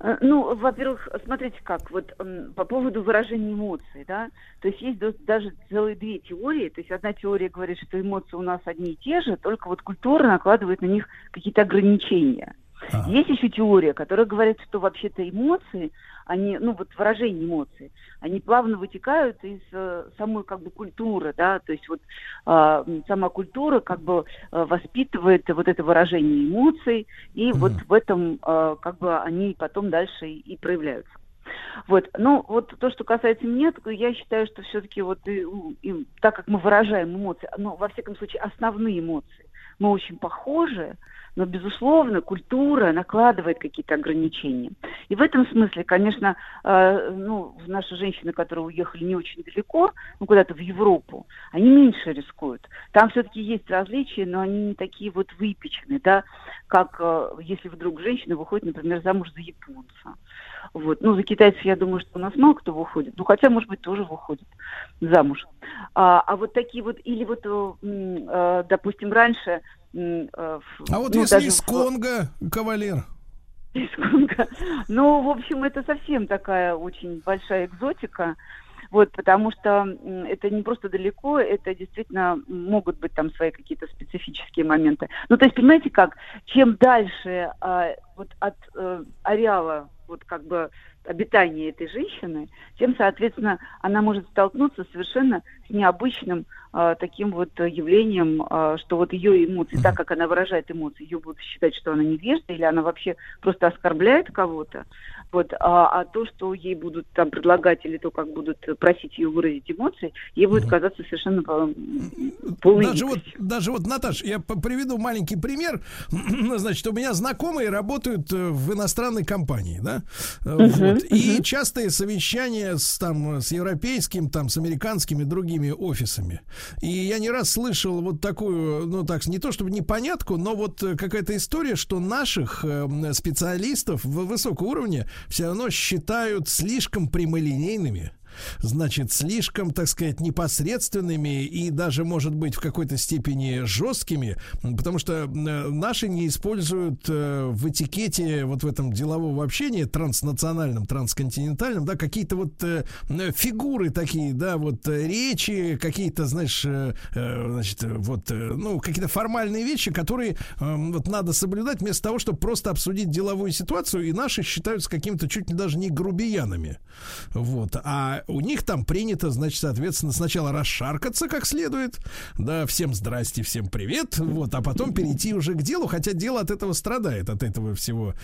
Э, 0.00 0.16
Ну, 0.20 0.54
во-первых, 0.54 1.08
смотрите 1.24 1.56
как, 1.62 1.90
вот 1.90 2.14
по 2.54 2.64
поводу 2.64 3.02
выражения 3.02 3.52
эмоций, 3.52 4.04
да, 4.06 4.28
то 4.60 4.68
есть 4.68 4.80
есть 4.80 4.98
даже 5.26 5.52
целые 5.68 5.96
две 5.96 6.18
теории, 6.18 6.68
то 6.68 6.80
есть 6.80 6.90
одна 6.90 7.12
теория 7.12 7.48
говорит, 7.48 7.78
что 7.78 8.00
эмоции 8.00 8.36
у 8.36 8.42
нас 8.42 8.60
одни 8.64 8.92
и 8.92 8.96
те 8.96 9.20
же, 9.20 9.36
только 9.36 9.68
вот 9.68 9.82
культура 9.82 10.26
накладывает 10.26 10.80
на 10.82 10.86
них 10.86 11.06
какие-то 11.30 11.62
ограничения. 11.62 12.54
Есть 13.06 13.28
еще 13.28 13.48
теория, 13.48 13.92
которая 13.92 14.26
говорит, 14.26 14.58
что 14.68 14.80
вообще-то 14.80 15.28
эмоции, 15.28 15.92
они, 16.26 16.58
ну 16.58 16.72
вот 16.72 16.88
выражение 16.96 17.44
эмоций, 17.44 17.92
они 18.20 18.40
плавно 18.40 18.76
вытекают 18.76 19.42
из 19.42 19.60
э, 19.72 20.04
самой 20.16 20.44
как 20.44 20.60
бы 20.62 20.70
культуры, 20.70 21.34
да, 21.36 21.58
то 21.58 21.72
есть 21.72 21.88
вот 21.88 22.00
м, 22.86 23.04
сама 23.06 23.28
культура 23.28 23.80
как 23.80 24.00
бы 24.00 24.24
э, 24.52 24.64
воспитывает 24.64 25.48
вот 25.48 25.68
это 25.68 25.82
выражение 25.82 26.46
эмоций, 26.46 27.06
и 27.34 27.52
вот 27.52 27.72
в 27.88 27.92
этом 27.92 28.38
э, 28.44 28.76
как 28.80 28.98
бы 28.98 29.18
они 29.18 29.54
потом 29.58 29.90
дальше 29.90 30.28
и, 30.28 30.38
и 30.40 30.56
проявляются. 30.56 31.10
Вот, 31.88 32.08
ну 32.16 32.44
вот 32.48 32.72
то, 32.78 32.90
что 32.90 33.04
касается 33.04 33.44
меня, 33.46 33.72
я 33.86 34.14
считаю, 34.14 34.46
что 34.46 34.62
все-таки 34.62 35.02
вот 35.02 35.18
и- 35.26 35.44
и 35.82 36.06
так 36.20 36.36
как 36.36 36.46
мы 36.48 36.58
выражаем 36.58 37.16
эмоции, 37.16 37.48
ну 37.58 37.76
во 37.76 37.88
всяком 37.88 38.16
случае 38.16 38.42
основные 38.42 39.00
эмоции, 39.00 39.46
мы 39.78 39.90
очень 39.90 40.18
похожи, 40.18 40.96
но, 41.36 41.44
безусловно, 41.44 42.20
культура 42.20 42.92
накладывает 42.92 43.58
какие-то 43.58 43.94
ограничения. 43.94 44.72
И 45.08 45.14
в 45.14 45.22
этом 45.22 45.46
смысле, 45.48 45.84
конечно, 45.84 46.36
э, 46.64 47.10
ну, 47.10 47.56
наши 47.66 47.96
женщины, 47.96 48.32
которые 48.32 48.66
уехали 48.66 49.04
не 49.04 49.16
очень 49.16 49.42
далеко, 49.42 49.92
ну, 50.18 50.26
куда-то 50.26 50.54
в 50.54 50.58
Европу, 50.58 51.26
они 51.52 51.70
меньше 51.70 52.12
рискуют. 52.12 52.68
Там 52.92 53.10
все-таки 53.10 53.40
есть 53.40 53.70
различия, 53.70 54.26
но 54.26 54.40
они 54.40 54.66
не 54.68 54.74
такие 54.74 55.10
вот 55.10 55.28
выпеченные, 55.38 56.00
да, 56.02 56.24
как 56.66 56.96
э, 56.98 57.30
если 57.40 57.68
вдруг 57.68 58.00
женщина 58.00 58.36
выходит, 58.36 58.66
например, 58.66 59.02
замуж 59.02 59.32
за 59.32 59.40
японца. 59.40 60.16
Вот. 60.74 61.00
Ну, 61.00 61.14
за 61.14 61.22
китайцев, 61.22 61.62
я 61.62 61.76
думаю, 61.76 62.00
что 62.00 62.18
у 62.18 62.18
нас 62.18 62.34
мало 62.36 62.54
кто 62.54 62.72
выходит. 62.72 63.14
Ну, 63.16 63.24
хотя, 63.24 63.50
может 63.50 63.68
быть, 63.68 63.80
тоже 63.80 64.04
выходит 64.04 64.46
замуж. 65.00 65.46
А, 65.94 66.20
а 66.20 66.36
вот 66.36 66.52
такие 66.52 66.84
вот, 66.84 66.98
или 67.04 67.24
вот, 67.24 67.40
э, 67.44 67.72
э, 67.82 68.64
допустим, 68.68 69.12
раньше... 69.12 69.62
э, 69.94 70.26
А 70.34 70.98
вот 70.98 71.14
ну, 71.14 71.20
если 71.20 71.34
даже 71.36 71.46
из 71.48 71.60
в- 71.60 71.66
Конго, 71.66 72.28
кавалер. 72.50 73.04
из 73.74 73.90
Конго. 73.96 74.48
Ну, 74.88 75.22
в 75.22 75.30
общем, 75.30 75.64
это 75.64 75.82
совсем 75.84 76.26
такая 76.26 76.74
очень 76.74 77.22
большая 77.24 77.66
экзотика. 77.66 78.36
Вот, 78.90 79.12
потому 79.12 79.52
что 79.52 79.86
это 80.26 80.50
не 80.50 80.62
просто 80.62 80.88
далеко, 80.88 81.38
это 81.38 81.72
действительно 81.76 82.40
могут 82.48 82.98
быть 82.98 83.12
там 83.12 83.30
свои 83.34 83.52
какие-то 83.52 83.86
специфические 83.86 84.64
моменты. 84.64 85.08
Ну, 85.28 85.36
то 85.36 85.44
есть, 85.44 85.54
понимаете 85.54 85.90
как, 85.90 86.16
чем 86.46 86.74
дальше 86.74 87.52
а, 87.60 87.90
вот 88.16 88.30
от 88.40 88.56
э, 88.74 89.04
ареала 89.22 89.88
вот 90.08 90.24
как 90.24 90.44
бы 90.44 90.70
обитания 91.04 91.70
этой 91.70 91.88
женщины, 91.88 92.48
тем, 92.78 92.94
соответственно, 92.96 93.58
она 93.80 94.02
может 94.02 94.26
столкнуться 94.28 94.84
совершенно 94.92 95.42
с 95.66 95.70
необычным 95.70 96.46
а, 96.72 96.94
таким 96.94 97.32
вот 97.32 97.50
э, 97.58 97.68
явлением, 97.68 98.44
а, 98.48 98.78
что 98.78 98.96
вот 98.96 99.12
ее 99.12 99.44
эмоции, 99.44 99.76
так 99.82 99.96
как 99.96 100.12
она 100.12 100.28
выражает 100.28 100.70
эмоции, 100.70 101.02
ее 101.02 101.18
будут 101.18 101.40
считать, 101.40 101.74
что 101.74 101.92
она 101.92 102.04
невежда, 102.04 102.52
или 102.52 102.62
она 102.62 102.82
вообще 102.82 103.16
просто 103.40 103.66
оскорбляет 103.66 104.30
кого-то. 104.30 104.84
Вот, 105.32 105.52
а, 105.60 106.00
а 106.00 106.04
то, 106.04 106.26
что 106.26 106.54
ей 106.54 106.74
будут 106.74 107.06
там 107.14 107.30
предлагать, 107.30 107.84
или 107.84 107.98
то, 107.98 108.10
как 108.10 108.32
будут 108.32 108.58
просить 108.78 109.16
ее 109.16 109.28
выразить 109.28 109.70
эмоции, 109.70 110.12
ей 110.34 110.46
будет 110.46 110.66
казаться 110.66 111.02
совершенно 111.04 111.42
по- 111.42 111.70
полной 112.60 112.86
Даже 112.86 113.06
вот, 113.06 113.18
даже 113.38 113.70
вот, 113.70 113.86
Наташ, 113.86 114.22
я 114.22 114.40
приведу 114.40 114.98
маленький 114.98 115.36
пример. 115.36 115.82
Значит, 116.56 116.86
у 116.86 116.92
меня 116.92 117.12
знакомые 117.12 117.70
работают 117.70 118.32
э, 118.32 118.48
в 118.48 118.74
иностранной 118.74 119.24
компании, 119.24 119.80
да? 119.82 120.02
Мгм, 120.44 120.68
Вот. 120.68 121.04
И 121.04 121.34
мгм. 121.34 121.42
частые 121.42 121.90
совещания 121.90 122.76
с, 122.76 122.98
там, 122.98 123.40
с 123.40 123.52
европейским, 123.52 124.30
там, 124.30 124.48
с 124.48 124.56
американскими 124.56 125.22
другими 125.24 125.70
офисами. 125.70 126.40
И 126.82 126.88
я 126.88 127.18
не 127.18 127.30
раз 127.30 127.50
слышал 127.50 128.00
вот 128.02 128.20
такую, 128.20 128.86
ну, 128.86 129.04
так, 129.04 129.26
не 129.26 129.38
то 129.38 129.52
чтобы 129.52 129.70
непонятку, 129.70 130.36
но 130.36 130.56
вот 130.56 130.82
э, 130.82 130.96
какая-то 130.96 131.36
история, 131.36 131.76
что 131.76 132.00
наших 132.00 132.64
э, 132.64 133.12
специалистов 133.12 134.04
в- 134.04 134.26
высокого 134.26 134.66
уровня 134.66 135.06
все 135.28 135.46
равно 135.46 135.70
считают 135.70 136.48
слишком 136.48 137.08
прямолинейными 137.08 138.12
значит, 138.58 139.12
слишком, 139.12 139.72
так 139.72 139.88
сказать, 139.88 140.20
непосредственными 140.20 141.44
и 141.44 141.70
даже, 141.70 142.04
может 142.04 142.34
быть, 142.34 142.54
в 142.54 142.60
какой-то 142.60 142.96
степени 142.96 143.62
жесткими, 143.64 144.36
потому 144.62 144.98
что 144.98 145.24
э, 145.24 145.26
наши 145.26 146.08
не 146.08 146.26
используют 146.26 147.04
э, 147.08 147.48
в 147.50 147.68
этикете, 147.68 148.44
вот 148.44 148.62
в 148.62 148.66
этом 148.66 148.92
делового 148.92 149.44
общения 149.44 149.86
транснациональном, 149.86 150.86
трансконтинентальном, 150.86 151.84
да, 151.84 151.96
какие-то 151.96 152.36
вот 152.36 152.62
э, 152.62 152.84
фигуры 153.34 153.90
такие, 153.90 154.32
да, 154.32 154.56
вот 154.56 154.86
речи, 154.86 155.78
какие-то, 155.80 156.26
знаешь, 156.26 156.66
значит, 157.12 157.82
вот, 157.82 158.30
ну, 158.30 158.78
какие-то 158.80 159.08
формальные 159.08 159.64
вещи, 159.64 159.90
которые 159.90 160.36
э, 160.60 160.76
вот 160.76 161.08
надо 161.08 161.32
соблюдать 161.32 161.80
вместо 161.80 162.04
того, 162.04 162.18
чтобы 162.18 162.38
просто 162.38 162.70
обсудить 162.70 163.10
деловую 163.10 163.52
ситуацию, 163.52 164.08
и 164.08 164.12
наши 164.12 164.42
считаются 164.42 164.88
какими-то 164.90 165.28
чуть 165.28 165.48
ли 165.50 165.56
даже 165.56 165.78
не 165.78 165.90
грубиянами. 165.90 166.78
Вот. 167.30 167.76
А 167.82 168.19
у 168.26 168.40
них 168.40 168.62
там 168.62 168.84
принято, 168.84 169.30
значит, 169.30 169.60
соответственно, 169.60 170.12
сначала 170.12 170.52
расшаркаться 170.52 171.28
как 171.28 171.46
следует, 171.46 171.98
да, 172.38 172.66
всем 172.66 172.94
здрасте, 172.94 173.42
всем 173.42 173.68
привет, 173.68 174.18
вот, 174.18 174.54
а 174.54 174.62
потом 174.62 174.92
перейти 174.92 175.34
уже 175.34 175.54
к 175.54 175.62
делу, 175.62 175.86
хотя 175.86 176.12
дело 176.12 176.40
от 176.40 176.50
этого 176.50 176.72
страдает, 176.72 177.28
от 177.30 177.42
этого 177.42 177.74
всего, 177.74 178.14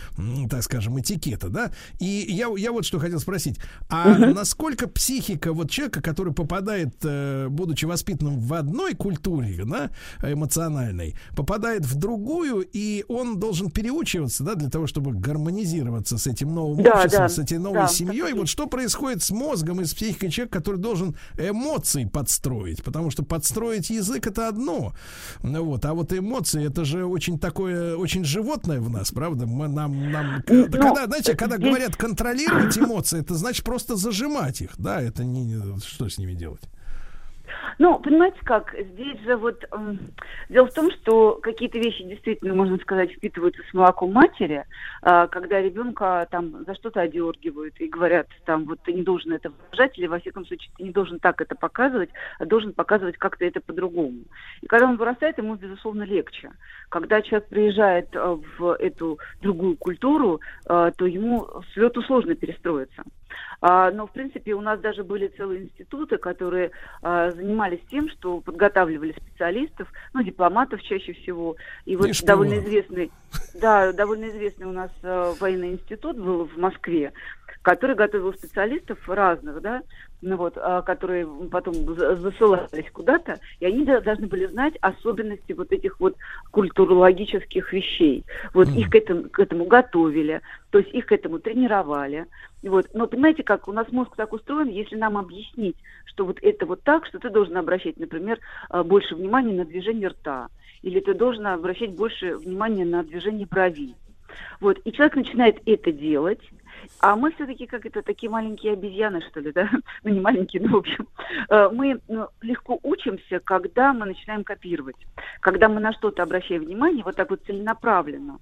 так 0.51 0.63
скажем, 0.63 0.99
этикета, 1.01 1.49
да. 1.49 1.71
И 2.01 2.27
я, 2.29 2.49
я 2.57 2.73
вот 2.73 2.85
что 2.85 2.99
хотел 2.99 3.19
спросить, 3.21 3.59
а 3.89 4.09
Мгм. 4.09 4.35
насколько 4.35 4.89
психика 4.89 5.53
вот 5.53 5.71
человека, 5.71 6.01
который 6.03 6.33
попадает, 6.33 6.95
э, 7.03 7.49
будучи 7.49 7.85
воспитанным 7.85 8.41
в 8.41 8.55
одной 8.55 8.95
культуре, 8.95 9.65
да, 9.65 9.91
эмоциональной, 10.23 11.15
попадает 11.35 11.85
в 11.85 11.95
другую, 11.97 12.67
и 12.73 13.05
он 13.09 13.39
должен 13.41 13.71
переучиваться, 13.71 14.45
да, 14.45 14.55
для 14.55 14.69
того, 14.71 14.87
чтобы 14.87 15.13
гармонизироваться 15.13 16.19
с 16.19 16.27
этим 16.27 16.55
новым 16.55 16.83
Да, 16.83 16.95
обществом, 16.95 17.23
да, 17.23 17.29
с 17.29 17.39
этой 17.39 17.59
новой 17.59 17.81
да, 17.83 17.89
семьей. 17.89 18.33
Вот 18.35 18.49
что 18.49 18.67
происходит 18.67 19.23
с 19.23 19.31
мозгом 19.31 19.81
и 19.81 19.85
с 19.87 19.95
психикой 19.95 20.31
человека, 20.31 20.59
который 20.59 20.81
должен 20.81 21.17
эмоции 21.39 22.05
подстроить? 22.05 22.83
Потому 22.83 23.11
что 23.11 23.25
подстроить 23.25 23.91
язык 23.91 24.27
это 24.27 24.49
одно, 24.49 24.95
вот, 25.43 25.85
а 25.85 25.95
вот 25.95 26.13
эмоции 26.13 26.67
это 26.67 26.85
же 26.85 27.05
очень 27.05 27.39
такое, 27.39 27.97
очень 27.97 28.25
животное 28.25 28.81
в 28.81 28.91
нас, 28.91 29.11
правда? 29.13 29.47
Мы, 29.47 29.69
нам, 29.69 30.11
нам, 30.11 30.43
Ну, 30.49 30.65
когда, 30.71 31.07
знаете, 31.07 31.35
когда 31.37 31.57
здесь- 31.57 31.69
говорят 31.69 31.97
контролировать 31.97 32.77
эмоции, 32.79 33.21
это 33.21 33.35
значит 33.35 33.65
просто 33.65 33.97
зажимать 33.97 34.61
их, 34.61 34.71
да? 34.79 35.01
Это 35.01 35.25
не 35.25 35.79
что 35.81 36.09
с 36.09 36.19
ними 36.19 36.35
делать? 36.35 36.63
Ну, 37.79 37.99
понимаете 37.99 38.39
как, 38.45 38.75
здесь 38.79 39.21
же 39.21 39.37
вот 39.37 39.65
м, 39.73 39.99
дело 40.49 40.67
в 40.67 40.75
том, 40.75 40.91
что 40.91 41.39
какие-то 41.43 41.79
вещи 41.79 42.05
действительно, 42.05 42.55
можно 42.55 42.79
сказать, 42.79 43.13
впитываются 43.13 43.63
с 43.71 43.75
молоком 43.75 44.13
матери, 44.13 44.65
а, 45.03 45.27
когда 45.27 45.61
ребенка 45.61 46.27
там 46.31 46.65
за 46.65 46.75
что-то 46.75 47.01
одергивают 47.01 47.75
и 47.81 47.89
говорят, 47.89 48.29
там, 48.45 48.65
вот 48.65 48.81
ты 48.83 48.93
не 48.93 49.03
должен 49.03 49.33
это 49.33 49.51
выражать, 49.51 49.99
или 49.99 50.07
во 50.07 50.19
всяком 50.19 50.47
случае 50.47 50.71
ты 50.77 50.85
не 50.85 50.91
должен 50.91 51.19
так 51.19 51.41
это 51.41 51.55
показывать, 51.55 52.11
а 52.39 52.47
должен 52.47 52.73
показывать 52.73 53.17
как-то 53.19 53.45
это 53.45 53.61
по-другому. 53.61 54.25
И 54.63 54.67
когда 54.67 54.87
он 54.87 54.97
вырастает, 54.97 55.39
ему, 55.39 55.55
безусловно, 55.57 56.03
легче. 56.03 56.51
Когда 56.89 57.21
человек 57.23 57.49
приезжает 57.49 58.09
э, 58.15 58.37
в 58.59 58.75
эту 58.79 59.19
другую 59.43 59.77
культуру, 59.77 60.41
э, 60.69 60.93
то 60.97 61.07
ему 61.07 61.47
с 61.73 61.77
лету 61.77 62.03
сложно 62.03 62.35
перестроиться. 62.35 63.03
А, 63.61 63.91
Но, 63.91 64.07
в 64.07 64.13
принципе, 64.13 64.55
у 64.55 64.61
нас 64.61 64.81
даже 64.81 65.05
были 65.05 65.29
целые 65.29 65.65
институты, 65.65 66.19
которые 66.19 66.71
а, 67.03 67.31
занимались 67.31 67.81
тем, 67.91 68.09
что 68.09 68.41
подготавливали 68.41 69.13
специалистов, 69.13 69.89
ну, 70.13 70.23
дипломатов 70.23 70.83
чаще 70.83 71.13
всего. 71.15 71.57
И 71.85 71.97
вот 71.97 72.11
довольно 72.25 72.59
известный, 72.59 73.11
да, 73.55 73.93
довольно 73.93 74.29
известный 74.29 74.67
у 74.67 74.73
нас 74.73 74.91
а, 75.03 75.35
военный 75.41 75.73
институт 75.73 76.17
был 76.17 76.47
в 76.47 76.57
Москве, 76.57 77.13
который 77.67 77.97
готовил 77.97 78.33
специалистов 78.33 78.97
разных, 79.09 79.61
да, 79.61 79.83
ну 80.23 80.37
вот, 80.37 80.57
а, 80.57 80.83
которые 80.83 81.27
потом 81.51 81.75
за- 81.97 82.15
засылались 82.15 82.93
куда-то, 82.93 83.41
и 83.59 83.67
они 83.67 83.85
до- 83.85 84.01
должны 84.01 84.29
были 84.29 84.47
знать 84.47 84.75
особенности 84.81 85.53
вот 85.53 85.73
этих 85.73 85.99
вот 85.99 86.15
культурологических 86.53 87.73
вещей. 87.73 88.25
Вот 88.55 88.69
их 88.69 88.89
к 88.89 88.95
этому, 88.95 89.25
к 89.25 89.41
этому 89.41 89.65
готовили, 89.65 90.43
то 90.71 90.79
есть 90.79 90.95
их 90.95 91.07
к 91.07 91.13
этому 91.13 91.41
тренировали. 91.41 92.27
Вот. 92.63 92.87
Но 92.95 93.09
понимаете 93.09 93.43
как, 93.43 93.67
у 93.67 93.73
нас 93.73 93.91
мозг 93.91 94.15
так 94.15 94.33
устроен, 94.33 94.69
если 94.69 94.95
нам 94.95 95.19
объяснить, 95.19 95.77
что 96.05 96.25
вот 96.25 96.39
это 96.43 96.67
вот 96.67 96.85
так, 96.85 97.05
что 97.05 97.19
ты 97.19 97.31
должен 97.31 97.57
обращать, 97.57 97.99
например, 97.99 98.39
а, 98.69 98.85
больше 98.85 99.17
внимания 99.17 99.55
на 99.55 99.65
движение 99.65 100.11
рта, 100.11 100.51
или 100.83 101.01
ты 101.01 101.15
должен 101.15 101.49
обращать 101.49 101.97
больше 101.97 102.37
внимания 102.37 102.85
на 102.85 103.03
движение 103.03 103.49
бровей. 103.51 103.97
Вот. 104.61 104.79
И 104.85 104.93
человек 104.93 105.17
начинает 105.17 105.57
это 105.67 105.91
делать, 105.91 106.41
а 107.01 107.17
мы 107.17 107.33
все-таки 107.33 107.67
как 107.67 107.87
это 107.87 108.03
такие 108.03 108.31
маленькие 108.31 108.73
обезьяны, 108.73 109.21
что 109.31 109.41
ли, 109.41 109.53
да? 109.53 109.69
Ну, 110.05 110.11
не 110.11 110.21
маленькие, 110.21 110.63
но 110.63 110.69
в 110.69 110.77
общем. 110.77 111.09
Э, 111.49 111.69
Мы 111.73 112.01
ну, 112.09 112.29
легко 112.43 112.79
учимся, 112.83 113.41
когда 113.41 113.93
мы 113.93 114.07
начинаем 114.07 114.45
копировать. 114.45 114.97
Когда 115.41 115.69
мы 115.69 115.81
на 115.81 115.93
что-то 115.93 116.23
обращаем 116.23 116.63
внимание, 116.63 117.05
вот 117.05 117.17
так 117.17 117.31
вот 117.31 117.45
целенаправленно. 117.47 118.39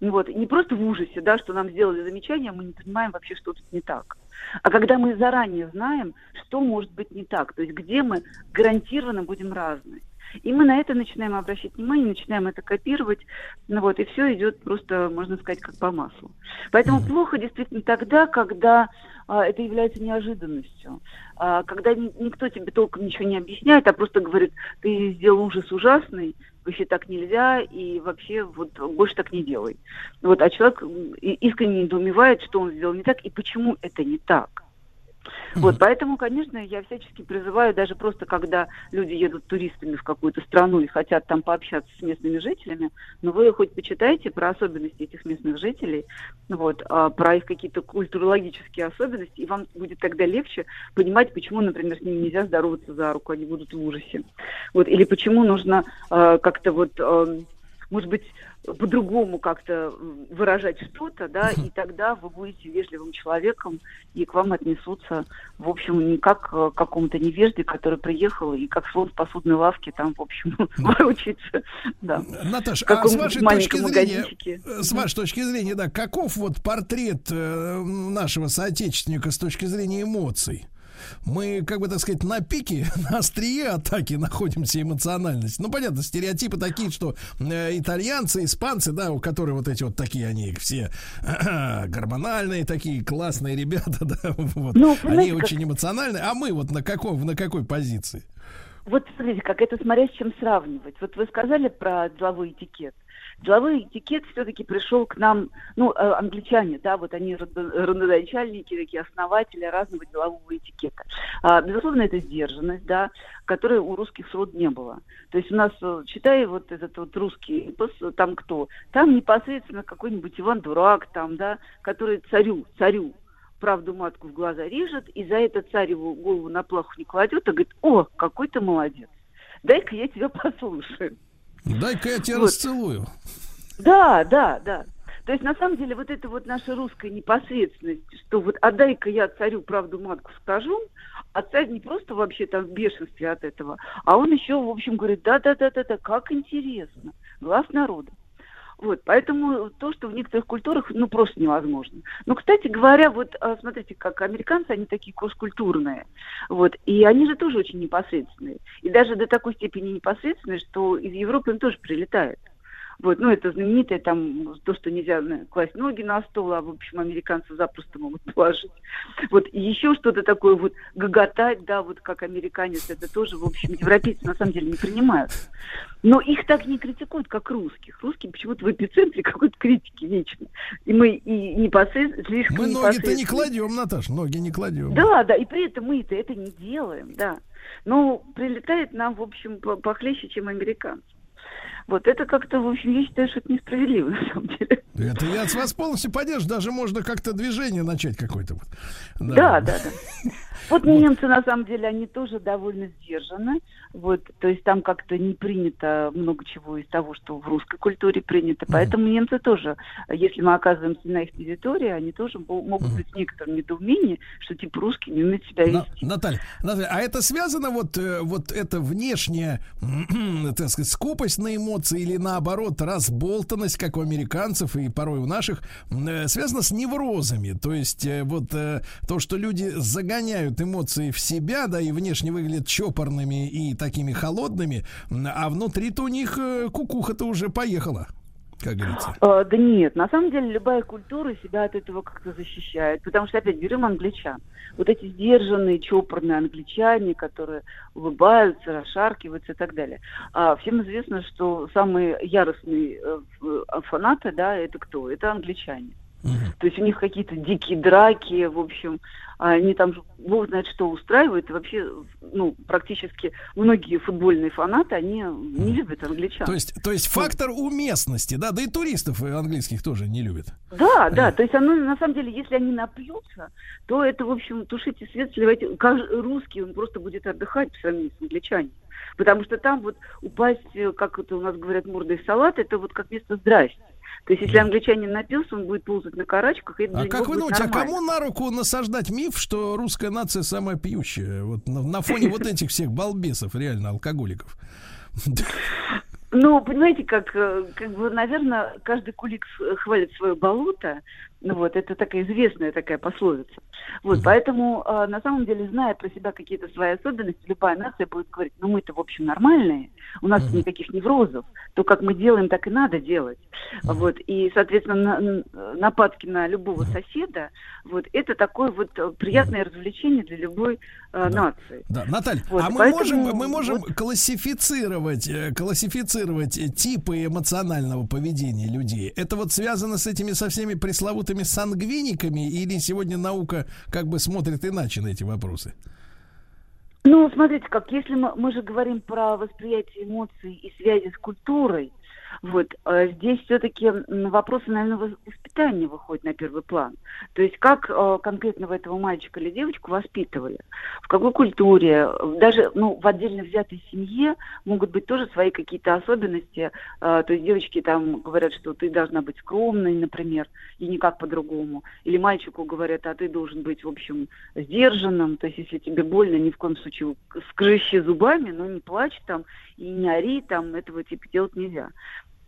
Ну 0.00 0.10
Вот, 0.12 0.28
не 0.28 0.46
просто 0.46 0.74
в 0.74 0.86
ужасе, 0.86 1.20
да, 1.20 1.38
что 1.38 1.52
нам 1.52 1.70
сделали 1.70 2.02
замечание, 2.02 2.52
мы 2.52 2.64
не 2.64 2.72
понимаем 2.72 3.12
вообще, 3.12 3.34
что 3.34 3.52
тут 3.52 3.64
не 3.72 3.80
так. 3.80 4.16
А 4.62 4.70
когда 4.70 4.98
мы 4.98 5.16
заранее 5.16 5.68
знаем, 5.68 6.14
что 6.46 6.60
может 6.60 6.92
быть 6.92 7.10
не 7.10 7.24
так, 7.24 7.54
то 7.54 7.62
есть 7.62 7.74
где 7.74 8.02
мы 8.02 8.22
гарантированно 8.52 9.22
будем 9.22 9.52
разные. 9.52 10.02
И 10.42 10.52
мы 10.52 10.64
на 10.64 10.78
это 10.78 10.94
начинаем 10.94 11.34
обращать 11.34 11.74
внимание, 11.74 12.08
начинаем 12.08 12.46
это 12.46 12.62
копировать, 12.62 13.20
ну 13.68 13.80
вот, 13.80 13.98
и 13.98 14.04
все 14.04 14.34
идет 14.34 14.60
просто, 14.62 15.10
можно 15.12 15.36
сказать, 15.36 15.60
как 15.60 15.76
по 15.78 15.90
маслу. 15.90 16.30
Поэтому 16.72 17.00
плохо 17.00 17.38
действительно 17.38 17.82
тогда, 17.82 18.26
когда 18.26 18.88
а, 19.28 19.44
это 19.44 19.62
является 19.62 20.02
неожиданностью, 20.02 21.00
а, 21.36 21.62
когда 21.64 21.94
ни, 21.94 22.12
никто 22.22 22.48
тебе 22.48 22.70
толком 22.70 23.06
ничего 23.06 23.28
не 23.28 23.38
объясняет, 23.38 23.88
а 23.88 23.92
просто 23.92 24.20
говорит, 24.20 24.52
ты 24.80 25.12
сделал 25.12 25.44
ужас 25.44 25.70
ужасный, 25.72 26.34
вообще 26.64 26.84
так 26.84 27.08
нельзя, 27.08 27.60
и 27.60 28.00
вообще 28.00 28.42
вот 28.42 28.78
больше 28.78 29.14
так 29.14 29.32
не 29.32 29.42
делай. 29.42 29.76
Вот, 30.22 30.42
а 30.42 30.50
человек 30.50 30.82
искренне 31.20 31.84
недоумевает, 31.84 32.42
что 32.42 32.60
он 32.60 32.72
сделал 32.72 32.94
не 32.94 33.02
так 33.02 33.20
и 33.22 33.30
почему 33.30 33.76
это 33.82 34.04
не 34.04 34.18
так. 34.18 34.65
Вот, 35.54 35.78
поэтому, 35.78 36.16
конечно, 36.16 36.58
я 36.58 36.82
всячески 36.82 37.22
призываю, 37.22 37.74
даже 37.74 37.94
просто 37.94 38.26
когда 38.26 38.68
люди 38.92 39.14
едут 39.14 39.44
туристами 39.46 39.96
в 39.96 40.02
какую-то 40.02 40.40
страну 40.42 40.80
и 40.80 40.86
хотят 40.86 41.26
там 41.26 41.42
пообщаться 41.42 41.90
с 41.98 42.02
местными 42.02 42.38
жителями, 42.38 42.90
но 43.22 43.32
вы 43.32 43.52
хоть 43.52 43.72
почитайте 43.72 44.30
про 44.30 44.50
особенности 44.50 45.02
этих 45.02 45.24
местных 45.24 45.58
жителей, 45.58 46.04
вот, 46.48 46.82
а, 46.88 47.10
про 47.10 47.36
их 47.36 47.44
какие-то 47.44 47.82
культурологические 47.82 48.86
особенности, 48.86 49.40
и 49.40 49.46
вам 49.46 49.66
будет 49.74 49.98
тогда 49.98 50.26
легче 50.26 50.66
понимать, 50.94 51.32
почему, 51.32 51.60
например, 51.60 51.98
с 51.98 52.02
ними 52.02 52.24
нельзя 52.24 52.44
здороваться 52.44 52.92
за 52.94 53.12
руку, 53.12 53.32
они 53.32 53.46
будут 53.46 53.72
в 53.72 53.82
ужасе. 53.82 54.22
Вот, 54.74 54.88
или 54.88 55.04
почему 55.04 55.44
нужно 55.44 55.84
э, 56.10 56.38
как-то 56.42 56.72
вот, 56.72 56.92
э, 56.98 57.40
может 57.90 58.08
быть, 58.08 58.22
по-другому 58.64 59.38
как-то 59.38 59.92
выражать 60.30 60.80
что-то, 60.82 61.28
да, 61.28 61.50
и 61.50 61.70
тогда 61.70 62.14
вы 62.14 62.30
будете 62.30 62.68
вежливым 62.68 63.12
человеком, 63.12 63.80
и 64.14 64.24
к 64.24 64.34
вам 64.34 64.52
отнесутся, 64.52 65.24
в 65.58 65.68
общем, 65.68 66.10
не 66.10 66.18
как 66.18 66.50
к 66.50 66.70
какому-то 66.70 67.18
невежде, 67.18 67.64
который 67.64 67.98
приехал, 67.98 68.54
и 68.54 68.66
как 68.66 68.86
слон 68.88 69.08
в 69.08 69.12
посудной 69.12 69.54
лавке 69.54 69.92
там, 69.92 70.14
в 70.14 70.20
общем, 70.20 70.56
ворочается. 70.78 71.62
Да. 72.02 72.22
Наташа, 72.44 72.84
а 72.86 73.08
с 73.08 73.16
вашей 73.16 73.42
точки 73.42 73.76
зрения, 73.76 74.26
с 74.82 74.92
вашей 74.92 75.14
точки 75.14 75.42
зрения, 75.42 75.74
да, 75.74 75.88
каков 75.88 76.36
вот 76.36 76.62
портрет 76.62 77.30
э, 77.30 77.82
нашего 77.82 78.48
соотечественника 78.48 79.30
с 79.30 79.38
точки 79.38 79.64
зрения 79.66 80.02
эмоций? 80.02 80.66
Мы, 81.24 81.62
как 81.66 81.80
бы 81.80 81.88
так 81.88 81.98
сказать, 81.98 82.22
на 82.22 82.40
пике, 82.40 82.86
на 83.10 83.18
острие 83.18 83.68
атаки 83.68 84.14
находимся 84.14 84.80
эмоциональность. 84.80 85.58
Ну, 85.58 85.70
понятно, 85.70 86.02
стереотипы 86.02 86.56
такие, 86.56 86.90
что 86.90 87.14
э, 87.38 87.78
итальянцы, 87.78 88.44
испанцы, 88.44 88.92
да, 88.92 89.10
у 89.10 89.20
которых 89.20 89.56
вот 89.56 89.68
эти 89.68 89.82
вот 89.82 89.96
такие, 89.96 90.26
они 90.26 90.54
все 90.54 90.90
гормональные 91.86 92.64
такие, 92.64 93.04
классные 93.04 93.56
ребята, 93.56 93.98
да, 94.00 94.34
вот. 94.36 94.74
Ну, 94.74 94.96
они 95.04 95.30
как... 95.30 95.44
очень 95.44 95.62
эмоциональные. 95.62 96.22
А 96.22 96.34
мы 96.34 96.52
вот 96.52 96.70
на 96.70 96.82
какой, 96.82 97.16
на 97.16 97.34
какой 97.36 97.64
позиции? 97.64 98.24
Вот 98.86 99.04
смотрите, 99.16 99.42
как 99.42 99.60
это 99.60 99.76
смотря 99.82 100.06
с 100.06 100.12
чем 100.12 100.32
сравнивать. 100.38 100.94
Вот 101.00 101.16
вы 101.16 101.26
сказали 101.26 101.68
про 101.68 102.08
деловой 102.08 102.50
этикет. 102.50 102.94
Деловой 103.42 103.82
этикет 103.82 104.24
все-таки 104.32 104.64
пришел 104.64 105.06
к 105.06 105.16
нам, 105.18 105.50
ну, 105.76 105.92
э, 105.92 106.12
англичане, 106.12 106.80
да, 106.82 106.96
вот 106.96 107.12
они 107.12 107.36
родоначальники, 107.36 108.76
такие 108.76 109.02
основатели 109.02 109.64
разного 109.64 110.06
делового 110.06 110.56
этикета. 110.56 111.04
А, 111.42 111.60
безусловно, 111.60 112.02
это 112.02 112.18
сдержанность, 112.18 112.86
да, 112.86 113.10
которой 113.44 113.78
у 113.78 113.94
русских 113.94 114.28
срод 114.30 114.54
не 114.54 114.70
было. 114.70 115.00
То 115.30 115.38
есть 115.38 115.52
у 115.52 115.54
нас, 115.54 115.70
э, 115.82 116.02
читая 116.06 116.48
вот 116.48 116.72
этот 116.72 116.96
вот 116.96 117.16
русский 117.16 117.76
там 118.16 118.36
кто? 118.36 118.68
Там 118.90 119.14
непосредственно 119.14 119.82
какой-нибудь 119.82 120.40
Иван 120.40 120.60
Дурак, 120.60 121.06
там, 121.12 121.36
да, 121.36 121.58
который 121.82 122.22
царю, 122.30 122.64
царю 122.78 123.12
правду 123.60 123.94
матку 123.94 124.28
в 124.28 124.32
глаза 124.32 124.64
режет, 124.64 125.08
и 125.10 125.24
за 125.24 125.36
это 125.36 125.62
царь 125.72 125.90
его 125.90 126.14
голову 126.14 126.48
на 126.48 126.62
плаху 126.62 126.92
не 126.96 127.04
кладет, 127.04 127.46
а 127.48 127.52
говорит, 127.52 127.74
о, 127.82 128.04
какой 128.16 128.48
ты 128.48 128.60
молодец, 128.60 129.08
дай-ка 129.62 129.94
я 129.94 130.08
тебя 130.08 130.28
послушаю. 130.28 131.16
Дай-ка 131.66 132.08
я 132.10 132.18
тебя 132.20 132.38
вот. 132.38 132.46
расцелую. 132.46 133.06
Да, 133.78 134.24
да, 134.24 134.60
да. 134.64 134.84
То 135.24 135.32
есть, 135.32 135.42
на 135.42 135.54
самом 135.56 135.76
деле, 135.76 135.96
вот 135.96 136.08
это 136.08 136.28
вот 136.28 136.46
наша 136.46 136.76
русская 136.76 137.10
непосредственность, 137.10 138.02
что 138.26 138.40
вот 138.40 138.56
отдай-ка 138.60 139.10
я 139.10 139.26
царю 139.26 139.60
правду 139.60 139.98
матку 139.98 140.30
скажу, 140.40 140.80
а 141.32 141.42
царь 141.42 141.68
не 141.68 141.80
просто 141.80 142.14
вообще 142.14 142.46
там 142.46 142.66
в 142.66 142.70
бешенстве 142.70 143.30
от 143.30 143.42
этого, 143.42 143.76
а 144.04 144.16
он 144.16 144.32
еще, 144.32 144.54
в 144.54 144.68
общем, 144.68 144.96
говорит, 144.96 145.22
да-да-да-да-да, 145.24 145.98
как 145.98 146.30
интересно, 146.30 147.12
глаз 147.40 147.66
народа. 147.70 148.12
Вот, 148.78 149.00
поэтому 149.04 149.70
то, 149.70 149.92
что 149.94 150.08
в 150.08 150.14
некоторых 150.14 150.46
культурах, 150.46 150.90
ну, 150.90 151.08
просто 151.08 151.40
невозможно. 151.40 152.02
Но, 152.26 152.34
кстати 152.34 152.68
говоря, 152.68 153.10
вот, 153.10 153.34
а, 153.40 153.56
смотрите, 153.56 153.94
как 153.94 154.20
американцы, 154.20 154.70
они 154.70 154.84
такие 154.84 155.14
кросс-культурные, 155.14 156.04
вот, 156.50 156.76
и 156.84 157.04
они 157.04 157.26
же 157.26 157.36
тоже 157.36 157.58
очень 157.58 157.80
непосредственные. 157.80 158.58
И 158.82 158.90
даже 158.90 159.16
до 159.16 159.26
такой 159.26 159.54
степени 159.54 159.92
непосредственные, 159.92 160.60
что 160.60 160.98
из 160.98 161.12
Европы 161.12 161.52
им 161.52 161.58
тоже 161.58 161.78
прилетает. 161.78 162.38
Вот, 163.00 163.18
ну, 163.18 163.30
это 163.30 163.52
знаменитое 163.52 163.98
там, 163.98 164.54
то, 164.64 164.74
что 164.74 164.90
нельзя 164.90 165.22
класть 165.50 165.74
ноги 165.74 166.02
на 166.02 166.22
стол, 166.22 166.52
а, 166.52 166.62
в 166.62 166.70
общем, 166.70 167.00
американцы 167.00 167.54
запросто 167.54 167.98
могут 167.98 168.22
положить. 168.34 168.70
Вот, 169.30 169.46
и 169.52 169.60
еще 169.60 169.94
что-то 169.94 170.22
такое 170.22 170.54
вот 170.54 170.72
гоготать, 170.94 171.64
да, 171.64 171.82
вот 171.82 172.00
как 172.00 172.22
американец, 172.22 172.88
это 172.90 173.12
тоже, 173.12 173.36
в 173.36 173.44
общем, 173.44 173.74
европейцы 173.74 174.26
на 174.26 174.34
самом 174.34 174.52
деле 174.52 174.70
не 174.70 174.76
принимают. 174.76 175.30
Но 176.02 176.20
их 176.20 176.46
так 176.46 176.66
не 176.66 176.78
критикуют, 176.78 177.28
как 177.28 177.50
русских. 177.50 178.00
Русские 178.02 178.32
почему-то 178.32 178.64
в 178.64 178.70
эпицентре 178.70 179.22
какой-то 179.24 179.56
критики 179.58 180.04
вечно. 180.04 180.46
И 180.84 180.92
мы 180.92 181.10
и 181.16 181.54
непосредственно, 181.54 182.24
слишком 182.24 182.56
Мы 182.58 182.66
ноги-то 182.68 183.14
не 183.14 183.24
кладем, 183.24 183.74
Наташ, 183.74 184.08
ноги 184.08 184.38
не 184.38 184.50
кладем. 184.50 184.94
Да, 184.94 185.24
да, 185.24 185.34
и 185.34 185.44
при 185.44 185.66
этом 185.66 185.84
мы-то 185.84 186.14
это 186.14 186.34
не 186.34 186.50
делаем, 186.52 187.14
да. 187.14 187.38
Но 187.84 188.18
прилетает 188.34 188.92
нам, 188.92 189.14
в 189.14 189.22
общем, 189.22 189.58
похлеще, 189.58 190.28
чем 190.28 190.48
американцы. 190.48 191.15
Вот 191.86 192.06
это 192.08 192.26
как-то, 192.26 192.60
в 192.60 192.68
общем, 192.68 193.00
я 193.00 193.06
считаю, 193.06 193.28
что 193.28 193.38
это 193.38 193.52
несправедливо, 193.52 194.10
на 194.10 194.28
самом 194.28 194.46
деле. 194.48 194.82
Это 194.98 195.26
я 195.26 195.46
с 195.46 195.54
вас 195.54 195.72
полностью 195.72 196.10
поддерживаю. 196.10 196.56
Даже 196.56 196.72
можно 196.72 197.02
как-то 197.02 197.32
движение 197.32 197.82
начать 197.82 198.16
какое-то. 198.16 198.56
Да, 199.20 199.34
да, 199.34 199.60
да. 199.60 199.78
да. 199.84 200.30
Вот 200.68 200.84
немцы, 200.84 201.28
на 201.28 201.42
самом 201.42 201.64
деле, 201.64 201.86
они 201.86 202.06
тоже 202.06 202.40
довольно 202.40 202.88
сдержаны. 202.88 203.60
Вот, 203.92 204.20
то 204.40 204.48
есть 204.48 204.64
там 204.64 204.82
как-то 204.82 205.16
не 205.16 205.34
принято 205.34 206.10
много 206.14 206.44
чего 206.44 206.76
из 206.76 206.86
того, 206.88 207.14
что 207.14 207.38
в 207.38 207.46
русской 207.46 207.78
культуре 207.78 208.20
принято. 208.20 208.66
Поэтому 208.68 209.06
немцы 209.06 209.38
тоже, 209.38 209.76
если 210.12 210.40
мы 210.40 210.54
оказываемся 210.54 211.08
на 211.08 211.22
их 211.22 211.32
территории, 211.32 211.88
они 211.88 212.10
тоже 212.12 212.38
могут 212.38 212.92
быть 212.94 213.06
в 213.10 213.16
некотором 213.16 213.54
недоумении, 213.54 214.18
что 214.40 214.54
типа 214.54 214.80
русские 214.80 215.14
не 215.14 215.22
умеют 215.22 215.44
себя 215.44 215.64
вести. 215.64 216.04
Наталья, 216.04 216.40
Наталья, 216.62 216.88
а 216.90 217.00
это 217.00 217.22
связано 217.22 217.70
вот, 217.70 217.96
э, 217.96 218.20
вот 218.22 218.50
это 218.50 218.80
внешняя, 218.80 219.60
так 220.56 220.68
сказать, 220.68 220.90
скупость 220.90 221.38
на 221.38 221.54
эмоции 221.54 221.75
или 221.92 222.16
наоборот 222.16 222.80
разболтанность, 222.80 223.76
как 223.76 223.96
у 223.96 224.02
американцев 224.02 224.76
и 224.76 224.88
порой 224.88 225.18
у 225.18 225.26
наших, 225.26 225.62
э, 225.90 226.28
связано 226.28 226.62
с 226.62 226.70
неврозами. 226.70 227.52
То 227.52 227.72
есть 227.72 228.06
э, 228.06 228.22
вот 228.22 228.50
то, 228.50 229.18
что 229.18 229.36
люди 229.36 229.72
загоняют 229.76 230.60
эмоции 230.60 231.10
в 231.10 231.18
себя, 231.18 231.66
да, 231.66 231.80
и 231.80 231.90
внешне 231.90 232.30
выглядят 232.30 232.66
чопорными 232.66 233.48
и 233.48 233.74
так 233.74 233.96
такими 233.96 234.12
холодными, 234.12 234.84
а 235.10 235.48
внутри-то 235.48 236.02
у 236.02 236.08
них 236.08 236.36
э, 236.38 236.68
кукуха-то 236.70 237.24
уже 237.24 237.48
поехала 237.48 238.08
как 238.60 238.76
говорится? 238.76 239.14
А, 239.20 239.44
да 239.44 239.56
нет, 239.56 239.96
на 239.96 240.08
самом 240.08 240.30
деле 240.30 240.52
любая 240.52 240.82
культура 240.82 241.34
себя 241.42 241.64
от 241.64 241.74
этого 241.74 242.02
как-то 242.02 242.32
защищает. 242.32 243.02
Потому 243.02 243.26
что, 243.28 243.38
опять, 243.38 243.58
берем 243.58 243.84
англичан. 243.84 244.38
Вот 244.76 244.88
эти 244.88 245.06
сдержанные, 245.06 245.78
чопорные 245.78 246.38
англичане, 246.38 247.14
которые 247.14 247.62
улыбаются, 247.94 248.72
расшаркиваются 248.72 249.52
и 249.52 249.54
так 249.54 249.74
далее. 249.74 250.00
А 250.32 250.56
всем 250.56 250.82
известно, 250.82 251.22
что 251.22 251.68
самые 251.74 252.18
яростные 252.22 252.98
э, 253.02 253.20
фанаты, 253.84 254.32
да, 254.32 254.56
это 254.56 254.78
кто? 254.78 255.10
Это 255.10 255.32
англичане. 255.32 255.90
То 256.22 256.66
есть 256.66 256.78
у 256.78 256.84
них 256.84 256.98
какие-то 256.98 257.36
дикие 257.36 257.78
драки, 257.78 258.46
в 258.46 258.58
общем, 258.58 259.00
они 259.38 259.74
там, 259.74 259.92
бог 260.18 260.48
знает, 260.48 260.66
что 260.66 260.88
устраивают. 260.88 261.48
И 261.50 261.52
вообще, 261.52 261.88
ну, 262.32 262.56
практически 262.66 263.32
многие 263.54 263.98
футбольные 263.98 264.50
фанаты, 264.50 264.94
они 264.94 265.20
не 265.22 265.72
любят 265.72 266.02
англичан. 266.02 266.46
То 266.46 266.54
есть, 266.54 266.74
то 266.82 266.90
есть 266.90 267.06
фактор 267.06 267.50
уместности, 267.50 268.36
да, 268.36 268.50
да 268.50 268.62
и 268.62 268.66
туристов 268.66 269.22
английских 269.22 269.82
тоже 269.82 270.08
не 270.08 270.22
любят. 270.22 270.46
Да, 270.70 271.10
да, 271.10 271.30
то 271.30 271.42
есть 271.42 271.54
оно, 271.54 271.74
на 271.74 271.96
самом 271.96 272.14
деле, 272.14 272.32
если 272.32 272.56
они 272.56 272.72
напьются, 272.72 273.50
то 273.86 274.02
это, 274.04 274.24
в 274.24 274.30
общем, 274.30 274.66
тушите 274.66 275.06
свет, 275.12 275.32
сливайте. 275.34 275.68
Русский, 276.10 276.62
он 276.62 276.72
просто 276.74 276.98
будет 276.98 277.26
отдыхать 277.26 277.70
по 277.72 277.78
сравнению 277.78 278.10
с 278.18 278.22
англичанами. 278.22 278.70
Потому 279.16 279.44
что 279.44 279.56
там 279.58 279.80
вот 279.80 279.96
упасть, 280.22 280.66
как 280.96 281.18
это 281.18 281.36
у 281.36 281.40
нас 281.40 281.56
говорят, 281.56 281.86
мордой 281.86 282.18
в 282.18 282.24
салат, 282.24 282.58
это 282.58 282.78
вот 282.78 282.92
как 282.92 283.10
место 283.10 283.36
здрасте. 283.36 283.78
То 284.26 284.32
есть, 284.32 284.42
если 284.42 284.58
англичанин 284.58 285.12
напился, 285.12 285.54
он 285.54 285.66
будет 285.66 285.84
ползать 285.84 286.16
на 286.16 286.24
карачках. 286.24 286.80
И 286.80 286.86
а 286.86 287.06
как 287.06 287.28
вы 287.28 287.36
думаете, 287.36 287.62
а 287.62 287.68
кому 287.68 288.00
на 288.00 288.18
руку 288.18 288.50
насаждать 288.50 289.08
миф, 289.08 289.38
что 289.38 289.76
русская 289.76 290.10
нация 290.10 290.42
самая 290.42 290.76
пьющая? 290.76 291.44
Вот 291.44 291.68
на, 291.68 291.82
на 291.82 292.02
фоне 292.02 292.28
вот 292.28 292.44
этих 292.44 292.70
всех 292.70 292.90
балбесов, 292.90 293.54
реально, 293.54 293.90
алкоголиков. 293.90 294.56
Ну, 296.32 296.60
понимаете, 296.60 297.04
как, 297.04 297.34
э, 297.34 297.64
как 297.76 297.92
бы, 297.92 298.10
наверное, 298.10 298.74
каждый 298.82 299.12
кулик 299.12 299.46
с- 299.46 299.76
хвалит 299.76 300.12
свое 300.14 300.34
болото. 300.34 301.00
Ну 301.42 301.54
вот, 301.54 301.76
это 301.76 301.94
такая 301.94 302.22
известная 302.22 302.72
такая 302.72 302.98
пословица. 302.98 303.52
Вот, 304.02 304.20
поэтому, 304.24 304.82
э, 304.84 305.06
на 305.06 305.20
самом 305.20 305.44
деле, 305.44 305.68
зная 305.68 305.94
про 305.94 306.08
себя 306.10 306.32
какие-то 306.32 306.68
свои 306.68 306.92
особенности, 306.92 307.40
любая 307.46 307.76
нация 307.76 308.06
будет 308.06 308.28
говорить, 308.30 308.54
ну 308.58 308.68
мы-то, 308.68 308.94
в 308.94 308.98
общем, 308.98 309.26
нормальные, 309.26 309.90
у 310.22 310.28
нас 310.28 310.52
никаких 310.52 310.92
неврозов, 310.92 311.44
то, 311.74 311.84
как 311.84 312.00
мы 312.00 312.14
делаем, 312.14 312.48
так 312.48 312.66
и 312.66 312.70
надо 312.70 312.98
делать. 313.00 313.38
Вот, 313.82 314.16
и, 314.26 314.50
соответственно, 314.54 315.20
на- 315.20 315.74
нападки 315.74 316.26
на 316.26 316.46
любого 316.48 316.84
соседа, 316.84 317.50
вот, 317.84 318.06
это 318.12 318.34
такое 318.34 318.70
вот 318.70 318.90
э, 318.98 319.12
приятное 319.18 319.64
развлечение 319.64 320.24
для 320.24 320.38
любой 320.38 320.80
э, 321.12 321.28
нации. 321.28 321.84
Да, 321.88 322.04
Наталья, 322.08 322.42
Вот, 322.48 322.62
а 322.64 322.70
мы 322.70 322.78
поэтому 322.78 323.22
можем, 323.22 323.36
мы 323.36 323.48
можем 323.48 323.82
классифицировать, 323.82 325.28
э, 325.28 325.52
классифицировать 325.54 326.56
э, 326.58 326.68
типы 326.68 327.26
эмоционального 327.26 328.06
поведения 328.06 328.68
людей. 328.68 329.12
Это 329.16 329.36
вот 329.36 329.52
связано 329.52 329.98
с 329.98 330.06
этими 330.06 330.32
со 330.32 330.48
всеми 330.48 330.74
пресловутыми 330.74 331.25
сангвиниками 331.44 332.48
или 332.48 332.78
сегодня 332.78 333.16
наука 333.16 333.66
как 333.90 334.06
бы 334.06 334.18
смотрит 334.18 334.64
иначе 334.64 335.00
на 335.00 335.08
эти 335.08 335.24
вопросы? 335.24 335.74
Ну, 337.04 337.30
смотрите, 337.30 337.66
как 337.68 337.90
если 337.92 338.14
мы, 338.14 338.34
мы 338.34 338.52
же 338.52 338.62
говорим 338.62 339.00
про 339.00 339.36
восприятие 339.36 340.04
эмоций 340.04 340.54
и 340.54 340.72
связи 340.76 341.08
с 341.14 341.18
культурой, 341.18 341.92
вот, 342.42 342.74
э, 342.84 343.08
здесь 343.12 343.40
все-таки 343.44 343.90
вопросы, 344.08 344.70
наверное, 344.70 345.08
вос- 345.08 345.16
воспитания 345.26 345.86
выходят 345.86 346.24
на 346.24 346.34
первый 346.34 346.62
план. 346.62 346.94
То 347.34 347.42
есть 347.42 347.58
как 347.58 347.88
э, 347.88 348.18
конкретно 348.22 348.66
этого 348.72 348.98
мальчика 348.98 349.40
или 349.40 349.50
девочку 349.50 349.90
воспитывали, 349.90 350.58
в 351.02 351.08
какой 351.08 351.32
культуре, 351.32 352.08
даже 352.38 352.70
ну, 352.74 352.98
в 353.00 353.06
отдельно 353.06 353.42
взятой 353.42 353.82
семье 353.90 354.34
могут 354.64 354.90
быть 354.90 355.06
тоже 355.06 355.28
свои 355.32 355.50
какие-то 355.50 355.94
особенности. 355.94 356.70
Э, 357.00 357.22
то 357.26 357.32
есть 357.32 357.44
девочки 357.44 357.80
там 357.80 358.20
говорят, 358.20 358.52
что 358.54 358.74
ты 358.74 358.90
должна 358.90 359.22
быть 359.22 359.38
скромной, 359.38 359.94
например, 359.94 360.48
и 360.78 360.86
никак 360.86 361.18
по-другому. 361.18 361.84
Или 362.04 362.18
мальчику 362.18 362.64
говорят, 362.64 363.06
а 363.06 363.14
ты 363.14 363.28
должен 363.28 363.62
быть, 363.62 363.84
в 363.84 363.88
общем, 363.88 364.28
сдержанным. 364.54 365.36
То 365.36 365.46
есть 365.46 365.58
если 365.58 365.78
тебе 365.78 366.02
больно, 366.02 366.36
ни 366.36 366.50
в 366.50 366.56
коем 366.56 366.76
случае 366.76 367.16
скрыщи 367.50 368.00
зубами, 368.00 368.50
но 368.50 368.66
не 368.66 368.80
плачь 368.80 369.18
там 369.26 369.44
и 369.76 369.88
не 369.88 370.08
ори, 370.08 370.40
там 370.40 370.74
этого 370.74 371.04
типа 371.04 371.26
делать 371.32 371.56
нельзя. 371.56 371.90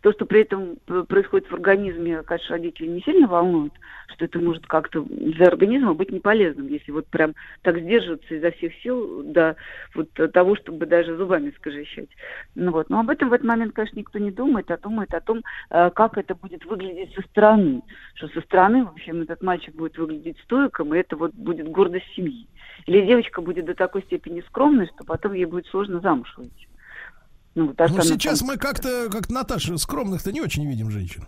То, 0.01 0.13
что 0.13 0.27
при 0.27 0.43
этом 0.43 0.77
происходит 1.09 1.51
в 1.51 1.55
организме, 1.55 2.23
конечно, 2.23 2.57
родители 2.57 2.87
не 2.87 3.01
сильно 3.03 3.27
волнуют, 3.27 3.73
что 4.15 4.27
это 4.27 4.39
может 4.39 4.65
как-то 4.67 5.03
для 5.03 5.47
организма 5.47 5.93
быть 5.95 6.13
не 6.13 6.21
полезным, 6.21 6.69
если 6.69 6.93
вот 6.93 7.07
прям 7.07 7.35
так 7.63 7.79
сдерживаться 7.79 8.35
изо 8.35 8.53
всех 8.53 8.73
сил 8.77 9.25
до 9.25 9.57
вот 9.95 10.09
того, 10.33 10.55
чтобы 10.57 10.87
даже 10.87 11.17
зубами 11.17 11.53
скажещать. 11.57 12.09
Ну 12.55 12.71
вот. 12.71 12.91
Но 12.91 13.01
об 13.01 13.11
этом 13.11 13.29
в 13.29 13.33
этот 13.33 13.47
момент, 13.47 13.75
конечно, 13.75 13.99
никто 13.99 14.19
не 14.19 14.31
думает, 14.31 14.71
а 14.71 14.79
думает 14.79 15.13
о 15.15 15.21
том, 15.21 15.43
э, 15.71 15.91
как 15.91 16.17
это 16.17 16.37
будет 16.37 16.65
выглядеть 16.65 17.13
со 17.15 17.23
стороны. 17.23 17.83
Что 18.15 18.29
со 18.29 18.41
стороны, 18.43 18.85
в 18.85 18.91
общем, 18.91 19.23
этот 19.23 19.43
мальчик 19.43 19.75
будет 19.75 19.99
выглядеть 19.99 20.39
стойком, 20.45 20.95
и 20.95 20.99
это 20.99 21.17
вот 21.17 21.35
будет 21.35 21.69
гордость 21.69 22.07
семьи. 22.15 22.47
Или 22.87 23.05
девочка 23.05 23.43
будет 23.43 23.65
до 23.65 23.75
такой 23.75 24.03
степени 24.03 24.43
скромной, 24.43 24.87
что 24.87 25.05
потом 25.05 25.33
ей 25.33 25.45
будет 25.45 25.67
сложно 25.67 26.01
замуж 26.01 26.33
выйти. 26.37 26.69
Ну, 27.59 27.75
Ну, 27.89 28.03
сейчас 28.03 28.39
там- 28.39 28.49
мы 28.49 28.57
как-то, 28.57 29.09
как 29.11 29.29
Наташа, 29.31 29.77
скромных-то 29.79 30.31
не 30.33 30.41
очень 30.41 30.65
видим 30.69 30.91
женщин. 30.91 31.25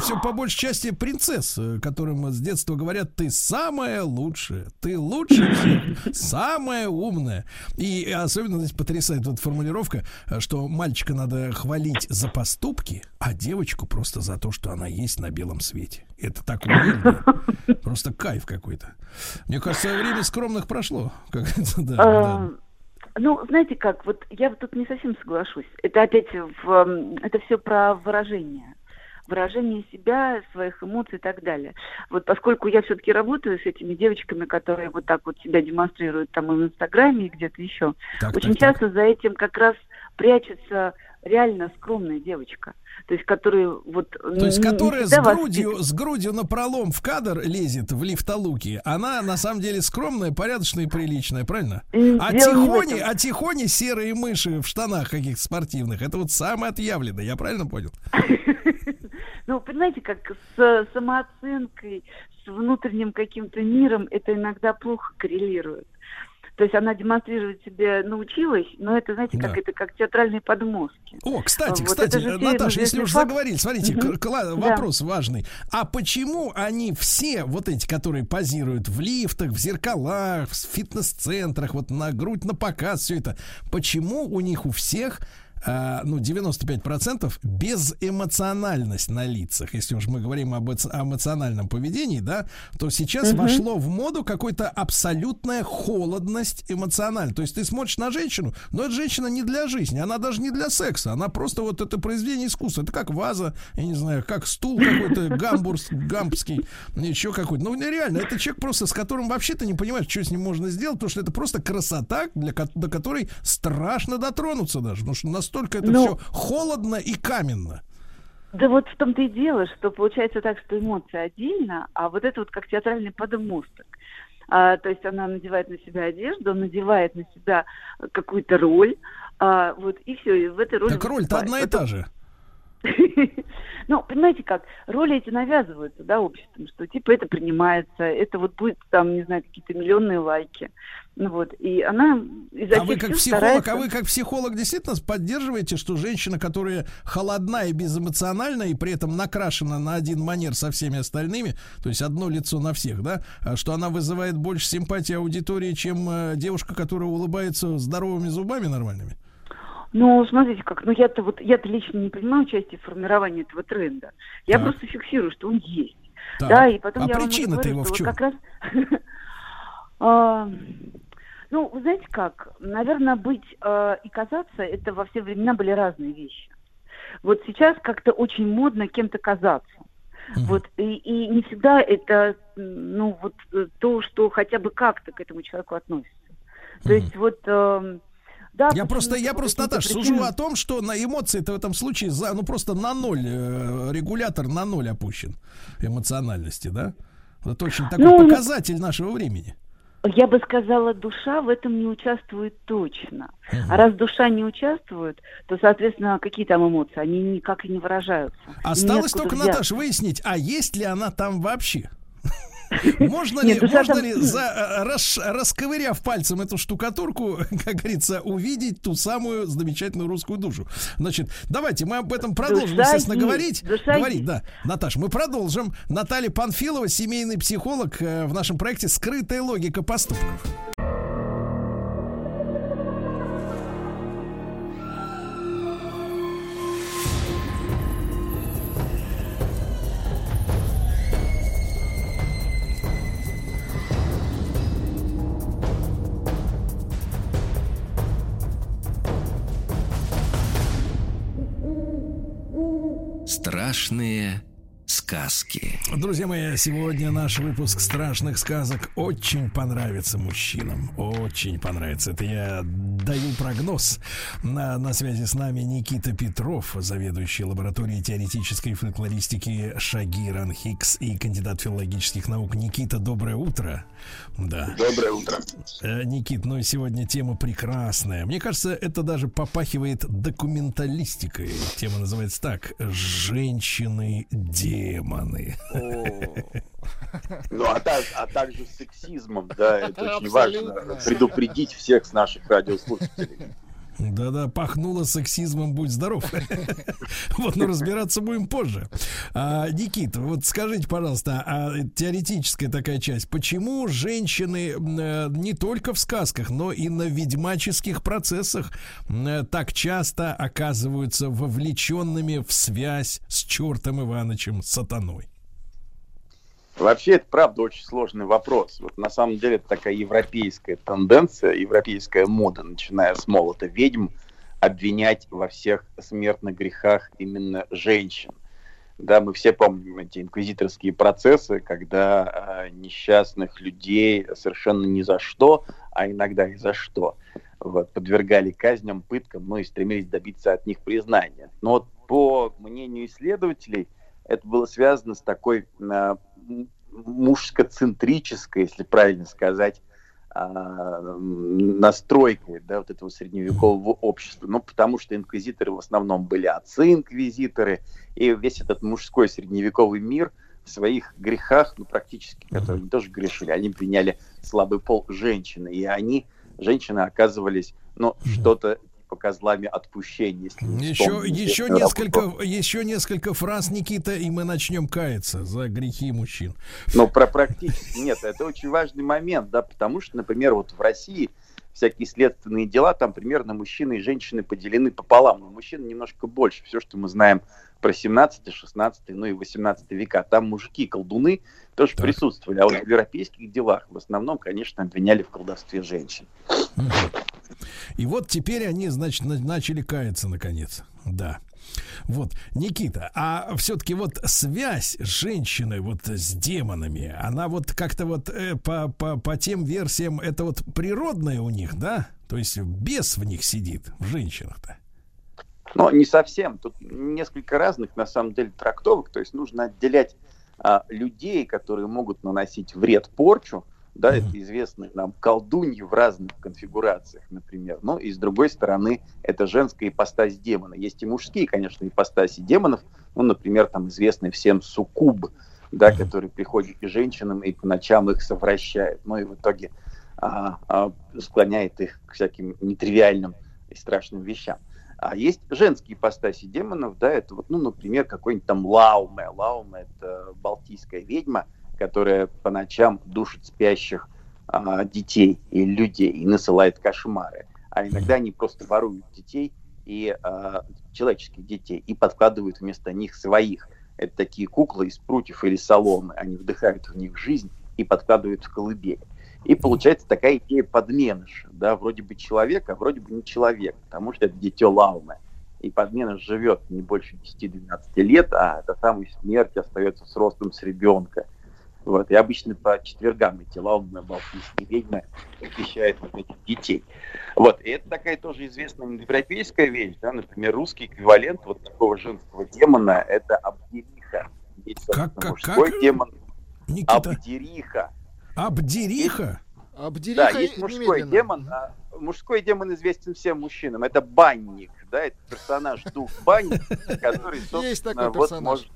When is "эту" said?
216.40-216.58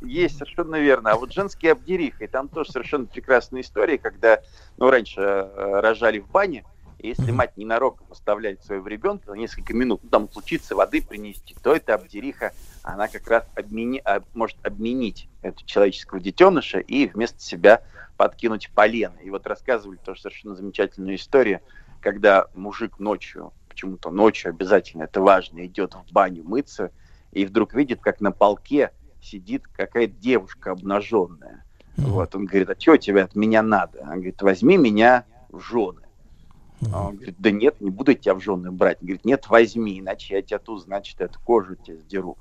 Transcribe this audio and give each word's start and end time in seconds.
Есть, 0.00 0.38
совершенно 0.38 0.76
верно. 0.76 1.12
А 1.12 1.16
вот 1.16 1.32
женский 1.32 1.68
Абдериха, 1.68 2.24
и 2.24 2.26
там 2.26 2.48
тоже 2.48 2.72
совершенно 2.72 3.06
прекрасная 3.06 3.60
история, 3.60 3.98
когда, 3.98 4.40
ну, 4.76 4.90
раньше 4.90 5.20
э, 5.20 5.80
рожали 5.80 6.18
в 6.18 6.28
бане, 6.28 6.64
и 7.02 7.08
если 7.08 7.32
мать 7.32 7.56
ненароком 7.56 8.06
оставляет 8.10 8.64
своего 8.64 8.86
ребенка 8.86 9.30
на 9.30 9.34
несколько 9.34 9.74
минут, 9.74 10.00
ну, 10.04 10.08
там 10.08 10.30
случится 10.30 10.76
воды 10.76 11.02
принести, 11.02 11.56
то 11.62 11.74
эта 11.74 11.94
Абдериха, 11.94 12.52
она 12.82 13.08
как 13.08 13.26
раз 13.28 13.44
обмени... 13.56 14.02
может 14.34 14.56
обменить 14.64 15.28
этого 15.42 15.66
человеческого 15.66 16.20
детеныша 16.20 16.78
и 16.78 17.08
вместо 17.08 17.40
себя 17.40 17.82
подкинуть 18.16 18.70
полено. 18.72 19.16
И 19.22 19.30
вот 19.30 19.48
рассказывали 19.48 19.96
тоже 19.96 20.20
совершенно 20.22 20.54
замечательную 20.54 21.16
историю, 21.16 21.60
когда 22.00 22.46
мужик 22.54 23.00
ночью, 23.00 23.52
почему-то 23.72 24.10
ночью 24.10 24.50
обязательно, 24.50 25.04
это 25.04 25.20
важно, 25.20 25.66
идет 25.66 25.94
в 25.94 26.12
баню 26.12 26.44
мыться, 26.44 26.90
и 27.32 27.44
вдруг 27.44 27.74
видит, 27.74 28.00
как 28.00 28.20
на 28.20 28.30
полке 28.30 28.92
сидит 29.22 29.66
какая-то 29.66 30.14
девушка 30.14 30.72
обнаженная. 30.72 31.64
Вот, 31.96 32.34
он 32.34 32.46
говорит, 32.46 32.70
а 32.70 32.78
что 32.78 32.96
тебе 32.96 33.22
от 33.22 33.34
меня 33.34 33.62
надо? 33.62 34.00
Он 34.00 34.14
говорит, 34.14 34.40
возьми 34.42 34.76
меня 34.76 35.24
в 35.50 35.60
жены. 35.60 36.02
А 36.92 37.08
он 37.08 37.16
говорит, 37.16 37.36
да 37.38 37.50
нет, 37.50 37.80
не 37.80 37.90
буду 37.90 38.14
тебя 38.14 38.34
в 38.34 38.40
жены 38.40 38.72
брать. 38.72 38.98
Он 39.00 39.06
говорит, 39.06 39.24
нет, 39.24 39.48
возьми, 39.48 40.00
иначе 40.00 40.34
я 40.34 40.42
тебя 40.42 40.58
тут, 40.58 40.82
значит, 40.82 41.20
эту 41.20 41.38
кожу 41.40 41.76
тебе 41.76 41.98
сдеру. 41.98 42.38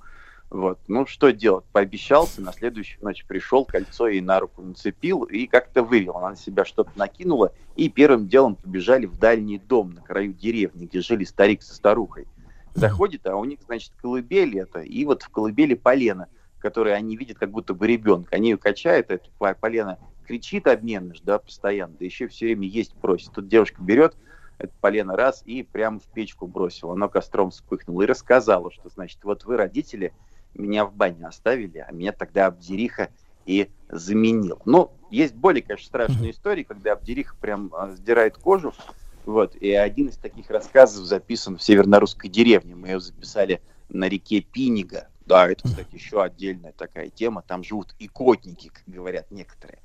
Вот, 0.52 0.80
ну 0.90 1.06
что 1.06 1.32
делать? 1.32 1.64
Пообещался, 1.72 2.42
на 2.42 2.52
следующую 2.52 3.02
ночь 3.06 3.24
пришел, 3.26 3.64
кольцо 3.64 4.10
ей 4.10 4.20
на 4.20 4.38
руку 4.38 4.62
нацепил 4.62 5.24
и 5.24 5.48
как-то 5.48 5.82
вывел. 5.82 6.18
Она 6.18 6.32
на 6.32 6.36
себя 6.36 6.66
что-то 6.66 6.92
накинула, 6.96 7.54
и 7.78 7.88
первым 7.88 8.28
делом 8.28 8.58
побежали 8.58 9.06
в 9.06 9.18
дальний 9.18 9.60
дом 9.60 9.92
на 9.92 10.02
краю 10.02 10.34
деревни, 10.34 10.88
где 10.88 11.00
жили 11.00 11.24
старик 11.24 11.64
со 11.64 11.74
старухой. 11.74 12.28
Заходит, 12.74 13.26
а 13.28 13.38
у 13.38 13.46
них, 13.46 13.60
значит, 13.66 13.94
колыбель 13.96 14.60
это, 14.60 14.82
и 14.82 15.06
вот 15.06 15.24
в 15.24 15.30
колыбели 15.30 15.74
полено, 15.74 16.28
которое 16.60 16.96
они 16.96 17.16
видят 17.16 17.38
как 17.38 17.50
будто 17.50 17.74
бы 17.74 17.88
ребенка. 17.88 18.36
Они 18.36 18.50
ее 18.50 18.58
качают, 18.58 19.10
это 19.10 19.30
по- 19.38 19.54
полено 19.54 20.00
кричит 20.28 20.68
обменныш, 20.68 21.22
да, 21.22 21.40
постоянно, 21.40 21.96
да 21.98 22.04
еще 22.04 22.28
все 22.28 22.48
время 22.48 22.68
есть 22.68 22.94
просит. 22.96 23.32
Тут 23.32 23.48
девушка 23.48 23.82
берет 23.82 24.16
это 24.58 24.74
полено 24.82 25.16
раз 25.16 25.44
и 25.46 25.64
прямо 25.64 26.00
в 26.00 26.04
печку 26.04 26.46
бросила. 26.46 26.94
Оно 26.94 27.08
костром 27.10 27.52
вспыхнуло 27.52 28.04
и 28.04 28.06
рассказала, 28.06 28.70
что, 28.72 28.90
значит, 28.90 29.24
вот 29.24 29.46
вы, 29.46 29.58
родители, 29.58 30.14
меня 30.54 30.86
в 30.86 30.94
бане 30.94 31.28
оставили, 31.28 31.80
а 31.80 31.92
меня 31.92 32.12
тогда 32.12 32.48
Абдериха 32.48 33.10
и 33.46 33.70
заменил. 33.90 34.60
Ну, 34.66 34.92
есть 35.10 35.34
более, 35.34 35.62
конечно, 35.62 35.88
страшные 35.88 36.32
истории, 36.32 36.64
когда 36.64 36.94
Абдериха 36.94 37.36
прям 37.40 37.72
а, 37.74 37.92
сдирает 37.92 38.38
кожу, 38.38 38.74
вот, 39.26 39.56
и 39.56 39.72
один 39.74 40.08
из 40.08 40.18
таких 40.18 40.50
рассказов 40.50 41.06
записан 41.06 41.58
в 41.58 41.64
северно-русской 41.64 42.28
деревне. 42.28 42.76
Мы 42.76 42.90
ее 42.90 43.00
записали 43.00 43.62
на 43.90 44.10
реке 44.10 44.42
Пинига. 44.42 45.08
Да, 45.26 45.48
это, 45.48 45.64
кстати, 45.64 45.94
еще 45.94 46.24
отдельная 46.24 46.74
такая 46.74 47.10
тема. 47.10 47.44
Там 47.48 47.64
живут 47.64 47.94
икотники, 48.00 48.70
как 48.70 48.84
говорят 48.88 49.30
некоторые. 49.30 49.80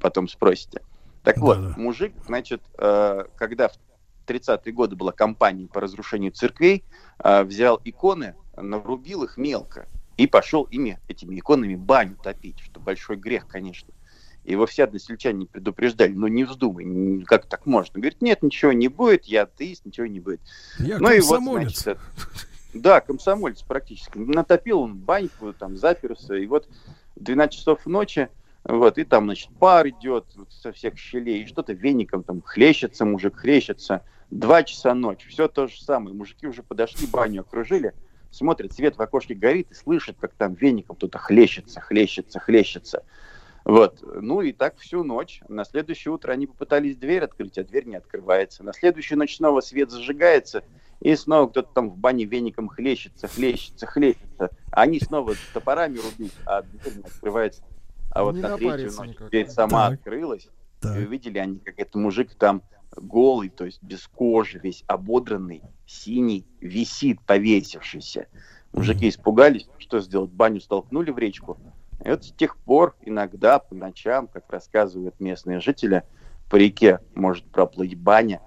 Потом 0.00 0.26
спросите. 0.28 0.80
Так 1.22 1.38
вот, 1.38 1.76
мужик, 1.76 2.14
значит, 2.26 2.62
э, 2.78 3.24
когда 3.36 3.68
в 3.68 3.72
30-е 4.26 4.72
годы 4.72 4.96
была 4.96 5.12
кампания 5.12 5.66
по 5.66 5.80
разрушению 5.80 6.32
церквей, 6.32 6.84
э, 7.18 7.42
взял 7.44 7.80
иконы, 7.84 8.34
нарубил 8.56 9.24
их 9.24 9.36
мелко 9.36 9.86
и 10.18 10.26
пошел 10.26 10.64
ими, 10.64 10.98
этими 11.08 11.38
иконами, 11.38 11.76
баню 11.76 12.16
топить, 12.22 12.58
что 12.58 12.80
большой 12.80 13.16
грех, 13.16 13.46
конечно. 13.46 13.88
Его 14.44 14.66
все 14.66 14.84
односельчане 14.84 15.46
предупреждали, 15.46 16.12
ну 16.12 16.26
не 16.26 16.44
вздумай, 16.44 17.22
как 17.24 17.46
так 17.46 17.66
можно? 17.66 18.00
Говорит, 18.00 18.20
нет, 18.20 18.42
ничего 18.42 18.72
не 18.72 18.88
будет, 18.88 19.26
я 19.26 19.42
атеист, 19.42 19.86
ничего 19.86 20.06
не 20.06 20.20
будет. 20.20 20.40
Я 20.80 20.98
ну 20.98 21.10
и 21.10 21.20
вот, 21.20 21.36
комсомолец. 21.36 21.82
значит, 21.82 21.86
это- 21.86 22.00
да, 22.74 23.00
комсомолец 23.00 23.62
практически. 23.62 24.18
Натопил 24.18 24.80
он 24.80 24.96
баньку, 24.96 25.52
там 25.52 25.76
заперся, 25.76 26.34
и 26.36 26.46
вот 26.46 26.68
в 27.14 27.22
12 27.22 27.56
часов 27.56 27.86
ночи, 27.86 28.28
вот, 28.64 28.98
и 28.98 29.04
там, 29.04 29.26
значит, 29.26 29.50
пар 29.58 29.88
идет 29.88 30.24
со 30.50 30.72
всех 30.72 30.98
щелей, 30.98 31.44
и 31.44 31.46
что-то 31.46 31.74
веником 31.74 32.24
там 32.24 32.42
хлещется, 32.42 33.04
мужик 33.04 33.36
хлещется. 33.36 34.02
Два 34.30 34.62
часа 34.64 34.94
ночи, 34.94 35.28
все 35.28 35.46
то 35.48 35.68
же 35.68 35.80
самое. 35.80 36.14
Мужики 36.14 36.46
уже 36.46 36.62
подошли, 36.62 37.06
баню 37.06 37.42
окружили, 37.42 37.94
смотрят, 38.30 38.72
свет 38.72 38.96
в 38.96 39.02
окошке 39.02 39.34
горит, 39.34 39.70
и 39.70 39.74
слышат, 39.74 40.16
как 40.20 40.32
там 40.34 40.54
веником 40.54 40.96
кто-то 40.96 41.18
хлещется, 41.18 41.80
хлещется, 41.80 42.38
хлещется. 42.40 43.04
Вот. 43.64 43.98
Ну 44.02 44.40
и 44.40 44.52
так 44.52 44.78
всю 44.78 45.04
ночь. 45.04 45.42
На 45.48 45.64
следующее 45.64 46.12
утро 46.12 46.32
они 46.32 46.46
попытались 46.46 46.96
дверь 46.96 47.24
открыть, 47.24 47.58
а 47.58 47.64
дверь 47.64 47.84
не 47.86 47.96
открывается. 47.96 48.64
На 48.64 48.72
следующую 48.72 49.18
ночь 49.18 49.36
снова 49.36 49.60
свет 49.60 49.90
зажигается, 49.90 50.62
и 51.00 51.14
снова 51.16 51.48
кто-то 51.48 51.70
там 51.74 51.90
в 51.90 51.96
бане 51.98 52.24
веником 52.24 52.68
хлещется, 52.68 53.28
хлещется, 53.28 53.86
хлещется. 53.86 54.50
Они 54.72 55.00
снова 55.00 55.34
топорами 55.52 55.98
рубить, 55.98 56.32
а 56.46 56.62
дверь 56.62 56.96
не 56.96 57.02
открывается. 57.02 57.62
А 58.10 58.24
вот 58.24 58.36
Не 58.36 58.40
на 58.40 58.56
третью 58.56 58.90
ночь 58.96 59.08
никак. 59.10 59.28
дверь 59.28 59.48
сама 59.48 59.90
Так. 59.90 59.98
открылась, 59.98 60.48
и 60.82 60.86
увидели 61.04 61.38
они, 61.38 61.58
как 61.58 61.78
этот 61.78 61.94
мужик 61.96 62.34
там 62.36 62.62
голый, 62.96 63.48
то 63.48 63.64
есть 63.64 63.82
без 63.82 64.06
кожи, 64.06 64.58
весь 64.58 64.84
ободранный, 64.86 65.62
синий, 65.86 66.46
висит, 66.60 67.20
повесившийся. 67.22 68.28
Мужики 68.72 69.08
испугались, 69.08 69.68
что 69.78 70.00
сделать, 70.00 70.30
баню 70.30 70.60
столкнули 70.60 71.10
в 71.10 71.18
речку. 71.18 71.58
И 72.04 72.08
вот 72.08 72.24
с 72.24 72.32
тех 72.32 72.56
пор 72.56 72.96
иногда 73.02 73.58
по 73.58 73.74
ночам, 73.74 74.28
как 74.28 74.50
рассказывают 74.50 75.18
местные 75.20 75.60
жители, 75.60 76.04
по 76.50 76.56
реке 76.56 77.00
может 77.14 77.44
проплыть 77.44 77.96
баня, 77.96 78.40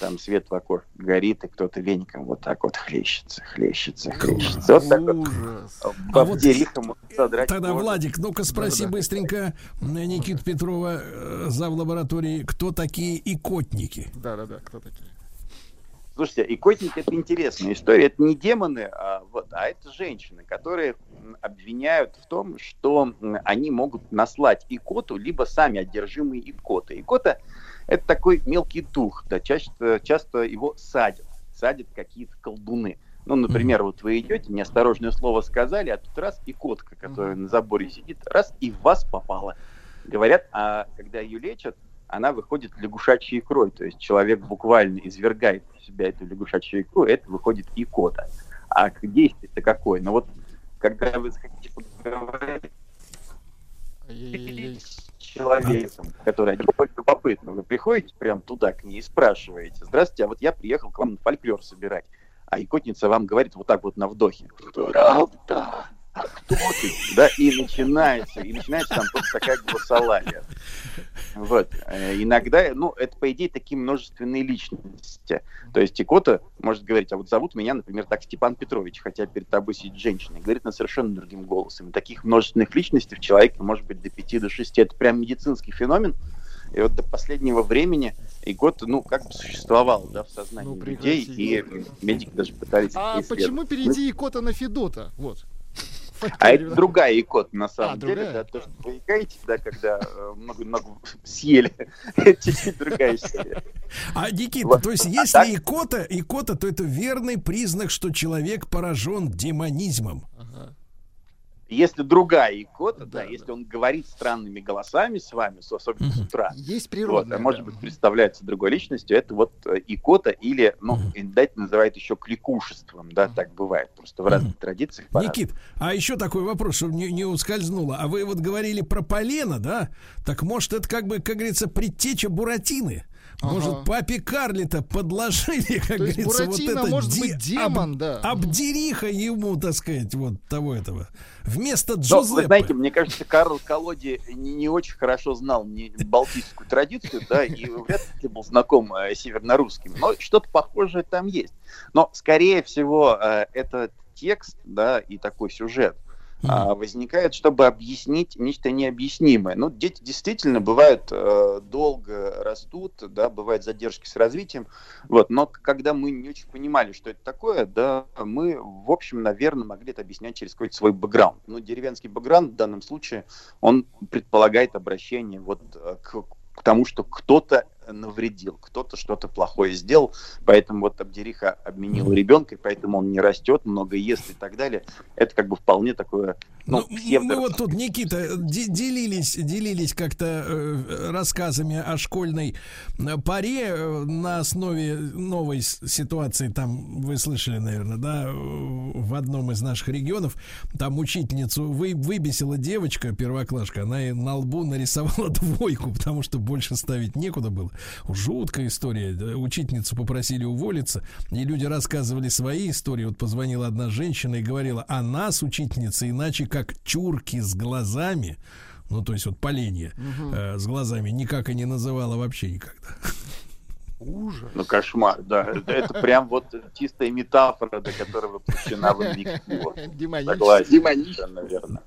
там 0.00 0.18
свет 0.18 0.46
в 0.50 0.54
окошке 0.54 0.88
горит, 0.96 1.44
и 1.44 1.48
кто-то 1.48 1.80
веником 1.80 2.24
вот 2.24 2.40
так 2.40 2.64
вот 2.64 2.76
хлещется, 2.76 3.42
хлещется, 3.44 4.10
хлещется. 4.10 4.74
Вот 4.74 4.88
так 4.88 5.00
вот. 5.00 5.28
А 5.82 5.88
вот 5.88 5.96
Бабдерихом 6.12 6.94
содрать 7.14 7.48
Тогда, 7.48 7.68
кожу. 7.68 7.84
Владик, 7.84 8.18
ну-ка 8.18 8.42
спроси 8.44 8.84
Да-да. 8.84 8.92
быстренько 8.92 9.36
э, 9.80 9.84
Никита 9.84 10.42
Петрова, 10.42 11.00
э, 11.02 11.44
зав. 11.48 11.72
лаборатории, 11.74 12.42
кто 12.44 12.72
такие 12.72 13.20
икотники? 13.32 14.08
Да-да-да, 14.14 14.56
кто 14.64 14.80
такие? 14.80 15.10
Слушайте, 16.16 16.46
икотники 16.54 16.98
это 16.98 17.14
интересная 17.14 17.72
история. 17.72 18.06
Это 18.06 18.22
не 18.22 18.34
демоны, 18.34 18.90
а, 18.92 19.22
вот, 19.30 19.46
а 19.52 19.68
это 19.68 19.90
женщины, 19.92 20.44
которые 20.44 20.96
обвиняют 21.40 22.16
в 22.16 22.26
том, 22.26 22.58
что 22.58 23.14
они 23.44 23.70
могут 23.70 24.10
наслать 24.12 24.66
икоту, 24.68 25.16
либо 25.16 25.44
сами 25.44 25.78
одержимые 25.80 26.50
икоты. 26.50 27.00
Икота 27.00 27.38
это 27.90 28.06
такой 28.06 28.40
мелкий 28.46 28.82
дух, 28.82 29.24
да, 29.28 29.40
часто, 29.40 30.00
часто 30.00 30.44
его 30.44 30.74
садят, 30.76 31.26
садят 31.52 31.88
какие-то 31.94 32.36
колдуны. 32.40 32.98
Ну, 33.26 33.34
например, 33.34 33.82
вот 33.82 34.02
вы 34.02 34.20
идете, 34.20 34.52
неосторожное 34.52 35.10
слово 35.10 35.40
сказали, 35.40 35.90
а 35.90 35.98
тут 35.98 36.16
раз 36.16 36.40
и 36.46 36.52
котка, 36.52 36.94
которая 36.94 37.34
на 37.34 37.48
заборе 37.48 37.90
сидит, 37.90 38.18
раз 38.26 38.54
и 38.60 38.70
в 38.70 38.80
вас 38.80 39.04
попала. 39.04 39.56
Говорят, 40.04 40.46
а 40.52 40.86
когда 40.96 41.18
ее 41.18 41.40
лечат, 41.40 41.76
она 42.06 42.32
выходит 42.32 42.72
лягушачьей 42.78 43.40
икрой, 43.40 43.72
то 43.72 43.84
есть 43.84 43.98
человек 43.98 44.38
буквально 44.38 45.00
извергает 45.00 45.64
в 45.76 45.84
себя 45.84 46.08
эту 46.08 46.24
лягушачью 46.24 46.82
икру, 46.82 47.04
это 47.04 47.28
выходит 47.28 47.66
икота. 47.74 48.28
А 48.68 48.88
действие-то 49.02 49.62
какое? 49.62 50.00
Ну 50.00 50.12
вот, 50.12 50.28
когда 50.78 51.18
вы 51.18 51.32
захотите 51.32 51.70
поговорить 51.74 52.70
человеком, 55.34 56.06
который 56.24 56.56
любопытно, 56.56 57.52
вы 57.52 57.62
приходите 57.62 58.14
прям 58.18 58.40
туда 58.40 58.72
к 58.72 58.84
ней 58.84 58.98
и 58.98 59.02
спрашиваете, 59.02 59.84
здравствуйте, 59.84 60.24
а 60.24 60.28
вот 60.28 60.40
я 60.40 60.52
приехал 60.52 60.90
к 60.90 60.98
вам 60.98 61.12
на 61.12 61.16
фольклор 61.18 61.62
собирать, 61.62 62.04
а 62.46 62.60
икотница 62.60 63.08
вам 63.08 63.26
говорит 63.26 63.54
вот 63.54 63.66
так 63.66 63.84
вот 63.84 63.96
на 63.96 64.08
вдохе, 64.08 64.48
правда, 64.92 65.86
а 66.12 66.22
кто 66.22 66.56
ты? 66.56 66.90
Да, 67.14 67.28
и 67.38 67.60
начинается, 67.62 68.40
и 68.40 68.52
начинается 68.52 68.94
там 68.94 69.04
просто 69.12 69.38
такая 69.38 69.58
голосолалия. 69.58 70.42
Вот. 71.36 71.72
Э, 71.86 72.20
Иногда, 72.20 72.72
ну, 72.74 72.90
это, 72.96 73.16
по 73.16 73.30
идее, 73.30 73.48
такие 73.48 73.78
множественные 73.78 74.42
личности. 74.42 75.42
То 75.72 75.80
есть 75.80 76.00
Икота 76.00 76.40
может 76.58 76.82
говорить, 76.84 77.12
а 77.12 77.16
вот 77.16 77.28
зовут 77.28 77.54
меня, 77.54 77.74
например, 77.74 78.04
так 78.06 78.24
Степан 78.24 78.56
Петрович, 78.56 79.00
хотя 79.00 79.26
перед 79.26 79.48
тобой 79.48 79.74
сидит 79.74 79.96
женщина, 79.96 80.38
и 80.38 80.40
говорит 80.40 80.64
на 80.64 80.72
совершенно 80.72 81.14
другим 81.14 81.42
голосом. 81.44 81.90
И 81.90 81.92
таких 81.92 82.24
множественных 82.24 82.74
личностей 82.74 83.14
в 83.14 83.20
человеке 83.20 83.62
может 83.62 83.86
быть 83.86 84.02
до 84.02 84.10
5 84.10 84.40
до 84.40 84.48
6. 84.48 84.78
Это 84.80 84.96
прям 84.96 85.20
медицинский 85.20 85.70
феномен. 85.70 86.14
И 86.74 86.80
вот 86.80 86.94
до 86.94 87.02
последнего 87.02 87.62
времени 87.62 88.14
Икота, 88.44 88.86
ну, 88.86 89.02
как 89.02 89.24
бы 89.26 89.32
существовал, 89.32 90.08
да, 90.12 90.22
в 90.24 90.28
сознании 90.30 90.78
людей, 90.80 91.22
и 91.22 91.64
медики 92.00 92.30
даже 92.32 92.52
пытались 92.52 92.92
А 92.94 93.16
почему 93.22 93.64
исследовать. 93.64 93.68
перейти 93.68 94.10
икота 94.10 94.40
на 94.40 94.52
Федота? 94.52 95.10
Вот. 95.16 95.46
А 96.38 96.50
это 96.50 96.74
другая 96.74 97.18
икота, 97.18 97.50
на 97.52 97.68
самом 97.68 97.94
А, 97.94 97.96
деле, 97.96 98.14
другая? 98.14 98.32
да, 98.32 98.44
то, 98.44 98.60
что 98.60 98.70
вы 98.84 98.98
икаете, 98.98 99.36
да, 99.46 99.58
когда 99.58 99.98
э, 99.98 100.32
много-много 100.36 100.86
съели, 101.24 101.72
это 102.16 102.34
чуть-чуть 102.42 102.78
другая 102.78 103.14
история. 103.16 103.62
А, 104.14 104.30
Никита, 104.30 104.66
Вот. 104.68 104.82
то 104.82 104.90
есть 104.90 105.06
А 105.06 105.08
если 105.08 105.32
так- 105.32 105.48
икота, 105.48 106.06
икота, 106.08 106.56
то 106.56 106.68
это 106.68 106.82
верный 106.84 107.38
признак, 107.38 107.90
что 107.90 108.10
человек 108.10 108.68
поражен 108.68 109.28
демонизмом. 109.30 110.26
Если 111.70 112.02
другая 112.02 112.60
икота, 112.60 113.06
да, 113.06 113.22
если 113.22 113.52
он 113.52 113.64
говорит 113.64 114.06
странными 114.06 114.60
голосами 114.60 115.18
с 115.18 115.32
вами, 115.32 115.60
особенно 115.60 116.10
с 116.10 116.20
утра, 116.20 116.52
Есть 116.56 116.86
вот, 116.86 116.90
природная. 116.90 117.38
а 117.38 117.40
может 117.40 117.60
да. 117.60 117.66
быть 117.66 117.78
представляется 117.78 118.44
другой 118.44 118.70
личностью, 118.70 119.16
это 119.16 119.34
вот 119.34 119.52
э, 119.66 119.76
икота 119.86 120.30
или, 120.30 120.74
ну, 120.80 120.98
индать 121.14 121.56
называют 121.56 121.94
еще 121.94 122.16
кликушеством, 122.16 123.12
да, 123.12 123.28
так 123.28 123.54
бывает, 123.54 123.90
просто 123.96 124.22
в 124.22 124.26
разных 124.26 124.56
традициях. 124.58 125.08
Никит, 125.12 125.52
а 125.76 125.94
еще 125.94 126.16
такой 126.16 126.42
вопрос, 126.42 126.76
чтобы 126.76 126.94
не, 126.94 127.12
не 127.12 127.24
ускользнуло. 127.24 127.96
А 127.96 128.08
вы 128.08 128.24
вот 128.24 128.38
говорили 128.38 128.80
про 128.80 129.02
полено, 129.02 129.60
да? 129.60 129.90
Так 130.26 130.42
может 130.42 130.72
это 130.72 130.88
как 130.88 131.06
бы, 131.06 131.20
как 131.20 131.36
говорится, 131.36 131.68
предтеча 131.68 132.28
Буратины? 132.28 133.04
Может, 133.42 133.72
Ага. 133.72 133.84
папе 133.86 134.20
Карлита 134.20 134.82
подложили, 134.82 135.78
как 135.78 135.96
То 135.96 136.04
есть 136.04 136.18
говорится, 136.18 136.24
вот 136.26 136.46
Буратино 136.46 136.78
это 136.80 136.86
может 136.90 137.10
ди- 137.10 137.20
быть 137.20 137.38
демон, 137.38 137.92
об- 137.92 137.96
да. 137.98 138.18
обдериха 138.20 139.06
ему, 139.06 139.56
так 139.58 139.72
сказать, 139.72 140.14
вот 140.14 140.34
того 140.48 140.74
этого. 140.74 141.08
Вместо 141.44 141.96
Но, 141.96 142.02
Джузеппе. 142.02 142.34
вы 142.34 142.44
знаете, 142.44 142.74
мне 142.74 142.90
кажется, 142.90 143.24
Карл 143.24 143.58
Колоди 143.64 144.20
не, 144.34 144.52
не 144.54 144.68
очень 144.68 144.94
хорошо 144.94 145.32
знал 145.34 145.64
не 145.64 145.90
балтийскую 146.04 146.68
традицию, 146.68 147.22
да, 147.30 147.42
и 147.44 147.64
вряд 147.64 148.02
ли 148.22 148.28
был 148.28 148.44
знаком 148.44 148.94
э, 148.94 149.14
северно-русским. 149.14 149.94
Но 149.98 150.14
что-то 150.18 150.48
похожее 150.50 151.02
там 151.02 151.26
есть. 151.26 151.54
Но, 151.94 152.10
скорее 152.12 152.62
всего, 152.62 153.16
э, 153.18 153.46
этот 153.54 153.92
текст, 154.14 154.56
да, 154.64 154.98
и 154.98 155.16
такой 155.16 155.50
сюжет 155.50 155.96
а, 156.46 156.74
возникает, 156.74 157.34
чтобы 157.34 157.66
объяснить 157.66 158.36
нечто 158.36 158.70
необъяснимое. 158.70 159.56
Ну, 159.56 159.70
дети 159.70 160.02
действительно 160.02 160.60
бывают 160.60 161.08
э, 161.10 161.60
долго 161.62 162.42
растут, 162.42 162.94
да, 163.08 163.28
бывают 163.28 163.64
задержки 163.64 164.08
с 164.08 164.16
развитием, 164.16 164.66
вот, 165.08 165.28
но 165.28 165.46
когда 165.46 165.92
мы 165.92 166.10
не 166.10 166.30
очень 166.30 166.48
понимали, 166.48 166.92
что 166.92 167.10
это 167.10 167.20
такое, 167.22 167.66
да, 167.66 168.06
мы, 168.18 168.58
в 168.60 168.90
общем, 168.90 169.22
наверное, 169.22 169.66
могли 169.66 169.90
это 169.92 170.02
объяснять 170.02 170.36
через 170.36 170.52
какой-то 170.52 170.76
свой 170.76 170.92
бэкграунд. 170.92 171.46
Но 171.46 171.58
деревенский 171.58 172.08
бэкграунд 172.08 172.52
в 172.52 172.56
данном 172.56 172.82
случае, 172.82 173.24
он 173.60 173.86
предполагает 174.10 174.74
обращение 174.74 175.40
вот 175.40 175.60
э, 175.74 175.96
к, 176.02 176.22
к 176.54 176.62
тому, 176.62 176.84
что 176.86 177.04
кто-то 177.04 177.66
навредил, 177.92 178.58
кто-то 178.60 178.96
что-то 178.96 179.28
плохое 179.28 179.74
сделал, 179.74 180.14
поэтому 180.44 180.80
вот 180.80 181.00
Абдериха 181.00 181.50
обменил 181.64 182.12
ребенка, 182.12 182.54
и 182.54 182.58
поэтому 182.58 182.98
он 182.98 183.10
не 183.12 183.20
растет, 183.20 183.64
много 183.64 183.96
ест 183.96 184.30
и 184.30 184.34
так 184.34 184.56
далее. 184.56 184.84
Это 185.16 185.34
как 185.34 185.48
бы 185.48 185.56
вполне 185.56 185.94
такое, 185.94 186.36
ну, 186.66 186.84
Ну, 186.88 186.96
псевдо- 186.96 187.24
мы 187.24 187.36
вот 187.36 187.56
тут, 187.56 187.72
Никита, 187.72 188.36
де- 188.36 188.68
делились, 188.68 189.36
делились 189.36 189.92
как-то 189.94 190.44
э, 190.46 191.10
рассказами 191.10 191.76
о 191.76 191.96
школьной 191.96 192.54
э, 192.98 193.16
паре 193.24 193.66
э, 193.68 194.04
на 194.04 194.38
основе 194.40 194.96
новой 194.96 195.60
ситуации. 195.62 196.48
Там 196.48 197.00
вы 197.00 197.16
слышали, 197.16 197.58
наверное, 197.58 197.96
да, 197.96 198.24
э, 198.28 198.32
в 198.32 199.14
одном 199.14 199.50
из 199.52 199.62
наших 199.62 199.88
регионов. 199.88 200.36
Там 200.78 200.98
учительницу 200.98 201.70
вы, 201.70 201.94
выбесила 201.94 202.56
девочка, 202.58 203.12
первоклашка, 203.14 203.82
она 203.82 203.98
на 204.14 204.36
лбу 204.36 204.64
нарисовала 204.64 205.28
двойку, 205.30 205.90
потому 205.92 206.22
что 206.22 206.38
больше 206.38 206.76
ставить 206.76 207.16
некуда 207.16 207.50
было. 207.50 207.70
Жуткая 208.08 208.66
история. 208.66 209.12
Учительницу 209.34 209.96
попросили 209.96 210.44
уволиться, 210.44 211.02
и 211.30 211.44
люди 211.44 211.64
рассказывали 211.64 212.28
свои 212.28 212.70
истории. 212.70 213.04
Вот 213.04 213.18
позвонила 213.18 213.66
одна 213.66 213.90
женщина 213.90 214.36
и 214.36 214.42
говорила, 214.42 214.84
а 214.88 215.02
нас, 215.02 215.42
учительница, 215.42 216.08
иначе 216.08 216.46
как 216.46 216.74
чурки 216.84 217.40
с 217.40 217.54
глазами, 217.54 218.38
ну, 218.90 219.02
то 219.02 219.12
есть 219.12 219.26
вот 219.26 219.38
поленье 219.38 219.92
э, 220.32 220.58
с 220.58 220.66
глазами, 220.66 221.10
никак 221.10 221.48
и 221.48 221.54
не 221.54 221.64
называла 221.64 222.16
вообще 222.16 222.50
никогда. 222.50 222.88
Ужас. 224.00 224.50
Ну, 224.54 224.64
кошмар, 224.64 225.20
да. 225.20 225.44
Это, 225.44 225.72
это 225.72 225.94
прям 226.00 226.26
вот 226.28 226.46
чистая 226.72 227.10
метафора, 227.10 227.82
до 227.82 227.92
которой 227.92 228.32
воплощена 228.32 228.94
в 228.94 229.02
инвективу. 229.02 229.74
Демонически. 229.94 230.38
Согласен, 230.38 231.34
наверное. 231.34 231.82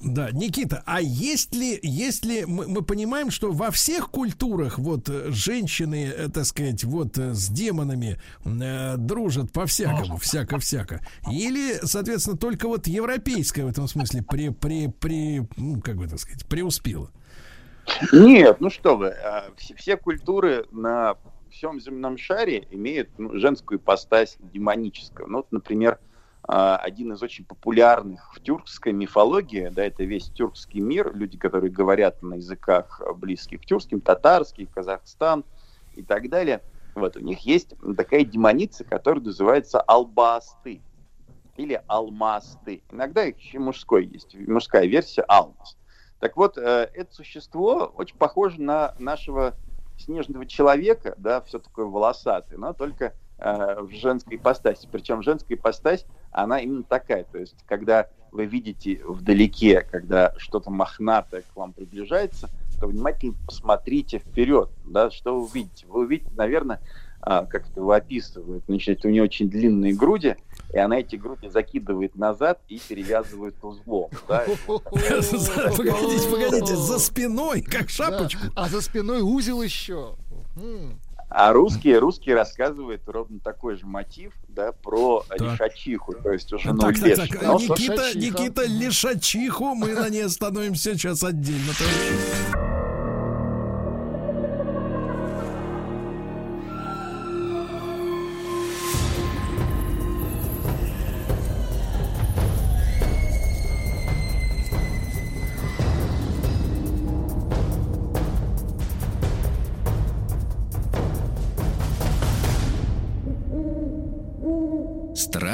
Да, 0.00 0.30
Никита, 0.30 0.84
а 0.86 1.00
есть 1.00 1.56
ли, 1.56 1.76
есть 1.82 2.24
ли 2.24 2.44
мы, 2.46 2.68
мы 2.68 2.82
понимаем, 2.82 3.32
что 3.32 3.50
во 3.50 3.72
всех 3.72 4.10
культурах 4.10 4.78
вот 4.78 5.08
э, 5.08 5.32
женщины, 5.32 6.12
э, 6.16 6.28
так 6.28 6.44
сказать, 6.44 6.84
вот 6.84 7.18
э, 7.18 7.34
с 7.34 7.48
демонами 7.48 8.20
э, 8.44 8.96
дружат 8.96 9.50
по-всякому, 9.50 10.16
всяко-всяко. 10.18 11.00
Или, 11.28 11.80
соответственно, 11.82 12.36
только 12.36 12.68
вот 12.68 12.86
европейская 12.86 13.64
в 13.64 13.68
этом 13.68 13.88
смысле 13.88 14.22
при, 14.22 14.50
при, 14.50 14.86
при, 14.86 15.42
ну, 15.56 15.80
как 15.80 15.96
бы 15.96 16.06
так 16.06 16.20
сказать, 16.20 16.46
преуспела. 16.46 17.10
Нет, 18.12 18.60
ну 18.60 18.70
что 18.70 18.96
вы, 18.96 19.16
все, 19.56 19.74
все 19.74 19.96
культуры 19.96 20.66
на 20.70 21.16
всем 21.58 21.80
земном 21.80 22.16
шаре 22.16 22.68
имеют 22.70 23.10
ну, 23.18 23.36
женскую 23.36 23.78
ипостась 23.80 24.36
демоническую. 24.40 25.28
Ну, 25.28 25.38
вот, 25.38 25.50
например, 25.50 25.98
а, 26.44 26.76
один 26.76 27.12
из 27.12 27.22
очень 27.22 27.44
популярных 27.44 28.32
в 28.32 28.40
тюркской 28.40 28.92
мифологии, 28.92 29.68
да, 29.68 29.84
это 29.84 30.04
весь 30.04 30.30
тюркский 30.30 30.78
мир, 30.78 31.12
люди, 31.16 31.36
которые 31.36 31.72
говорят 31.72 32.22
на 32.22 32.34
языках 32.34 33.02
а, 33.04 33.12
близких 33.12 33.60
к 33.62 33.66
тюркским, 33.66 34.00
татарский, 34.00 34.66
Казахстан 34.72 35.44
и 35.96 36.02
так 36.04 36.30
далее. 36.30 36.62
Вот, 36.94 37.16
у 37.16 37.20
них 37.20 37.40
есть 37.40 37.74
такая 37.96 38.24
демоница, 38.24 38.84
которая 38.84 39.24
называется 39.24 39.80
Албасты 39.80 40.80
или 41.56 41.82
Алмасты. 41.88 42.82
Иногда 42.92 43.24
их 43.24 43.36
еще 43.36 43.58
мужской 43.58 44.06
есть, 44.06 44.36
мужская 44.36 44.86
версия 44.86 45.22
Алмас. 45.22 45.76
Так 46.20 46.36
вот, 46.36 46.56
э, 46.56 46.88
это 46.94 47.12
существо 47.12 47.92
очень 47.96 48.16
похоже 48.16 48.60
на 48.60 48.94
нашего 49.00 49.56
снежного 49.98 50.46
человека, 50.46 51.14
да, 51.18 51.40
все 51.42 51.58
такое 51.58 51.86
волосатое, 51.86 52.58
но 52.58 52.72
только 52.72 53.14
э, 53.38 53.80
в 53.80 53.90
женской 53.90 54.36
ипостаси. 54.36 54.88
Причем 54.90 55.22
женская 55.22 55.54
ипостась, 55.54 56.06
она 56.30 56.60
именно 56.60 56.84
такая. 56.84 57.24
То 57.24 57.38
есть, 57.38 57.56
когда 57.66 58.08
вы 58.32 58.46
видите 58.46 59.00
вдалеке, 59.04 59.82
когда 59.82 60.34
что-то 60.36 60.70
мохнатое 60.70 61.42
к 61.42 61.56
вам 61.56 61.72
приближается, 61.72 62.48
то 62.80 62.86
внимательно 62.86 63.34
посмотрите 63.46 64.18
вперед, 64.18 64.70
да, 64.84 65.10
что 65.10 65.34
вы 65.34 65.46
увидите. 65.46 65.86
Вы 65.86 66.00
увидите, 66.00 66.30
наверное, 66.36 66.80
а, 67.20 67.46
как 67.46 67.68
это 67.68 67.80
его 67.80 67.92
описывают, 67.92 68.64
значит, 68.68 69.04
у 69.04 69.08
нее 69.08 69.22
очень 69.22 69.50
длинные 69.50 69.92
груди, 69.92 70.36
и 70.72 70.78
она 70.78 71.00
эти 71.00 71.16
груди 71.16 71.48
закидывает 71.48 72.16
назад 72.16 72.60
и 72.68 72.78
перевязывает 72.78 73.56
узлом. 73.62 74.10
Погодите, 74.26 76.30
погодите, 76.30 76.76
за 76.76 76.98
спиной, 76.98 77.62
как 77.62 77.88
шапочку. 77.88 78.42
А 78.54 78.68
за 78.68 78.80
спиной 78.80 79.22
узел 79.22 79.62
еще. 79.62 80.14
А 81.30 81.52
русские, 81.52 81.98
русские 81.98 82.34
рассказывают 82.34 83.02
ровно 83.06 83.38
такой 83.38 83.76
же 83.76 83.84
мотив, 83.84 84.32
да, 84.48 84.72
про 84.72 85.24
лишачиху, 85.38 86.14
то 86.14 86.32
есть 86.32 86.50
уже 86.54 86.72
ну, 86.72 86.80
Так, 86.80 86.98
так, 86.98 87.28
так. 87.28 87.42
Но 87.42 87.58
Никита. 87.58 88.18
Никита, 88.18 88.64
лишачиху, 88.64 89.74
мы 89.74 89.92
на 89.92 90.08
ней 90.08 90.24
остановимся 90.24 90.94
сейчас 90.94 91.22
отдельно. 91.22 91.72
товарищи. 91.78 92.87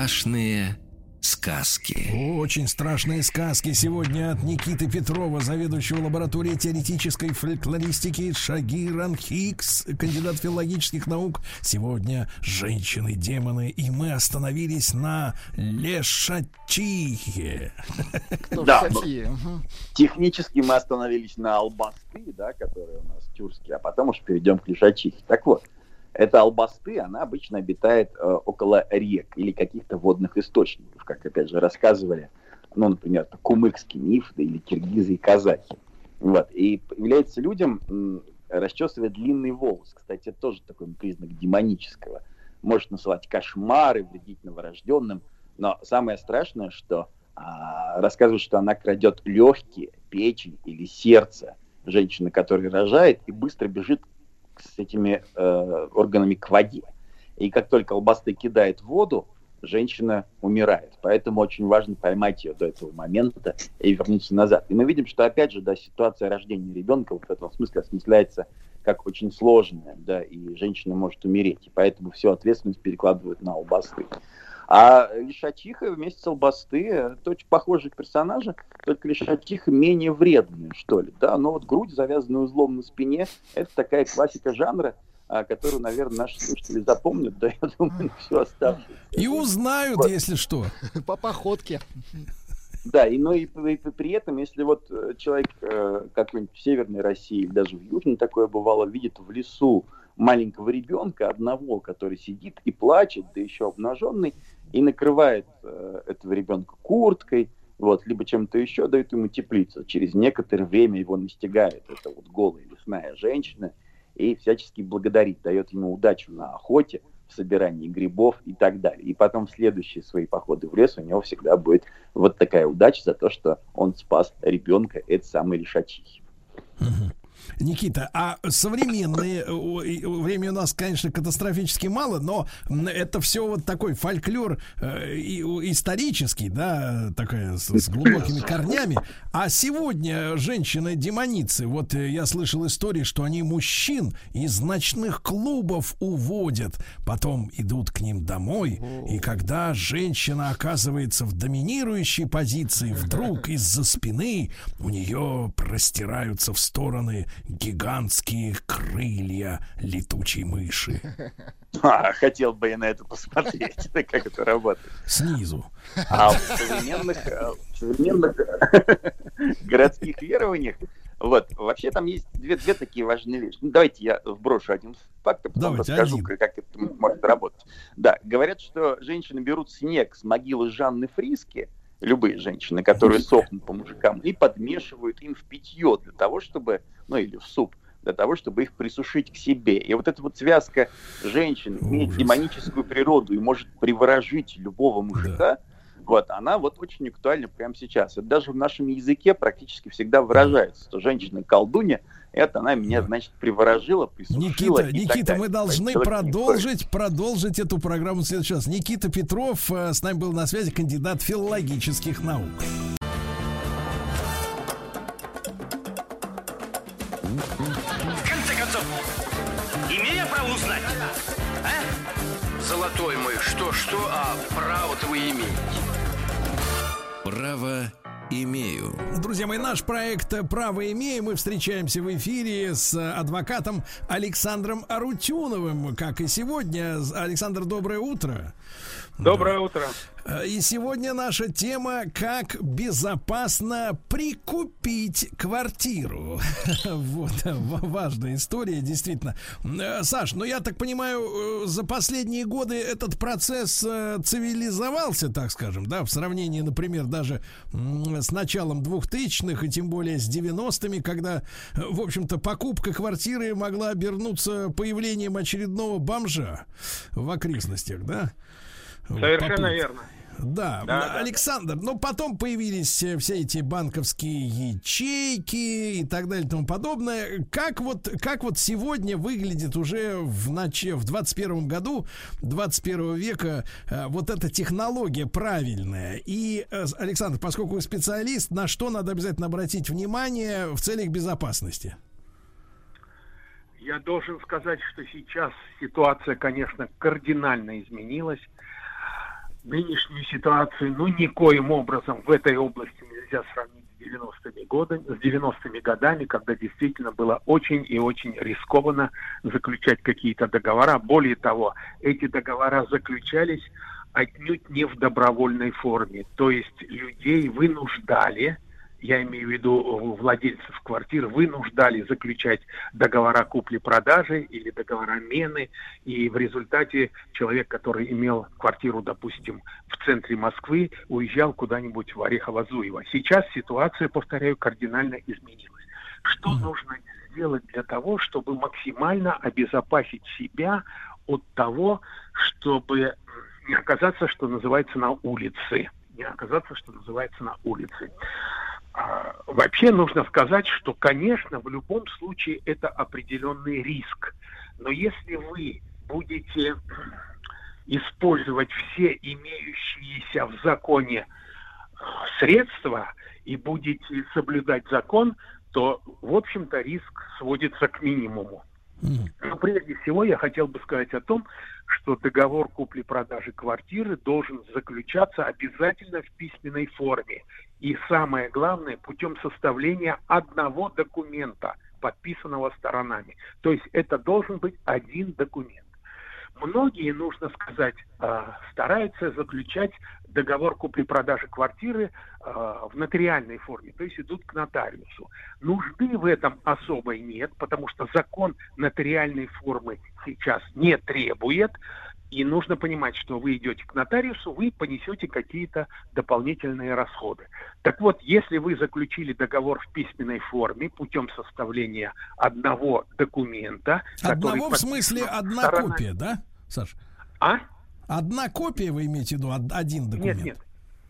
Страшные 0.04 0.76
сказки. 1.22 2.12
Очень 2.36 2.68
страшные 2.68 3.22
сказки 3.22 3.72
сегодня 3.72 4.32
от 4.32 4.42
Никиты 4.42 4.86
Петрова, 4.86 5.40
заведующего 5.40 6.04
лабораторией 6.04 6.58
теоретической 6.58 7.30
фольклористики 7.30 8.34
Шагиран 8.34 9.16
Хикс, 9.16 9.86
кандидат 9.98 10.36
филологических 10.36 11.06
наук. 11.06 11.40
Сегодня 11.62 12.28
женщины, 12.42 13.14
демоны, 13.14 13.70
и 13.70 13.88
мы 13.88 14.12
остановились 14.12 14.92
на 14.92 15.32
Лешачихе. 15.56 16.12
Да. 18.50 18.86
Технически 19.94 20.58
мы 20.58 20.74
остановились 20.74 21.38
на 21.38 21.56
албасты, 21.56 22.20
да, 22.36 22.52
которые 22.52 22.98
у 22.98 23.08
нас 23.08 23.24
тюркские, 23.34 23.76
а 23.76 23.78
потом 23.78 24.10
уж 24.10 24.20
перейдем 24.20 24.58
к 24.58 24.68
лишачихе. 24.68 25.16
Так 25.26 25.46
вот, 25.46 25.64
эта 26.14 26.40
албасты, 26.40 27.00
она 27.00 27.22
обычно 27.22 27.58
обитает 27.58 28.12
э, 28.18 28.24
около 28.24 28.86
рек 28.90 29.26
или 29.36 29.52
каких-то 29.52 29.98
водных 29.98 30.36
источников, 30.36 31.04
как 31.04 31.26
опять 31.26 31.50
же 31.50 31.60
рассказывали, 31.60 32.30
ну, 32.74 32.88
например, 32.88 33.26
кумыкский 33.42 34.00
миф, 34.00 34.32
да, 34.36 34.42
или 34.42 34.58
киргизы 34.58 35.14
и 35.14 35.16
казахи. 35.16 35.76
Вот. 36.20 36.50
И 36.52 36.78
появляется 36.78 37.40
людям, 37.40 37.82
м, 37.88 38.22
расчесывая 38.48 39.10
длинный 39.10 39.50
волос. 39.50 39.92
Кстати, 39.94 40.28
это 40.28 40.38
тоже 40.40 40.62
такой 40.62 40.86
признак 40.94 41.36
демонического. 41.36 42.22
Может 42.62 42.90
насылать 42.90 43.28
кошмары, 43.28 44.04
вредить 44.04 44.42
новорожденным. 44.44 45.22
Но 45.58 45.78
самое 45.82 46.16
страшное, 46.16 46.70
что 46.70 47.10
а, 47.34 48.00
рассказывает, 48.00 48.40
что 48.40 48.58
она 48.58 48.74
крадет 48.74 49.20
легкие, 49.24 49.90
печень 50.08 50.58
или 50.64 50.84
сердце 50.84 51.56
женщины, 51.84 52.30
которая 52.30 52.70
рожает, 52.70 53.20
и 53.26 53.32
быстро 53.32 53.68
бежит 53.68 54.00
с 54.64 54.78
этими 54.78 55.22
э, 55.34 55.88
органами 55.92 56.34
к 56.34 56.50
воде. 56.50 56.82
И 57.36 57.50
как 57.50 57.68
только 57.68 57.94
албасты 57.94 58.32
кидает 58.32 58.80
в 58.80 58.86
воду, 58.86 59.26
женщина 59.62 60.26
умирает. 60.40 60.92
Поэтому 61.02 61.40
очень 61.40 61.66
важно 61.66 61.94
поймать 61.94 62.44
ее 62.44 62.54
до 62.54 62.66
этого 62.66 62.92
момента 62.92 63.56
и 63.80 63.94
вернуться 63.94 64.34
назад. 64.34 64.66
И 64.68 64.74
мы 64.74 64.84
видим, 64.84 65.06
что 65.06 65.24
опять 65.24 65.52
же, 65.52 65.60
да, 65.60 65.74
ситуация 65.76 66.28
рождения 66.28 66.72
ребенка 66.74 67.14
вот 67.14 67.24
в 67.24 67.30
этом 67.30 67.52
смысле 67.52 67.80
осмысляется 67.80 68.46
как 68.82 69.06
очень 69.06 69.32
сложная, 69.32 69.96
да, 69.96 70.20
и 70.20 70.54
женщина 70.56 70.94
может 70.94 71.24
умереть. 71.24 71.66
И 71.66 71.70
поэтому 71.72 72.10
всю 72.10 72.30
ответственность 72.30 72.80
перекладывают 72.80 73.40
на 73.40 73.54
албасты. 73.54 74.06
А 74.66 75.10
Лишачиха 75.14 75.90
вместе 75.90 76.20
с 76.20 76.26
Албасты, 76.26 76.88
это 76.88 77.30
очень 77.30 77.46
похожие 77.48 77.90
персонажи, 77.94 78.54
только 78.84 79.08
Лишачиха 79.08 79.70
менее 79.70 80.12
вредные, 80.12 80.72
что 80.74 81.00
ли. 81.00 81.12
Да? 81.20 81.36
Но 81.36 81.52
вот 81.52 81.64
грудь, 81.64 81.92
завязанная 81.92 82.42
узлом 82.42 82.76
на 82.76 82.82
спине, 82.82 83.26
это 83.54 83.70
такая 83.74 84.04
классика 84.04 84.54
жанра, 84.54 84.94
а, 85.28 85.44
которую, 85.44 85.80
наверное, 85.80 86.18
наши 86.18 86.40
слушатели 86.40 86.80
запомнят, 86.80 87.38
да, 87.38 87.48
я 87.48 87.68
думаю, 87.78 88.04
на 88.04 88.14
всю 88.16 88.38
оставшуюся. 88.38 89.00
И 89.12 89.26
узнают, 89.26 89.96
вот. 89.96 90.10
если 90.10 90.34
что. 90.34 90.66
По 91.06 91.16
походке. 91.16 91.80
Да, 92.84 93.06
и, 93.06 93.16
ну, 93.16 93.32
и, 93.32 93.46
и, 93.46 93.72
и 93.72 93.76
при 93.76 94.10
этом, 94.10 94.36
если 94.36 94.62
вот 94.62 94.90
э, 94.90 95.14
человек 95.16 95.48
э, 95.62 96.06
какой-нибудь 96.14 96.54
в 96.54 96.60
Северной 96.60 97.00
России 97.00 97.38
или 97.38 97.52
даже 97.52 97.76
в 97.76 97.82
Южной 97.82 98.16
такое 98.16 98.46
бывало, 98.46 98.84
видит 98.84 99.18
в 99.18 99.30
лесу 99.30 99.86
маленького 100.16 100.68
ребенка, 100.68 101.28
одного, 101.28 101.80
который 101.80 102.18
сидит 102.18 102.60
и 102.64 102.72
плачет, 102.72 103.24
да 103.34 103.40
еще 103.40 103.68
обнаженный, 103.68 104.34
и 104.74 104.82
накрывает 104.82 105.46
э, 105.62 106.00
этого 106.08 106.32
ребенка 106.32 106.74
курткой, 106.82 107.48
вот, 107.78 108.04
либо 108.08 108.24
чем-то 108.24 108.58
еще, 108.58 108.88
дает 108.88 109.12
ему 109.12 109.28
теплицу. 109.28 109.84
Через 109.84 110.14
некоторое 110.14 110.64
время 110.64 110.98
его 110.98 111.16
настигает 111.16 111.84
эта 111.88 112.10
вот 112.10 112.26
голая 112.26 112.64
лесная 112.64 113.14
женщина 113.14 113.72
и 114.16 114.34
всячески 114.34 114.82
благодарит, 114.82 115.38
дает 115.44 115.70
ему 115.70 115.94
удачу 115.94 116.32
на 116.32 116.52
охоте, 116.54 117.02
в 117.28 117.34
собирании 117.34 117.88
грибов 117.88 118.42
и 118.44 118.52
так 118.52 118.80
далее. 118.80 119.04
И 119.04 119.14
потом 119.14 119.46
в 119.46 119.52
следующие 119.52 120.02
свои 120.02 120.26
походы 120.26 120.68
в 120.68 120.74
лес 120.74 120.98
у 120.98 121.02
него 121.02 121.20
всегда 121.20 121.56
будет 121.56 121.84
вот 122.12 122.36
такая 122.36 122.66
удача 122.66 123.02
за 123.04 123.14
то, 123.14 123.30
что 123.30 123.60
он 123.74 123.94
спас 123.94 124.34
ребенка, 124.42 125.00
это 125.06 125.24
самый 125.24 125.58
лишачихи. 125.58 126.20
Никита, 127.60 128.10
а 128.12 128.38
современные, 128.48 129.44
времени 129.44 130.48
у 130.48 130.52
нас, 130.52 130.72
конечно, 130.72 131.10
катастрофически 131.10 131.86
мало, 131.86 132.18
но 132.20 132.46
это 132.68 133.20
все 133.20 133.46
вот 133.46 133.64
такой 133.64 133.94
фольклор 133.94 134.58
э, 134.80 135.14
исторический, 135.16 136.48
да, 136.48 137.10
такая 137.16 137.56
с, 137.56 137.68
с 137.68 137.88
глубокими 137.88 138.40
корнями. 138.40 138.96
А 139.32 139.48
сегодня 139.48 140.36
женщины-демоницы, 140.36 141.66
вот 141.66 141.94
э, 141.94 142.10
я 142.10 142.26
слышал 142.26 142.66
истории, 142.66 143.02
что 143.02 143.22
они 143.24 143.42
мужчин 143.42 144.14
из 144.32 144.60
ночных 144.60 145.22
клубов 145.22 145.96
уводят, 146.00 146.78
потом 147.04 147.50
идут 147.56 147.90
к 147.90 148.00
ним 148.00 148.24
домой, 148.24 148.80
и 149.08 149.18
когда 149.18 149.74
женщина 149.74 150.50
оказывается 150.50 151.24
в 151.24 151.32
доминирующей 151.32 152.26
позиции, 152.26 152.92
вдруг 152.92 153.48
из-за 153.48 153.84
спины 153.84 154.50
у 154.78 154.88
нее 154.88 155.52
простираются 155.56 156.52
в 156.52 156.58
стороны 156.58 157.26
гигантские 157.48 158.56
крылья 158.66 159.60
летучей 159.78 160.44
мыши. 160.44 161.00
А, 161.82 162.12
хотел 162.12 162.52
бы 162.52 162.68
я 162.68 162.78
на 162.78 162.84
это 162.84 163.04
посмотреть, 163.04 163.90
как 163.92 164.26
это 164.28 164.44
работает. 164.44 164.92
Снизу. 165.08 165.64
А 166.08 166.30
в 166.30 166.38
современных, 166.38 167.26
э, 167.26 167.50
в 167.50 167.76
современных 167.76 168.36
городских 169.64 170.22
верованиях 170.22 170.76
вот, 171.24 171.48
вообще 171.56 171.90
там 171.90 172.06
есть 172.06 172.26
две, 172.34 172.56
две 172.56 172.74
такие 172.74 173.06
важные 173.06 173.40
вещи. 173.40 173.58
Ну, 173.62 173.70
давайте 173.70 174.04
я 174.04 174.20
вброшу 174.24 174.72
один 174.72 174.94
факт, 175.22 175.46
а 175.46 175.48
потом 175.48 175.62
давайте, 175.62 175.92
расскажу, 175.92 176.16
один. 176.16 176.26
как 176.36 176.58
это 176.58 176.78
может 176.78 177.24
работать. 177.24 177.64
Да, 177.96 178.18
говорят, 178.24 178.60
что 178.60 178.98
женщины 179.00 179.40
берут 179.40 179.70
снег 179.70 180.14
с 180.14 180.24
могилы 180.24 180.70
Жанны 180.70 181.08
Фриски, 181.08 181.70
любые 182.04 182.38
женщины, 182.38 182.82
которые 182.82 183.20
сохнут 183.20 183.64
по 183.64 183.72
мужикам, 183.72 184.20
и 184.20 184.32
подмешивают 184.32 185.22
им 185.22 185.34
в 185.34 185.42
питье 185.44 185.98
для 186.02 186.12
того, 186.12 186.40
чтобы, 186.40 186.82
ну 187.08 187.16
или 187.16 187.36
в 187.36 187.44
суп, 187.44 187.74
для 188.02 188.12
того, 188.12 188.36
чтобы 188.36 188.62
их 188.62 188.72
присушить 188.72 189.32
к 189.32 189.36
себе. 189.36 189.78
И 189.78 189.94
вот 189.94 190.08
эта 190.08 190.22
вот 190.22 190.36
связка 190.36 190.90
женщин 191.22 191.78
имеет 191.80 192.14
демоническую 192.16 192.84
природу 192.84 193.32
и 193.32 193.38
может 193.38 193.66
приворожить 193.80 194.56
любого 194.56 195.00
мужика, 195.00 195.56
да. 195.56 195.58
Вот, 196.06 196.30
она 196.30 196.58
вот 196.58 196.76
очень 196.78 197.08
актуальна 197.08 197.48
прямо 197.48 197.74
сейчас. 197.74 198.12
Это 198.12 198.22
даже 198.22 198.52
в 198.52 198.56
нашем 198.56 198.88
языке 198.88 199.34
практически 199.34 199.88
всегда 199.88 200.22
выражается, 200.22 200.84
что 200.84 201.00
женщина 201.00 201.42
колдунья, 201.42 202.00
это 202.32 202.58
она 202.58 202.74
меня, 202.74 203.00
значит, 203.02 203.30
приворожила, 203.38 204.06
присушила. 204.06 204.42
Никита, 204.42 204.92
Никита, 204.92 205.36
мы 205.36 205.48
должны 205.48 205.92
продолжить, 205.92 206.90
продолжить 206.90 207.60
эту 207.60 207.78
программу 207.78 208.22
в 208.22 208.24
следующий 208.24 208.54
раз. 208.54 208.66
Никита 208.66 209.08
Петров 209.08 209.70
э, 209.70 209.92
с 209.92 210.02
нами 210.02 210.18
был 210.18 210.32
на 210.32 210.46
связи, 210.46 210.72
кандидат 210.72 211.22
филологических 211.22 212.22
наук. 212.24 212.48
В 217.22 218.28
конце 218.28 218.54
концов, 218.58 218.84
имею 219.88 220.26
право 220.26 220.52
узнать, 220.52 220.82
а? 221.62 222.60
Золотой 222.62 223.16
мой, 223.18 223.34
что-что, 223.40 223.98
а 224.10 224.34
право-то 224.56 225.06
вы 225.06 225.18
имеете. 225.18 225.93
Право 227.24 227.90
имею. 228.30 228.94
Друзья 229.22 229.46
мои, 229.46 229.56
наш 229.56 229.82
проект 229.82 230.34
«Право 230.50 230.92
имею». 230.92 231.24
Мы 231.24 231.36
встречаемся 231.36 232.02
в 232.02 232.14
эфире 232.14 232.74
с 232.74 232.94
адвокатом 232.94 233.82
Александром 234.10 234.84
Арутюновым, 234.88 235.96
как 235.96 236.20
и 236.20 236.26
сегодня. 236.26 236.98
Александр, 237.14 237.64
доброе 237.64 237.98
утро. 237.98 238.52
Доброе 239.18 239.60
утро. 239.60 239.86
Э, 240.24 240.44
и 240.44 240.60
сегодня 240.60 241.14
наша 241.14 241.52
тема 241.52 242.04
«Как 242.12 242.60
безопасно 242.60 243.96
прикупить 244.08 245.30
квартиру». 245.36 246.40
Вот, 246.84 247.32
важная 247.44 248.34
история, 248.34 248.80
действительно. 248.80 249.36
Э, 249.64 250.02
Саш, 250.02 250.32
ну 250.32 250.44
я 250.44 250.58
так 250.58 250.76
понимаю, 250.76 251.64
э, 251.64 251.66
за 251.66 251.84
последние 251.84 252.44
годы 252.44 252.74
этот 252.74 253.16
процесс 253.16 253.78
цивилизовался, 253.78 255.28
так 255.28 255.52
скажем, 255.52 255.86
да, 255.86 256.04
в 256.04 256.10
сравнении, 256.10 256.60
например, 256.62 257.04
даже 257.04 257.40
с 257.72 258.32
началом 258.32 258.82
2000-х 258.82 259.64
и 259.64 259.68
тем 259.68 259.90
более 259.90 260.18
с 260.18 260.28
90-ми, 260.28 261.00
когда, 261.00 261.42
в 261.74 262.00
общем-то, 262.00 262.38
покупка 262.38 262.92
квартиры 262.92 263.54
могла 263.54 263.90
обернуться 263.90 264.70
появлением 264.70 265.36
очередного 265.36 265.98
бомжа 265.98 266.66
в 267.12 267.30
окрестностях, 267.30 268.02
да? 268.02 268.32
Совершенно 269.08 269.56
Попытки. 269.56 269.74
верно. 269.74 270.00
Да, 270.38 270.82
да, 270.86 271.18
Александр, 271.18 271.74
да. 271.76 271.82
но 271.82 271.98
потом 271.98 272.36
появились 272.36 273.02
э, 273.02 273.16
все 273.18 273.40
эти 273.40 273.60
банковские 273.60 274.48
ячейки 274.72 276.00
и 276.00 276.06
так 276.06 276.28
далее 276.28 276.46
и 276.46 276.48
тому 276.48 276.66
подобное. 276.66 277.44
Как 277.50 277.80
вот, 277.80 278.08
как 278.20 278.42
вот 278.42 278.58
сегодня 278.58 279.16
выглядит 279.16 279.76
уже 279.76 280.16
в, 280.16 280.50
ночи, 280.50 280.92
в 280.92 281.04
21 281.04 281.68
году, 281.68 282.06
21 282.42 283.14
века, 283.14 283.64
э, 283.90 284.06
вот 284.08 284.30
эта 284.30 284.50
технология 284.50 285.26
правильная? 285.26 286.20
И, 286.24 286.66
э, 286.70 286.84
Александр, 286.98 287.38
поскольку 287.38 287.74
вы 287.74 287.80
специалист, 287.80 288.50
на 288.50 288.66
что 288.66 288.90
надо 288.90 289.12
обязательно 289.12 289.46
обратить 289.46 289.88
внимание 289.88 290.66
в 290.74 290.80
целях 290.80 291.08
безопасности? 291.08 291.96
Я 293.80 293.98
должен 293.98 294.40
сказать, 294.40 294.80
что 294.92 295.04
сейчас 295.12 295.52
ситуация, 295.78 296.36
конечно, 296.36 296.88
кардинально 296.98 297.82
изменилась 297.82 298.40
нынешнюю 299.64 300.24
ситуацию, 300.24 300.94
ну, 300.96 301.08
никоим 301.08 301.70
образом 301.70 302.22
в 302.22 302.30
этой 302.30 302.56
области 302.56 303.02
нельзя 303.02 303.42
сравнить 303.52 303.84
с 303.98 304.02
90-ми 304.02 304.64
годами, 304.66 305.02
с 305.08 305.24
90-ми 305.24 305.80
годами, 305.80 306.24
когда 306.24 306.54
действительно 306.54 307.12
было 307.12 307.40
очень 307.46 307.84
и 307.88 307.98
очень 307.98 308.34
рискованно 308.38 309.10
заключать 309.42 310.02
какие-то 310.02 310.46
договора. 310.46 310.98
Более 310.98 311.36
того, 311.36 311.74
эти 312.00 312.26
договора 312.26 312.86
заключались 312.90 313.62
отнюдь 314.12 314.68
не 314.68 314.84
в 314.84 314.96
добровольной 314.96 315.70
форме. 315.70 316.24
То 316.36 316.50
есть 316.50 316.82
людей 316.82 317.48
вынуждали 317.48 318.58
я 319.04 319.22
имею 319.22 319.48
в 319.48 319.50
виду 319.50 319.80
э, 319.80 320.16
владельцев 320.18 320.80
квартир, 320.80 321.26
вынуждали 321.26 322.00
заключать 322.08 322.62
договора 322.94 323.44
купли-продажи 323.44 324.40
или 324.40 324.70
договора 324.70 325.20
мены, 325.20 325.68
и 326.06 326.30
в 326.30 326.36
результате 326.38 327.10
человек, 327.32 327.68
который 327.68 328.10
имел 328.10 328.46
квартиру, 328.56 329.02
допустим, 329.02 329.60
в 329.88 330.02
центре 330.06 330.36
Москвы, 330.36 330.90
уезжал 331.08 331.52
куда-нибудь 331.52 332.16
в 332.16 332.22
Орехово-Зуево. 332.22 333.02
Сейчас 333.12 333.44
ситуация, 333.52 334.08
повторяю, 334.08 334.56
кардинально 334.56 335.16
изменилась. 335.26 335.84
Что 336.22 336.54
mm-hmm. 336.54 336.62
нужно 336.62 336.96
сделать 337.30 337.66
для 337.66 337.82
того, 337.82 338.16
чтобы 338.16 338.54
максимально 338.54 339.34
обезопасить 339.34 340.24
себя 340.38 340.82
от 341.26 341.42
того, 341.54 342.00
чтобы 342.32 343.14
не 343.68 343.74
оказаться, 343.74 344.28
что 344.28 344.48
называется, 344.48 344.98
на 344.98 345.10
улице? 345.22 345.90
не 346.16 346.24
оказаться, 346.24 346.74
что 346.74 346.92
называется, 346.92 347.42
на 347.42 347.56
улице. 347.64 348.10
А, 348.94 349.34
вообще 349.48 349.90
нужно 349.90 350.24
сказать, 350.24 350.66
что, 350.68 350.94
конечно, 350.94 351.58
в 351.58 351.68
любом 351.68 352.06
случае 352.18 352.60
это 352.64 352.88
определенный 352.88 353.82
риск. 353.82 354.34
Но 354.78 354.90
если 354.90 355.34
вы 355.34 355.82
будете 356.06 356.76
использовать 357.86 358.70
все 358.70 359.18
имеющиеся 359.20 360.46
в 360.46 360.54
законе 360.62 361.26
а, 361.96 362.24
средства 362.38 363.12
и 363.44 363.56
будете 363.56 364.24
соблюдать 364.32 364.84
закон, 364.88 365.34
то, 365.72 366.00
в 366.22 366.34
общем-то, 366.34 366.80
риск 366.80 367.22
сводится 367.38 367.88
к 367.88 368.00
минимуму. 368.00 368.62
Но 369.42 369.56
прежде 369.56 369.96
всего 369.96 370.24
я 370.24 370.36
хотел 370.36 370.66
бы 370.66 370.80
сказать 370.80 371.12
о 371.12 371.20
том, 371.20 371.46
что 371.86 372.16
договор 372.16 372.68
купли-продажи 372.68 373.52
квартиры 373.52 374.16
должен 374.16 374.62
заключаться 374.72 375.44
обязательно 375.44 376.22
в 376.22 376.30
письменной 376.32 376.86
форме. 376.86 377.42
И 377.84 377.98
самое 378.08 378.48
главное, 378.48 378.96
путем 378.96 379.36
составления 379.42 380.18
одного 380.26 380.88
документа, 380.88 381.74
подписанного 382.00 382.72
сторонами. 382.78 383.36
То 383.60 383.72
есть 383.72 383.84
это 383.92 384.16
должен 384.16 384.56
быть 384.56 384.74
один 384.86 385.32
документ. 385.32 385.86
Многие, 386.62 387.12
нужно 387.12 387.50
сказать, 387.50 387.96
а, 388.20 388.58
стараются 388.72 389.32
заключать 389.32 389.90
договор 390.28 390.76
купли-продажи 390.76 391.46
квартиры 391.46 392.10
э, 392.44 392.50
в 392.50 392.90
нотариальной 392.94 393.58
форме, 393.58 393.92
то 393.96 394.02
есть 394.02 394.18
идут 394.18 394.44
к 394.44 394.52
нотариусу. 394.54 395.30
Нужды 395.60 396.18
в 396.18 396.26
этом 396.26 396.58
особой 396.64 397.20
нет, 397.20 397.52
потому 397.56 397.86
что 397.86 398.08
закон 398.12 398.56
нотариальной 398.76 399.46
формы 399.46 400.00
сейчас 400.24 400.60
не 400.74 400.96
требует, 400.96 401.70
и 402.34 402.44
нужно 402.44 402.76
понимать, 402.76 403.14
что 403.14 403.38
вы 403.38 403.56
идете 403.56 403.84
к 403.84 403.94
нотариусу, 403.94 404.52
вы 404.52 404.72
понесете 404.72 405.28
какие-то 405.28 405.86
дополнительные 406.14 406.94
расходы. 406.94 407.46
Так 407.82 408.00
вот, 408.00 408.20
если 408.22 408.58
вы 408.58 408.74
заключили 408.74 409.32
договор 409.32 409.78
в 409.78 409.92
письменной 409.92 410.40
форме 410.40 410.90
путем 410.90 411.28
составления 411.36 412.12
одного 412.36 413.04
документа... 413.16 414.02
Одного 414.20 414.70
в 414.70 414.76
смысле 414.76 415.22
одна 415.22 415.62
сторона... 415.62 415.88
копия, 415.90 416.12
да, 416.12 416.42
Саша? 416.68 416.96
А? 417.38 417.60
Одна 418.08 418.48
копия, 418.48 418.90
вы 418.90 419.06
имеете 419.06 419.36
в 419.36 419.38
виду, 419.38 419.52
один 419.72 420.10
документ? 420.10 420.42
Нет, 420.42 420.44
нет. 420.44 420.58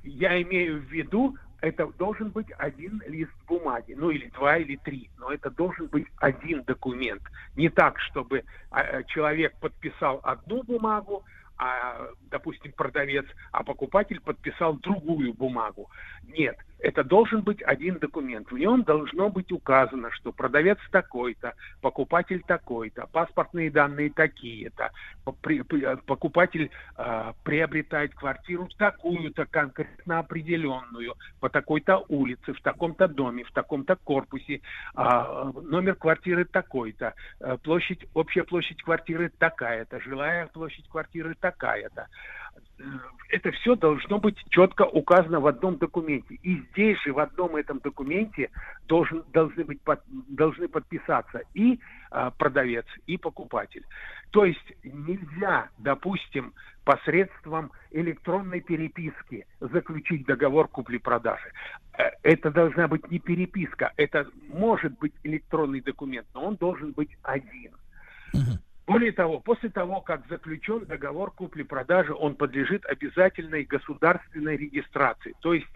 Я 0.02 0.42
имею 0.42 0.82
в 0.82 0.92
виду, 0.92 1.38
это 1.64 1.86
должен 1.98 2.30
быть 2.30 2.50
один 2.58 3.02
лист 3.06 3.32
бумаги, 3.46 3.94
ну 3.94 4.10
или 4.10 4.28
два, 4.30 4.58
или 4.58 4.76
три, 4.76 5.10
но 5.18 5.32
это 5.32 5.50
должен 5.50 5.86
быть 5.86 6.06
один 6.18 6.62
документ. 6.64 7.22
Не 7.56 7.70
так, 7.70 7.98
чтобы 8.00 8.44
а, 8.70 8.82
э, 8.82 9.04
человек 9.04 9.56
подписал 9.60 10.20
одну 10.22 10.62
бумагу, 10.62 11.24
а, 11.56 12.08
допустим, 12.30 12.72
продавец, 12.72 13.24
а 13.52 13.62
покупатель 13.62 14.20
подписал 14.20 14.74
другую 14.74 15.32
бумагу. 15.34 15.88
Нет, 16.24 16.56
это 16.84 17.02
должен 17.02 17.40
быть 17.40 17.62
один 17.62 17.98
документ. 17.98 18.50
В 18.50 18.58
нем 18.58 18.82
должно 18.82 19.30
быть 19.30 19.50
указано, 19.50 20.10
что 20.10 20.32
продавец 20.32 20.78
такой-то, 20.90 21.54
покупатель 21.80 22.42
такой-то, 22.46 23.06
паспортные 23.10 23.70
данные 23.70 24.10
такие-то, 24.10 24.90
покупатель 26.04 26.70
э, 26.96 27.32
приобретает 27.42 28.14
квартиру 28.14 28.68
такую-то 28.76 29.46
конкретно 29.46 30.18
определенную, 30.18 31.14
по 31.40 31.48
такой-то 31.48 32.04
улице, 32.08 32.52
в 32.52 32.60
таком-то 32.60 33.08
доме, 33.08 33.44
в 33.44 33.52
таком-то 33.52 33.96
корпусе, 33.96 34.60
э, 34.94 35.52
номер 35.62 35.94
квартиры 35.94 36.44
такой-то, 36.44 37.14
э, 37.40 37.56
площадь, 37.62 38.06
общая 38.12 38.44
площадь 38.44 38.82
квартиры 38.82 39.32
такая-то, 39.38 40.00
жилая 40.00 40.48
площадь 40.48 40.86
квартиры 40.88 41.34
такая-то 41.40 42.08
это 43.30 43.50
все 43.52 43.74
должно 43.74 44.18
быть 44.18 44.36
четко 44.50 44.82
указано 44.82 45.40
в 45.40 45.46
одном 45.46 45.76
документе. 45.76 46.36
И 46.42 46.62
здесь 46.70 47.00
же 47.02 47.12
в 47.12 47.18
одном 47.18 47.56
этом 47.56 47.80
документе 47.80 48.50
должен, 48.86 49.24
должны, 49.32 49.64
быть, 49.64 49.80
под, 49.80 50.00
должны 50.28 50.68
подписаться 50.68 51.42
и 51.54 51.80
а, 52.10 52.30
продавец, 52.30 52.86
и 53.06 53.16
покупатель. 53.16 53.84
То 54.30 54.44
есть 54.44 54.72
нельзя, 54.82 55.68
допустим, 55.78 56.52
посредством 56.84 57.72
электронной 57.90 58.60
переписки 58.60 59.46
заключить 59.60 60.26
договор 60.26 60.68
купли-продажи. 60.68 61.50
Э, 61.96 62.10
это 62.22 62.50
должна 62.50 62.88
быть 62.88 63.10
не 63.10 63.18
переписка, 63.18 63.92
это 63.96 64.28
может 64.48 64.98
быть 64.98 65.14
электронный 65.22 65.80
документ, 65.80 66.26
но 66.34 66.44
он 66.46 66.56
должен 66.56 66.92
быть 66.92 67.10
один. 67.22 67.72
Более 68.86 69.12
того, 69.12 69.40
после 69.40 69.70
того, 69.70 70.00
как 70.02 70.26
заключен 70.28 70.84
договор 70.84 71.30
купли-продажи, 71.30 72.12
он 72.12 72.34
подлежит 72.34 72.84
обязательной 72.84 73.64
государственной 73.64 74.56
регистрации. 74.56 75.34
То 75.40 75.54
есть 75.54 75.66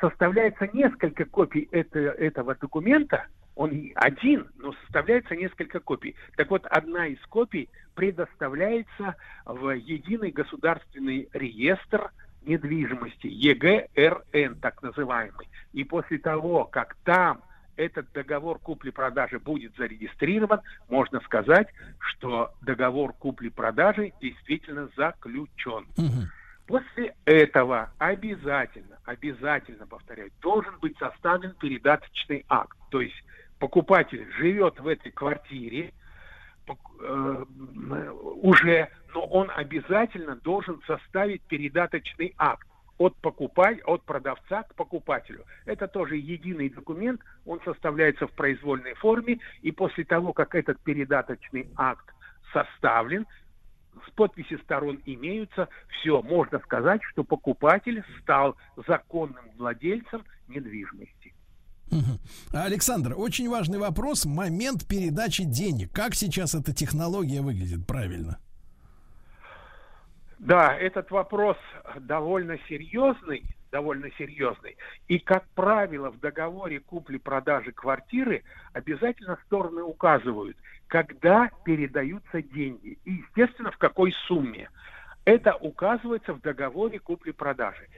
составляется 0.00 0.68
несколько 0.72 1.24
копий 1.24 1.68
это, 1.72 1.98
этого 1.98 2.54
документа, 2.54 3.26
он 3.56 3.72
один, 3.94 4.48
но 4.56 4.72
составляется 4.84 5.36
несколько 5.36 5.80
копий. 5.80 6.16
Так 6.36 6.50
вот, 6.50 6.66
одна 6.66 7.06
из 7.06 7.20
копий 7.26 7.68
предоставляется 7.94 9.16
в 9.46 9.70
единый 9.70 10.30
государственный 10.30 11.28
реестр 11.32 12.10
недвижимости, 12.42 13.26
ЕГРН 13.26 14.60
так 14.60 14.82
называемый. 14.82 15.48
И 15.72 15.84
после 15.84 16.18
того, 16.18 16.64
как 16.64 16.96
там 17.04 17.42
этот 17.76 18.10
договор 18.12 18.58
купли-продажи 18.58 19.38
будет 19.38 19.76
зарегистрирован, 19.76 20.60
можно 20.88 21.20
сказать, 21.20 21.68
что 21.98 22.52
договор 22.62 23.12
купли-продажи 23.12 24.12
действительно 24.20 24.88
заключен. 24.96 25.86
Угу. 25.96 26.28
После 26.66 27.14
этого 27.26 27.90
обязательно, 27.98 28.98
обязательно, 29.04 29.86
повторяю, 29.86 30.30
должен 30.40 30.78
быть 30.80 30.96
составлен 30.98 31.54
передаточный 31.54 32.44
акт. 32.48 32.76
То 32.90 33.02
есть 33.02 33.22
покупатель 33.58 34.26
живет 34.38 34.80
в 34.80 34.86
этой 34.86 35.12
квартире 35.12 35.92
э, 36.66 37.44
уже, 38.42 38.88
но 39.12 39.26
он 39.26 39.50
обязательно 39.54 40.36
должен 40.36 40.80
составить 40.86 41.42
передаточный 41.42 42.34
акт 42.38 42.66
от, 42.98 43.16
покупать, 43.16 43.80
от 43.84 44.02
продавца 44.04 44.62
к 44.62 44.74
покупателю. 44.74 45.44
Это 45.66 45.88
тоже 45.88 46.16
единый 46.16 46.68
документ, 46.68 47.20
он 47.44 47.60
составляется 47.64 48.26
в 48.26 48.32
произвольной 48.32 48.94
форме, 48.94 49.40
и 49.62 49.72
после 49.72 50.04
того, 50.04 50.32
как 50.32 50.54
этот 50.54 50.80
передаточный 50.80 51.68
акт 51.76 52.06
составлен, 52.52 53.26
с 54.06 54.10
подписи 54.12 54.58
сторон 54.62 55.00
имеются, 55.06 55.68
все, 55.88 56.20
можно 56.22 56.58
сказать, 56.60 57.00
что 57.04 57.24
покупатель 57.24 58.02
стал 58.20 58.56
законным 58.86 59.44
владельцем 59.56 60.24
недвижимости. 60.48 61.34
Александр, 62.52 63.14
очень 63.16 63.48
важный 63.48 63.78
вопрос. 63.78 64.24
Момент 64.24 64.86
передачи 64.86 65.44
денег. 65.44 65.92
Как 65.92 66.14
сейчас 66.14 66.54
эта 66.54 66.74
технология 66.74 67.40
выглядит 67.40 67.86
правильно? 67.86 68.38
Да, 70.38 70.76
этот 70.76 71.10
вопрос 71.10 71.56
довольно 72.00 72.58
серьезный, 72.68 73.44
довольно 73.70 74.10
серьезный. 74.18 74.76
И, 75.08 75.18
как 75.18 75.44
правило, 75.54 76.10
в 76.10 76.20
договоре 76.20 76.80
купли-продажи 76.80 77.72
квартиры 77.72 78.42
обязательно 78.72 79.38
стороны 79.46 79.82
указывают, 79.82 80.56
когда 80.88 81.50
передаются 81.64 82.42
деньги 82.42 82.98
и, 83.04 83.12
естественно, 83.12 83.70
в 83.70 83.78
какой 83.78 84.12
сумме. 84.26 84.68
Это 85.24 85.54
указывается 85.54 86.34
в 86.34 86.40
договоре 86.40 86.98
купли-продажи. 86.98 87.88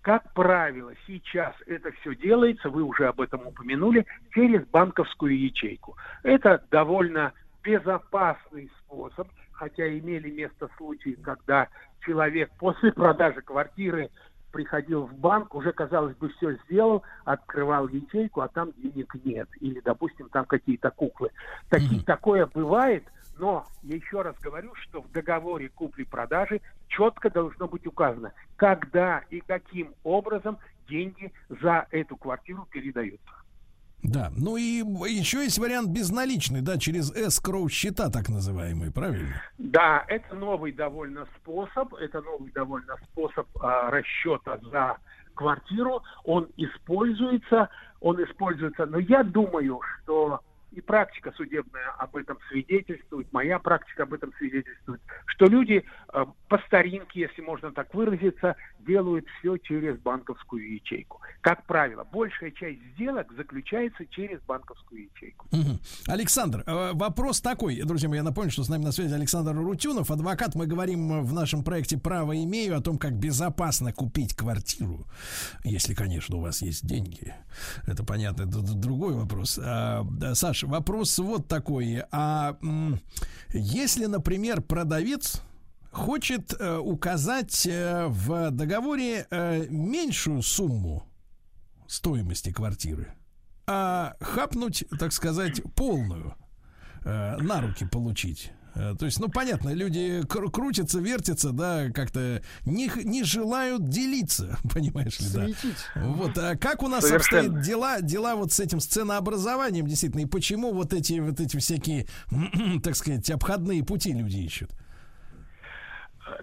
Как 0.00 0.34
правило, 0.34 0.92
сейчас 1.06 1.54
это 1.66 1.92
все 1.92 2.16
делается, 2.16 2.70
вы 2.70 2.82
уже 2.82 3.06
об 3.06 3.20
этом 3.20 3.46
упомянули, 3.46 4.04
через 4.32 4.66
банковскую 4.66 5.38
ячейку. 5.38 5.96
Это 6.24 6.64
довольно 6.70 7.32
безопасный 7.62 8.70
способ– 8.80 9.28
хотя 9.62 9.96
имели 9.96 10.28
место 10.28 10.68
случаи, 10.76 11.16
когда 11.22 11.68
человек 12.00 12.50
после 12.58 12.90
продажи 12.92 13.42
квартиры 13.42 14.10
приходил 14.50 15.06
в 15.06 15.14
банк, 15.14 15.54
уже, 15.54 15.72
казалось 15.72 16.16
бы, 16.16 16.30
все 16.30 16.56
сделал, 16.64 17.04
открывал 17.24 17.86
ячейку, 17.86 18.40
а 18.40 18.48
там 18.48 18.72
денег 18.72 19.14
нет. 19.24 19.48
Или, 19.60 19.78
допустим, 19.78 20.28
там 20.30 20.46
какие-то 20.46 20.90
куклы. 20.90 21.30
Таки, 21.70 22.00
mm-hmm. 22.00 22.04
Такое 22.04 22.46
бывает, 22.52 23.04
но 23.38 23.64
я 23.84 23.94
еще 23.94 24.22
раз 24.22 24.36
говорю, 24.40 24.74
что 24.74 25.00
в 25.00 25.12
договоре 25.12 25.68
купли-продажи 25.68 26.60
четко 26.88 27.30
должно 27.30 27.68
быть 27.68 27.86
указано, 27.86 28.32
когда 28.56 29.22
и 29.30 29.40
каким 29.42 29.94
образом 30.02 30.58
деньги 30.88 31.32
за 31.48 31.86
эту 31.92 32.16
квартиру 32.16 32.66
передаются. 32.68 33.32
Да, 34.02 34.30
ну 34.36 34.56
и 34.56 34.82
еще 35.12 35.44
есть 35.44 35.58
вариант 35.58 35.90
безналичный, 35.90 36.60
да, 36.60 36.76
через 36.76 37.14
escrow 37.14 37.68
счета 37.68 38.10
так 38.10 38.28
называемые, 38.28 38.90
правильно? 38.90 39.40
Да, 39.58 40.04
это 40.08 40.34
новый 40.34 40.72
довольно 40.72 41.26
способ, 41.36 41.94
это 41.94 42.20
новый 42.20 42.50
довольно 42.52 42.96
способ 43.04 43.46
а, 43.60 43.90
расчета 43.90 44.58
за 44.70 44.96
квартиру, 45.34 46.02
он 46.24 46.48
используется, 46.56 47.68
он 48.00 48.22
используется, 48.22 48.86
но 48.86 48.98
я 48.98 49.22
думаю, 49.22 49.80
что 50.02 50.40
и 50.72 50.80
практика 50.80 51.32
судебная 51.36 51.90
об 51.98 52.16
этом 52.16 52.38
свидетельствует, 52.48 53.32
моя 53.32 53.58
практика 53.58 54.04
об 54.04 54.14
этом 54.14 54.32
свидетельствует, 54.38 55.00
что 55.26 55.46
люди 55.46 55.84
э, 56.12 56.24
по 56.48 56.58
старинке, 56.66 57.20
если 57.20 57.42
можно 57.42 57.72
так 57.72 57.92
выразиться, 57.94 58.56
делают 58.80 59.26
все 59.38 59.56
через 59.58 59.98
банковскую 59.98 60.74
ячейку. 60.74 61.20
Как 61.40 61.64
правило, 61.66 62.04
большая 62.04 62.50
часть 62.52 62.80
сделок 62.94 63.32
заключается 63.36 64.06
через 64.06 64.40
банковскую 64.42 65.04
ячейку. 65.04 65.46
Мгм. 65.52 65.78
Александр, 66.06 66.62
э, 66.66 66.92
вопрос 66.94 67.40
такой, 67.40 67.80
друзья 67.82 68.08
мои, 68.08 68.18
я 68.18 68.24
напомню, 68.24 68.50
что 68.50 68.64
с 68.64 68.68
нами 68.68 68.84
на 68.84 68.92
связи 68.92 69.12
Александр 69.14 69.54
Рутюнов, 69.54 70.10
адвокат. 70.10 70.54
Мы 70.54 70.66
говорим 70.66 71.22
в 71.22 71.32
нашем 71.32 71.64
проекте 71.64 71.98
«Право 71.98 72.36
имею» 72.42 72.76
о 72.76 72.80
том, 72.80 72.98
как 72.98 73.12
безопасно 73.12 73.92
купить 73.92 74.34
квартиру, 74.34 75.06
если, 75.64 75.94
конечно, 75.94 76.36
у 76.36 76.40
вас 76.40 76.62
есть 76.62 76.86
деньги. 76.86 77.34
Это 77.86 78.04
понятно, 78.04 78.42
это 78.42 78.60
другой 78.60 79.14
вопрос. 79.14 79.58
А, 79.62 80.04
да, 80.04 80.34
Саша, 80.62 80.66
вопрос 80.66 81.18
вот 81.18 81.48
такой. 81.48 82.02
А 82.10 82.56
если, 83.52 84.06
например, 84.06 84.62
продавец 84.62 85.42
хочет 85.90 86.54
э, 86.58 86.78
указать 86.78 87.66
э, 87.66 88.06
в 88.06 88.50
договоре 88.50 89.26
э, 89.30 89.66
меньшую 89.68 90.42
сумму 90.42 91.04
стоимости 91.86 92.50
квартиры, 92.50 93.14
а 93.66 94.14
хапнуть, 94.20 94.84
так 94.98 95.12
сказать, 95.12 95.62
полную, 95.74 96.34
э, 97.04 97.36
на 97.38 97.60
руки 97.60 97.86
получить. 97.86 98.52
Э, 98.74 98.94
То 98.98 99.04
есть, 99.06 99.20
ну, 99.20 99.28
понятно, 99.28 99.74
люди 99.74 100.22
кр- 100.26 100.50
крутятся, 100.50 101.00
вертятся, 101.00 101.52
да, 101.52 101.90
как-то 101.90 102.42
не, 102.64 102.90
не 103.04 103.24
желают 103.24 103.88
делиться, 103.88 104.58
понимаешь 104.74 105.20
ли, 105.20 105.26
да. 105.34 105.46
Вот, 105.94 106.38
а 106.38 106.56
как 106.56 106.82
у 106.82 106.88
нас 106.88 107.04
Совершенно. 107.04 107.48
обстоят 107.48 107.64
дела, 107.64 108.00
дела 108.00 108.34
вот 108.36 108.52
с 108.52 108.60
этим 108.60 108.80
сценообразованием, 108.80 109.86
действительно, 109.86 110.20
и 110.22 110.26
почему 110.26 110.72
вот 110.72 110.92
эти, 110.92 111.20
вот 111.20 111.40
эти 111.40 111.56
всякие, 111.56 112.06
так 112.82 112.96
сказать, 112.96 113.28
обходные 113.30 113.84
пути 113.84 114.12
люди 114.12 114.38
ищут? 114.38 114.70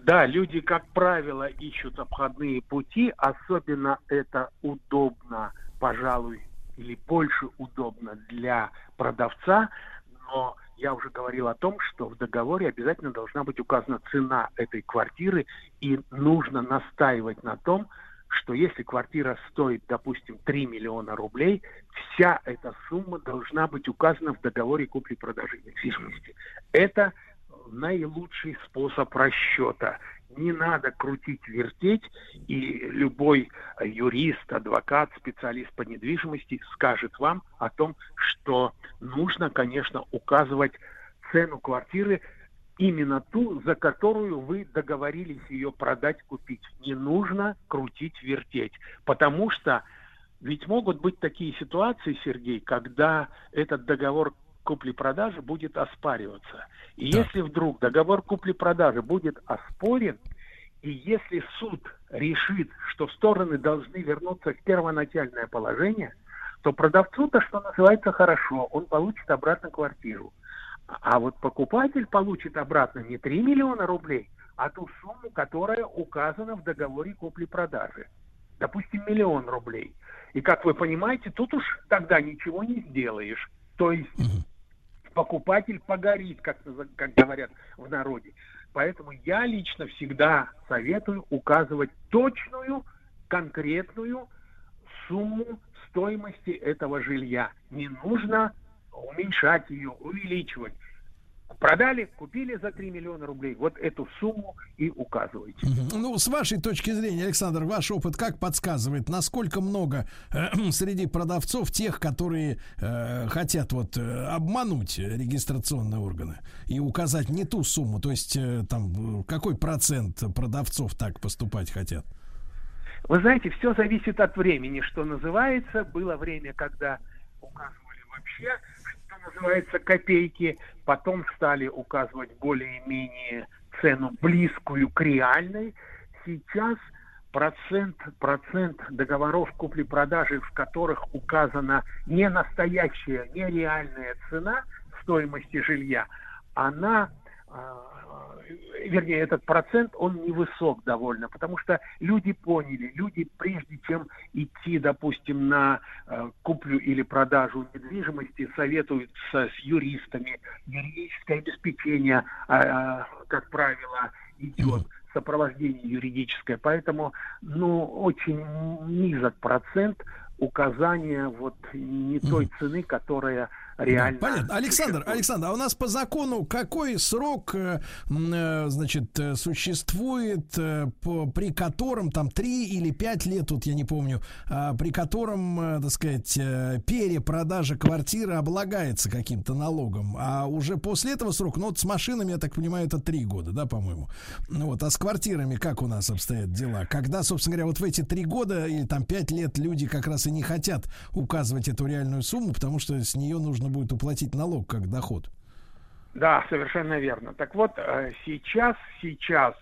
Да, 0.01 0.25
люди, 0.25 0.59
как 0.59 0.87
правило, 0.89 1.47
ищут 1.47 1.97
обходные 1.99 2.61
пути, 2.61 3.11
особенно 3.17 3.97
это 4.07 4.49
удобно, 4.61 5.51
пожалуй, 5.79 6.41
или 6.77 6.97
больше 7.07 7.47
удобно 7.57 8.15
для 8.29 8.71
продавца, 8.97 9.69
но 10.27 10.55
я 10.79 10.93
уже 10.93 11.09
говорил 11.09 11.47
о 11.47 11.55
том, 11.55 11.77
что 11.79 12.07
в 12.07 12.17
договоре 12.17 12.69
обязательно 12.69 13.11
должна 13.11 13.43
быть 13.43 13.59
указана 13.59 13.99
цена 14.11 14.49
этой 14.55 14.81
квартиры, 14.81 15.45
и 15.81 15.99
нужно 16.11 16.61
настаивать 16.61 17.43
на 17.43 17.57
том, 17.57 17.87
что 18.29 18.53
если 18.53 18.83
квартира 18.83 19.37
стоит, 19.49 19.83
допустим, 19.87 20.37
3 20.45 20.67
миллиона 20.67 21.15
рублей, 21.15 21.61
вся 21.91 22.39
эта 22.45 22.73
сумма 22.87 23.19
должна 23.19 23.67
быть 23.67 23.87
указана 23.87 24.33
в 24.33 24.41
договоре 24.41 24.87
купли-продажи 24.87 25.59
недвижимости. 25.65 26.35
Это 26.71 27.13
наилучший 27.71 28.57
способ 28.65 29.13
расчета. 29.15 29.99
Не 30.37 30.51
надо 30.51 30.91
крутить, 30.91 31.47
вертеть, 31.47 32.03
и 32.47 32.79
любой 32.89 33.49
э, 33.79 33.87
юрист, 33.87 34.51
адвокат, 34.51 35.09
специалист 35.17 35.71
по 35.73 35.81
недвижимости 35.81 36.61
скажет 36.73 37.17
вам 37.17 37.41
о 37.57 37.69
том, 37.69 37.95
что 38.15 38.73
нужно, 38.99 39.49
конечно, 39.49 40.03
указывать 40.11 40.73
цену 41.31 41.59
квартиры 41.59 42.21
именно 42.77 43.21
ту, 43.21 43.61
за 43.63 43.75
которую 43.75 44.39
вы 44.39 44.65
договорились 44.73 45.41
ее 45.49 45.71
продать, 45.71 46.21
купить. 46.23 46.61
Не 46.79 46.95
нужно 46.95 47.57
крутить, 47.67 48.21
вертеть, 48.21 48.73
потому 49.05 49.49
что 49.49 49.83
ведь 50.41 50.67
могут 50.67 51.01
быть 51.01 51.19
такие 51.19 51.53
ситуации, 51.55 52.17
Сергей, 52.23 52.61
когда 52.61 53.27
этот 53.51 53.85
договор 53.85 54.33
купли-продажи 54.69 55.41
будет 55.41 55.75
оспариваться. 55.77 56.67
И 56.95 57.07
если 57.07 57.41
вдруг 57.41 57.79
договор 57.79 58.21
купли-продажи 58.21 59.01
будет 59.01 59.39
оспорен, 59.47 60.19
и 60.83 60.91
если 60.91 61.43
суд 61.57 61.81
решит, 62.11 62.69
что 62.89 63.07
стороны 63.07 63.57
должны 63.57 63.97
вернуться 63.97 64.53
в 64.53 64.63
первоначальное 64.63 65.47
положение, 65.47 66.13
то 66.61 66.71
продавцу-то, 66.71 67.41
что 67.41 67.61
называется, 67.61 68.11
хорошо, 68.11 68.65
он 68.65 68.85
получит 68.85 69.27
обратно 69.31 69.71
квартиру. 69.71 70.31
А 70.85 71.19
вот 71.19 71.35
покупатель 71.39 72.05
получит 72.05 72.55
обратно 72.55 72.99
не 72.99 73.17
3 73.17 73.41
миллиона 73.41 73.87
рублей, 73.87 74.29
а 74.55 74.69
ту 74.69 74.87
сумму, 75.01 75.31
которая 75.33 75.83
указана 75.83 76.55
в 76.55 76.63
договоре 76.63 77.15
купли-продажи. 77.15 78.05
Допустим, 78.59 79.01
миллион 79.07 79.49
рублей. 79.49 79.95
И, 80.33 80.41
как 80.41 80.63
вы 80.63 80.75
понимаете, 80.75 81.31
тут 81.31 81.55
уж 81.55 81.63
тогда 81.87 82.21
ничего 82.21 82.63
не 82.63 82.81
сделаешь. 82.81 83.49
То 83.77 83.91
есть 83.93 84.09
покупатель 85.19 85.81
погорит, 85.85 86.39
как, 86.41 86.57
как 86.95 87.13
говорят 87.13 87.51
в 87.75 87.89
народе. 87.89 88.31
Поэтому 88.71 89.11
я 89.25 89.45
лично 89.45 89.85
всегда 89.87 90.49
советую 90.69 91.25
указывать 91.29 91.89
точную, 92.09 92.85
конкретную 93.27 94.29
сумму 95.07 95.59
стоимости 95.89 96.51
этого 96.51 97.01
жилья. 97.01 97.51
Не 97.69 97.89
нужно 97.89 98.53
уменьшать 98.93 99.69
ее, 99.69 99.89
увеличивать. 99.89 100.73
Продали, 101.59 102.05
купили 102.15 102.55
за 102.55 102.71
3 102.71 102.89
миллиона 102.89 103.25
рублей. 103.25 103.53
Вот 103.55 103.77
эту 103.77 104.07
сумму 104.19 104.55
и 104.77 104.89
указывайте. 104.89 105.59
Ну, 105.91 106.17
с 106.17 106.27
вашей 106.29 106.61
точки 106.61 106.91
зрения, 106.91 107.25
Александр, 107.25 107.65
ваш 107.65 107.91
опыт 107.91 108.15
как 108.15 108.39
подсказывает, 108.39 109.09
насколько 109.09 109.59
много 109.59 110.07
э, 110.31 110.55
среди 110.71 111.05
продавцов 111.05 111.69
тех, 111.71 111.99
которые 111.99 112.59
э, 112.77 113.27
хотят 113.27 113.73
вот 113.73 113.97
э, 113.97 114.25
обмануть 114.27 114.97
регистрационные 114.99 115.99
органы 115.99 116.37
и 116.67 116.79
указать 116.79 117.29
не 117.29 117.43
ту 117.43 117.63
сумму, 117.63 117.99
то 117.99 118.09
есть 118.09 118.37
э, 118.37 118.63
там 118.69 119.21
э, 119.21 119.23
какой 119.25 119.57
процент 119.57 120.23
продавцов 120.33 120.95
так 120.95 121.19
поступать 121.19 121.71
хотят? 121.71 122.05
Вы 123.09 123.19
знаете, 123.19 123.49
все 123.49 123.73
зависит 123.73 124.19
от 124.21 124.37
времени, 124.37 124.79
что 124.81 125.03
называется. 125.03 125.83
Было 125.83 126.15
время, 126.15 126.53
когда 126.53 126.99
указывали 127.41 127.99
вообще, 128.09 128.49
называется, 129.35 129.79
копейки. 129.79 130.57
Потом 130.85 131.25
стали 131.35 131.67
указывать 131.67 132.31
более-менее 132.39 133.47
цену 133.81 134.11
близкую 134.21 134.89
к 134.89 135.01
реальной. 135.01 135.73
Сейчас 136.25 136.77
процент, 137.31 137.97
процент 138.19 138.77
договоров 138.89 139.51
купли-продажи, 139.53 140.39
в 140.39 140.51
которых 140.51 141.13
указана 141.13 141.83
не 142.05 142.27
настоящая, 142.29 143.29
не 143.33 143.45
реальная 143.45 144.15
цена 144.29 144.63
стоимости 145.01 145.61
жилья, 145.61 146.07
она 146.53 147.09
а, 147.49 147.98
вернее, 148.85 149.19
этот 149.19 149.43
процент, 149.43 149.93
он 149.97 150.23
невысок 150.25 150.83
довольно, 150.83 151.29
потому 151.29 151.57
что 151.57 151.79
люди 151.99 152.33
поняли, 152.33 152.91
люди 152.95 153.27
прежде 153.37 153.79
чем 153.87 154.07
идти, 154.33 154.79
допустим, 154.79 155.47
на 155.47 155.79
э, 156.07 156.31
куплю 156.41 156.77
или 156.77 157.01
продажу 157.01 157.67
недвижимости, 157.73 158.49
советуются 158.55 159.49
с 159.49 159.59
юристами. 159.59 160.39
Юридическое 160.67 161.39
обеспечение, 161.39 162.23
э, 162.47 163.03
как 163.27 163.49
правило, 163.49 164.11
идет 164.39 164.87
сопровождение 165.13 165.81
юридическое, 165.83 166.57
поэтому, 166.57 167.13
ну, 167.41 167.83
очень 167.83 168.45
низок 168.87 169.35
процент 169.35 170.03
указания 170.37 171.27
вот 171.27 171.55
не 171.73 172.19
той 172.19 172.49
цены, 172.59 172.83
которая 172.83 173.49
реально. 173.79 174.19
Да, 174.19 174.27
понятно. 174.27 174.55
Александр, 174.55 175.03
Александр, 175.07 175.47
а 175.47 175.53
у 175.53 175.55
нас 175.55 175.75
по 175.75 175.87
закону 175.87 176.45
какой 176.45 176.99
срок, 176.99 177.55
э, 177.55 177.81
э, 178.09 178.65
значит, 178.69 179.19
э, 179.19 179.35
существует, 179.35 180.51
по, 181.01 181.27
при 181.27 181.51
котором 181.51 182.11
там 182.11 182.29
3 182.29 182.67
или 182.67 182.91
5 182.91 183.25
лет, 183.25 183.47
тут 183.47 183.65
я 183.65 183.73
не 183.73 183.83
помню, 183.83 184.21
а, 184.47 184.73
при 184.73 184.91
котором, 184.91 185.81
так 185.81 185.91
сказать, 185.91 186.33
перепродажа 186.85 187.77
квартиры 187.77 188.35
облагается 188.35 189.09
каким-то 189.09 189.53
налогом, 189.53 190.15
а 190.17 190.45
уже 190.45 190.77
после 190.77 191.13
этого 191.13 191.31
срока, 191.31 191.59
ну 191.59 191.67
вот 191.67 191.79
с 191.79 191.83
машинами, 191.83 192.31
я 192.31 192.37
так 192.37 192.55
понимаю, 192.55 192.87
это 192.87 192.99
3 192.99 193.25
года, 193.25 193.51
да, 193.51 193.65
по-моему. 193.65 194.09
Ну 194.49 194.67
вот, 194.67 194.83
а 194.83 194.89
с 194.89 194.97
квартирами 194.97 195.55
как 195.55 195.81
у 195.81 195.87
нас 195.87 196.09
обстоят 196.09 196.51
дела? 196.51 196.85
Когда, 196.85 197.23
собственно 197.23 197.55
говоря, 197.55 197.67
вот 197.67 197.79
в 197.79 197.83
эти 197.83 198.01
3 198.01 198.25
года 198.25 198.65
или 198.65 198.85
там 198.85 199.03
5 199.03 199.31
лет 199.31 199.57
люди 199.57 199.87
как 199.87 200.07
раз 200.07 200.27
и 200.27 200.31
не 200.31 200.41
хотят 200.41 200.87
указывать 201.11 201.67
эту 201.67 201.85
реальную 201.85 202.23
сумму, 202.23 202.53
потому 202.53 202.79
что 202.79 203.01
с 203.03 203.15
нее 203.15 203.37
нужно 203.39 203.68
будет 203.69 203.91
уплатить 203.91 204.35
налог 204.35 204.67
как 204.67 204.89
доход. 204.89 205.29
Да, 206.13 206.45
совершенно 206.49 206.99
верно. 206.99 207.33
Так 207.33 207.55
вот, 207.55 207.71
э, 207.77 208.11
сейчас, 208.25 208.75
сейчас, 209.01 209.55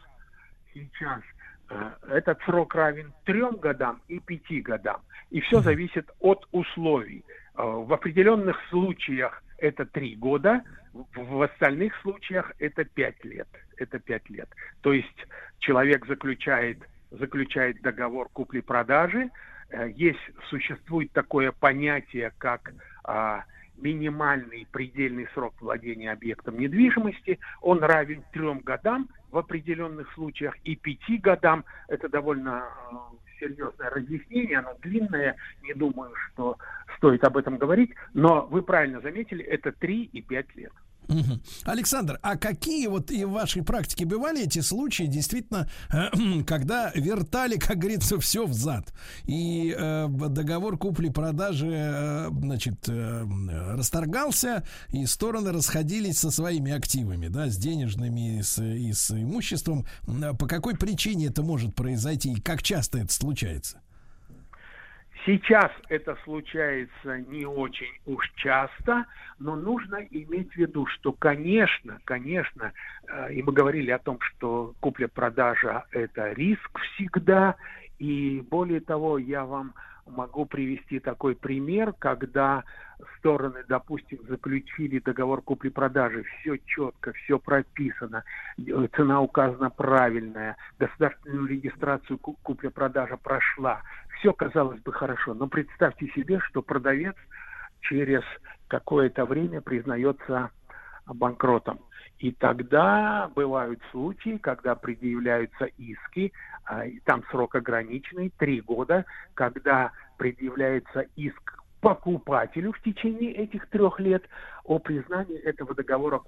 сейчас 0.74 1.22
э, 1.70 1.92
этот 2.10 2.42
срок 2.44 2.74
равен 2.74 3.14
трем 3.26 3.58
годам 3.58 4.02
и 4.08 4.20
пяти 4.20 4.62
годам. 4.62 5.02
И 5.30 5.42
все 5.42 5.60
зависит 5.60 6.10
от 6.20 6.48
условий. 6.52 7.24
Э, 7.56 7.64
В 7.64 7.92
определенных 7.94 8.58
случаях 8.70 9.44
это 9.58 9.86
три 9.86 10.16
года, 10.16 10.62
в 10.94 11.42
остальных 11.42 11.96
случаях 12.02 12.52
это 12.60 12.86
пять 12.86 13.24
лет. 13.26 13.48
Это 13.78 14.00
пять 14.00 14.30
лет. 14.30 14.50
То 14.82 14.94
есть 14.94 15.28
человек 15.60 16.08
заключает, 16.08 16.80
заключает 17.12 17.82
договор 17.82 18.30
купли-продажи, 18.34 19.30
есть, 19.96 20.20
существует 20.50 21.12
такое 21.12 21.52
понятие, 21.52 22.32
как 22.38 22.72
а, 23.04 23.44
минимальный 23.78 24.68
предельный 24.72 25.28
срок 25.34 25.54
владения 25.62 26.12
объектом 26.12 26.60
недвижимости, 26.60 27.40
он 27.62 27.80
равен 27.80 28.24
трем 28.32 28.60
годам 28.60 29.10
в 29.32 29.38
определенных 29.38 30.12
случаях 30.14 30.56
и 30.64 30.76
пяти 30.76 31.18
годам. 31.18 31.64
Это 31.88 32.10
довольно 32.10 32.66
э, 32.92 32.96
серьезное 33.40 33.90
разъяснение, 33.90 34.60
оно 34.60 34.74
длинное, 34.82 35.36
не 35.62 35.74
думаю, 35.74 36.14
что 36.16 36.58
стоит 36.98 37.24
об 37.24 37.38
этом 37.38 37.58
говорить, 37.58 37.92
но 38.14 38.48
вы 38.48 38.62
правильно 38.62 39.00
заметили, 39.02 39.44
это 39.44 39.72
три 39.72 40.04
и 40.04 40.22
пять 40.22 40.56
лет. 40.56 40.72
Александр, 41.64 42.20
а 42.22 42.38
какие 42.38 42.88
вот 42.88 43.12
и 43.12 43.26
в 43.26 43.32
вашей 43.32 43.64
практике 43.64 44.06
бывали 44.06 44.44
эти 44.44 44.60
случаи, 44.60 45.04
действительно, 45.04 45.70
э, 45.92 46.44
когда 46.46 46.92
вертали, 46.96 47.58
как 47.58 47.78
говорится, 47.78 48.20
все 48.20 48.46
в 48.46 48.54
зад, 48.54 48.94
и 49.26 49.76
э, 49.78 50.08
договор 50.10 50.78
купли-продажи, 50.78 51.72
э, 51.72 52.30
значит, 52.30 52.88
э, 52.88 53.26
расторгался, 53.76 54.64
и 54.90 55.06
стороны 55.06 55.52
расходились 55.52 56.20
со 56.20 56.32
своими 56.32 56.72
активами, 56.72 57.28
да, 57.28 57.50
с 57.50 57.58
денежными 57.58 58.40
и 58.40 58.44
с, 58.44 58.62
и 58.62 58.92
с 58.94 59.12
имуществом. 59.12 59.86
По 60.40 60.48
какой 60.48 60.76
причине 60.76 61.28
это 61.28 61.44
может 61.44 61.76
произойти, 61.76 62.34
и 62.34 62.42
как 62.42 62.64
часто 62.64 63.00
это 63.00 63.14
случается? 63.14 63.82
Сейчас 65.28 65.70
это 65.90 66.18
случается 66.24 67.18
не 67.28 67.46
очень 67.46 67.92
уж 68.06 68.32
часто, 68.38 69.06
но 69.40 69.58
нужно 69.58 69.98
иметь 70.10 70.54
в 70.54 70.56
виду, 70.56 70.86
что, 70.86 71.12
конечно, 71.12 72.00
конечно, 72.06 72.72
э, 73.10 73.34
и 73.34 73.44
мы 73.44 73.52
говорили 73.52 73.92
о 73.92 74.00
том, 74.00 74.22
что 74.22 74.74
купля-продажа– 74.80 75.84
это 75.92 76.32
риск 76.32 76.80
всегда, 76.80 77.58
и 78.00 78.42
более 78.50 78.80
того, 78.80 79.18
я 79.18 79.44
вам 79.44 79.74
могу 80.06 80.46
привести 80.46 81.00
такой 81.00 81.36
пример, 81.36 81.92
когда 82.00 82.64
стороны, 83.18 83.64
допустим, 83.68 84.20
заключили 84.28 85.00
договор 85.00 85.42
купли-продажи, 85.42 86.24
все 86.24 86.58
четко, 86.66 87.12
все 87.14 87.38
прописано, 87.38 88.24
э, 88.58 88.88
цена 88.96 89.22
указана 89.22 89.70
правильная, 89.70 90.56
государственную 90.80 91.48
регистрацию 91.48 92.18
купля-продажа 92.18 93.18
прошла, 93.18 93.82
все 94.20 94.34
казалось 94.34 94.82
бы 94.82 94.92
хорошо, 94.94 95.34
но 95.34 95.48
представьте 95.48 96.08
себе, 96.10 96.40
что 96.40 96.62
продавец 96.62 97.16
через 97.82 98.24
какое-то 98.68 99.26
время 99.26 99.62
признается 99.62 100.52
банкротом. 101.06 101.80
И 102.20 102.32
тогда 102.32 103.30
бывают 103.36 103.80
случаи, 103.92 104.38
когда 104.38 104.76
предъявляются 104.76 105.66
иски, 105.78 106.34
а, 106.66 106.84
там 107.06 107.24
срок 107.30 107.56
ограниченный, 107.56 108.34
три 108.38 108.60
года, 108.62 109.06
когда 109.36 109.92
предъявляется 110.18 111.06
иск 111.16 111.58
покупателю 111.80 112.74
в 112.74 112.82
течение 112.82 113.34
этих 113.34 113.68
трех 113.70 114.00
лет 114.00 114.24
о 114.64 114.80
признании 114.80 115.38
этого 115.38 115.76
договора 115.76 116.20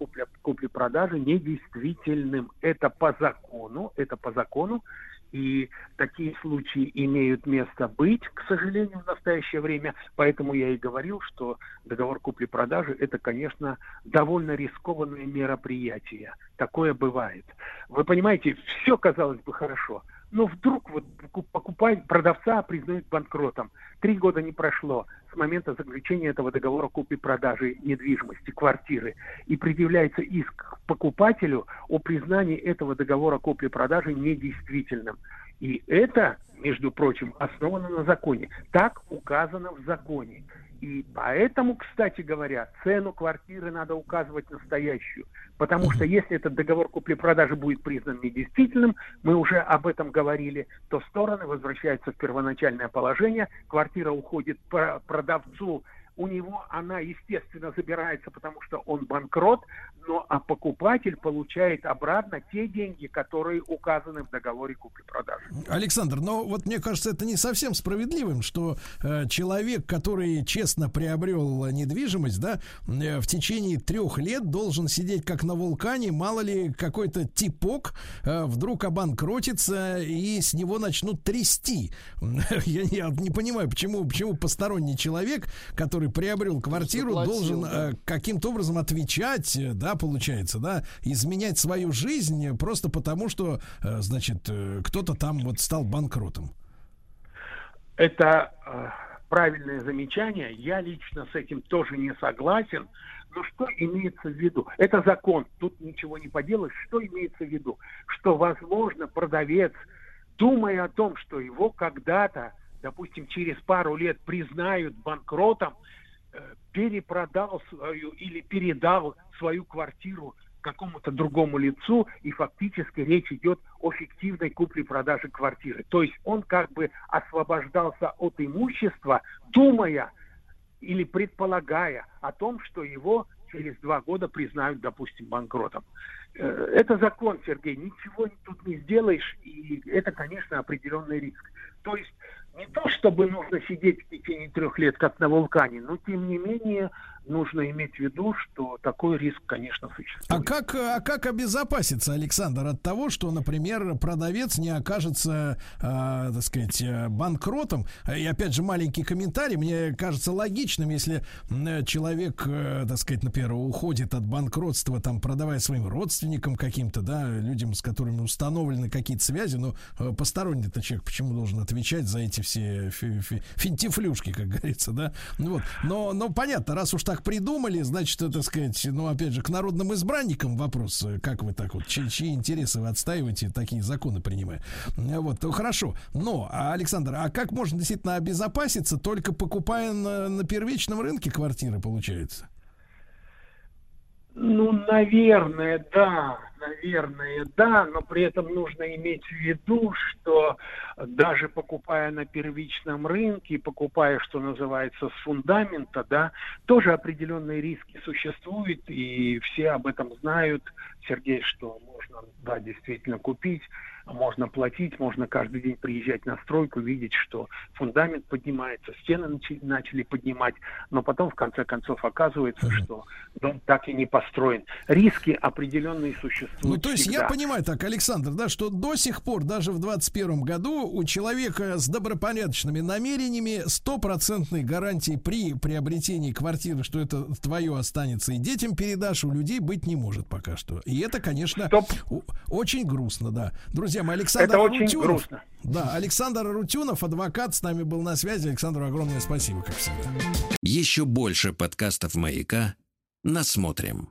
купли-продажи 0.43 1.19
недействительным. 1.19 2.51
Это 2.61 2.89
по 2.89 3.15
закону, 3.19 3.91
это 3.95 4.15
по 4.15 4.31
закону, 4.31 4.83
и 5.31 5.69
такие 5.97 6.35
случаи 6.41 6.91
имеют 6.93 7.45
место 7.45 7.88
быть, 7.88 8.27
к 8.34 8.43
сожалению, 8.47 8.99
в 8.99 9.07
настоящее 9.07 9.61
время. 9.61 9.93
Поэтому 10.15 10.53
я 10.53 10.69
и 10.69 10.77
говорил, 10.77 11.22
что 11.22 11.57
договор 11.85 12.19
купли-продажи– 12.19 12.95
это, 12.99 13.18
конечно, 13.18 13.77
довольно 14.06 14.56
рискованное 14.56 15.26
мероприятие. 15.26 16.34
Такое 16.57 16.93
бывает. 16.93 17.45
Вы 17.89 18.03
понимаете, 18.03 18.57
все 18.81 18.97
казалось 18.97 19.41
бы 19.41 19.53
хорошо– 19.53 20.03
но 20.31 20.45
вдруг 20.45 20.89
вот 20.89 21.03
покупать 21.51 22.06
продавца 22.07 22.61
признают 22.61 23.06
банкротом. 23.10 23.72
Три 23.99 24.15
года 24.15 24.41
не 24.41 24.51
прошло 24.51 25.06
с 25.31 25.35
момента 25.35 25.73
заключения 25.73 26.27
этого 26.27 26.51
договора 26.51 26.88
купли-продажи 26.88 27.77
недвижимости, 27.84 28.51
квартиры, 28.51 29.15
и 29.47 29.57
предъявляется 29.57 30.22
иск 30.22 30.53
к 30.56 30.80
покупателю 30.85 31.68
о 31.88 31.99
признании 31.99 32.57
этого 32.57 32.95
договора 32.95 33.38
купли-продажи 33.39 34.14
недействительным. 34.14 35.18
И 35.60 35.84
это, 35.88 36.38
между 36.60 36.91
прочим, 36.91 37.34
основано 37.39 37.89
на 37.89 38.03
законе. 38.03 38.49
Так 38.72 39.01
указано 39.10 39.72
в 39.72 39.81
законе. 39.85 40.43
И 40.81 41.06
поэтому, 41.14 41.76
кстати 41.76 42.22
говоря, 42.22 42.69
цену 42.84 43.11
квартиры 43.11 43.69
надо 43.69 43.95
указывать 43.95 44.49
настоящую. 44.49 45.26
Потому 45.57 45.91
что 45.91 46.06
если 46.06 46.38
этот 46.38 46.53
договор 46.53 46.88
купли-продажи 46.88 47.56
будет 47.56 47.84
признан 47.84 48.19
недействительным, 48.23 48.95
мы 49.23 49.35
уже 49.35 49.57
об 49.57 49.88
этом 49.88 50.11
говорили, 50.11 50.68
то 50.88 51.01
стороны 51.10 51.45
возвращаются 51.45 52.11
в 52.11 52.15
первоначальное 52.15 52.88
положение, 52.88 53.49
квартира 53.68 54.11
уходит 54.11 54.57
продавцу 54.69 55.84
у 56.19 56.27
него 56.27 56.65
она, 56.69 56.99
естественно, 56.99 57.71
забирается, 57.75 58.29
потому 58.29 58.61
что 58.61 58.79
он 58.79 59.05
банкрот, 59.05 59.61
но 60.05 60.25
а 60.27 60.39
покупатель 60.39 61.15
получает 61.15 61.85
обратно 61.85 62.41
те 62.51 62.67
деньги, 62.67 63.07
которые 63.07 63.61
указаны 63.61 64.23
в 64.23 64.29
договоре 64.29 64.75
купли-продажи. 64.75 65.45
Александр, 65.69 66.17
но 66.17 66.43
вот 66.43 66.65
мне 66.65 66.79
кажется, 66.79 67.11
это 67.11 67.25
не 67.25 67.37
совсем 67.37 67.73
справедливым, 67.73 68.41
что 68.41 68.75
э, 69.01 69.27
человек, 69.29 69.85
который 69.85 70.43
честно 70.43 70.89
приобрел 70.89 71.67
недвижимость, 71.67 72.41
да, 72.41 72.59
э, 72.87 73.19
в 73.21 73.27
течение 73.27 73.79
трех 73.79 74.17
лет 74.17 74.49
должен 74.49 74.89
сидеть 74.89 75.23
как 75.25 75.43
на 75.43 75.55
вулкане, 75.55 76.11
мало 76.11 76.41
ли 76.41 76.73
какой-то 76.73 77.25
типок 77.25 77.93
э, 78.25 78.43
вдруг 78.43 78.83
обанкротится 78.83 79.99
и 79.99 80.41
с 80.41 80.53
него 80.53 80.79
начнут 80.79 81.23
трясти. 81.23 81.91
Я, 82.65 82.81
я 82.81 83.09
не 83.09 83.29
понимаю, 83.29 83.69
почему, 83.69 84.05
почему 84.05 84.35
посторонний 84.35 84.97
человек, 84.97 85.47
который 85.75 86.09
который 86.10 86.30
приобрел 86.30 86.61
квартиру, 86.61 87.10
Заплатил, 87.10 87.34
должен 87.34 87.61
да. 87.61 87.91
э, 87.91 87.94
каким-то 88.06 88.49
образом 88.49 88.77
отвечать, 88.77 89.56
э, 89.56 89.73
да, 89.73 89.95
получается, 89.95 90.60
да, 90.60 90.84
изменять 91.03 91.57
свою 91.57 91.91
жизнь 91.91 92.57
просто 92.57 92.90
потому, 92.90 93.30
что, 93.30 93.60
э, 93.84 93.98
значит, 94.02 94.49
э, 94.49 94.81
кто-то 94.84 95.15
там 95.15 95.40
вот 95.40 95.60
стал 95.60 95.84
банкротом. 95.84 96.52
Это 97.95 98.52
э, 98.65 98.90
правильное 99.30 99.80
замечание. 99.81 100.53
Я 100.53 100.81
лично 100.81 101.27
с 101.31 101.36
этим 101.36 101.61
тоже 101.61 101.98
не 101.98 102.14
согласен. 102.19 102.88
Но 103.36 103.44
что 103.44 103.68
имеется 103.77 104.27
в 104.27 104.34
виду? 104.34 104.68
Это 104.80 105.03
закон, 105.06 105.45
тут 105.60 105.80
ничего 105.80 106.18
не 106.18 106.30
поделаешь. 106.30 106.73
Что 106.88 106.99
имеется 107.06 107.45
в 107.45 107.48
виду? 107.48 107.77
Что, 108.07 108.36
возможно, 108.36 109.07
продавец, 109.07 109.72
думая 110.40 110.86
о 110.86 110.90
том, 110.90 111.15
что 111.18 111.40
его 111.40 111.69
когда-то 111.69 112.53
допустим, 112.81 113.27
через 113.27 113.57
пару 113.61 113.95
лет 113.95 114.19
признают 114.22 114.95
банкротом, 114.95 115.76
перепродал 116.72 117.61
свою 117.69 118.10
или 118.11 118.41
передал 118.41 119.15
свою 119.38 119.65
квартиру 119.65 120.35
какому-то 120.61 121.11
другому 121.11 121.57
лицу, 121.57 122.07
и 122.22 122.31
фактически 122.31 122.99
речь 123.01 123.31
идет 123.31 123.60
о 123.80 123.91
фиктивной 123.91 124.49
купле-продаже 124.49 125.30
квартиры. 125.30 125.85
То 125.89 126.03
есть 126.03 126.14
он 126.23 126.43
как 126.43 126.72
бы 126.73 126.91
освобождался 127.07 128.11
от 128.18 128.35
имущества, 128.38 129.22
думая 129.51 130.11
или 130.81 131.03
предполагая 131.03 132.06
о 132.22 132.31
том, 132.31 132.60
что 132.61 132.84
его 132.84 133.27
через 133.51 133.76
два 133.77 134.01
года 134.01 134.27
признают, 134.27 134.80
допустим, 134.80 135.26
банкротом. 135.27 135.84
Э, 136.35 136.45
это 136.76 136.97
закон, 136.97 137.39
Сергей, 137.45 137.76
ничего 137.76 138.27
тут 138.45 138.65
не 138.68 138.77
сделаешь, 138.77 139.38
и 139.43 139.81
это, 139.89 140.11
конечно, 140.11 140.60
определенный 140.60 141.19
риск. 141.19 141.51
То 141.84 141.95
есть 141.95 142.14
не 142.60 142.68
то, 142.68 142.88
чтобы 142.90 143.26
нужно 143.27 143.61
сидеть 143.61 144.02
в 144.02 144.10
течение 144.10 144.49
трех 144.49 144.77
лет, 144.77 144.98
как 144.98 145.18
на 145.19 145.30
вулкане, 145.30 145.80
но 145.81 145.98
тем 146.06 146.27
не 146.27 146.38
менее 146.38 146.91
нужно 147.30 147.69
иметь 147.69 147.95
в 147.95 147.99
виду, 147.99 148.34
что 148.34 148.77
такой 148.81 149.18
риск, 149.18 149.39
конечно, 149.45 149.89
существует. 149.95 150.26
А 150.30 150.41
как, 150.41 150.76
а 150.76 150.99
как 150.99 151.26
обезопаситься, 151.26 152.14
Александр, 152.14 152.68
от 152.68 152.81
того, 152.81 153.10
что, 153.10 153.31
например, 153.31 153.95
продавец 153.95 154.57
не 154.57 154.69
окажется, 154.69 155.57
э, 155.77 155.81
так 155.81 156.41
сказать, 156.41 156.84
банкротом? 157.10 157.85
И 158.15 158.26
опять 158.26 158.53
же, 158.53 158.64
маленький 158.64 159.03
комментарий. 159.03 159.57
Мне 159.57 159.93
кажется 159.93 160.31
логичным, 160.31 160.89
если 160.89 161.23
человек, 161.85 162.43
э, 162.47 162.85
так 162.88 162.97
сказать, 162.97 163.23
например, 163.23 163.53
уходит 163.53 164.14
от 164.14 164.26
банкротства, 164.26 165.01
там, 165.01 165.22
продавая 165.22 165.60
своим 165.60 165.88
родственникам 165.88 166.56
каким-то, 166.56 167.01
да, 167.01 167.27
людям, 167.27 167.73
с 167.73 167.81
которыми 167.81 168.22
установлены 168.22 168.89
какие-то 168.89 169.23
связи, 169.23 169.57
но 169.57 169.76
э, 169.99 170.11
посторонний-то 170.11 170.81
человек 170.81 171.06
почему 171.06 171.34
должен 171.34 171.60
отвечать 171.60 172.06
за 172.06 172.19
эти 172.19 172.41
все 172.41 172.89
финтифлюшки, 172.89 174.31
как 174.31 174.47
говорится, 174.47 174.91
да? 174.91 175.14
Вот. 175.38 175.61
Но, 175.84 176.14
но 176.14 176.30
понятно, 176.30 176.76
раз 176.76 176.93
уж 176.93 177.03
так 177.03 177.18
придумали, 177.23 177.81
значит, 177.81 178.17
так 178.17 178.43
сказать, 178.43 178.79
ну, 178.85 179.07
опять 179.07 179.33
же, 179.33 179.41
к 179.41 179.49
народным 179.49 179.93
избранникам 179.93 180.57
вопрос, 180.57 181.05
как 181.21 181.43
вы 181.43 181.53
так 181.53 181.73
вот, 181.73 181.85
чьи, 181.87 182.09
чьи 182.09 182.33
интересы 182.33 182.79
вы 182.79 182.87
отстаиваете, 182.87 183.49
такие 183.49 183.81
законы 183.81 184.21
принимая. 184.21 184.63
Вот, 184.95 185.39
то 185.39 185.51
хорошо. 185.51 185.95
Но, 186.13 186.49
Александр, 186.51 187.15
а 187.15 187.29
как 187.29 187.51
можно 187.51 187.77
действительно 187.77 188.15
обезопаситься, 188.15 188.97
только 188.97 189.33
покупая 189.33 189.93
на, 189.93 190.29
на 190.29 190.43
первичном 190.43 191.01
рынке 191.01 191.31
квартиры, 191.31 191.79
получается? 191.79 192.47
Ну, 194.41 194.71
наверное, 194.71 195.85
да. 195.91 196.39
Наверное, 196.59 197.45
да, 197.55 197.85
но 197.85 198.01
при 198.01 198.23
этом 198.23 198.53
нужно 198.53 198.83
иметь 198.95 199.23
в 199.25 199.31
виду, 199.31 199.93
что 199.93 200.57
даже 200.97 201.47
покупая 201.47 202.11
на 202.11 202.25
первичном 202.25 203.07
рынке, 203.07 203.57
покупая, 203.59 204.19
что 204.19 204.41
называется, 204.41 205.07
с 205.07 205.23
фундамента, 205.23 206.05
да, 206.09 206.33
тоже 206.65 206.91
определенные 206.91 207.61
риски 207.61 208.01
существуют, 208.03 208.81
и 208.89 209.39
все 209.39 209.71
об 209.71 209.87
этом 209.87 210.13
знают. 210.15 210.61
Сергей, 211.07 211.41
что 211.43 211.79
можно, 211.85 212.27
да, 212.43 212.59
действительно 212.59 213.19
купить, 213.19 213.63
можно 214.14 214.48
платить, 214.48 214.99
можно 214.99 215.27
каждый 215.27 215.61
день 215.61 215.76
приезжать 215.76 216.26
на 216.26 216.38
стройку, 216.44 216.80
видеть, 216.80 217.14
что 217.14 217.48
фундамент 217.73 218.26
поднимается, 218.26 218.94
стены 219.03 219.27
начали, 219.27 219.60
начали 219.61 220.03
поднимать, 220.03 220.56
но 220.90 221.02
потом 221.03 221.30
в 221.30 221.36
конце 221.36 221.64
концов 221.65 222.03
оказывается, 222.03 222.69
что 222.72 223.06
дом 223.40 223.61
так 223.65 223.88
и 223.88 223.94
не 223.94 224.06
построен. 224.06 224.64
Риски 224.88 225.31
определенные 225.31 226.15
существуют. 226.22 226.64
Ну, 226.64 226.77
то 226.77 226.90
есть 226.90 227.03
всегда. 227.03 227.22
я 227.22 227.27
понимаю 227.27 227.64
так, 227.64 227.84
Александр, 227.84 228.31
да, 228.31 228.49
что 228.49 228.69
до 228.69 228.95
сих 228.95 229.23
пор, 229.23 229.44
даже 229.44 229.72
в 229.72 229.80
21 229.80 230.41
году, 230.41 230.90
у 230.90 231.03
человека 231.03 231.77
с 231.77 231.88
добропорядочными 231.88 232.80
намерениями 232.80 233.68
стопроцентной 233.68 234.64
гарантии 234.64 235.15
при 235.18 235.53
приобретении 235.53 236.31
квартиры, 236.31 236.84
что 236.84 236.99
это 236.99 237.26
твое 237.41 237.77
останется 237.77 238.34
и 238.34 238.38
детям 238.38 238.76
передашь, 238.76 239.23
у 239.23 239.31
людей 239.31 239.60
быть 239.60 239.86
не 239.86 239.95
может 239.95 240.27
пока 240.27 240.57
что. 240.57 240.81
И 240.86 240.99
это, 240.99 241.19
конечно, 241.19 241.69
о- 241.72 242.22
очень 242.48 242.86
грустно, 242.86 243.31
да. 243.31 243.52
Друзья 243.73 243.98
мои, 244.03 244.15
Александр 244.17 244.55
Это 244.55 244.59
очень 244.59 244.85
Арутюнов- 244.85 245.01
грустно. 245.05 245.43
Да, 245.63 245.93
Александр 245.93 246.47
Арутюнов, 246.47 247.03
адвокат, 247.03 247.55
с 247.55 247.61
нами 247.61 247.84
был 247.84 248.01
на 248.01 248.15
связи. 248.15 248.47
Александру 248.47 248.85
огромное 248.85 249.19
спасибо, 249.19 249.61
как 249.63 249.76
всегда. 249.76 250.09
Еще 250.61 251.05
больше 251.05 251.53
подкастов 251.53 252.15
«Маяка» 252.15 252.76
насмотрим. 253.23 254.09